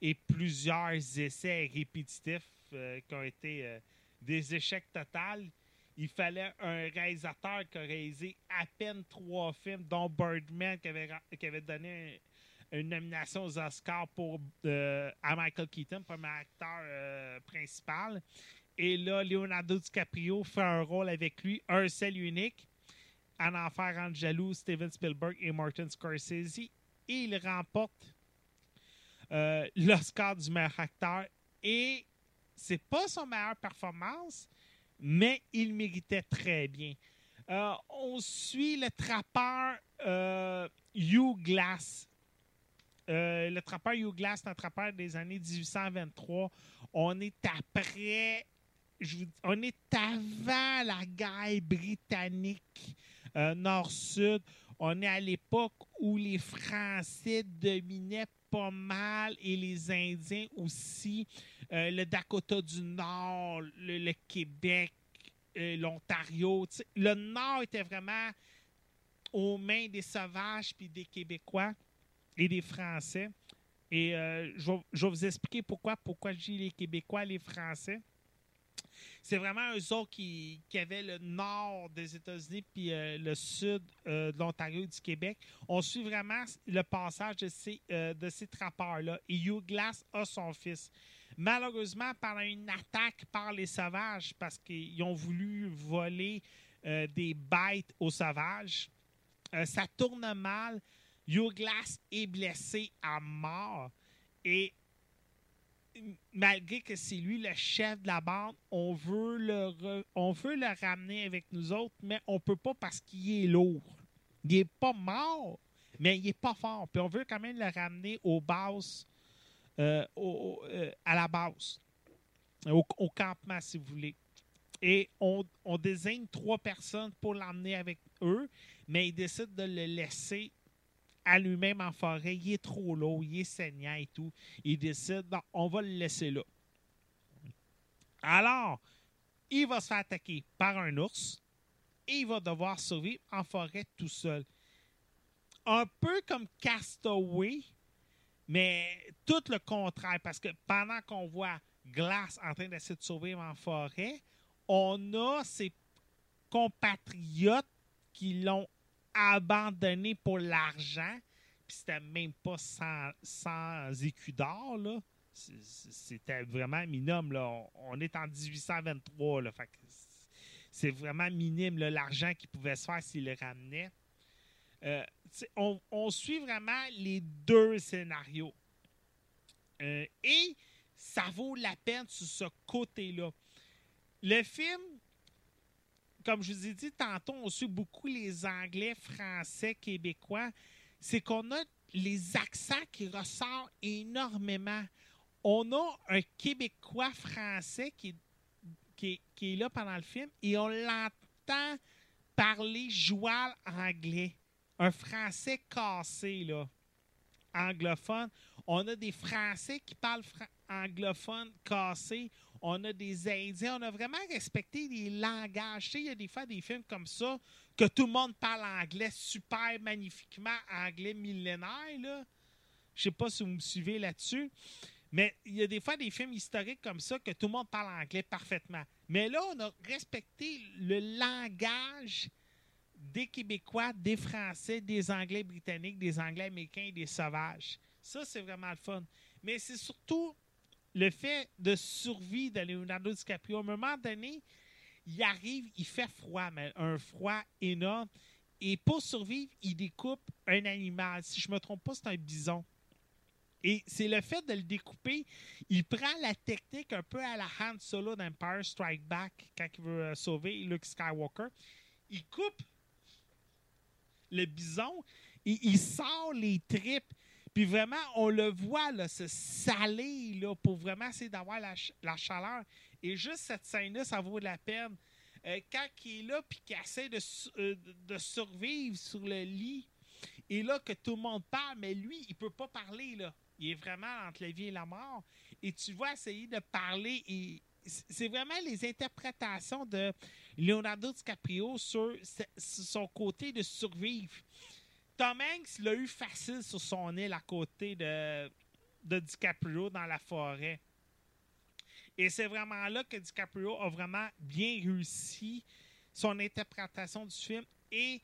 et 0.00 0.14
plusieurs 0.14 0.92
essais 0.92 1.70
répétitifs 1.72 2.50
euh, 2.72 3.00
qui 3.06 3.14
ont 3.14 3.22
été 3.22 3.64
euh, 3.64 3.80
des 4.20 4.54
échecs 4.54 4.90
totaux. 4.92 5.48
Il 5.96 6.08
fallait 6.08 6.52
un 6.58 6.88
réalisateur 6.92 7.62
qui 7.70 7.78
a 7.78 7.82
réalisé 7.82 8.36
à 8.48 8.64
peine 8.78 9.04
trois 9.08 9.52
films, 9.52 9.84
dont 9.84 10.08
Birdman, 10.08 10.78
qui 10.78 10.88
avait, 10.88 11.60
donné 11.60 12.20
un- 12.72 12.78
une 12.80 12.88
nomination 12.88 13.44
aux 13.44 13.58
Oscars 13.58 14.08
pour, 14.08 14.40
euh, 14.64 15.10
à 15.22 15.36
Michael 15.36 15.68
Keaton, 15.68 16.02
premier 16.02 16.26
acteur 16.28 16.80
euh, 16.82 17.38
principal. 17.46 18.20
Et 18.76 18.96
là, 18.96 19.22
Leonardo 19.22 19.78
DiCaprio 19.78 20.42
fait 20.42 20.62
un 20.62 20.82
rôle 20.82 21.08
avec 21.08 21.40
lui, 21.44 21.62
un 21.68 21.88
seul 21.88 22.16
unique, 22.16 22.66
en 23.38 23.54
enfer 23.54 23.94
rendre 23.94 24.16
jaloux 24.16 24.52
Steven 24.52 24.90
Spielberg 24.90 25.36
et 25.40 25.52
Martin 25.52 25.88
Scorsese. 25.88 26.58
Et 26.58 26.70
il 27.08 27.36
remporte 27.36 28.12
euh, 29.30 29.68
l'Oscar 29.76 30.34
du 30.34 30.50
meilleur 30.50 30.78
acteur. 30.80 31.26
Et 31.62 32.04
c'est 32.56 32.82
pas 32.82 33.06
son 33.06 33.26
meilleure 33.26 33.56
performance, 33.56 34.48
mais 34.98 35.42
il 35.52 35.74
méritait 35.74 36.22
très 36.22 36.68
bien. 36.68 36.94
Euh, 37.50 37.74
on 37.90 38.18
suit 38.20 38.76
le 38.76 38.88
trappeur 38.90 39.76
euh, 40.06 40.68
Hugh 40.94 41.36
Glass. 41.42 42.08
Euh, 43.10 43.50
le 43.50 43.60
trappeur 43.60 43.92
Hugh 43.92 44.14
Glass, 44.14 44.42
un 44.46 44.54
trappeur 44.54 44.92
des 44.92 45.14
années 45.14 45.38
1823. 45.38 46.50
On 46.94 47.20
est 47.20 47.34
après, 47.44 48.46
on 49.42 49.60
est 49.62 49.94
avant 49.94 50.86
la 50.86 51.04
guerre 51.06 51.60
britannique 51.60 52.96
Nord-Sud. 53.34 54.42
On 54.78 55.02
est 55.02 55.06
à 55.06 55.20
l'époque 55.20 55.74
où 56.00 56.16
les 56.16 56.38
Français 56.38 57.42
dominaient 57.42 58.26
pas 58.50 58.70
mal 58.70 59.34
et 59.40 59.56
les 59.56 59.90
Indiens 59.90 60.46
aussi. 60.56 61.26
Euh, 61.72 61.90
le 61.90 62.04
Dakota 62.04 62.60
du 62.60 62.82
Nord, 62.82 63.62
le, 63.76 64.12
Québec, 64.28 64.92
euh, 65.56 65.76
l'Ontario. 65.76 66.66
Le 66.96 67.14
Nord 67.14 67.62
était 67.62 67.82
vraiment 67.82 68.30
aux 69.32 69.58
mains 69.58 69.88
des 69.88 70.02
sauvages 70.02 70.74
puis 70.74 70.88
des 70.88 71.04
Québécois 71.04 71.72
et 72.36 72.48
des 72.48 72.62
Français. 72.62 73.30
Et 73.90 74.14
euh, 74.14 74.52
je, 74.56 74.72
vais, 74.72 74.80
je 74.92 75.06
vais 75.06 75.10
vous 75.10 75.24
expliquer 75.24 75.62
pourquoi, 75.62 75.96
pourquoi 75.96 76.32
je 76.32 76.38
dis 76.38 76.58
les 76.58 76.70
Québécois, 76.70 77.24
les 77.24 77.38
Français. 77.38 78.00
C'est 79.26 79.38
vraiment 79.38 79.74
eux 79.74 79.92
autres 79.94 80.10
qui, 80.10 80.60
qui 80.68 80.78
avaient 80.78 81.02
le 81.02 81.16
nord 81.16 81.88
des 81.88 82.14
États-Unis 82.14 82.60
puis 82.60 82.92
euh, 82.92 83.16
le 83.16 83.34
sud 83.34 83.82
euh, 84.06 84.30
de 84.30 84.38
l'Ontario 84.38 84.82
et 84.82 84.86
du 84.86 85.00
Québec. 85.00 85.38
On 85.66 85.80
suit 85.80 86.02
vraiment 86.02 86.44
le 86.66 86.82
passage 86.82 87.36
de 87.36 87.48
ces, 87.48 87.80
euh, 87.90 88.12
de 88.12 88.28
ces 88.28 88.46
trappeurs-là. 88.46 89.18
Et 89.26 89.36
Hugh 89.36 89.64
Glass 89.64 90.04
a 90.12 90.26
son 90.26 90.52
fils. 90.52 90.90
Malheureusement, 91.38 92.12
pendant 92.20 92.40
une 92.40 92.68
attaque 92.68 93.24
par 93.32 93.50
les 93.50 93.64
sauvages, 93.64 94.34
parce 94.38 94.58
qu'ils 94.58 95.02
ont 95.02 95.14
voulu 95.14 95.68
voler 95.68 96.42
des 96.84 97.32
bêtes 97.32 97.94
aux 97.98 98.10
sauvages, 98.10 98.90
ça 99.64 99.86
tourne 99.96 100.34
mal. 100.34 100.82
Hugh 101.26 101.54
Glass 101.54 101.98
est 102.12 102.26
blessé 102.26 102.92
à 103.00 103.20
mort. 103.20 103.90
Et 104.44 104.74
malgré 106.32 106.80
que 106.80 106.96
c'est 106.96 107.16
lui 107.16 107.38
le 107.40 107.52
chef 107.54 108.00
de 108.02 108.06
la 108.06 108.20
bande, 108.20 108.56
on 108.70 108.94
veut 108.94 109.36
le, 109.38 110.04
ramener 110.80 111.24
avec 111.24 111.44
nous 111.52 111.72
autres, 111.72 111.94
mais 112.02 112.20
on 112.26 112.40
peut 112.40 112.56
pas 112.56 112.74
parce 112.74 113.00
qu'il 113.00 113.44
est 113.44 113.46
lourd. 113.46 113.82
Il 114.44 114.54
est 114.56 114.64
pas 114.80 114.92
mort, 114.92 115.58
mais 115.98 116.18
il 116.18 116.26
est 116.28 116.32
pas 116.38 116.54
fort. 116.54 116.88
Puis 116.88 117.00
on 117.00 117.08
veut 117.08 117.24
quand 117.24 117.40
même 117.40 117.58
le 117.58 117.70
ramener 117.72 118.18
aux 118.22 118.40
bases, 118.40 119.06
euh, 119.78 120.06
au- 120.16 120.60
euh, 120.64 120.90
à 121.04 121.14
la 121.14 121.28
base, 121.28 121.80
au, 122.66 122.84
au 122.98 123.08
campement, 123.10 123.60
si 123.60 123.78
vous 123.78 123.84
voulez. 123.86 124.14
Et 124.82 125.08
on, 125.20 125.44
on 125.64 125.78
désigne 125.78 126.26
trois 126.26 126.58
personnes 126.58 127.12
pour 127.20 127.34
l'emmener 127.34 127.74
avec 127.74 127.98
eux, 128.20 128.48
mais 128.86 129.08
ils 129.08 129.12
décident 129.12 129.52
de 129.54 129.62
le 129.62 129.86
laisser 129.86 130.52
à 131.24 131.38
lui-même 131.38 131.80
en 131.80 131.92
forêt. 131.92 132.36
Il 132.36 132.52
est 132.52 132.62
trop 132.62 132.94
lourd, 132.94 133.24
il 133.24 133.40
est 133.40 133.44
saignant 133.44 133.94
et 133.94 134.06
tout. 134.06 134.32
Il 134.62 134.78
décide, 134.78 135.24
non, 135.30 135.40
on 135.52 135.68
va 135.68 135.82
le 135.82 135.88
laisser 135.88 136.30
là. 136.30 136.42
Alors, 138.22 138.80
il 139.50 139.66
va 139.66 139.80
se 139.80 139.88
faire 139.88 139.98
attaquer 139.98 140.42
par 140.58 140.78
un 140.78 140.96
ours 140.96 141.42
et 142.06 142.18
il 142.18 142.26
va 142.26 142.40
devoir 142.40 142.78
survivre 142.78 143.22
en 143.30 143.44
forêt 143.44 143.84
tout 143.96 144.08
seul. 144.08 144.44
Un 145.66 145.84
peu 146.00 146.20
comme 146.26 146.46
Castaway, 146.60 147.60
mais 148.46 149.14
tout 149.24 149.42
le 149.48 149.58
contraire, 149.58 150.20
parce 150.22 150.38
que 150.38 150.48
pendant 150.66 151.00
qu'on 151.02 151.26
voit 151.26 151.58
Glass 151.86 152.38
en 152.42 152.54
train 152.54 152.68
d'essayer 152.68 152.96
de 152.96 153.02
survivre 153.02 153.40
en 153.40 153.54
forêt, 153.54 154.22
on 154.68 155.12
a 155.14 155.44
ses 155.44 155.72
compatriotes 156.50 157.66
qui 158.12 158.42
l'ont 158.42 158.68
abandonné 159.14 160.14
pour 160.14 160.38
l'argent, 160.38 161.18
puis 161.66 161.76
c'était 161.76 162.00
même 162.00 162.32
pas 162.32 162.58
sans, 162.58 163.10
sans 163.22 163.90
écu 164.02 164.32
d'or, 164.32 164.78
C'était 165.32 166.42
vraiment 166.42 166.86
minime, 166.86 167.32
là. 167.32 167.66
On, 167.74 168.00
est 168.00 168.14
en 168.16 168.26
1823, 168.26 169.42
là. 169.42 169.52
C'est- 170.70 170.90
vraiment 170.90 171.30
minime, 171.30 171.78
l'argent 171.78 172.32
qu'il 172.34 172.48
pouvait 172.48 172.76
se 172.76 172.84
faire 172.84 173.02
s'il 173.02 173.24
le 173.24 173.34
ramenait. 173.40 173.90
Euh, 174.84 175.04
on 175.90 176.10
suit 176.10 176.40
vraiment 176.40 176.84
les 176.96 177.20
deux 177.20 177.78
scénarios. 177.78 178.52
Euh, 179.82 180.06
et 180.22 180.56
ça 180.96 181.24
vaut 181.34 181.54
la 181.54 181.74
peine 181.76 182.06
sur 182.08 182.26
ce 182.26 182.44
côté-là. 182.66 183.30
Le 184.22 184.42
film, 184.42 184.80
comme 186.24 186.42
je 186.42 186.52
vous 186.52 186.66
ai 186.66 186.74
dit 186.74 186.92
tantôt, 186.92 187.34
on 187.34 187.50
suit 187.50 187.68
beaucoup 187.68 188.06
les 188.06 188.44
Anglais, 188.46 188.94
Français, 188.94 189.74
Québécois. 189.74 190.50
C'est 190.98 191.20
qu'on 191.20 191.50
a 191.52 191.62
les 191.92 192.36
accents 192.36 192.74
qui 192.90 193.08
ressortent 193.08 193.72
énormément. 193.82 194.84
On 195.42 195.70
a 195.72 195.98
un 196.08 196.20
Québécois 196.38 197.12
français 197.12 197.92
qui 197.96 198.14
est, 199.02 199.20
qui 199.34 199.56
là 199.56 199.68
pendant 199.68 199.96
le 199.96 200.02
film 200.02 200.30
et 200.42 200.56
on 200.56 200.68
l'entend 200.68 201.76
parler 202.34 202.88
joual 202.90 203.54
anglais. 203.66 204.34
Un 204.78 204.90
français 204.90 205.60
cassé, 205.68 206.44
là, 206.44 206.66
anglophone. 207.54 208.28
On 208.66 208.86
a 208.88 208.96
des 208.96 209.12
Français 209.12 209.80
qui 209.80 209.94
parlent 209.94 210.24
anglophone 210.68 211.52
cassé. 211.64 212.30
On 212.66 212.82
a 212.84 212.94
des 212.94 213.28
Indiens. 213.28 213.76
On 213.76 213.82
a 213.82 213.90
vraiment 213.90 214.16
respecté 214.30 214.88
les 214.88 215.10
langages. 215.10 215.84
Tu 215.84 215.90
sais, 215.90 216.00
il 216.00 216.06
y 216.06 216.08
a 216.08 216.14
des 216.14 216.28
fois 216.28 216.46
des 216.46 216.62
films 216.62 216.82
comme 216.88 217.06
ça 217.06 217.38
que 217.76 217.84
tout 217.84 218.06
le 218.06 218.12
monde 218.12 218.34
parle 218.36 218.62
anglais 218.80 219.10
super 219.12 219.78
magnifiquement, 219.82 220.56
anglais 220.72 221.12
millénaire. 221.12 221.98
Là. 222.00 222.24
Je 222.94 223.02
sais 223.02 223.10
pas 223.10 223.28
si 223.28 223.42
vous 223.42 223.50
me 223.50 223.60
suivez 223.60 223.98
là-dessus. 223.98 224.50
Mais 225.12 225.36
il 225.44 225.56
y 225.56 225.62
a 225.62 225.66
des 225.66 225.78
fois 225.78 225.98
des 225.98 226.10
films 226.10 226.32
historiques 226.32 226.80
comme 226.80 227.00
ça 227.00 227.18
que 227.18 227.32
tout 227.32 227.48
le 227.48 227.52
monde 227.52 227.68
parle 227.68 228.00
anglais 228.00 228.22
parfaitement. 228.22 228.82
Mais 229.08 229.28
là, 229.28 229.42
on 229.54 229.60
a 229.60 229.70
respecté 229.86 230.58
le 230.78 231.18
langage 231.18 232.30
des 232.96 233.26
Québécois, 233.26 233.92
des 233.92 234.16
Français, 234.16 234.80
des 234.80 235.10
Anglais 235.10 235.44
britanniques, 235.44 235.98
des 235.98 236.18
Anglais 236.18 236.44
américains 236.44 236.84
et 236.86 236.92
des 236.92 237.06
sauvages. 237.06 237.78
Ça, 238.00 238.24
c'est 238.24 238.40
vraiment 238.40 238.70
le 238.70 238.76
fun. 238.76 239.04
Mais 239.42 239.58
c'est 239.58 239.76
surtout 239.76 240.34
le 240.94 241.10
fait 241.10 241.50
de 241.58 241.74
survie 241.74 242.50
de 242.50 242.60
Leonardo 242.60 243.12
DiCaprio. 243.12 243.58
À 243.58 243.60
un 243.60 243.64
moment 243.64 243.96
donné, 243.96 244.42
il 245.06 245.22
arrive, 245.22 245.70
il 245.76 245.84
fait 245.84 246.08
froid, 246.08 246.50
mais 246.50 246.72
un 246.76 246.98
froid 246.98 247.42
énorme. 247.60 248.08
Et 248.60 248.76
pour 248.76 249.02
survivre, 249.02 249.50
il 249.60 249.76
découpe 249.76 250.22
un 250.46 250.64
animal. 250.64 251.22
Si 251.22 251.40
je 251.40 251.48
ne 251.48 251.54
me 251.54 251.60
trompe 251.60 251.82
pas, 251.82 251.94
c'est 251.94 252.06
un 252.06 252.16
bison. 252.16 252.64
Et 253.62 253.82
c'est 253.86 254.08
le 254.08 254.20
fait 254.20 254.46
de 254.46 254.52
le 254.52 254.62
découper, 254.62 255.24
il 255.70 255.84
prend 255.84 256.12
la 256.20 256.34
technique 256.34 256.92
un 256.92 257.02
peu 257.02 257.18
à 257.18 257.34
la 257.38 257.48
Han 257.60 257.76
Solo 257.78 258.14
d'Empire 258.14 258.62
Strike 258.62 259.02
Back 259.02 259.32
quand 259.56 259.66
il 259.78 259.82
veut 259.82 260.02
euh, 260.02 260.14
sauver 260.14 260.54
Luke 260.64 260.84
Skywalker. 260.84 261.46
Il 262.10 262.26
coupe 262.26 262.62
le 264.30 264.44
bison 264.44 265.02
et 265.46 265.58
il 265.62 265.78
sort 265.78 266.34
les 266.34 266.60
tripes. 266.68 267.14
Puis 267.54 267.64
vraiment, 267.64 267.96
on 268.16 268.28
le 268.28 268.50
voit 268.50 268.90
là, 268.92 269.06
se 269.08 269.26
saler 269.28 270.34
là, 270.40 270.54
pour 270.56 270.76
vraiment 270.76 271.08
essayer 271.08 271.30
d'avoir 271.30 271.60
la, 271.60 271.74
la 272.02 272.16
chaleur. 272.16 272.64
Et 273.02 273.16
juste 273.16 273.38
cette 273.44 273.64
scène-là, 273.64 274.04
ça 274.04 274.20
vaut 274.20 274.40
la 274.40 274.58
peine. 274.58 274.96
Euh, 275.46 275.60
quand 275.70 275.86
il 276.04 276.20
est 276.20 276.22
là 276.24 276.42
puis 276.48 276.60
qu'il 276.64 276.76
essaie 276.82 277.08
de, 277.08 277.18
euh, 277.58 277.74
de- 277.76 277.92
de 278.14 278.18
survivre 278.18 278.96
sur 278.96 279.20
le 279.20 279.44
lit, 279.44 279.88
et 280.50 280.62
là 280.62 280.78
que 280.80 280.92
tout 280.94 281.14
le 281.16 281.22
monde 281.22 281.44
parle, 281.50 281.78
mais 281.78 281.94
lui, 281.94 282.24
il 282.28 282.34
peut 282.34 282.50
pas 282.50 282.66
parler. 282.68 283.14
là. 283.16 283.32
Il 283.58 283.70
est 283.70 283.74
vraiment 283.74 284.26
entre 284.28 284.42
la 284.42 284.50
vie 284.50 284.66
et 284.66 284.70
la 284.70 284.84
mort. 284.84 285.22
Et 285.62 285.72
tu 285.72 285.92
vois 285.92 286.12
essayer 286.12 286.46
de 286.48 286.58
parler. 286.58 287.22
Et 287.28 287.62
c'est 288.08 288.28
vraiment 288.28 288.58
les 288.64 288.84
interprétations 288.88 289.86
de 289.86 290.12
Leonardo 290.58 291.12
DiCaprio 291.12 291.78
sur 291.78 292.14
son 292.56 293.06
côté 293.08 293.52
de 293.52 293.62
survivre. 293.62 294.34
Tom 295.16 295.40
Hanks 295.40 295.78
l'a 295.78 295.94
eu 295.94 296.08
facile 296.08 296.62
sur 296.62 296.80
son 296.80 297.16
île 297.16 297.32
à 297.32 297.40
côté 297.40 297.94
de, 297.94 298.50
de 299.02 299.20
DiCaprio 299.20 299.88
dans 299.90 300.06
la 300.06 300.18
forêt. 300.18 300.80
Et 302.16 302.28
c'est 302.28 302.46
vraiment 302.46 302.88
là 302.88 303.04
que 303.04 303.16
DiCaprio 303.16 303.76
a 303.80 303.88
vraiment 303.88 304.28
bien 304.38 304.80
réussi 304.82 305.64
son 306.12 306.38
interprétation 306.38 307.26
du 307.26 307.34
film. 307.34 307.64
Et 307.90 308.20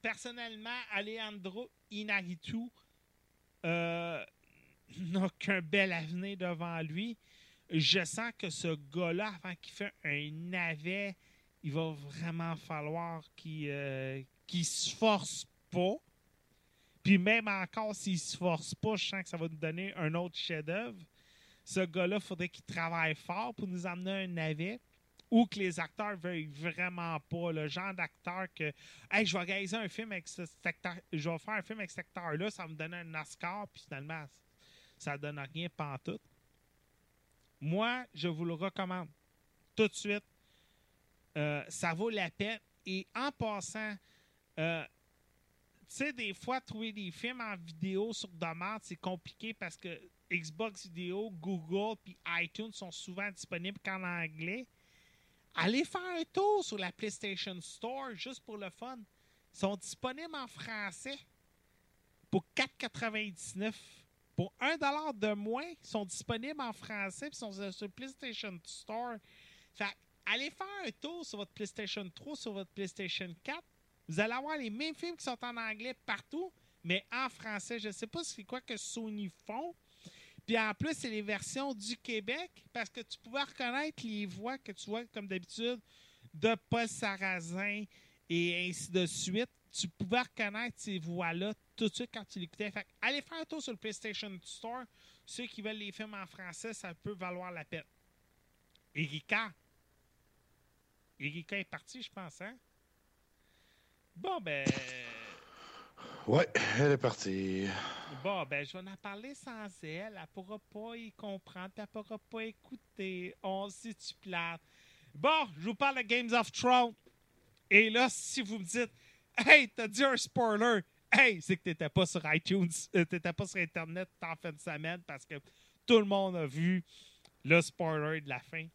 personnellement, 0.00 0.78
Alejandro 0.92 1.70
Inarritu 1.90 2.70
euh, 3.64 4.24
n'a 4.98 5.28
qu'un 5.38 5.60
bel 5.60 5.92
avenir 5.92 6.36
devant 6.36 6.80
lui. 6.80 7.16
Je 7.70 8.04
sens 8.04 8.32
que 8.38 8.48
ce 8.48 8.74
gars-là, 8.74 9.34
avant 9.42 9.54
qu'il 9.56 9.74
fasse 9.74 9.92
un 10.04 10.30
navet, 10.30 11.16
il 11.62 11.72
va 11.72 11.90
vraiment 11.90 12.54
falloir 12.54 13.24
qu'il 13.34 13.68
euh, 13.68 14.22
qu'il 14.46 14.64
se 14.64 14.94
force 14.94 15.46
pas. 15.70 15.94
Puis 17.02 17.18
même 17.18 17.46
encore 17.48 17.94
s'il 17.94 18.18
se 18.18 18.36
force 18.36 18.74
pas, 18.74 18.96
je 18.96 19.06
sens 19.08 19.22
que 19.22 19.28
ça 19.28 19.36
va 19.36 19.48
nous 19.48 19.56
donner 19.56 19.94
un 19.94 20.12
autre 20.14 20.36
chef-d'œuvre. 20.36 20.98
Ce 21.64 21.80
gars-là, 21.80 22.16
il 22.16 22.22
faudrait 22.22 22.48
qu'il 22.48 22.64
travaille 22.64 23.14
fort 23.14 23.54
pour 23.54 23.66
nous 23.66 23.86
amener 23.86 24.24
un 24.24 24.26
navet. 24.28 24.80
Ou 25.28 25.44
que 25.46 25.58
les 25.58 25.80
acteurs 25.80 26.16
veuillent 26.16 26.46
vraiment 26.46 27.18
pas. 27.28 27.50
Le 27.50 27.66
genre 27.66 27.92
d'acteur 27.92 28.46
que 28.54 28.72
Hey, 29.10 29.26
je 29.26 29.36
vais 29.36 29.42
réaliser 29.44 29.76
un 29.76 29.88
film 29.88 30.12
avec 30.12 30.28
ce- 30.28 30.42
acteur. 30.64 30.94
Je 31.12 31.28
vais 31.28 31.38
faire 31.38 31.54
un 31.54 31.62
film 31.62 31.80
avec 31.80 31.90
cet 31.90 31.98
acteur-là, 32.00 32.48
ça 32.50 32.62
va 32.62 32.68
me 32.68 32.74
donner 32.76 32.98
un 32.98 33.14
Oscar, 33.20 33.66
puis 33.68 33.82
finalement, 33.82 34.24
ça 34.96 35.18
donne 35.18 35.40
rien 35.52 35.68
pantoute. 35.76 36.22
Moi, 37.60 38.04
je 38.14 38.28
vous 38.28 38.44
le 38.44 38.54
recommande 38.54 39.08
tout 39.74 39.88
de 39.88 39.94
suite. 39.94 40.24
Euh, 41.36 41.64
ça 41.68 41.92
vaut 41.92 42.10
la 42.10 42.30
peine. 42.30 42.60
Et 42.84 43.06
en 43.14 43.32
passant, 43.32 43.96
euh, 44.58 44.84
tu 45.88 45.96
sais, 45.96 46.12
des 46.12 46.34
fois, 46.34 46.60
trouver 46.60 46.92
des 46.92 47.10
films 47.10 47.40
en 47.40 47.56
vidéo 47.56 48.12
sur 48.12 48.28
demande, 48.28 48.80
c'est 48.82 48.96
compliqué 48.96 49.54
parce 49.54 49.76
que 49.76 50.00
Xbox 50.30 50.86
Vidéo, 50.86 51.30
Google 51.30 51.96
puis 52.02 52.16
iTunes 52.40 52.72
sont 52.72 52.90
souvent 52.90 53.30
disponibles 53.30 53.78
qu'en 53.84 54.02
anglais. 54.02 54.66
Allez 55.54 55.84
faire 55.84 56.04
un 56.18 56.24
tour 56.32 56.64
sur 56.64 56.78
la 56.78 56.92
PlayStation 56.92 57.58
Store 57.60 58.14
juste 58.14 58.40
pour 58.40 58.58
le 58.58 58.68
fun. 58.70 58.98
Ils 59.54 59.58
sont 59.58 59.76
disponibles 59.76 60.34
en 60.34 60.46
français 60.46 61.18
pour 62.30 62.44
4,99. 62.54 63.72
Pour 64.34 64.52
1$ 64.60 65.18
de 65.18 65.32
moins, 65.32 65.64
ils 65.64 65.88
sont 65.88 66.04
disponibles 66.04 66.60
en 66.60 66.72
français 66.72 67.30
puis 67.30 67.38
sont 67.38 67.72
sur 67.72 67.90
PlayStation 67.90 68.58
Store. 68.64 69.14
Fait 69.72 69.86
allez 70.26 70.50
faire 70.50 70.66
un 70.84 70.90
tour 71.00 71.24
sur 71.24 71.38
votre 71.38 71.52
PlayStation 71.52 72.06
3, 72.10 72.36
sur 72.36 72.52
votre 72.52 72.70
PlayStation 72.72 73.34
4. 73.42 73.62
Vous 74.08 74.20
allez 74.20 74.32
avoir 74.32 74.56
les 74.56 74.70
mêmes 74.70 74.94
films 74.94 75.16
qui 75.16 75.24
sont 75.24 75.38
en 75.42 75.56
anglais 75.56 75.94
partout, 76.06 76.52
mais 76.82 77.04
en 77.12 77.28
français. 77.28 77.78
Je 77.78 77.88
ne 77.88 77.92
sais 77.92 78.06
pas 78.06 78.22
c'est 78.22 78.44
quoi 78.44 78.60
que 78.60 78.76
Sony 78.76 79.30
font. 79.46 79.74
Puis 80.46 80.56
en 80.56 80.72
plus, 80.74 80.94
c'est 80.94 81.10
les 81.10 81.22
versions 81.22 81.74
du 81.74 81.96
Québec 81.96 82.50
parce 82.72 82.88
que 82.88 83.00
tu 83.00 83.18
pouvais 83.18 83.42
reconnaître 83.42 84.04
les 84.06 84.26
voix 84.26 84.56
que 84.58 84.70
tu 84.70 84.88
vois 84.88 85.04
comme 85.06 85.26
d'habitude 85.26 85.80
de 86.32 86.54
Paul 86.70 86.86
Sarrazin 86.86 87.84
et 88.28 88.68
ainsi 88.68 88.90
de 88.90 89.04
suite. 89.06 89.50
Tu 89.72 89.88
pouvais 89.88 90.20
reconnaître 90.20 90.76
ces 90.78 90.98
voix-là 90.98 91.52
tout 91.74 91.88
de 91.88 91.94
suite 91.94 92.10
quand 92.14 92.24
tu 92.24 92.38
l'écoutais. 92.38 92.70
Fait 92.70 92.86
allez 93.02 93.20
faire 93.20 93.38
un 93.38 93.44
tour 93.44 93.60
sur 93.60 93.72
le 93.72 93.78
PlayStation 93.78 94.30
Store. 94.44 94.84
Ceux 95.26 95.46
qui 95.46 95.60
veulent 95.60 95.76
les 95.76 95.90
films 95.90 96.14
en 96.14 96.26
français, 96.26 96.72
ça 96.72 96.94
peut 96.94 97.14
valoir 97.14 97.50
la 97.50 97.64
peine. 97.64 97.84
Erika. 98.94 99.52
Erika 101.18 101.58
est 101.58 101.64
partie, 101.64 102.02
je 102.02 102.10
pense, 102.10 102.40
hein? 102.40 102.56
Bon, 104.16 104.40
ben. 104.40 104.66
Ouais, 106.26 106.48
elle 106.78 106.92
est 106.92 106.96
partie. 106.96 107.66
Bon, 108.24 108.44
ben, 108.44 108.64
je 108.64 108.72
vais 108.72 108.90
en 108.90 108.96
parler 108.96 109.34
sans 109.34 109.68
elle. 109.82 110.18
Elle 110.18 110.26
pourra 110.32 110.58
pas 110.58 110.96
y 110.96 111.12
comprendre, 111.12 111.72
elle 111.76 111.86
pourra 111.86 112.18
pas 112.18 112.44
écouter. 112.44 113.34
On 113.42 113.68
sait 113.68 113.92
tu 113.94 114.14
plate. 114.14 114.62
Bon, 115.14 115.46
je 115.58 115.66
vous 115.66 115.74
parle 115.74 115.98
de 115.98 116.02
Games 116.02 116.32
of 116.32 116.50
Thrones. 116.50 116.94
Et 117.70 117.90
là, 117.90 118.08
si 118.08 118.40
vous 118.40 118.58
me 118.58 118.64
dites, 118.64 118.90
hey, 119.36 119.68
t'as 119.68 119.86
dit 119.86 120.02
un 120.02 120.16
spoiler, 120.16 120.80
hey, 121.12 121.42
c'est 121.42 121.56
que 121.58 121.62
t'étais 121.62 121.90
pas 121.90 122.06
sur 122.06 122.22
iTunes, 122.32 122.70
euh, 122.94 123.04
t'étais 123.04 123.32
pas 123.32 123.46
sur 123.46 123.60
Internet 123.60 124.08
en 124.22 124.34
fin 124.34 124.52
de 124.52 124.60
semaine 124.60 125.02
parce 125.06 125.26
que 125.26 125.34
tout 125.86 125.98
le 125.98 126.06
monde 126.06 126.36
a 126.36 126.46
vu 126.46 126.82
le 127.44 127.60
spoiler 127.60 128.22
de 128.22 128.28
la 128.30 128.40
fin. 128.40 128.66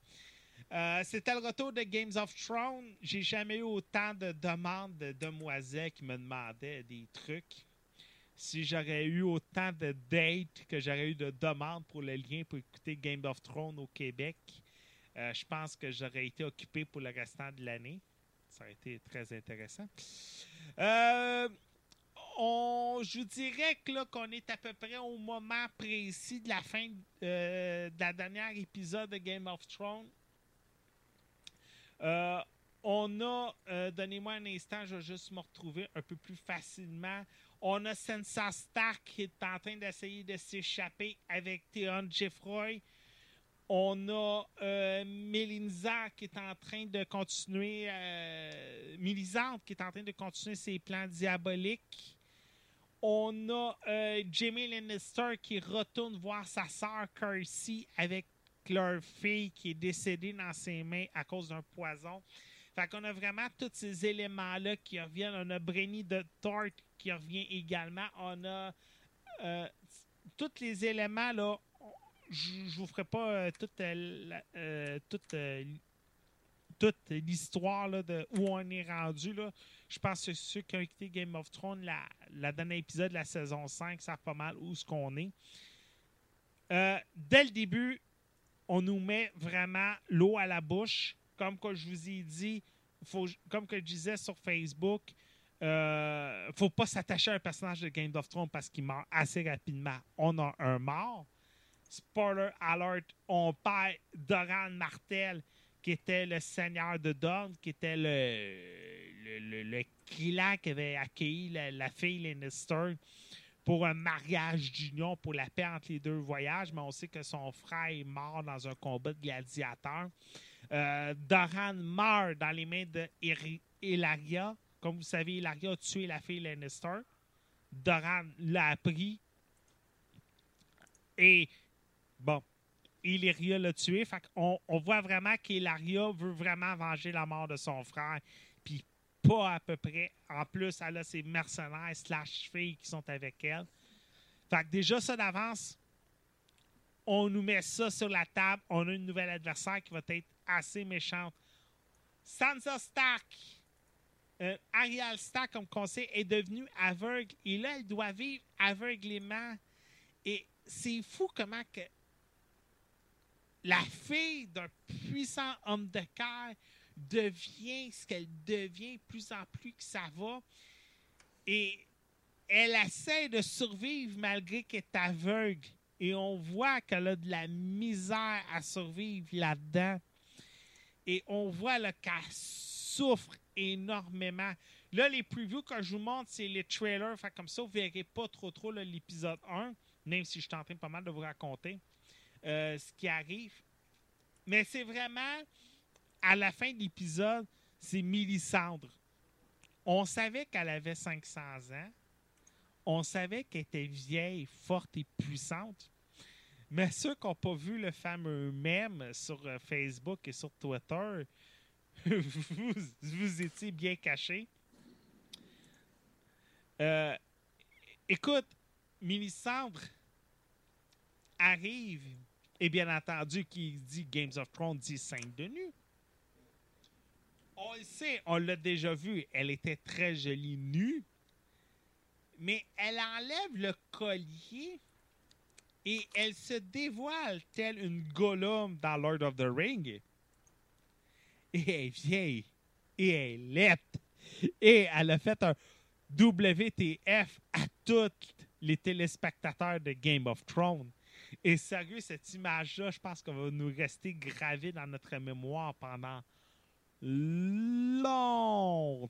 Euh, 0.71 1.01
C'était 1.03 1.33
le 1.33 1.39
retour 1.45 1.73
de 1.73 1.83
Games 1.83 2.11
of 2.15 2.33
Thrones. 2.33 2.95
J'ai 3.01 3.21
jamais 3.21 3.57
eu 3.57 3.63
autant 3.63 4.13
de 4.13 4.31
demandes 4.31 4.97
de 4.97 5.11
demoiselles 5.11 5.91
qui 5.91 6.05
me 6.05 6.17
demandaient 6.17 6.83
des 6.83 7.07
trucs. 7.11 7.65
Si 8.35 8.63
j'aurais 8.63 9.05
eu 9.05 9.21
autant 9.21 9.71
de 9.73 9.91
dates 10.09 10.65
que 10.67 10.79
j'aurais 10.79 11.09
eu 11.09 11.15
de 11.15 11.29
demandes 11.29 11.85
pour 11.87 12.01
le 12.01 12.15
lien 12.15 12.43
pour 12.47 12.57
écouter 12.57 12.95
Game 12.95 13.23
of 13.25 13.41
Thrones 13.43 13.77
au 13.79 13.87
Québec, 13.87 14.37
euh, 15.17 15.33
je 15.33 15.45
pense 15.45 15.75
que 15.75 15.91
j'aurais 15.91 16.27
été 16.27 16.43
occupé 16.43 16.85
pour 16.85 17.01
le 17.01 17.09
restant 17.09 17.51
de 17.51 17.65
l'année. 17.65 17.99
Ça 18.47 18.63
aurait 18.63 18.73
été 18.73 18.99
très 18.99 19.31
intéressant. 19.35 19.87
Euh, 20.79 21.49
on, 22.37 23.01
je 23.03 23.19
vous 23.19 23.25
dirais 23.25 23.77
qu'on 23.85 24.31
est 24.31 24.49
à 24.49 24.57
peu 24.57 24.73
près 24.73 24.97
au 24.97 25.17
moment 25.17 25.67
précis 25.77 26.39
de 26.39 26.47
la 26.47 26.61
fin 26.61 26.87
euh, 27.23 27.89
de 27.89 27.99
la 27.99 28.13
dernière 28.13 28.55
épisode 28.55 29.09
de 29.09 29.17
Game 29.17 29.47
of 29.47 29.67
Thrones. 29.67 30.07
Euh, 32.01 32.41
On 32.83 33.21
a, 33.21 33.55
euh, 33.69 33.91
donnez-moi 33.91 34.33
un 34.33 34.45
instant, 34.47 34.83
je 34.85 34.95
vais 34.95 35.01
juste 35.03 35.31
me 35.31 35.39
retrouver 35.39 35.87
un 35.93 36.01
peu 36.01 36.15
plus 36.15 36.35
facilement. 36.35 37.23
On 37.61 37.85
a 37.85 37.93
Sansa 37.93 38.51
Stark 38.51 39.03
qui 39.05 39.21
est 39.23 39.43
en 39.43 39.59
train 39.59 39.77
d'essayer 39.77 40.23
de 40.23 40.35
s'échapper 40.35 41.15
avec 41.29 41.69
Theon 41.71 42.07
Jeffroy. 42.09 42.79
On 43.69 44.09
a 44.09 44.45
euh, 44.63 45.03
qui 46.17 46.25
est 46.25 46.37
en 46.37 46.55
train 46.55 46.85
de 46.87 47.03
continuer, 47.03 47.85
euh, 47.87 48.97
qui 49.63 49.73
est 49.73 49.81
en 49.81 49.91
train 49.91 50.03
de 50.03 50.11
continuer 50.11 50.55
ses 50.55 50.79
plans 50.79 51.07
diaboliques. 51.07 52.17
On 53.01 53.49
a 53.49 53.77
euh, 53.87 54.23
Jamie 54.29 54.67
Lannister 54.67 55.37
qui 55.41 55.59
retourne 55.59 56.17
voir 56.17 56.45
sa 56.47 56.67
sœur 56.67 57.07
Cersei 57.17 57.87
avec 57.95 58.25
leur 58.69 59.03
fille 59.03 59.51
qui 59.51 59.71
est 59.71 59.75
décédée 59.75 60.33
dans 60.33 60.53
ses 60.53 60.83
mains 60.83 61.05
à 61.13 61.23
cause 61.23 61.49
d'un 61.49 61.61
poison. 61.61 62.21
Fait 62.73 62.87
qu'on 62.87 63.03
a 63.03 63.11
vraiment 63.11 63.47
tous 63.57 63.71
ces 63.73 64.05
éléments-là 64.05 64.77
qui 64.77 64.99
reviennent. 64.99 65.35
On 65.35 65.49
a 65.49 65.59
Brenny 65.59 66.03
de 66.03 66.23
Tart 66.39 66.69
qui 66.97 67.11
revient 67.11 67.47
également. 67.49 68.07
On 68.17 68.43
a 68.45 68.73
euh, 69.43 69.67
tous 70.37 70.51
les 70.61 70.85
éléments 70.85 71.33
là. 71.33 71.57
Je 72.29 72.61
ne 72.61 72.69
vous 72.77 72.87
ferai 72.87 73.03
pas 73.03 73.29
euh, 73.29 73.51
toute, 73.59 73.81
euh, 73.81 74.99
toute, 75.09 75.35
toute 76.79 77.09
l'histoire 77.09 77.89
de 77.89 78.25
où 78.37 78.47
on 78.47 78.69
est 78.69 78.83
rendu. 78.83 79.35
Je 79.89 79.99
pense 79.99 80.25
que 80.25 80.33
ceux 80.33 80.61
qui 80.61 80.77
ont 80.77 80.79
écouté 80.79 81.09
Game 81.09 81.35
of 81.35 81.51
Thrones, 81.51 81.81
la, 81.81 82.07
la 82.31 82.53
dernier 82.53 82.77
épisode 82.77 83.09
de 83.09 83.15
la 83.15 83.25
saison 83.25 83.67
5, 83.67 84.01
savent 84.01 84.17
pas 84.23 84.33
mal 84.33 84.55
où 84.55 84.73
ce 84.73 84.85
qu'on 84.85 85.17
est. 85.17 85.33
Dès 86.69 87.43
le 87.43 87.49
début, 87.49 88.01
on 88.71 88.81
nous 88.81 88.99
met 88.99 89.33
vraiment 89.35 89.93
l'eau 90.07 90.37
à 90.37 90.47
la 90.47 90.61
bouche. 90.61 91.17
Comme 91.35 91.57
je 91.73 91.89
vous 91.89 92.09
ai 92.09 92.23
dit, 92.23 92.63
comme 93.49 93.67
je 93.69 93.79
disais 93.79 94.15
sur 94.15 94.37
Facebook, 94.37 95.01
euh, 95.61 96.49
faut 96.55 96.69
pas 96.69 96.85
s'attacher 96.85 97.31
à 97.31 97.33
un 97.33 97.39
personnage 97.39 97.81
de 97.81 97.89
Game 97.89 98.13
of 98.15 98.29
Thrones 98.29 98.49
parce 98.49 98.69
qu'il 98.69 98.85
meurt 98.85 99.05
assez 99.11 99.43
rapidement. 99.43 99.97
On 100.17 100.39
a 100.39 100.55
un 100.57 100.79
mort. 100.79 101.25
Spoiler 101.89 102.51
alert, 102.61 103.03
on 103.27 103.53
perd 103.53 103.97
Doran 104.15 104.69
Martel, 104.69 105.43
qui 105.81 105.91
était 105.91 106.25
le 106.25 106.39
seigneur 106.39 106.97
de 106.97 107.11
Dorne, 107.11 107.53
qui 107.61 107.71
était 107.71 107.97
le, 107.97 109.39
le, 109.41 109.63
le, 109.63 109.83
qui 110.05 110.39
avait 110.39 110.95
accueilli 110.95 111.49
la, 111.49 111.71
la 111.71 111.89
fille 111.89 112.19
Lannister 112.19 112.93
pour 113.63 113.85
un 113.85 113.93
mariage 113.93 114.71
d'union, 114.71 115.15
pour 115.17 115.33
la 115.33 115.49
paix 115.49 115.65
entre 115.65 115.91
les 115.91 115.99
deux 115.99 116.17
voyages, 116.17 116.73
mais 116.73 116.81
on 116.81 116.91
sait 116.91 117.07
que 117.07 117.21
son 117.21 117.51
frère 117.51 117.89
est 117.89 118.03
mort 118.03 118.43
dans 118.43 118.67
un 118.67 118.73
combat 118.75 119.13
de 119.13 119.21
gladiateurs. 119.21 120.09
Euh, 120.71 121.13
Doran 121.15 121.73
meurt 121.73 122.37
dans 122.37 122.51
les 122.51 122.65
mains 122.65 122.85
de 122.85 123.07
Elaria. 123.81 124.55
Comme 124.79 124.97
vous 124.97 125.03
savez, 125.03 125.37
Elaria 125.37 125.71
a 125.71 125.77
tué 125.77 126.07
la 126.07 126.19
fille 126.19 126.39
Lannister. 126.39 126.99
Doran 127.71 128.23
l'a 128.39 128.69
appris. 128.69 129.19
Et, 131.17 131.47
bon, 132.19 132.41
Illyria 133.03 133.59
l'a 133.59 133.73
tué. 133.73 134.05
Fait 134.05 134.23
on, 134.35 134.57
on 134.67 134.79
voit 134.79 135.01
vraiment 135.01 135.35
qu'Hilaria 135.37 136.11
veut 136.11 136.31
vraiment 136.31 136.75
venger 136.75 137.11
la 137.11 137.25
mort 137.25 137.47
de 137.47 137.57
son 137.57 137.83
frère. 137.83 138.19
Puis 138.63 138.83
pas 139.21 139.55
à 139.55 139.59
peu 139.59 139.77
près. 139.77 140.11
En 140.29 140.45
plus, 140.45 140.79
elle 140.81 140.97
a 140.97 141.03
ses 141.03 141.23
mercenaires 141.23 141.95
slash 141.95 142.49
filles 142.51 142.77
qui 142.77 142.89
sont 142.89 143.03
avec 143.07 143.43
elle. 143.43 143.65
Fait 144.49 144.63
que 144.63 144.69
déjà, 144.69 144.99
ça 144.99 145.15
d'avance, 145.15 145.77
on 147.05 147.29
nous 147.29 147.41
met 147.41 147.61
ça 147.61 147.89
sur 147.89 148.09
la 148.09 148.25
table. 148.25 148.61
On 148.69 148.87
a 148.87 148.93
une 148.93 149.05
nouvelle 149.05 149.29
adversaire 149.29 149.81
qui 149.81 149.93
va 149.93 150.01
être 150.07 150.27
assez 150.45 150.85
méchante. 150.85 151.33
Sansa 152.23 152.77
Stark. 152.79 153.25
Euh, 154.41 154.57
Ariel 154.73 155.17
Stark, 155.19 155.51
comme 155.51 155.67
conseil, 155.67 156.09
est 156.13 156.23
devenue 156.23 156.67
aveugle. 156.79 157.35
Et 157.45 157.57
là, 157.57 157.77
elle 157.77 157.87
doit 157.87 158.11
vivre 158.11 158.43
aveuglément. 158.57 159.55
Et 160.25 160.47
c'est 160.65 161.01
fou 161.03 161.27
comment 161.35 161.61
que 161.71 161.81
la 163.63 163.81
fille 163.81 164.47
d'un 164.47 164.67
puissant 164.87 165.53
homme 165.65 165.87
de 165.89 166.01
cœur 166.15 166.55
devient 167.09 167.91
ce 167.91 168.05
qu'elle 168.05 168.27
devient 168.45 168.97
plus 169.07 169.31
en 169.31 169.43
plus 169.51 169.73
que 169.73 169.83
ça 169.83 170.09
va. 170.15 170.41
Et 171.47 171.79
elle 172.47 172.75
essaie 172.85 173.29
de 173.29 173.41
survivre 173.41 174.17
malgré 174.17 174.63
qu'elle 174.63 174.81
est 174.81 174.95
aveugle. 174.95 175.67
Et 175.99 176.15
on 176.15 176.37
voit 176.37 176.81
qu'elle 176.81 177.07
a 177.07 177.15
de 177.15 177.29
la 177.29 177.47
misère 177.47 178.43
à 178.51 178.61
survivre 178.61 179.27
là-dedans. 179.31 179.99
Et 181.05 181.23
on 181.27 181.49
voit 181.49 181.79
qu'elle 181.93 182.13
souffre 182.29 183.31
énormément. 183.55 184.53
Là, 184.93 185.07
les 185.07 185.23
previews 185.23 185.61
que 185.61 185.81
je 185.81 185.95
vous 185.95 186.03
montre, 186.03 186.29
c'est 186.31 186.47
les 186.47 186.63
trailers. 186.63 187.17
Fait 187.17 187.33
comme 187.33 187.47
ça, 187.47 187.61
vous 187.61 187.69
ne 187.69 187.73
verrez 187.73 188.03
pas 188.03 188.27
trop 188.27 188.51
trop 188.51 188.71
l'épisode 188.71 189.39
1, 189.47 189.73
même 190.05 190.25
si 190.25 190.41
je 190.41 190.47
suis 190.47 190.55
en 190.55 190.63
train 190.63 190.75
pas 190.75 190.89
mal 190.89 191.03
de 191.03 191.11
vous 191.11 191.21
raconter 191.21 191.79
euh, 192.45 192.77
ce 192.77 192.91
qui 192.93 193.07
arrive. 193.07 193.53
Mais 194.45 194.63
c'est 194.63 194.83
vraiment, 194.83 195.41
à 196.21 196.35
la 196.35 196.51
fin 196.51 196.71
de 196.71 196.79
l'épisode, 196.79 197.45
c'est 197.79 198.01
Mélissandre. 198.01 198.89
On 199.85 200.05
savait 200.05 200.45
qu'elle 200.45 200.69
avait 200.69 200.95
500 200.95 201.41
ans. 201.71 201.91
On 202.85 203.03
savait 203.03 203.43
qu'elle 203.43 203.61
était 203.61 203.85
vieille, 203.85 204.45
forte 204.45 204.95
et 204.97 205.05
puissante. 205.17 205.91
Mais 206.69 206.89
ceux 206.91 207.15
qui 207.15 207.27
n'ont 207.27 207.35
pas 207.35 207.55
vu 207.55 207.79
le 207.79 207.91
fameux 207.91 208.51
mème 208.51 209.13
sur 209.13 209.45
euh, 209.45 209.59
Facebook 209.59 210.25
et 210.27 210.31
sur 210.31 210.51
Twitter, 210.53 211.23
vous, 212.05 213.41
étiez 213.41 213.71
bien 213.71 213.95
cachés. 213.95 214.47
Euh, 216.79 217.15
écoute, 218.07 218.47
Mélissandre 219.01 219.81
arrive, 221.37 222.03
et 222.59 222.69
bien 222.69 222.95
entendu, 222.95 223.43
qui 223.45 223.73
dit 223.73 224.05
Games 224.05 224.31
of 224.37 224.51
Thrones 224.51 224.77
dit 224.77 224.97
Sainte 224.97 225.35
de 225.35 225.47
nu. 225.47 225.73
On 227.63 227.75
le 227.75 227.83
sait, 227.83 228.21
on 228.25 228.37
l'a 228.37 228.55
déjà 228.55 228.95
vu, 228.95 229.23
elle 229.31 229.51
était 229.51 229.75
très 229.75 230.15
jolie 230.15 230.57
nue, 230.57 231.03
mais 232.39 232.65
elle 232.75 232.99
enlève 232.99 233.55
le 233.55 233.73
collier 233.91 234.79
et 235.85 236.07
elle 236.15 236.33
se 236.33 236.55
dévoile 236.55 237.39
telle 237.53 237.77
une 237.77 238.01
Gollum 238.13 238.77
dans 238.77 238.97
Lord 238.97 239.21
of 239.21 239.35
the 239.35 239.45
Ring. 239.45 240.01
Et 241.53 241.61
elle 241.67 241.69
est 241.69 241.89
vieille, 241.89 242.45
et 242.97 243.09
elle 243.09 243.31
est 243.31 243.37
laide, 243.37 244.51
et 244.59 244.87
elle 244.91 245.11
a 245.11 245.19
fait 245.19 245.43
un 245.43 245.53
WTF 246.17 247.39
à 247.53 247.65
tous 247.85 248.09
les 248.59 248.77
téléspectateurs 248.77 249.79
de 249.79 249.91
Game 249.93 250.25
of 250.25 250.43
Thrones. 250.45 250.89
Et 251.43 251.57
sérieux, 251.57 251.99
cette 251.99 252.33
image-là, 252.33 252.89
je 252.89 252.99
pense 252.99 253.21
qu'elle 253.21 253.35
va 253.35 253.51
nous 253.51 253.71
rester 253.75 254.13
gravée 254.13 254.71
dans 254.71 254.87
notre 254.87 255.15
mémoire 255.17 255.75
pendant 255.75 256.21
longtemps. 257.01 259.09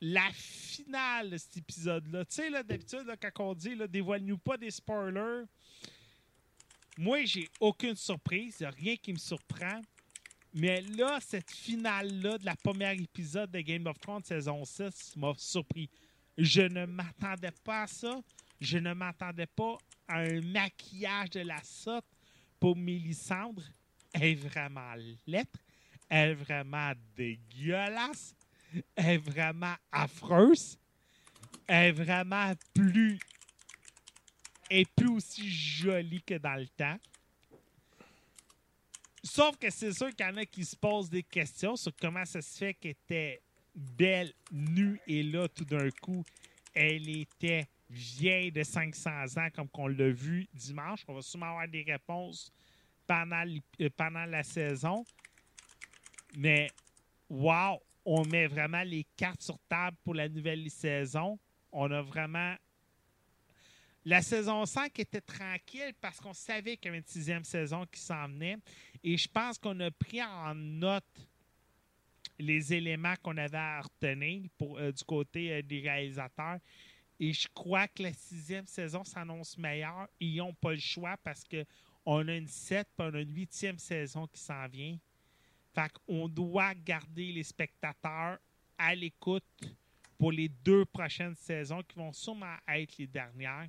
La 0.00 0.30
finale 0.32 1.30
de 1.30 1.38
cet 1.38 1.56
épisode-là, 1.56 2.24
tu 2.24 2.34
sais, 2.34 2.50
là, 2.50 2.62
d'habitude, 2.62 3.10
quand 3.20 3.44
on 3.44 3.54
dit, 3.54 3.76
dévoile-nous 3.88 4.38
pas 4.38 4.56
des 4.56 4.70
spoilers, 4.70 5.44
moi, 6.96 7.24
j'ai 7.24 7.48
aucune 7.58 7.96
surprise, 7.96 8.58
il 8.60 8.66
a 8.66 8.70
rien 8.70 8.96
qui 8.96 9.12
me 9.12 9.18
surprend. 9.18 9.80
Mais 10.52 10.80
là, 10.82 11.18
cette 11.20 11.50
finale-là 11.50 12.38
de 12.38 12.44
la 12.44 12.54
première 12.54 12.92
épisode 12.92 13.50
de 13.50 13.60
Game 13.60 13.86
of 13.86 13.98
Thrones 13.98 14.22
saison 14.22 14.64
6 14.64 15.16
m'a 15.16 15.32
surpris. 15.36 15.90
Je 16.38 16.62
ne 16.62 16.86
m'attendais 16.86 17.50
pas 17.64 17.82
à 17.82 17.86
ça. 17.88 18.20
Je 18.60 18.78
ne 18.78 18.94
m'attendais 18.94 19.46
pas 19.46 19.76
à 20.06 20.18
un 20.18 20.40
maquillage 20.42 21.30
de 21.30 21.40
la 21.40 21.60
sorte 21.64 22.06
pour 22.60 22.76
Mélissandre. 22.76 23.64
Elle 24.12 24.22
est 24.22 24.34
vraiment 24.36 24.94
lettre. 25.26 25.63
Elle 26.16 26.30
est 26.30 26.34
vraiment 26.34 26.92
dégueulasse. 27.16 28.36
Elle 28.94 29.14
est 29.14 29.18
vraiment 29.18 29.74
affreuse. 29.90 30.78
Elle 31.66 31.88
est 31.88 31.92
vraiment 32.04 32.52
plus. 32.72 33.18
Est 34.70 34.88
plus 34.94 35.08
aussi 35.08 35.50
jolie 35.50 36.22
que 36.22 36.34
dans 36.34 36.54
le 36.54 36.68
temps. 36.68 36.96
Sauf 39.24 39.56
que 39.56 39.68
c'est 39.70 39.92
sûr 39.92 40.14
qu'il 40.14 40.24
y 40.24 40.28
en 40.28 40.36
a 40.36 40.44
qui 40.44 40.64
se 40.64 40.76
posent 40.76 41.10
des 41.10 41.24
questions 41.24 41.74
sur 41.74 41.92
comment 42.00 42.24
ça 42.24 42.40
se 42.40 42.58
fait 42.58 42.74
qu'elle 42.74 42.92
était 42.92 43.42
belle, 43.74 44.32
nue, 44.52 45.00
et 45.08 45.24
là, 45.24 45.48
tout 45.48 45.64
d'un 45.64 45.90
coup, 46.00 46.22
elle 46.72 47.08
était 47.08 47.66
vieille 47.90 48.52
de 48.52 48.62
500 48.62 49.36
ans, 49.36 49.48
comme 49.52 49.68
qu'on 49.68 49.88
l'a 49.88 50.10
vu 50.10 50.46
dimanche. 50.54 51.00
On 51.08 51.14
va 51.14 51.22
sûrement 51.22 51.46
avoir 51.46 51.66
des 51.66 51.82
réponses 51.82 52.52
pendant, 53.04 53.44
euh, 53.80 53.90
pendant 53.96 54.26
la 54.26 54.44
saison. 54.44 55.04
Mais, 56.36 56.68
wow, 57.28 57.80
on 58.04 58.24
met 58.24 58.46
vraiment 58.46 58.82
les 58.82 59.06
cartes 59.16 59.42
sur 59.42 59.58
table 59.68 59.96
pour 60.04 60.14
la 60.14 60.28
nouvelle 60.28 60.68
saison. 60.70 61.38
On 61.72 61.90
a 61.90 62.02
vraiment 62.02 62.54
la 64.06 64.20
saison 64.20 64.66
5 64.66 64.98
était 64.98 65.22
tranquille 65.22 65.94
parce 65.98 66.20
qu'on 66.20 66.34
savait 66.34 66.76
qu'il 66.76 66.86
y 66.86 66.88
avait 66.90 66.98
une 66.98 67.06
sixième 67.06 67.44
saison 67.44 67.86
qui 67.90 68.00
s'en 68.00 68.28
venait. 68.28 68.58
Et 69.02 69.16
je 69.16 69.26
pense 69.26 69.58
qu'on 69.58 69.78
a 69.80 69.90
pris 69.90 70.22
en 70.22 70.54
note 70.54 71.04
les 72.38 72.74
éléments 72.74 73.14
qu'on 73.22 73.36
avait 73.38 73.56
à 73.56 73.80
retenir 73.80 74.50
euh, 74.60 74.92
du 74.92 75.04
côté 75.04 75.52
euh, 75.52 75.62
des 75.62 75.80
réalisateurs. 75.80 76.58
Et 77.18 77.32
je 77.32 77.48
crois 77.54 77.88
que 77.88 78.02
la 78.02 78.12
sixième 78.12 78.66
saison 78.66 79.04
s'annonce 79.04 79.56
meilleure. 79.56 80.08
Ils 80.20 80.36
n'ont 80.36 80.52
pas 80.52 80.72
le 80.72 80.80
choix 80.80 81.16
parce 81.22 81.42
qu'on 81.44 82.28
a 82.28 82.34
une 82.34 82.48
sept 82.48 82.88
et 82.98 83.02
on 83.02 83.14
a 83.14 83.20
une 83.20 83.34
huitième 83.34 83.78
saison 83.78 84.26
qui 84.26 84.40
s'en 84.40 84.66
vient. 84.66 84.98
Fait 85.74 85.92
qu'on 86.06 86.28
doit 86.28 86.74
garder 86.74 87.32
les 87.32 87.42
spectateurs 87.42 88.38
à 88.78 88.94
l'écoute 88.94 89.44
pour 90.18 90.30
les 90.30 90.48
deux 90.48 90.84
prochaines 90.84 91.34
saisons 91.34 91.82
qui 91.82 91.96
vont 91.96 92.12
sûrement 92.12 92.56
être 92.68 92.96
les 92.98 93.06
dernières. 93.06 93.66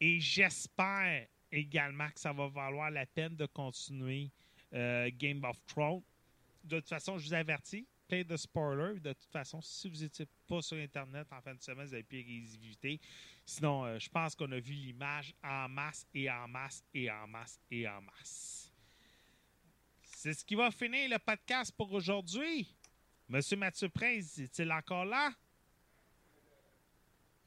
Et 0.00 0.20
j'espère 0.20 1.26
également 1.50 2.08
que 2.08 2.20
ça 2.20 2.32
va 2.32 2.48
valoir 2.48 2.90
la 2.90 3.06
peine 3.06 3.36
de 3.36 3.46
continuer 3.46 4.30
euh, 4.72 5.10
Game 5.16 5.44
of 5.44 5.56
Thrones. 5.66 6.02
De 6.64 6.80
toute 6.80 6.88
façon, 6.88 7.18
je 7.18 7.26
vous 7.26 7.34
avertis, 7.34 7.86
plein 8.08 8.22
de 8.22 8.36
spoilers. 8.36 9.00
De 9.00 9.12
toute 9.12 9.30
façon, 9.30 9.60
si 9.60 9.88
vous 9.88 9.98
n'étiez 9.98 10.26
pas 10.46 10.62
sur 10.62 10.76
Internet 10.76 11.26
en 11.32 11.40
fin 11.40 11.54
de 11.54 11.60
semaine, 11.62 11.86
vous 11.86 11.94
avez 11.94 12.02
pu 12.02 12.18
éviter. 12.18 13.00
Sinon, 13.44 13.84
euh, 13.84 13.98
je 13.98 14.08
pense 14.08 14.34
qu'on 14.34 14.50
a 14.52 14.60
vu 14.60 14.74
l'image 14.74 15.34
en 15.42 15.68
masse 15.68 16.06
et 16.14 16.30
en 16.30 16.46
masse 16.48 16.84
et 16.94 17.10
en 17.10 17.26
masse 17.26 17.60
et 17.70 17.88
en 17.88 18.00
masse. 18.00 18.61
C'est 20.22 20.34
ce 20.34 20.44
qui 20.44 20.54
va 20.54 20.70
finir 20.70 21.10
le 21.10 21.18
podcast 21.18 21.72
pour 21.76 21.92
aujourd'hui. 21.92 22.72
Monsieur 23.28 23.56
Mathieu 23.56 23.88
Prince, 23.88 24.38
est-il 24.38 24.70
encore 24.70 25.04
là? 25.04 25.32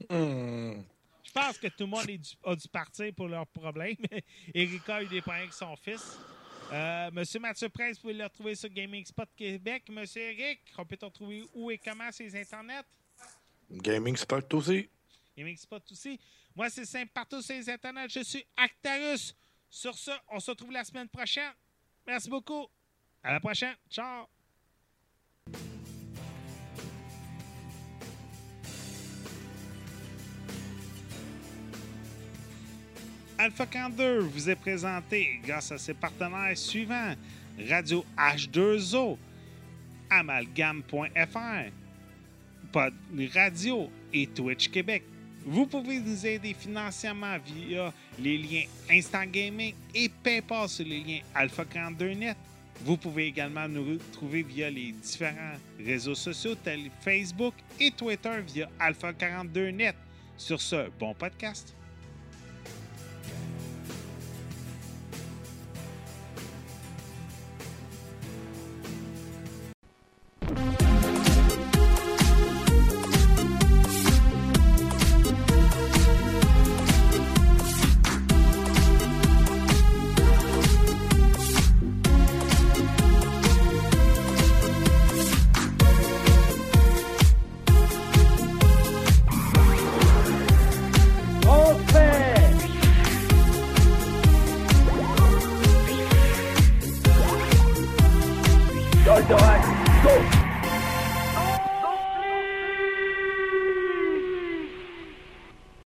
Hmm. 0.10 0.82
Je 1.24 1.32
pense 1.32 1.58
que 1.58 1.68
tout 1.68 1.84
le 1.84 1.86
monde 1.86 2.06
dû- 2.06 2.20
a 2.44 2.54
dû 2.54 2.68
partir 2.68 3.14
pour 3.16 3.30
leurs 3.30 3.48
problèmes. 3.48 3.96
Erika 4.54 4.96
a 4.98 5.04
eu 5.04 5.08
des 5.08 5.22
problèmes 5.22 5.44
avec 5.44 5.54
son 5.54 5.74
fils. 5.78 6.20
Euh, 6.74 7.12
Monsieur 7.12 7.40
Mathieu 7.40 7.70
Prince, 7.70 7.96
vous 7.96 8.02
pouvez 8.02 8.14
le 8.16 8.26
retrouver 8.26 8.56
sur 8.56 8.68
Gaming 8.68 9.06
Spot 9.06 9.30
Québec. 9.38 9.84
Monsieur 9.88 10.24
Eric, 10.24 10.60
on 10.78 10.84
peut 10.86 10.98
te 10.98 11.06
retrouver 11.06 11.46
où 11.54 11.72
et 11.72 11.78
comment 11.78 12.12
sur 12.12 12.26
les 12.26 12.36
internets? 12.36 12.84
Gaming 13.72 14.18
Spot 14.18 14.54
aussi. 14.54 14.90
Gaming 15.38 15.56
Spot 15.56 15.82
aussi. 15.94 16.20
Moi, 16.54 16.70
c'est 16.70 16.84
simple 16.86 17.14
partout 17.14 17.42
sur 17.42 17.56
les 17.56 17.70
internets. 17.70 18.10
Je 18.10 18.20
suis 18.22 18.46
Actarus. 18.58 19.34
Sur 19.70 19.98
ce, 19.98 20.12
on 20.28 20.42
se 20.42 20.52
retrouve 20.52 20.74
la 20.74 20.84
semaine 20.84 21.08
prochaine. 21.08 21.54
Merci 22.08 22.30
beaucoup. 22.30 22.68
À 23.24 23.34
la 23.34 23.40
prochaine. 23.40 23.76
Ciao. 23.90 24.26
Alpha 33.38 33.66
42 33.66 34.20
vous 34.20 34.50
est 34.50 34.56
présenté 34.56 35.42
grâce 35.44 35.72
à 35.72 35.78
ses 35.78 35.94
partenaires 35.94 36.58
suivants 36.58 37.16
Radio 37.70 38.06
H2O, 38.18 39.18
Amalgam.fr, 40.10 41.72
Pod 42.72 42.94
Radio 43.34 43.90
et 44.14 44.28
Twitch 44.28 44.70
Québec. 44.70 45.04
Vous 45.48 45.68
pouvez 45.68 46.00
nous 46.00 46.26
aider 46.26 46.56
financièrement 46.56 47.38
via 47.38 47.94
les 48.18 48.36
liens 48.36 48.64
Instant 48.90 49.26
Gaming 49.28 49.76
et 49.94 50.10
PayPal 50.10 50.68
sur 50.68 50.86
les 50.86 51.02
liens 51.02 51.20
Alpha 51.36 51.64
42 51.66 52.14
Net. 52.14 52.38
Vous 52.82 52.98
pouvez 52.98 53.28
également 53.28 53.68
nous 53.68 53.86
retrouver 53.92 54.42
via 54.42 54.72
les 54.72 54.92
différents 54.92 55.54
réseaux 55.80 56.16
sociaux 56.16 56.56
tels 56.56 56.90
Facebook 57.00 57.54
et 57.80 57.92
Twitter 57.92 58.42
via 58.48 58.68
Alpha 58.80 59.14
42 59.14 59.70
Net. 59.70 59.96
Sur 60.36 60.60
ce, 60.60 60.90
bon 61.00 61.14
podcast. 61.14 61.75